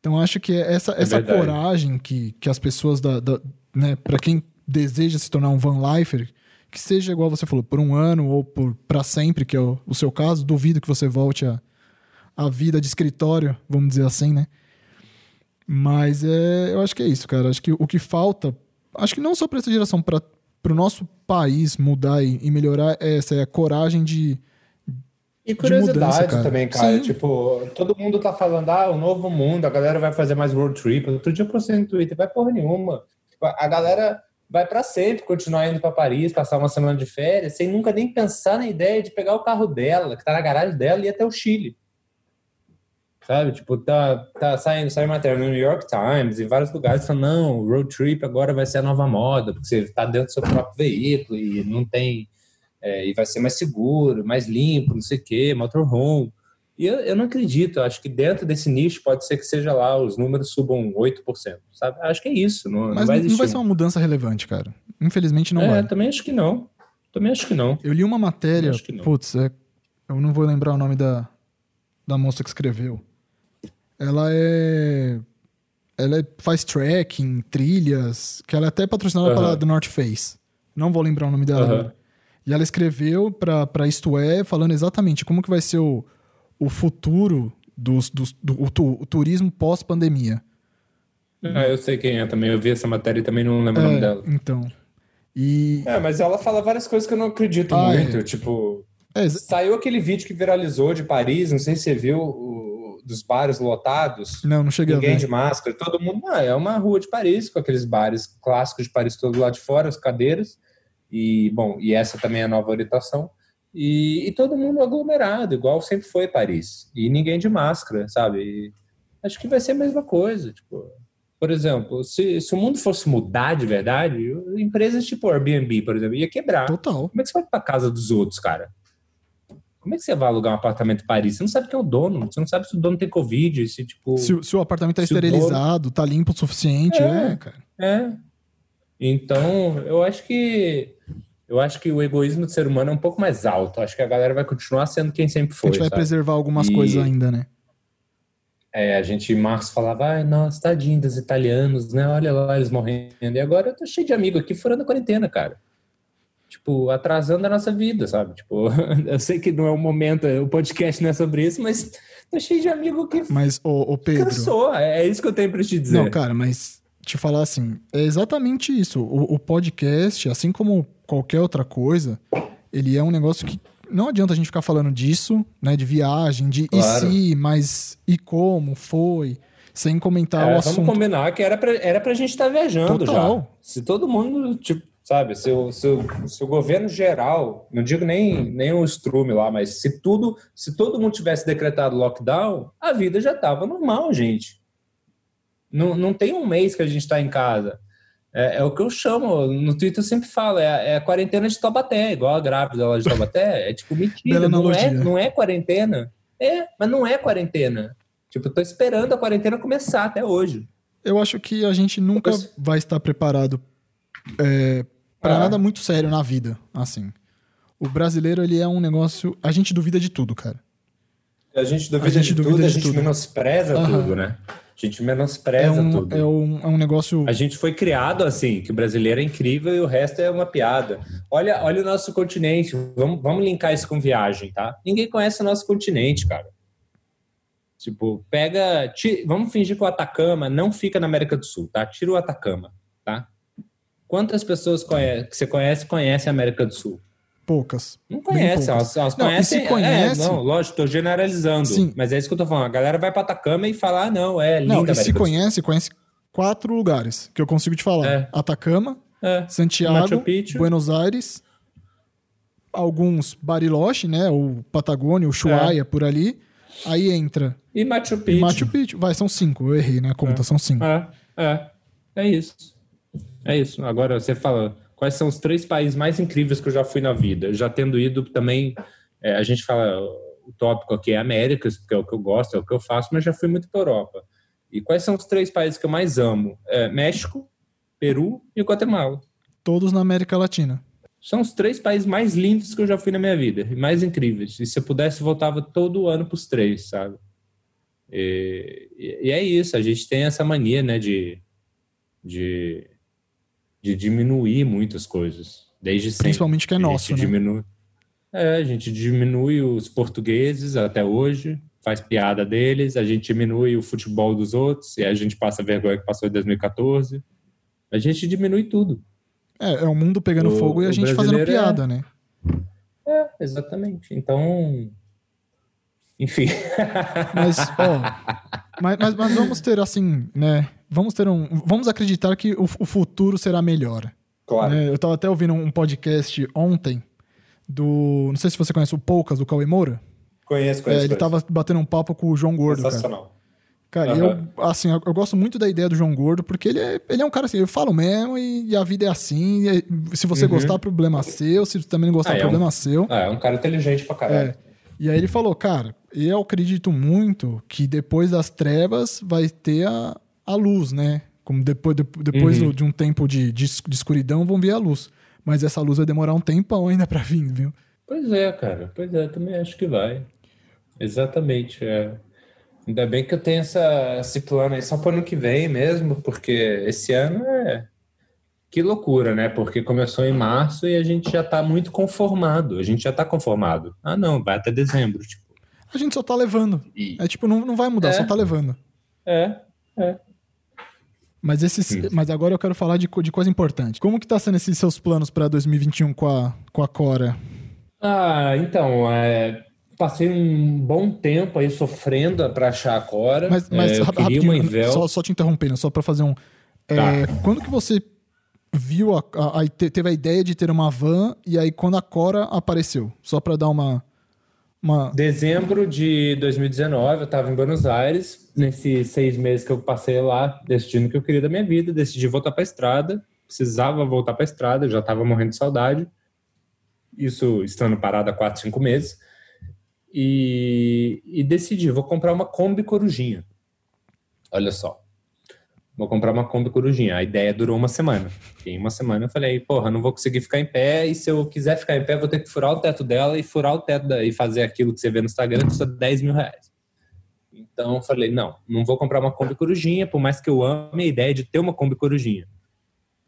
[0.00, 3.40] Então acho que é essa, é essa coragem que, que as pessoas da, da
[3.74, 6.28] né, para quem deseja se tornar um van lifer,
[6.70, 9.78] que seja igual você falou, por um ano ou por para sempre, que é o,
[9.86, 11.60] o, seu caso, duvido que você volte a,
[12.36, 14.46] a vida de escritório, vamos dizer assim, né?
[15.66, 17.48] Mas é, eu acho que é isso, cara.
[17.48, 18.54] Acho que o que falta,
[18.94, 20.20] acho que não só para essa geração, para
[20.68, 24.38] o nosso país mudar e, e, melhorar, é essa é a coragem de.
[25.46, 26.94] E curiosidade mudança, também, cara.
[26.94, 27.00] Sim.
[27.00, 30.80] Tipo, todo mundo tá falando, ah, o novo mundo, a galera vai fazer mais road
[30.80, 31.10] trip.
[31.10, 33.04] Outro dia eu postei no Twitter, vai porra nenhuma.
[33.28, 37.56] Tipo, a galera vai para sempre continuar indo para Paris, passar uma semana de férias,
[37.56, 40.78] sem nunca nem pensar na ideia de pegar o carro dela, que está na garagem
[40.78, 41.76] dela, e ir até o Chile.
[43.26, 43.52] Sabe?
[43.52, 47.66] Tipo, tá, tá saindo, saindo matéria no New York Times e vários lugares falando, não,
[47.66, 50.76] road trip agora vai ser a nova moda, porque você está dentro do seu próprio
[50.76, 52.28] veículo e não tem.
[52.84, 56.30] É, e vai ser mais seguro, mais limpo, não sei o quê, motorhome.
[56.76, 59.72] E eu, eu não acredito, eu acho que dentro desse nicho pode ser que seja
[59.72, 61.98] lá, os números subam 8%, sabe?
[62.02, 64.74] Acho que é isso, não, Mas não vai, não vai ser uma mudança relevante, cara.
[65.00, 65.78] Infelizmente não é.
[65.78, 66.68] É, também acho que não.
[67.10, 67.78] Também acho que não.
[67.82, 69.50] Eu li uma matéria, putz, é,
[70.08, 71.26] eu não vou lembrar o nome da,
[72.06, 73.00] da moça que escreveu.
[73.98, 75.20] Ela é
[75.96, 79.36] ela é, faz trekking, trilhas, que ela é até patrocinada uhum.
[79.36, 80.36] pela do North Face.
[80.74, 81.84] Não vou lembrar o nome dela.
[81.84, 81.90] Uhum.
[82.46, 86.04] E ela escreveu para pra Isto É, falando exatamente como que vai ser o,
[86.58, 88.66] o futuro dos, dos, do o,
[89.00, 90.42] o turismo pós-pandemia.
[91.42, 92.50] Ah, eu sei quem é também.
[92.50, 94.22] Eu vi essa matéria e também não lembro é, o nome é, dela.
[94.26, 94.60] Então.
[95.36, 95.82] E...
[95.84, 98.16] É, mas ela fala várias coisas que eu não acredito ah, muito.
[98.16, 98.22] É.
[98.22, 98.84] Tipo,
[99.14, 99.28] é.
[99.28, 103.58] saiu aquele vídeo que viralizou de Paris, não sei se você viu, o, dos bares
[103.58, 104.42] lotados.
[104.44, 105.20] Não, não cheguei Ninguém a ver.
[105.20, 105.76] de máscara.
[105.76, 109.38] Todo mundo, ah, é uma rua de Paris, com aqueles bares clássicos de Paris todo
[109.38, 110.56] lá de fora, as cadeiras.
[111.16, 113.30] E, bom, e essa também é a nova orientação.
[113.72, 116.90] E, e, todo mundo aglomerado, igual sempre foi Paris.
[116.92, 118.40] E ninguém de máscara, sabe?
[118.40, 118.72] E
[119.22, 120.52] acho que vai ser a mesma coisa.
[120.52, 120.90] Tipo,
[121.38, 126.16] por exemplo, se, se o mundo fosse mudar de verdade, empresas tipo Airbnb, por exemplo,
[126.16, 126.66] ia quebrar.
[126.66, 127.08] Total.
[127.08, 128.68] Como é que você vai pra casa dos outros, cara?
[129.78, 131.36] Como é que você vai alugar um apartamento em Paris?
[131.36, 133.68] Você não sabe quem é o dono, você não sabe se o dono tem Covid,
[133.68, 134.18] se tipo.
[134.18, 135.94] Se, se o apartamento tá esterilizado, dono...
[135.94, 137.56] tá limpo o suficiente, é, é, cara.
[137.78, 138.12] É.
[138.98, 140.94] Então, eu acho que
[141.48, 143.80] eu acho que o egoísmo do ser humano é um pouco mais alto.
[143.80, 145.70] Acho que a galera vai continuar sendo quem sempre foi.
[145.70, 146.00] A gente vai sabe?
[146.00, 146.72] preservar algumas e...
[146.72, 147.46] coisas ainda, né?
[148.72, 152.08] É, a gente março falava, ai, nossa, tadinho dos italianos, né?
[152.08, 153.14] Olha lá, eles morrendo.
[153.20, 155.60] E agora eu tô cheio de amigo aqui furando a quarentena, cara.
[156.48, 158.34] Tipo, atrasando a nossa vida, sabe?
[158.34, 158.68] Tipo,
[159.06, 161.92] eu sei que não é o momento, o podcast não é sobre isso, mas
[162.28, 163.22] tô cheio de amigo que.
[163.30, 164.24] Mas, ô, ô Pedro.
[164.24, 165.96] Cansou, é, é isso que eu tenho pra te dizer.
[165.96, 169.00] Não, cara, mas te falar assim, é exatamente isso.
[169.00, 172.18] O, o, podcast, assim como qualquer outra coisa,
[172.72, 173.60] ele é um negócio que
[173.90, 175.76] não adianta a gente ficar falando disso, né?
[175.76, 177.08] De viagem, de claro.
[177.08, 179.38] e se, mas e como, foi,
[179.72, 180.76] sem comentar é, o assunto.
[180.76, 183.38] Vamos combinar que era pra, era pra gente estar tá viajando Total.
[183.38, 183.46] já.
[183.60, 188.04] Se todo mundo, tipo, sabe, se o, se, o, se o governo geral, não digo
[188.04, 192.92] nem, nem o estrume lá, mas se tudo, se todo mundo tivesse decretado lockdown, a
[192.92, 194.63] vida já tava normal, gente.
[195.74, 197.80] Não, não tem um mês que a gente está em casa.
[198.32, 201.48] É, é, o que eu chamo, no Twitter eu sempre falo, é, é a quarentena
[201.48, 203.70] de Taubaté, igual a grávida lá de Taubaté.
[203.70, 206.12] É tipo mentira, não é, não é quarentena.
[206.38, 207.96] É, mas não é quarentena.
[208.30, 210.68] Tipo, eu tô esperando a quarentena começar até hoje.
[211.04, 213.60] Eu acho que a gente nunca vai estar preparado
[214.38, 214.86] é,
[215.20, 215.38] para ah.
[215.40, 217.12] nada muito sério na vida, assim.
[217.80, 219.36] O brasileiro, ele é um negócio...
[219.42, 220.60] A gente duvida de tudo, cara.
[221.54, 222.94] A gente duvida, a gente de, duvida tudo, de a gente tudo.
[222.94, 224.02] menospreza Aham.
[224.02, 224.36] tudo, né?
[224.76, 226.16] A gente menospreza é um, tudo.
[226.16, 227.24] É um, é um negócio.
[227.28, 230.44] A gente foi criado assim, que o brasileiro é incrível e o resto é uma
[230.44, 230.98] piada.
[231.30, 232.76] Olha, olha o nosso continente.
[232.96, 234.76] Vamos, vamos linkar isso com viagem, tá?
[234.84, 236.48] Ninguém conhece o nosso continente, cara.
[237.78, 238.88] Tipo, pega.
[238.88, 241.86] Tira, vamos fingir que o Atacama não fica na América do Sul, tá?
[241.86, 242.72] Tira o Atacama,
[243.04, 243.28] tá?
[244.08, 247.00] Quantas pessoas conhece, que você conhece conhecem a América do Sul?
[247.46, 247.98] Poucas.
[248.08, 249.60] Não conhece, elas, elas não, conhecem.
[249.60, 251.66] se conhece, é, não, lógico, estou generalizando.
[251.66, 251.92] Sim.
[251.94, 252.64] Mas é isso que eu tô falando.
[252.64, 254.74] A galera vai para Atacama e fala, ah, não, é linda.
[254.74, 255.90] Não, e se conhece, conhece
[256.34, 258.28] quatro lugares que eu consigo te falar: é.
[258.32, 259.46] Atacama, é.
[259.48, 260.22] Santiago,
[260.56, 261.42] Buenos Aires,
[262.72, 264.28] alguns Bariloche, né?
[264.28, 265.84] O Patagônia, o Ushuaia, é.
[265.84, 266.38] por ali.
[266.84, 267.56] Aí entra.
[267.72, 268.40] E Machu Picchu.
[268.40, 268.98] Machu Picchu.
[268.98, 269.68] Vai, são cinco.
[269.68, 270.10] Eu errei, né?
[270.10, 270.44] A conta, é.
[270.44, 270.84] são cinco.
[270.84, 271.70] É, é.
[272.16, 272.74] É isso.
[273.44, 273.84] É isso.
[273.84, 277.12] Agora você fala quais são os três países mais incríveis que eu já fui na
[277.12, 277.52] vida.
[277.52, 278.74] Já tendo ido também,
[279.22, 280.00] é, a gente fala,
[280.46, 282.80] o tópico aqui é Américas, porque é o que eu gosto, é o que eu
[282.80, 284.22] faço, mas já fui muito para Europa.
[284.70, 286.58] E quais são os três países que eu mais amo?
[286.66, 287.48] É, México,
[287.98, 289.20] Peru e Guatemala.
[289.62, 290.82] Todos na América Latina.
[291.20, 294.02] São os três países mais lindos que eu já fui na minha vida, e mais
[294.02, 294.60] incríveis.
[294.60, 297.16] E se eu pudesse, voltava todo ano para os três, sabe?
[298.10, 298.90] E,
[299.22, 301.40] e, é isso, a gente tem essa mania, né, de,
[302.22, 302.86] de
[303.84, 306.24] de diminuir muitas coisas, desde sempre.
[306.24, 307.18] Principalmente que é nosso, né?
[307.18, 307.62] Diminui...
[308.32, 313.82] É, a gente diminui os portugueses até hoje, faz piada deles, a gente diminui o
[313.82, 317.22] futebol dos outros, e a gente passa a vergonha que passou em 2014.
[317.92, 319.04] A gente diminui tudo.
[319.60, 321.86] É, é o mundo pegando o, fogo e a gente fazendo é piada, é...
[321.86, 322.04] né?
[323.06, 324.14] É, exatamente.
[324.14, 324.90] Então,
[326.18, 326.46] enfim.
[327.34, 328.00] Mas, ó,
[328.80, 330.70] mas, mas, mas, vamos ter assim, né?
[330.88, 331.48] Vamos ter um.
[331.64, 334.10] Vamos acreditar que o, o futuro será melhor.
[334.46, 334.72] Claro.
[334.72, 334.88] Né?
[334.88, 337.02] Eu estava até ouvindo um podcast ontem
[337.68, 338.28] do.
[338.28, 340.00] Não sei se você conhece o Poucas, do Cauê Moura.
[340.44, 341.02] Conheço, conheço.
[341.02, 342.82] É, ele estava batendo um papo com o João Gordo.
[342.82, 343.34] Sensacional.
[343.90, 344.48] Cara, cara uhum.
[344.56, 347.22] eu, assim, eu, eu, gosto muito da ideia do João Gordo, porque ele é, ele
[347.22, 349.68] é um cara assim, eu falo mesmo e, e a vida é assim.
[349.68, 350.50] E, se você uhum.
[350.50, 351.64] gostar, problema seu.
[351.64, 353.06] Se também não gostar, ah, problema é um, seu.
[353.08, 354.50] É, é um cara inteligente pra caralho.
[354.50, 354.56] É.
[354.98, 360.16] E aí ele falou, cara, eu acredito muito que depois das trevas vai ter a,
[360.46, 361.22] a luz, né?
[361.42, 362.70] Como depois, de, depois uhum.
[362.70, 365.10] de um tempo de, de, de, escuridão vão vir a luz.
[365.44, 367.72] Mas essa luz vai demorar um tempão ainda para vir, viu?
[368.06, 368.90] Pois é, cara.
[368.94, 370.22] Pois é, também acho que vai.
[370.98, 371.84] Exatamente.
[371.84, 372.14] É.
[372.86, 375.68] Ainda bem que eu tenho essa, esse plano aí só para o ano que vem
[375.68, 376.52] mesmo, porque
[376.86, 377.86] esse ano é.
[378.70, 379.48] Que loucura, né?
[379.48, 382.78] Porque começou em março e a gente já está muito conformado.
[382.78, 383.94] A gente já está conformado.
[384.02, 385.22] Ah, não, vai até dezembro.
[385.22, 385.44] Tipo.
[385.94, 386.82] A gente só está levando.
[386.94, 387.16] E...
[387.20, 388.12] É tipo, não, não vai mudar, é.
[388.12, 388.76] só está levando.
[389.24, 389.60] É,
[389.96, 390.16] é.
[391.44, 394.00] Mas, esses, mas agora eu quero falar de, de coisa importante.
[394.00, 397.36] Como que tá sendo esses seus planos para 2021 com a, com a Cora?
[398.00, 399.62] Ah, então, é,
[399.98, 403.50] passei um bom tempo aí sofrendo para achar a Cora.
[403.50, 406.34] Mas, mas é, rapidinho, só, só te interrompendo, só para fazer um...
[406.88, 407.34] É, tá.
[407.42, 408.02] Quando que você
[408.72, 412.02] viu, a, a, a, teve a ideia de ter uma van e aí quando a
[412.02, 413.12] Cora apareceu?
[413.22, 414.02] Só para dar uma...
[414.84, 415.10] Uma...
[415.14, 418.52] Dezembro de 2019, eu estava em Buenos Aires.
[418.54, 421.90] Nesses seis meses que eu passei lá, decidindo o que eu queria da minha vida,
[421.90, 423.26] decidi voltar para a estrada.
[423.46, 426.06] Precisava voltar para a estrada, já estava morrendo de saudade.
[427.16, 429.18] Isso estando parado há quatro, cinco meses.
[430.12, 433.42] E, e decidi, vou comprar uma Kombi Corujinha.
[434.52, 435.03] Olha só
[435.96, 437.16] vou comprar uma Kombi Corujinha.
[437.16, 438.30] A ideia durou uma semana.
[438.66, 441.46] Em uma semana eu falei, porra, não vou conseguir ficar em pé, e se eu
[441.46, 444.06] quiser ficar em pé, vou ter que furar o teto dela e furar o teto
[444.08, 446.72] da, e fazer aquilo que você vê no Instagram, custa 10 mil reais.
[447.52, 451.04] Então eu falei, não, não vou comprar uma Kombi Corujinha, por mais que eu ame
[451.04, 452.46] a ideia de ter uma Kombi Corujinha.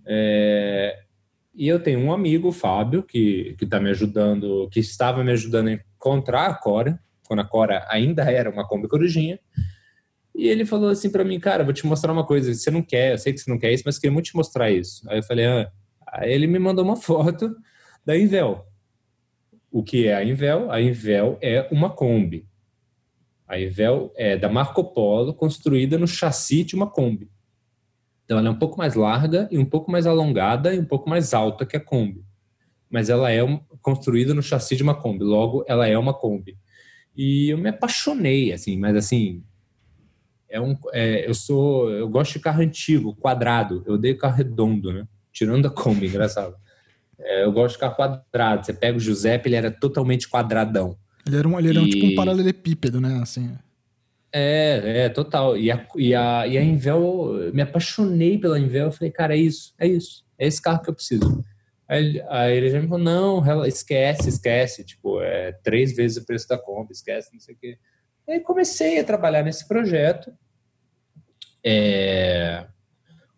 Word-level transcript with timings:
É... 0.04 1.02
E 1.54 1.66
eu 1.66 1.80
tenho 1.80 2.00
um 2.00 2.12
amigo, 2.12 2.48
o 2.48 2.52
Fábio, 2.52 3.02
que, 3.02 3.54
que 3.58 3.64
tá 3.64 3.80
me 3.80 3.88
ajudando, 3.88 4.68
que 4.70 4.78
estava 4.78 5.24
me 5.24 5.32
ajudando 5.32 5.68
a 5.68 5.72
encontrar 5.72 6.46
a 6.48 6.54
Cora, 6.54 7.00
quando 7.26 7.40
a 7.40 7.44
Cora 7.44 7.86
ainda 7.88 8.30
era 8.30 8.50
uma 8.50 8.66
Kombi 8.66 8.88
Corujinha, 8.88 9.38
E 10.36 10.48
ele 10.48 10.66
falou 10.66 10.90
assim 10.90 11.08
para 11.10 11.24
mim, 11.24 11.40
cara, 11.40 11.64
vou 11.64 11.72
te 11.72 11.86
mostrar 11.86 12.12
uma 12.12 12.26
coisa. 12.26 12.52
Você 12.52 12.70
não 12.70 12.82
quer, 12.82 13.12
eu 13.12 13.18
sei 13.18 13.32
que 13.32 13.40
você 13.40 13.50
não 13.50 13.58
quer 13.58 13.72
isso, 13.72 13.84
mas 13.86 13.98
queria 13.98 14.12
muito 14.12 14.26
te 14.26 14.36
mostrar 14.36 14.70
isso. 14.70 15.02
Aí 15.08 15.18
eu 15.18 15.22
falei, 15.22 15.46
ah. 15.46 15.72
Aí 16.12 16.30
ele 16.30 16.46
me 16.46 16.58
mandou 16.58 16.84
uma 16.84 16.96
foto 17.00 17.56
da 18.04 18.16
Invel. 18.16 18.66
O 19.72 19.82
que 19.82 20.06
é 20.06 20.14
a 20.14 20.22
Invel? 20.22 20.70
A 20.70 20.80
Invel 20.80 21.38
é 21.40 21.66
uma 21.72 21.88
Kombi. 21.88 22.46
A 23.48 23.58
Invel 23.58 24.12
é 24.14 24.36
da 24.36 24.48
Marco 24.48 24.84
Polo, 24.84 25.32
construída 25.32 25.96
no 25.96 26.06
chassi 26.06 26.64
de 26.64 26.74
uma 26.74 26.86
Kombi. 26.86 27.30
Então 28.24 28.38
ela 28.38 28.48
é 28.48 28.50
um 28.50 28.58
pouco 28.58 28.76
mais 28.76 28.94
larga 28.94 29.48
e 29.50 29.56
um 29.56 29.64
pouco 29.64 29.90
mais 29.90 30.06
alongada 30.06 30.74
e 30.74 30.78
um 30.78 30.84
pouco 30.84 31.08
mais 31.08 31.32
alta 31.32 31.64
que 31.64 31.76
a 31.76 31.80
Kombi. 31.80 32.22
Mas 32.90 33.08
ela 33.08 33.32
é 33.32 33.40
construída 33.80 34.34
no 34.34 34.42
chassi 34.42 34.76
de 34.76 34.82
uma 34.82 34.94
Kombi, 34.94 35.24
logo 35.24 35.64
ela 35.66 35.86
é 35.86 35.96
uma 35.96 36.12
Kombi. 36.12 36.58
E 37.16 37.50
eu 37.50 37.58
me 37.58 37.70
apaixonei, 37.70 38.52
assim, 38.52 38.76
mas 38.78 38.96
assim, 38.96 39.42
é 40.56 40.60
um, 40.60 40.74
é, 40.92 41.28
eu 41.28 41.34
sou, 41.34 41.90
eu 41.90 42.08
gosto 42.08 42.32
de 42.32 42.40
carro 42.40 42.62
antigo, 42.62 43.14
quadrado. 43.14 43.84
Eu 43.86 43.94
odeio 43.94 44.16
carro 44.16 44.36
redondo, 44.36 44.90
né? 44.90 45.06
Tirando 45.30 45.66
a 45.66 45.70
Kombi, 45.70 46.06
engraçado. 46.08 46.56
É, 47.18 47.44
eu 47.44 47.52
gosto 47.52 47.74
de 47.74 47.80
carro 47.80 47.94
quadrado. 47.94 48.64
Você 48.64 48.72
pega 48.72 48.96
o 48.96 49.00
Giuseppe, 49.00 49.48
ele 49.48 49.56
era 49.56 49.70
totalmente 49.70 50.28
quadradão. 50.28 50.96
Ele 51.26 51.36
era, 51.36 51.46
um, 51.46 51.58
ele 51.58 51.68
era 51.68 51.78
e... 51.78 51.82
um, 51.82 51.90
tipo 51.90 52.06
um 52.06 52.14
paralelepípedo, 52.14 53.00
né? 53.00 53.20
Assim. 53.22 53.52
É, 54.32 55.04
é, 55.04 55.08
total. 55.10 55.58
E 55.58 55.70
a, 55.70 55.86
e 55.96 56.14
a, 56.14 56.46
e 56.46 56.56
a 56.56 56.62
Invel, 56.62 57.50
me 57.52 57.60
apaixonei 57.60 58.38
pela 58.38 58.58
Invel. 58.58 58.86
Eu 58.86 58.92
falei, 58.92 59.10
cara, 59.10 59.34
é 59.34 59.38
isso, 59.38 59.74
é 59.78 59.86
isso. 59.86 60.24
É 60.38 60.46
esse 60.46 60.60
carro 60.60 60.82
que 60.82 60.88
eu 60.88 60.94
preciso. 60.94 61.44
Aí, 61.86 62.22
aí 62.28 62.56
ele 62.56 62.70
já 62.70 62.80
me 62.80 62.88
falou, 62.88 63.04
não, 63.04 63.66
esquece, 63.66 64.28
esquece. 64.30 64.84
Tipo, 64.84 65.20
é 65.20 65.52
três 65.62 65.94
vezes 65.94 66.16
o 66.16 66.24
preço 66.24 66.48
da 66.48 66.56
Kombi, 66.56 66.92
esquece, 66.92 67.30
não 67.34 67.40
sei 67.40 67.54
o 67.54 67.58
quê. 67.58 67.78
Aí 68.28 68.40
comecei 68.40 68.98
a 68.98 69.04
trabalhar 69.04 69.42
nesse 69.42 69.66
projeto. 69.68 70.32
É, 71.68 72.64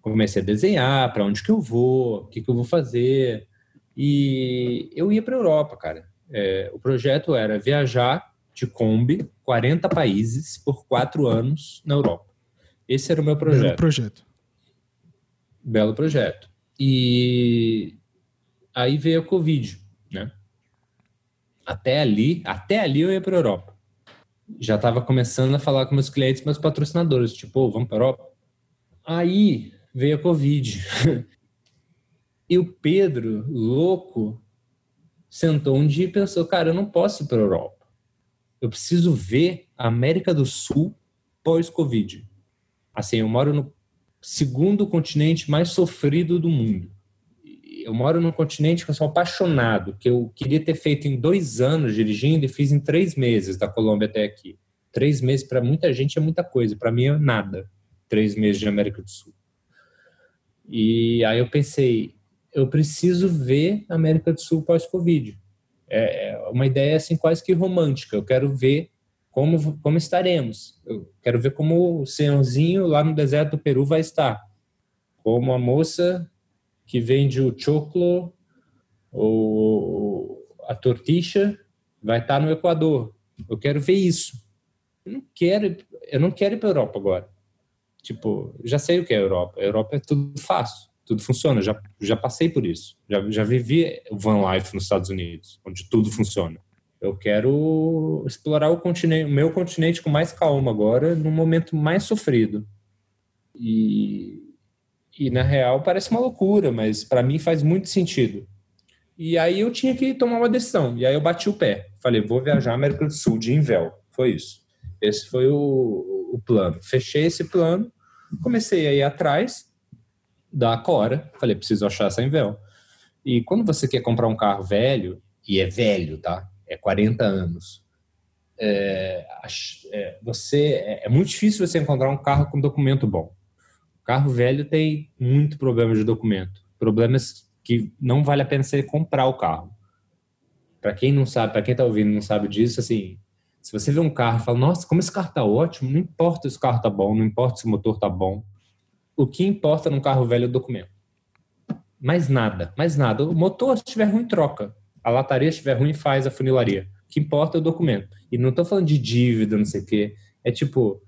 comecei 0.02 0.42
a 0.42 0.44
desenhar 0.44 1.10
para 1.14 1.24
onde 1.24 1.42
que 1.42 1.50
eu 1.50 1.62
vou, 1.62 2.24
o 2.24 2.26
que, 2.26 2.42
que 2.42 2.50
eu 2.50 2.54
vou 2.54 2.64
fazer. 2.64 3.48
E 3.96 4.90
eu 4.94 5.10
ia 5.10 5.22
para 5.22 5.34
a 5.34 5.38
Europa, 5.38 5.78
cara. 5.78 6.06
É, 6.30 6.70
o 6.74 6.78
projeto 6.78 7.34
era 7.34 7.58
viajar 7.58 8.30
de 8.52 8.66
Kombi, 8.66 9.30
40 9.44 9.88
países, 9.88 10.58
por 10.58 10.86
quatro 10.86 11.26
anos 11.26 11.82
na 11.86 11.94
Europa. 11.94 12.26
Esse 12.86 13.10
era 13.10 13.22
o 13.22 13.24
meu 13.24 13.36
projeto. 13.36 13.62
Belo 13.62 13.76
projeto. 13.76 14.26
Belo 15.64 15.94
projeto. 15.94 16.50
E 16.78 17.96
aí 18.74 18.98
veio 18.98 19.20
a 19.20 19.24
Covid, 19.24 19.80
né? 20.10 20.30
Até 21.64 22.02
ali, 22.02 22.42
até 22.44 22.80
ali 22.80 23.00
eu 23.00 23.10
ia 23.10 23.20
para 23.20 23.36
a 23.36 23.38
Europa 23.38 23.77
já 24.58 24.76
estava 24.76 25.02
começando 25.02 25.54
a 25.54 25.58
falar 25.58 25.86
com 25.86 25.94
meus 25.94 26.10
clientes, 26.10 26.44
meus 26.44 26.58
patrocinadores, 26.58 27.32
tipo, 27.32 27.60
oh, 27.60 27.70
vamos 27.70 27.88
para 27.88 27.98
a 27.98 28.00
Europa. 28.00 28.28
Aí 29.04 29.72
veio 29.94 30.16
a 30.16 30.18
Covid. 30.18 30.84
e 32.48 32.58
o 32.58 32.72
Pedro, 32.72 33.44
louco, 33.48 34.42
sentou 35.28 35.76
um 35.76 35.86
dia 35.86 36.06
e 36.06 36.12
pensou, 36.12 36.44
cara, 36.46 36.70
eu 36.70 36.74
não 36.74 36.86
posso 36.86 37.24
ir 37.24 37.26
para 37.26 37.38
a 37.38 37.42
Europa. 37.42 37.86
Eu 38.60 38.68
preciso 38.68 39.12
ver 39.12 39.68
a 39.76 39.88
América 39.88 40.34
do 40.34 40.44
Sul 40.44 40.96
pós-Covid. 41.42 42.26
Assim, 42.94 43.18
eu 43.18 43.28
moro 43.28 43.54
no 43.54 43.72
segundo 44.20 44.86
continente 44.86 45.50
mais 45.50 45.70
sofrido 45.70 46.40
do 46.40 46.48
mundo 46.48 46.90
eu 47.88 47.94
moro 47.94 48.20
num 48.20 48.30
continente 48.30 48.84
que 48.84 48.90
eu 48.90 48.94
sou 48.94 49.06
apaixonado, 49.06 49.96
que 49.98 50.10
eu 50.10 50.30
queria 50.34 50.60
ter 50.62 50.74
feito 50.74 51.08
em 51.08 51.18
dois 51.18 51.58
anos 51.58 51.94
dirigindo 51.94 52.44
e 52.44 52.48
fiz 52.48 52.70
em 52.70 52.78
três 52.78 53.14
meses 53.14 53.56
da 53.56 53.66
Colômbia 53.66 54.06
até 54.06 54.24
aqui. 54.24 54.58
Três 54.92 55.22
meses 55.22 55.46
para 55.46 55.62
muita 55.62 55.90
gente 55.90 56.18
é 56.18 56.20
muita 56.20 56.44
coisa, 56.44 56.76
para 56.76 56.92
mim 56.92 57.06
é 57.06 57.18
nada. 57.18 57.70
Três 58.06 58.36
meses 58.36 58.60
de 58.60 58.68
América 58.68 59.00
do 59.00 59.08
Sul. 59.08 59.32
E 60.68 61.24
aí 61.24 61.38
eu 61.38 61.48
pensei, 61.48 62.14
eu 62.52 62.68
preciso 62.68 63.26
ver 63.26 63.86
a 63.88 63.94
América 63.94 64.34
do 64.34 64.40
Sul 64.40 64.62
pós-Covid. 64.62 65.38
É, 65.88 66.32
é 66.32 66.38
uma 66.50 66.66
ideia 66.66 66.94
assim 66.94 67.16
quase 67.16 67.42
que 67.42 67.54
romântica. 67.54 68.16
Eu 68.16 68.22
quero 68.22 68.54
ver 68.54 68.90
como, 69.30 69.78
como 69.78 69.96
estaremos. 69.96 70.78
Eu 70.84 71.10
quero 71.22 71.40
ver 71.40 71.52
como 71.52 72.02
o 72.02 72.06
senhorzinho 72.06 72.86
lá 72.86 73.02
no 73.02 73.14
deserto 73.14 73.52
do 73.52 73.58
Peru 73.58 73.86
vai 73.86 74.00
estar. 74.00 74.38
Como 75.22 75.54
a 75.54 75.58
moça 75.58 76.30
que 76.88 77.00
vende 77.00 77.40
o 77.40 77.54
choclo 77.56 78.32
ou 79.12 80.42
a 80.66 80.74
tortixa 80.74 81.56
vai 82.02 82.18
estar 82.18 82.40
no 82.40 82.50
Equador. 82.50 83.14
Eu 83.48 83.58
quero 83.58 83.78
ver 83.78 83.92
isso. 83.92 84.42
Eu 85.04 85.12
não 85.12 85.24
quero, 85.34 85.76
eu 86.10 86.18
não 86.18 86.30
quero 86.30 86.54
ir 86.54 86.58
para 86.58 86.70
a 86.70 86.72
Europa 86.72 86.98
agora. 86.98 87.28
Tipo, 88.02 88.54
já 88.64 88.78
sei 88.78 89.00
o 89.00 89.04
que 89.04 89.12
é 89.12 89.18
a 89.18 89.20
Europa. 89.20 89.60
A 89.60 89.64
Europa 89.64 89.96
é 89.96 90.00
tudo 90.00 90.40
fácil, 90.40 90.88
tudo 91.04 91.22
funciona. 91.22 91.60
Já, 91.60 91.78
já 92.00 92.16
passei 92.16 92.48
por 92.48 92.64
isso. 92.64 92.96
Já, 93.08 93.30
já 93.30 93.44
vivi 93.44 94.00
o 94.10 94.16
van 94.16 94.50
life 94.50 94.74
nos 94.74 94.84
Estados 94.84 95.10
Unidos, 95.10 95.60
onde 95.66 95.88
tudo 95.90 96.10
funciona. 96.10 96.58
Eu 97.00 97.16
quero 97.16 98.24
explorar 98.26 98.70
o 98.70 98.80
continente, 98.80 99.30
o 99.30 99.34
meu 99.34 99.52
continente 99.52 100.02
com 100.02 100.08
mais 100.08 100.32
calma 100.32 100.70
agora, 100.70 101.14
num 101.14 101.30
momento 101.30 101.76
mais 101.76 102.04
sofrido. 102.04 102.66
E 103.54 104.47
e 105.18 105.30
na 105.30 105.42
real 105.42 105.82
parece 105.82 106.10
uma 106.10 106.20
loucura, 106.20 106.70
mas 106.70 107.02
para 107.02 107.22
mim 107.22 107.38
faz 107.38 107.62
muito 107.62 107.88
sentido. 107.88 108.46
E 109.16 109.36
aí 109.36 109.60
eu 109.60 109.72
tinha 109.72 109.96
que 109.96 110.14
tomar 110.14 110.38
uma 110.38 110.48
decisão. 110.48 110.96
E 110.96 111.04
aí 111.04 111.12
eu 111.12 111.20
bati 111.20 111.48
o 111.48 111.54
pé. 111.54 111.88
Falei, 112.00 112.20
vou 112.20 112.40
viajar 112.40 112.70
à 112.70 112.74
América 112.74 113.04
do 113.04 113.12
Sul 113.12 113.36
de 113.36 113.52
Invel. 113.52 113.92
Foi 114.12 114.30
isso. 114.30 114.62
Esse 115.00 115.28
foi 115.28 115.48
o, 115.48 116.30
o 116.32 116.40
plano. 116.44 116.78
Fechei 116.80 117.24
esse 117.24 117.44
plano, 117.44 117.92
comecei 118.42 118.86
a 118.86 118.92
ir 118.92 119.02
atrás 119.02 119.66
da 120.52 120.76
Cora. 120.78 121.30
Falei, 121.40 121.56
preciso 121.56 121.84
achar 121.84 122.06
essa 122.06 122.22
Invel. 122.22 122.56
E 123.24 123.42
quando 123.42 123.66
você 123.66 123.88
quer 123.88 124.00
comprar 124.00 124.28
um 124.28 124.36
carro 124.36 124.62
velho, 124.62 125.20
e 125.46 125.60
é 125.60 125.66
velho, 125.66 126.18
tá? 126.18 126.48
É 126.68 126.76
40 126.76 127.24
anos. 127.24 127.82
É, 128.60 129.26
é, 129.92 130.18
você 130.22 130.74
é, 130.74 131.06
é 131.06 131.08
muito 131.08 131.28
difícil 131.28 131.66
você 131.66 131.78
encontrar 131.78 132.10
um 132.10 132.16
carro 132.18 132.50
com 132.50 132.60
documento 132.60 133.06
bom. 133.06 133.32
Carro 134.08 134.30
velho 134.30 134.64
tem 134.64 135.10
muito 135.20 135.58
problema 135.58 135.94
de 135.94 136.02
documento. 136.02 136.62
Problemas 136.78 137.46
que 137.62 137.92
não 138.00 138.24
vale 138.24 138.40
a 138.40 138.46
pena 138.46 138.64
você 138.64 138.82
comprar 138.82 139.26
o 139.26 139.34
carro. 139.34 139.70
Para 140.80 140.94
quem 140.94 141.12
não 141.12 141.26
sabe, 141.26 141.52
para 141.52 141.60
quem 141.60 141.72
está 141.72 141.84
ouvindo 141.84 142.10
não 142.10 142.22
sabe 142.22 142.48
disso, 142.48 142.80
assim, 142.80 143.18
se 143.60 143.70
você 143.70 143.92
vê 143.92 144.00
um 144.00 144.08
carro 144.08 144.40
e 144.40 144.44
fala, 144.46 144.56
nossa, 144.56 144.86
como 144.86 144.98
esse 144.98 145.12
carro 145.12 145.30
tá 145.34 145.44
ótimo, 145.44 145.90
não 145.90 146.00
importa 146.00 146.48
se 146.48 146.56
o 146.56 146.60
carro 146.60 146.80
tá 146.80 146.88
bom, 146.88 147.14
não 147.14 147.22
importa 147.22 147.56
se 147.58 147.66
o 147.66 147.68
motor 147.68 147.98
tá 147.98 148.08
bom. 148.08 148.42
O 149.14 149.26
que 149.26 149.44
importa 149.44 149.90
num 149.90 150.00
carro 150.00 150.24
velho 150.24 150.44
é 150.44 150.48
o 150.48 150.52
documento. 150.52 150.88
Mais 152.00 152.30
nada, 152.30 152.72
mais 152.78 152.96
nada. 152.96 153.28
O 153.28 153.34
motor, 153.34 153.76
se 153.76 153.84
estiver 153.86 154.06
ruim, 154.06 154.26
troca. 154.26 154.74
A 155.04 155.10
lataria, 155.10 155.52
se 155.52 155.58
estiver 155.58 155.74
ruim, 155.74 155.92
faz 155.92 156.26
a 156.26 156.30
funilaria. 156.30 156.88
O 157.04 157.10
que 157.10 157.20
importa 157.20 157.58
é 157.58 157.60
o 157.60 157.62
documento. 157.62 158.08
E 158.32 158.38
não 158.38 158.48
estou 158.48 158.64
falando 158.64 158.86
de 158.86 158.96
dívida, 158.96 159.58
não 159.58 159.66
sei 159.66 159.82
o 159.82 159.84
quê. 159.84 160.14
É 160.42 160.50
tipo, 160.50 161.02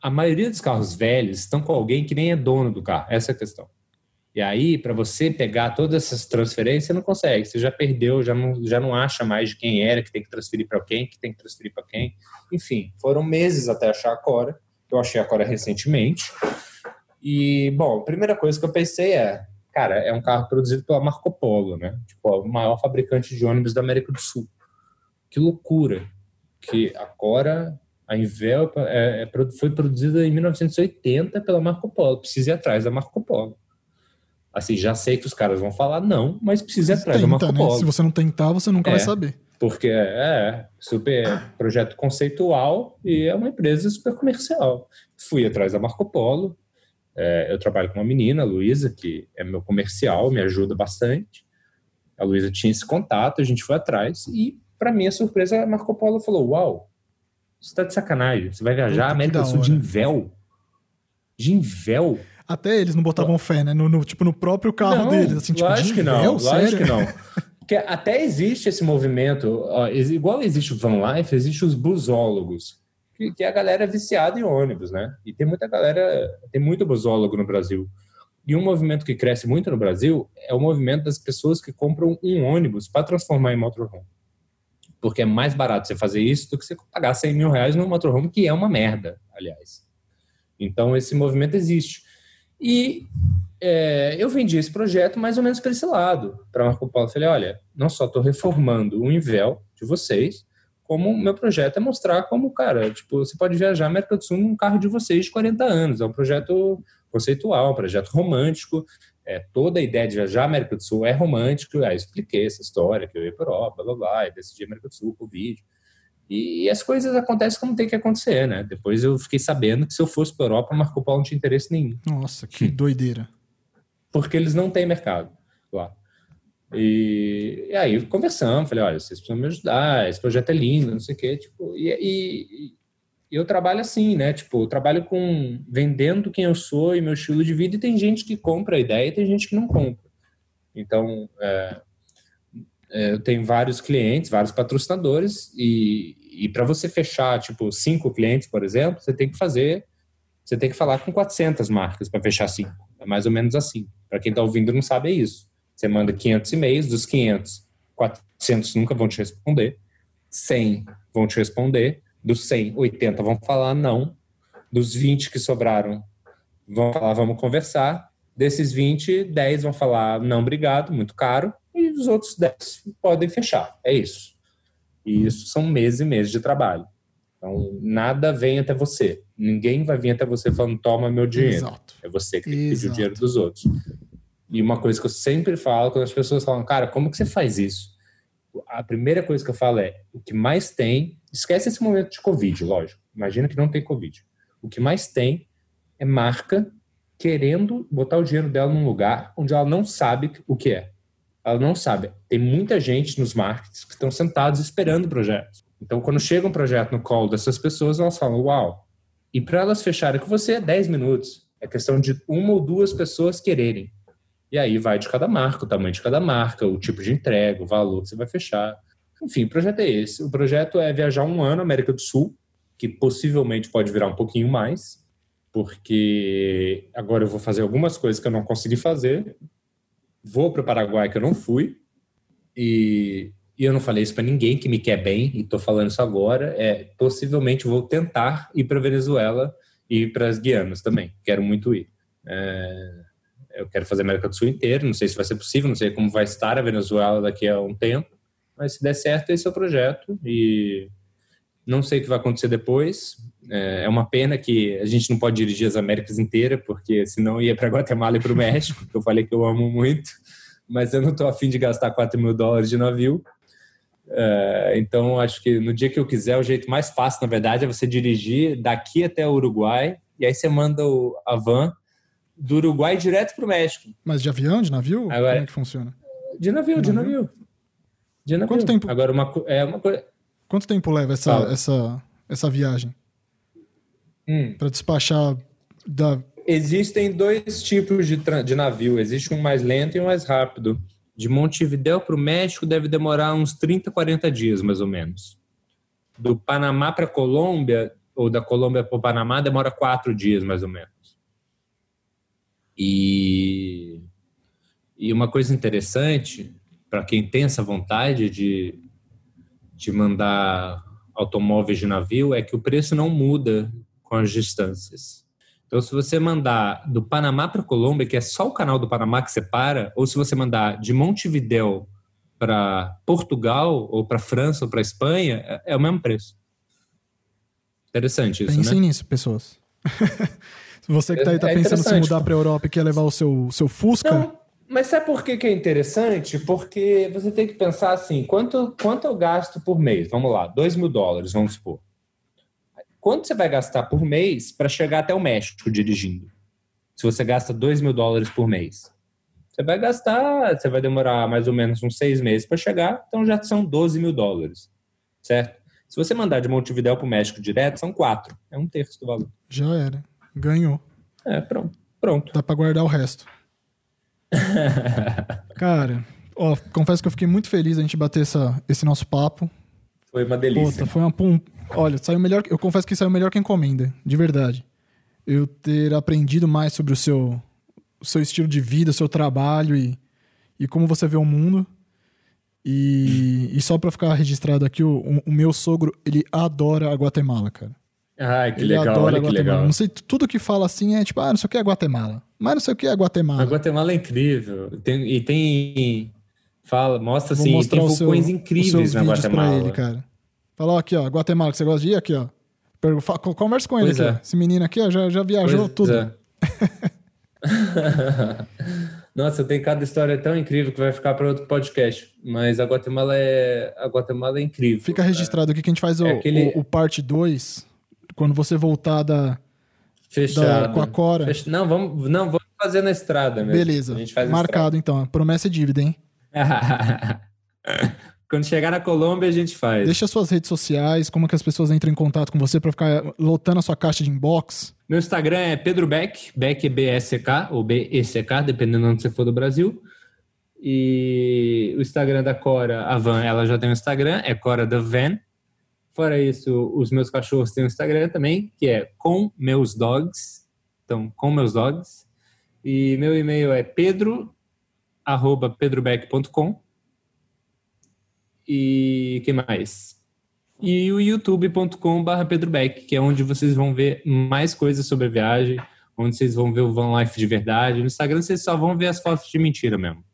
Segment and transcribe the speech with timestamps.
[0.00, 3.06] a maioria dos carros velhos estão com alguém que nem é dono do carro.
[3.10, 3.68] Essa é a questão.
[4.34, 7.44] E aí, para você pegar todas essas transferências, você não consegue.
[7.44, 10.30] Você já perdeu, já não, já não acha mais de quem era, que tem que
[10.30, 12.14] transferir para quem, que tem que transferir para quem.
[12.52, 14.56] Enfim, foram meses até achar a Cora.
[14.90, 16.30] Eu achei a Cora recentemente.
[17.20, 21.00] E, bom, a primeira coisa que eu pensei é, cara, é um carro produzido pela
[21.00, 21.98] Marco Polo, né?
[22.06, 24.48] Tipo, o maior fabricante de ônibus da América do Sul.
[25.28, 26.06] Que loucura
[26.60, 27.76] que a Cora
[28.08, 32.20] a Invel é, é, foi produzida em 1980 pela Marco Polo.
[32.20, 33.58] Precisa ir atrás da Marco Polo.
[34.50, 37.30] Assim, já sei que os caras vão falar não, mas precisa ir atrás Tenta, da
[37.30, 37.58] Marco né?
[37.58, 37.78] Polo.
[37.78, 39.38] Se você não tentar, você nunca é, vai saber.
[39.60, 44.88] Porque é, é super projeto conceitual e é uma empresa super comercial.
[45.14, 46.56] Fui atrás da Marco Polo.
[47.14, 51.44] É, eu trabalho com uma menina, a Luísa, que é meu comercial, me ajuda bastante.
[52.16, 55.94] A Luísa tinha esse contato, a gente foi atrás e, para minha surpresa, a Marco
[55.94, 56.87] Polo falou: Uau,
[57.60, 58.52] você tá de sacanagem.
[58.52, 60.30] Você vai viajar América do Sul de Invel?
[61.36, 62.18] De Invel?
[62.46, 63.74] Até eles não botavam fé, né?
[63.74, 65.36] No, no, tipo, no próprio carro não, deles.
[65.36, 67.06] Assim, tipo, lógico que não, lógico que não.
[67.58, 72.80] Porque até existe esse movimento, ó, igual existe o Van Life, existe os busólogos.
[73.14, 75.14] que, que a galera é viciada em ônibus, né?
[75.26, 77.86] E tem muita galera, tem muito busólogo no Brasil.
[78.46, 82.18] E um movimento que cresce muito no Brasil é o movimento das pessoas que compram
[82.22, 84.06] um ônibus para transformar em motorhome.
[85.00, 87.88] Porque é mais barato você fazer isso do que você pagar 100 mil reais num
[87.88, 89.86] motorhome, que é uma merda, aliás.
[90.58, 92.02] Então, esse movimento existe.
[92.60, 93.06] E
[93.60, 97.08] é, eu vendi esse projeto mais ou menos para esse lado, para Marco Polo.
[97.08, 100.46] Falei, olha, não só estou reformando o Invel de vocês,
[100.88, 104.38] como meu projeto é mostrar como, cara, tipo, você pode viajar a América do Sul
[104.38, 106.00] num carro de vocês de 40 anos.
[106.00, 108.86] É um projeto conceitual, um projeto romântico.
[109.28, 111.84] É, toda a ideia de viajar a América do Sul é romântico.
[111.84, 114.94] Aí expliquei essa história, que eu ia para Europa, blá, blá, e decidi América do
[114.94, 115.62] Sul, Covid.
[116.30, 118.64] E, e as coisas acontecem como tem que acontecer, né?
[118.64, 121.70] Depois eu fiquei sabendo que se eu fosse para Europa, Marco Polo não tinha interesse
[121.70, 121.98] nenhum.
[122.06, 123.28] Nossa, que doideira.
[124.10, 125.30] Porque eles não têm mercado
[125.70, 125.92] lá.
[126.72, 131.00] E, e, aí conversamos, falei, olha, vocês precisam me ajudar, esse projeto é lindo, não
[131.00, 132.74] sei o quê, tipo, e, e,
[133.36, 137.44] eu trabalho assim, né, tipo, eu trabalho com, vendendo quem eu sou e meu estilo
[137.44, 140.08] de vida, e tem gente que compra a ideia e tem gente que não compra.
[140.74, 141.80] Então, é,
[142.90, 148.48] é, eu tenho vários clientes, vários patrocinadores, e, e para você fechar, tipo, cinco clientes,
[148.48, 149.84] por exemplo, você tem que fazer,
[150.44, 153.86] você tem que falar com 400 marcas para fechar cinco, é mais ou menos assim.
[154.08, 155.46] Para quem está ouvindo não sabe é isso.
[155.76, 159.78] Você manda 500 e-mails, dos 500, 400 nunca vão te responder,
[160.30, 164.14] 100 vão te responder, dos 100, 80 vão falar não,
[164.70, 166.04] dos 20 que sobraram
[166.68, 172.06] vão falar vamos conversar, desses 20, 10 vão falar não, obrigado, muito caro, e os
[172.06, 173.78] outros 10 podem fechar.
[173.82, 174.36] É isso.
[175.06, 176.86] E isso são meses e meses de trabalho.
[177.38, 179.22] Então, nada vem até você.
[179.36, 181.54] Ninguém vai vir até você falando, toma meu dinheiro.
[181.54, 181.94] Exato.
[182.02, 183.64] É você que tem que pedir o dinheiro dos outros.
[184.50, 187.24] E uma coisa que eu sempre falo quando as pessoas falam, cara, como que você
[187.24, 187.96] faz isso?
[188.66, 192.20] A primeira coisa que eu falo é: o que mais tem, esquece esse momento de
[192.20, 193.00] Covid, lógico.
[193.14, 194.24] Imagina que não tem Covid.
[194.62, 195.48] O que mais tem
[195.98, 196.70] é marca
[197.18, 200.92] querendo botar o dinheiro dela num lugar onde ela não sabe o que é.
[201.44, 202.12] Ela não sabe.
[202.28, 205.64] Tem muita gente nos markets que estão sentados esperando projetos.
[205.80, 208.86] Então, quando chega um projeto no call dessas pessoas, elas falam, uau.
[209.32, 211.46] E para elas fecharem com você é 10 minutos.
[211.60, 213.92] É questão de uma ou duas pessoas quererem.
[214.50, 217.62] E aí vai de cada marca, o tamanho de cada marca, o tipo de entrega,
[217.62, 218.76] o valor que você vai fechar.
[219.22, 220.22] Enfim, o projeto é esse.
[220.22, 222.36] O projeto é viajar um ano à América do Sul,
[222.76, 225.04] que possivelmente pode virar um pouquinho mais,
[225.52, 229.36] porque agora eu vou fazer algumas coisas que eu não consegui fazer.
[230.22, 231.78] Vou para o Paraguai, que eu não fui,
[232.56, 235.90] e, e eu não falei isso para ninguém que me quer bem, e estou falando
[235.90, 236.54] isso agora.
[236.56, 239.54] É possivelmente vou tentar ir para Venezuela
[239.88, 241.12] e para as Guianas também.
[241.24, 241.88] Quero muito ir.
[242.26, 243.08] É,
[243.54, 245.74] eu quero fazer a América do Sul inteira, não sei se vai ser possível, não
[245.74, 248.17] sei como vai estar a Venezuela daqui a um tempo,
[248.58, 250.88] mas se der certo, esse é o projeto e
[251.66, 253.16] não sei o que vai acontecer depois.
[253.50, 257.40] É, é uma pena que a gente não pode dirigir as Américas inteiras, porque senão
[257.40, 260.10] ia para Guatemala e para o México, que eu falei que eu amo muito,
[260.66, 263.22] mas eu não estou afim de gastar 4 mil dólares de navio.
[264.10, 267.64] É, então, acho que no dia que eu quiser, o jeito mais fácil, na verdade,
[267.64, 271.72] é você dirigir daqui até o Uruguai, e aí você manda o, a van
[272.36, 273.90] do Uruguai direto para o México.
[274.04, 275.10] Mas de avião, de navio?
[275.10, 275.94] Agora, Como é que funciona?
[276.38, 277.22] De navio, de navio.
[277.22, 277.30] navio.
[278.28, 278.48] De navio.
[278.48, 278.90] Quanto tempo?
[278.90, 280.04] Agora, uma, é uma coisa.
[280.46, 282.94] Quanto tempo leva essa, essa, essa viagem?
[284.28, 284.54] Hum.
[284.58, 285.34] Para despachar
[285.86, 286.22] da.
[286.46, 288.98] Existem dois tipos de, de navio.
[288.98, 290.78] Existe um mais lento e um mais rápido.
[291.16, 295.38] De Montevideo para o México deve demorar uns 30, 40 dias, mais ou menos.
[296.18, 300.62] Do Panamá para a Colômbia, ou da Colômbia para o Panamá, demora quatro dias, mais
[300.62, 301.16] ou menos.
[302.76, 304.02] E,
[304.98, 306.54] e uma coisa interessante,
[306.90, 308.78] para quem tem essa vontade de,
[309.74, 310.82] de mandar
[311.14, 315.26] automóveis de navio, é que o preço não muda com as distâncias.
[315.66, 319.20] Então, se você mandar do Panamá para Colômbia, que é só o canal do Panamá
[319.20, 321.86] que separa, ou se você mandar de Montevideo
[322.38, 326.34] para Portugal, ou para França, ou para Espanha, é, é, o mesmo preço.
[327.90, 328.86] Interessante isso, Pensem né?
[328.86, 329.58] nisso, pessoas.
[330.88, 332.82] Você que tá aí tá é pensando em se mudar para a Europa e quer
[332.82, 334.32] levar o seu, seu Fusca.
[334.68, 336.38] Mas sabe por que, que é interessante?
[336.38, 340.08] Porque você tem que pensar assim: quanto, quanto eu gasto por mês?
[340.10, 341.80] Vamos lá, 2 mil dólares, vamos supor.
[343.00, 346.30] Quanto você vai gastar por mês para chegar até o México dirigindo?
[346.94, 348.92] Se você gasta 2 mil dólares por mês.
[349.48, 353.26] Você vai gastar, você vai demorar mais ou menos uns seis meses para chegar, então
[353.26, 354.70] já são 12 mil dólares,
[355.20, 355.60] certo?
[355.88, 358.36] Se você mandar de Montevideo para o México direto, são quatro.
[358.50, 359.28] É um terço do valor.
[359.48, 360.04] Já era.
[360.36, 360.78] Ganhou.
[361.24, 361.76] É, pronto.
[362.00, 362.32] Pronto.
[362.32, 363.26] Dá pra guardar o resto.
[365.56, 366.04] Cara,
[366.36, 369.50] ó, confesso que eu fiquei muito feliz a gente bater essa, esse nosso papo.
[370.10, 370.72] Foi uma delícia.
[370.72, 371.40] Puta, foi uma, um,
[371.70, 372.42] Olha, saiu melhor.
[372.48, 374.64] Eu confesso que saiu melhor que encomenda, de verdade.
[375.26, 377.40] Eu ter aprendido mais sobre o seu,
[378.00, 379.98] o seu estilo de vida, o seu trabalho e,
[380.58, 381.66] e como você vê o mundo.
[382.64, 387.50] E, e só pra ficar registrado aqui, o, o meu sogro, ele adora a Guatemala,
[387.50, 387.74] cara.
[388.18, 389.64] Ai, que ele legal, adora olha que legal.
[389.64, 392.20] Não sei, tudo que fala assim é tipo, ah, não sei o que é Guatemala.
[392.36, 393.42] Mas não sei o que é Guatemala.
[393.42, 394.70] A Guatemala é incrível.
[394.82, 396.12] Tem, e tem.
[396.64, 399.48] Fala, mostra Vou assim, tem vulcões seu, incríveis na Guatemala.
[399.48, 400.04] Pra ele, cara.
[400.56, 402.26] Fala, ó, aqui, ó, Guatemala, que você gosta de ir, aqui, ó.
[403.34, 404.20] Conversa com ele pois aqui, é.
[404.22, 405.92] Esse menino aqui, ó, já, já viajou pois tudo.
[405.92, 406.10] É.
[409.14, 412.12] Nossa, tem cada história tão incrível que vai ficar para outro podcast.
[412.24, 414.84] Mas a Guatemala é a Guatemala é incrível.
[414.84, 416.52] Fica registrado aqui que a gente faz o, é aquele...
[416.54, 417.67] o, o parte 2
[418.18, 419.38] quando você voltar da.
[420.10, 420.66] Fechado.
[420.66, 421.24] Da, com a Cora.
[421.26, 421.48] Fech...
[421.48, 423.52] Não, vamos, não, vamos fazer na estrada mesmo.
[423.52, 423.96] Beleza.
[424.28, 425.06] Marcado então.
[425.06, 425.94] Promessa é dívida, hein?
[428.28, 429.86] Quando chegar na Colômbia, a gente faz.
[429.86, 433.02] Deixa suas redes sociais, como que as pessoas entram em contato com você para ficar
[433.18, 434.74] lotando a sua caixa de inbox.
[434.86, 439.24] Meu Instagram é Pedro Beck, Beck é B-S-K ou B-E-C-K, dependendo de onde você for
[439.24, 439.82] do Brasil.
[440.60, 444.78] E o Instagram da Cora, a Van, ela já tem um Instagram, é Cora da
[444.78, 445.18] Van.
[445.98, 450.46] Fora isso, os meus cachorros têm um Instagram também, que é com meus dogs.
[450.84, 452.06] Então, com meus dogs.
[452.64, 454.32] E meu e-mail é pedro,
[455.04, 456.62] arroba pedrobeck.com.
[458.46, 460.00] E que mais?
[460.62, 465.10] E o youtube.com barra pedrobeck, que é onde vocês vão ver mais coisas sobre a
[465.10, 465.60] viagem,
[465.96, 467.80] onde vocês vão ver o van life de verdade.
[467.80, 470.04] No Instagram vocês só vão ver as fotos de mentira mesmo.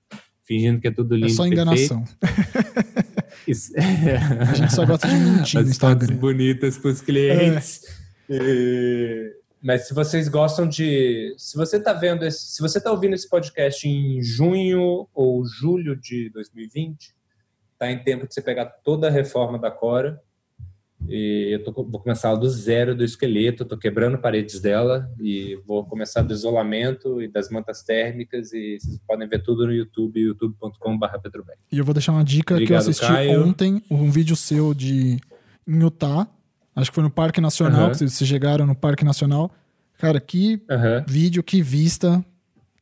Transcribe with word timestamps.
Fingindo 0.45 0.81
que 0.81 0.89
é 0.89 0.91
tudo 0.91 1.15
lindo. 1.15 1.27
É 1.27 1.29
só 1.29 1.47
enganação. 1.47 2.03
Isso. 3.47 3.73
A 3.77 4.55
gente 4.55 4.73
só 4.73 4.85
gosta 4.87 5.07
de 5.09 5.15
mentir 5.15 5.59
As 5.61 5.65
no 5.67 5.71
Instagram. 5.71 6.17
bonitas 6.17 6.79
para 6.79 6.91
os 6.91 7.01
clientes. 7.01 7.83
É. 8.29 9.33
Mas 9.63 9.89
se 9.89 9.95
vocês 9.95 10.29
gostam 10.29 10.69
de. 10.69 11.35
Se 11.39 11.57
você 11.57 11.79
está 11.79 11.93
vendo 11.93 12.25
esse, 12.25 12.55
se 12.55 12.61
você 12.61 12.79
está 12.79 12.91
ouvindo 12.91 13.15
esse 13.15 13.29
podcast 13.29 13.89
em 13.89 14.23
junho 14.23 15.09
ou 15.15 15.45
julho 15.47 15.97
de 15.97 16.31
2020, 16.31 17.15
está 17.73 17.91
em 17.91 18.03
tempo 18.03 18.27
de 18.27 18.35
você 18.35 18.43
pegar 18.43 18.67
toda 18.67 19.09
a 19.09 19.11
reforma 19.11 19.59
da 19.59 19.71
Cora 19.71 20.21
e 21.09 21.51
eu 21.53 21.63
tô, 21.63 21.73
vou 21.73 22.01
começar 22.01 22.35
do 22.35 22.49
zero 22.49 22.95
do 22.95 23.05
esqueleto, 23.05 23.63
estou 23.63 23.79
quebrando 23.79 24.19
paredes 24.19 24.61
dela 24.61 25.11
e 25.21 25.59
vou 25.67 25.85
começar 25.85 26.23
do 26.23 26.33
isolamento 26.33 27.21
e 27.21 27.29
das 27.29 27.51
mantas 27.51 27.83
térmicas 27.83 28.53
e 28.53 28.79
vocês 28.81 29.01
podem 29.07 29.29
ver 29.29 29.43
tudo 29.43 29.67
no 29.67 29.73
YouTube, 29.73 30.21
youtube.com.br 30.21 31.07
E 31.71 31.79
eu 31.79 31.85
vou 31.85 31.95
deixar 31.95 32.13
uma 32.13 32.25
dica 32.25 32.55
Obrigado, 32.55 32.69
que 32.69 32.73
eu 32.73 32.79
assisti 32.79 33.07
Caio. 33.07 33.45
ontem, 33.45 33.83
um 33.91 34.11
vídeo 34.11 34.35
seu 34.37 34.73
de 34.73 35.19
em 35.67 35.81
Utah, 35.81 36.27
acho 36.77 36.91
que 36.91 36.95
foi 36.95 37.05
no 37.05 37.11
Parque 37.11 37.41
Nacional, 37.41 37.91
que 37.91 37.99
vocês 37.99 38.17
chegaram 38.29 38.67
no 38.67 38.75
Parque 38.75 39.05
Nacional. 39.05 39.51
Cara, 39.99 40.21
que 40.21 40.63
vídeo, 41.07 41.43
que 41.43 41.63
vista. 41.63 42.25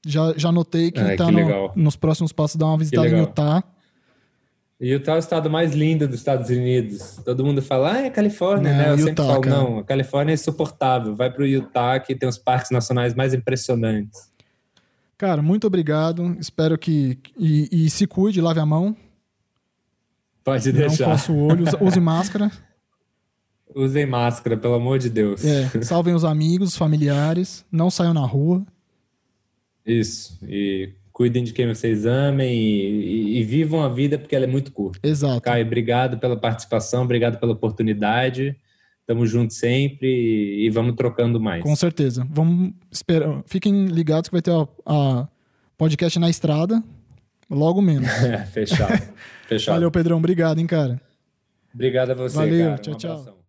Já, 0.04 0.34
já 0.36 0.50
notei 0.50 0.90
que 0.90 1.00
está 1.00 1.30
no, 1.30 1.70
nos 1.76 1.94
próximos 1.94 2.32
passos 2.32 2.56
dar 2.56 2.66
uma 2.66 2.76
visitada 2.76 3.08
em 3.08 3.20
Utah 3.20 3.62
Utah 4.88 5.12
é 5.12 5.16
o 5.16 5.18
estado 5.18 5.48
mais 5.48 5.74
lindo 5.74 6.08
dos 6.08 6.18
Estados 6.18 6.50
Unidos. 6.50 7.20
Todo 7.24 7.44
mundo 7.44 7.62
fala, 7.62 7.92
ah, 7.92 7.98
é 8.02 8.10
Califórnia, 8.10 8.72
né? 8.72 8.88
Eu 8.88 8.96
Utah, 8.96 9.04
sempre 9.04 9.24
falo, 9.24 9.40
cara. 9.40 9.56
não, 9.56 9.78
a 9.78 9.84
Califórnia 9.84 10.32
é 10.32 10.34
insuportável. 10.34 11.14
Vai 11.14 11.30
para 11.30 11.42
o 11.42 11.46
Utah, 11.46 12.00
que 12.00 12.16
tem 12.16 12.28
os 12.28 12.36
parques 12.36 12.70
nacionais 12.72 13.14
mais 13.14 13.32
impressionantes. 13.32 14.28
Cara, 15.16 15.40
muito 15.40 15.68
obrigado. 15.68 16.36
Espero 16.40 16.76
que. 16.76 17.16
E, 17.38 17.68
e 17.86 17.90
se 17.90 18.08
cuide, 18.08 18.40
lave 18.40 18.58
a 18.58 18.66
mão. 18.66 18.96
Pode 20.42 20.72
deixar. 20.72 21.06
Não 21.06 21.12
coça 21.12 21.30
o 21.30 21.46
olho, 21.46 21.64
use 21.80 22.00
máscara. 22.00 22.50
Usem 23.74 24.04
máscara, 24.04 24.56
pelo 24.56 24.74
amor 24.74 24.98
de 24.98 25.08
Deus. 25.08 25.42
É, 25.44 25.66
salvem 25.82 26.14
os 26.14 26.24
amigos, 26.24 26.70
os 26.70 26.76
familiares, 26.76 27.64
não 27.72 27.90
saiam 27.90 28.12
na 28.12 28.26
rua. 28.26 28.66
Isso. 29.86 30.38
E 30.42 30.92
cuidem 31.12 31.44
de 31.44 31.52
quem 31.52 31.66
vocês 31.66 32.06
amem 32.06 32.52
e, 32.52 33.36
e, 33.36 33.38
e, 33.38 33.44
vivam 33.44 33.82
a 33.82 33.88
vida 33.88 34.18
porque 34.18 34.34
ela 34.34 34.44
é 34.44 34.48
muito 34.48 34.72
curta. 34.72 34.98
Exato. 35.06 35.40
Caio, 35.42 35.66
obrigado 35.66 36.18
pela 36.18 36.36
participação, 36.36 37.02
obrigado 37.04 37.38
pela 37.38 37.52
oportunidade. 37.52 38.56
Tamo 39.06 39.26
juntos 39.26 39.56
sempre 39.56 40.06
e, 40.06 40.66
e 40.66 40.70
vamos 40.70 40.94
trocando 40.94 41.40
mais. 41.40 41.62
Com 41.62 41.74
certeza. 41.76 42.26
Vamos 42.30 42.72
esperar. 42.90 43.42
Fiquem 43.46 43.86
ligados 43.86 44.28
que 44.28 44.34
vai 44.34 44.42
ter 44.42 44.52
a, 44.52 44.66
a 44.86 45.28
podcast 45.76 46.18
na 46.18 46.30
estrada 46.30 46.82
logo 47.50 47.82
menos. 47.82 48.08
fechado. 48.52 49.02
fechado. 49.46 49.74
Valeu, 49.74 49.90
Pedrão. 49.90 50.18
Obrigado, 50.18 50.58
hein, 50.58 50.66
cara. 50.66 51.00
Obrigado 51.74 52.10
a 52.10 52.14
você, 52.14 52.36
Valeu, 52.36 52.70
cara. 52.70 52.78
tchau, 52.78 52.94
um 52.94 52.96
tchau. 52.96 53.41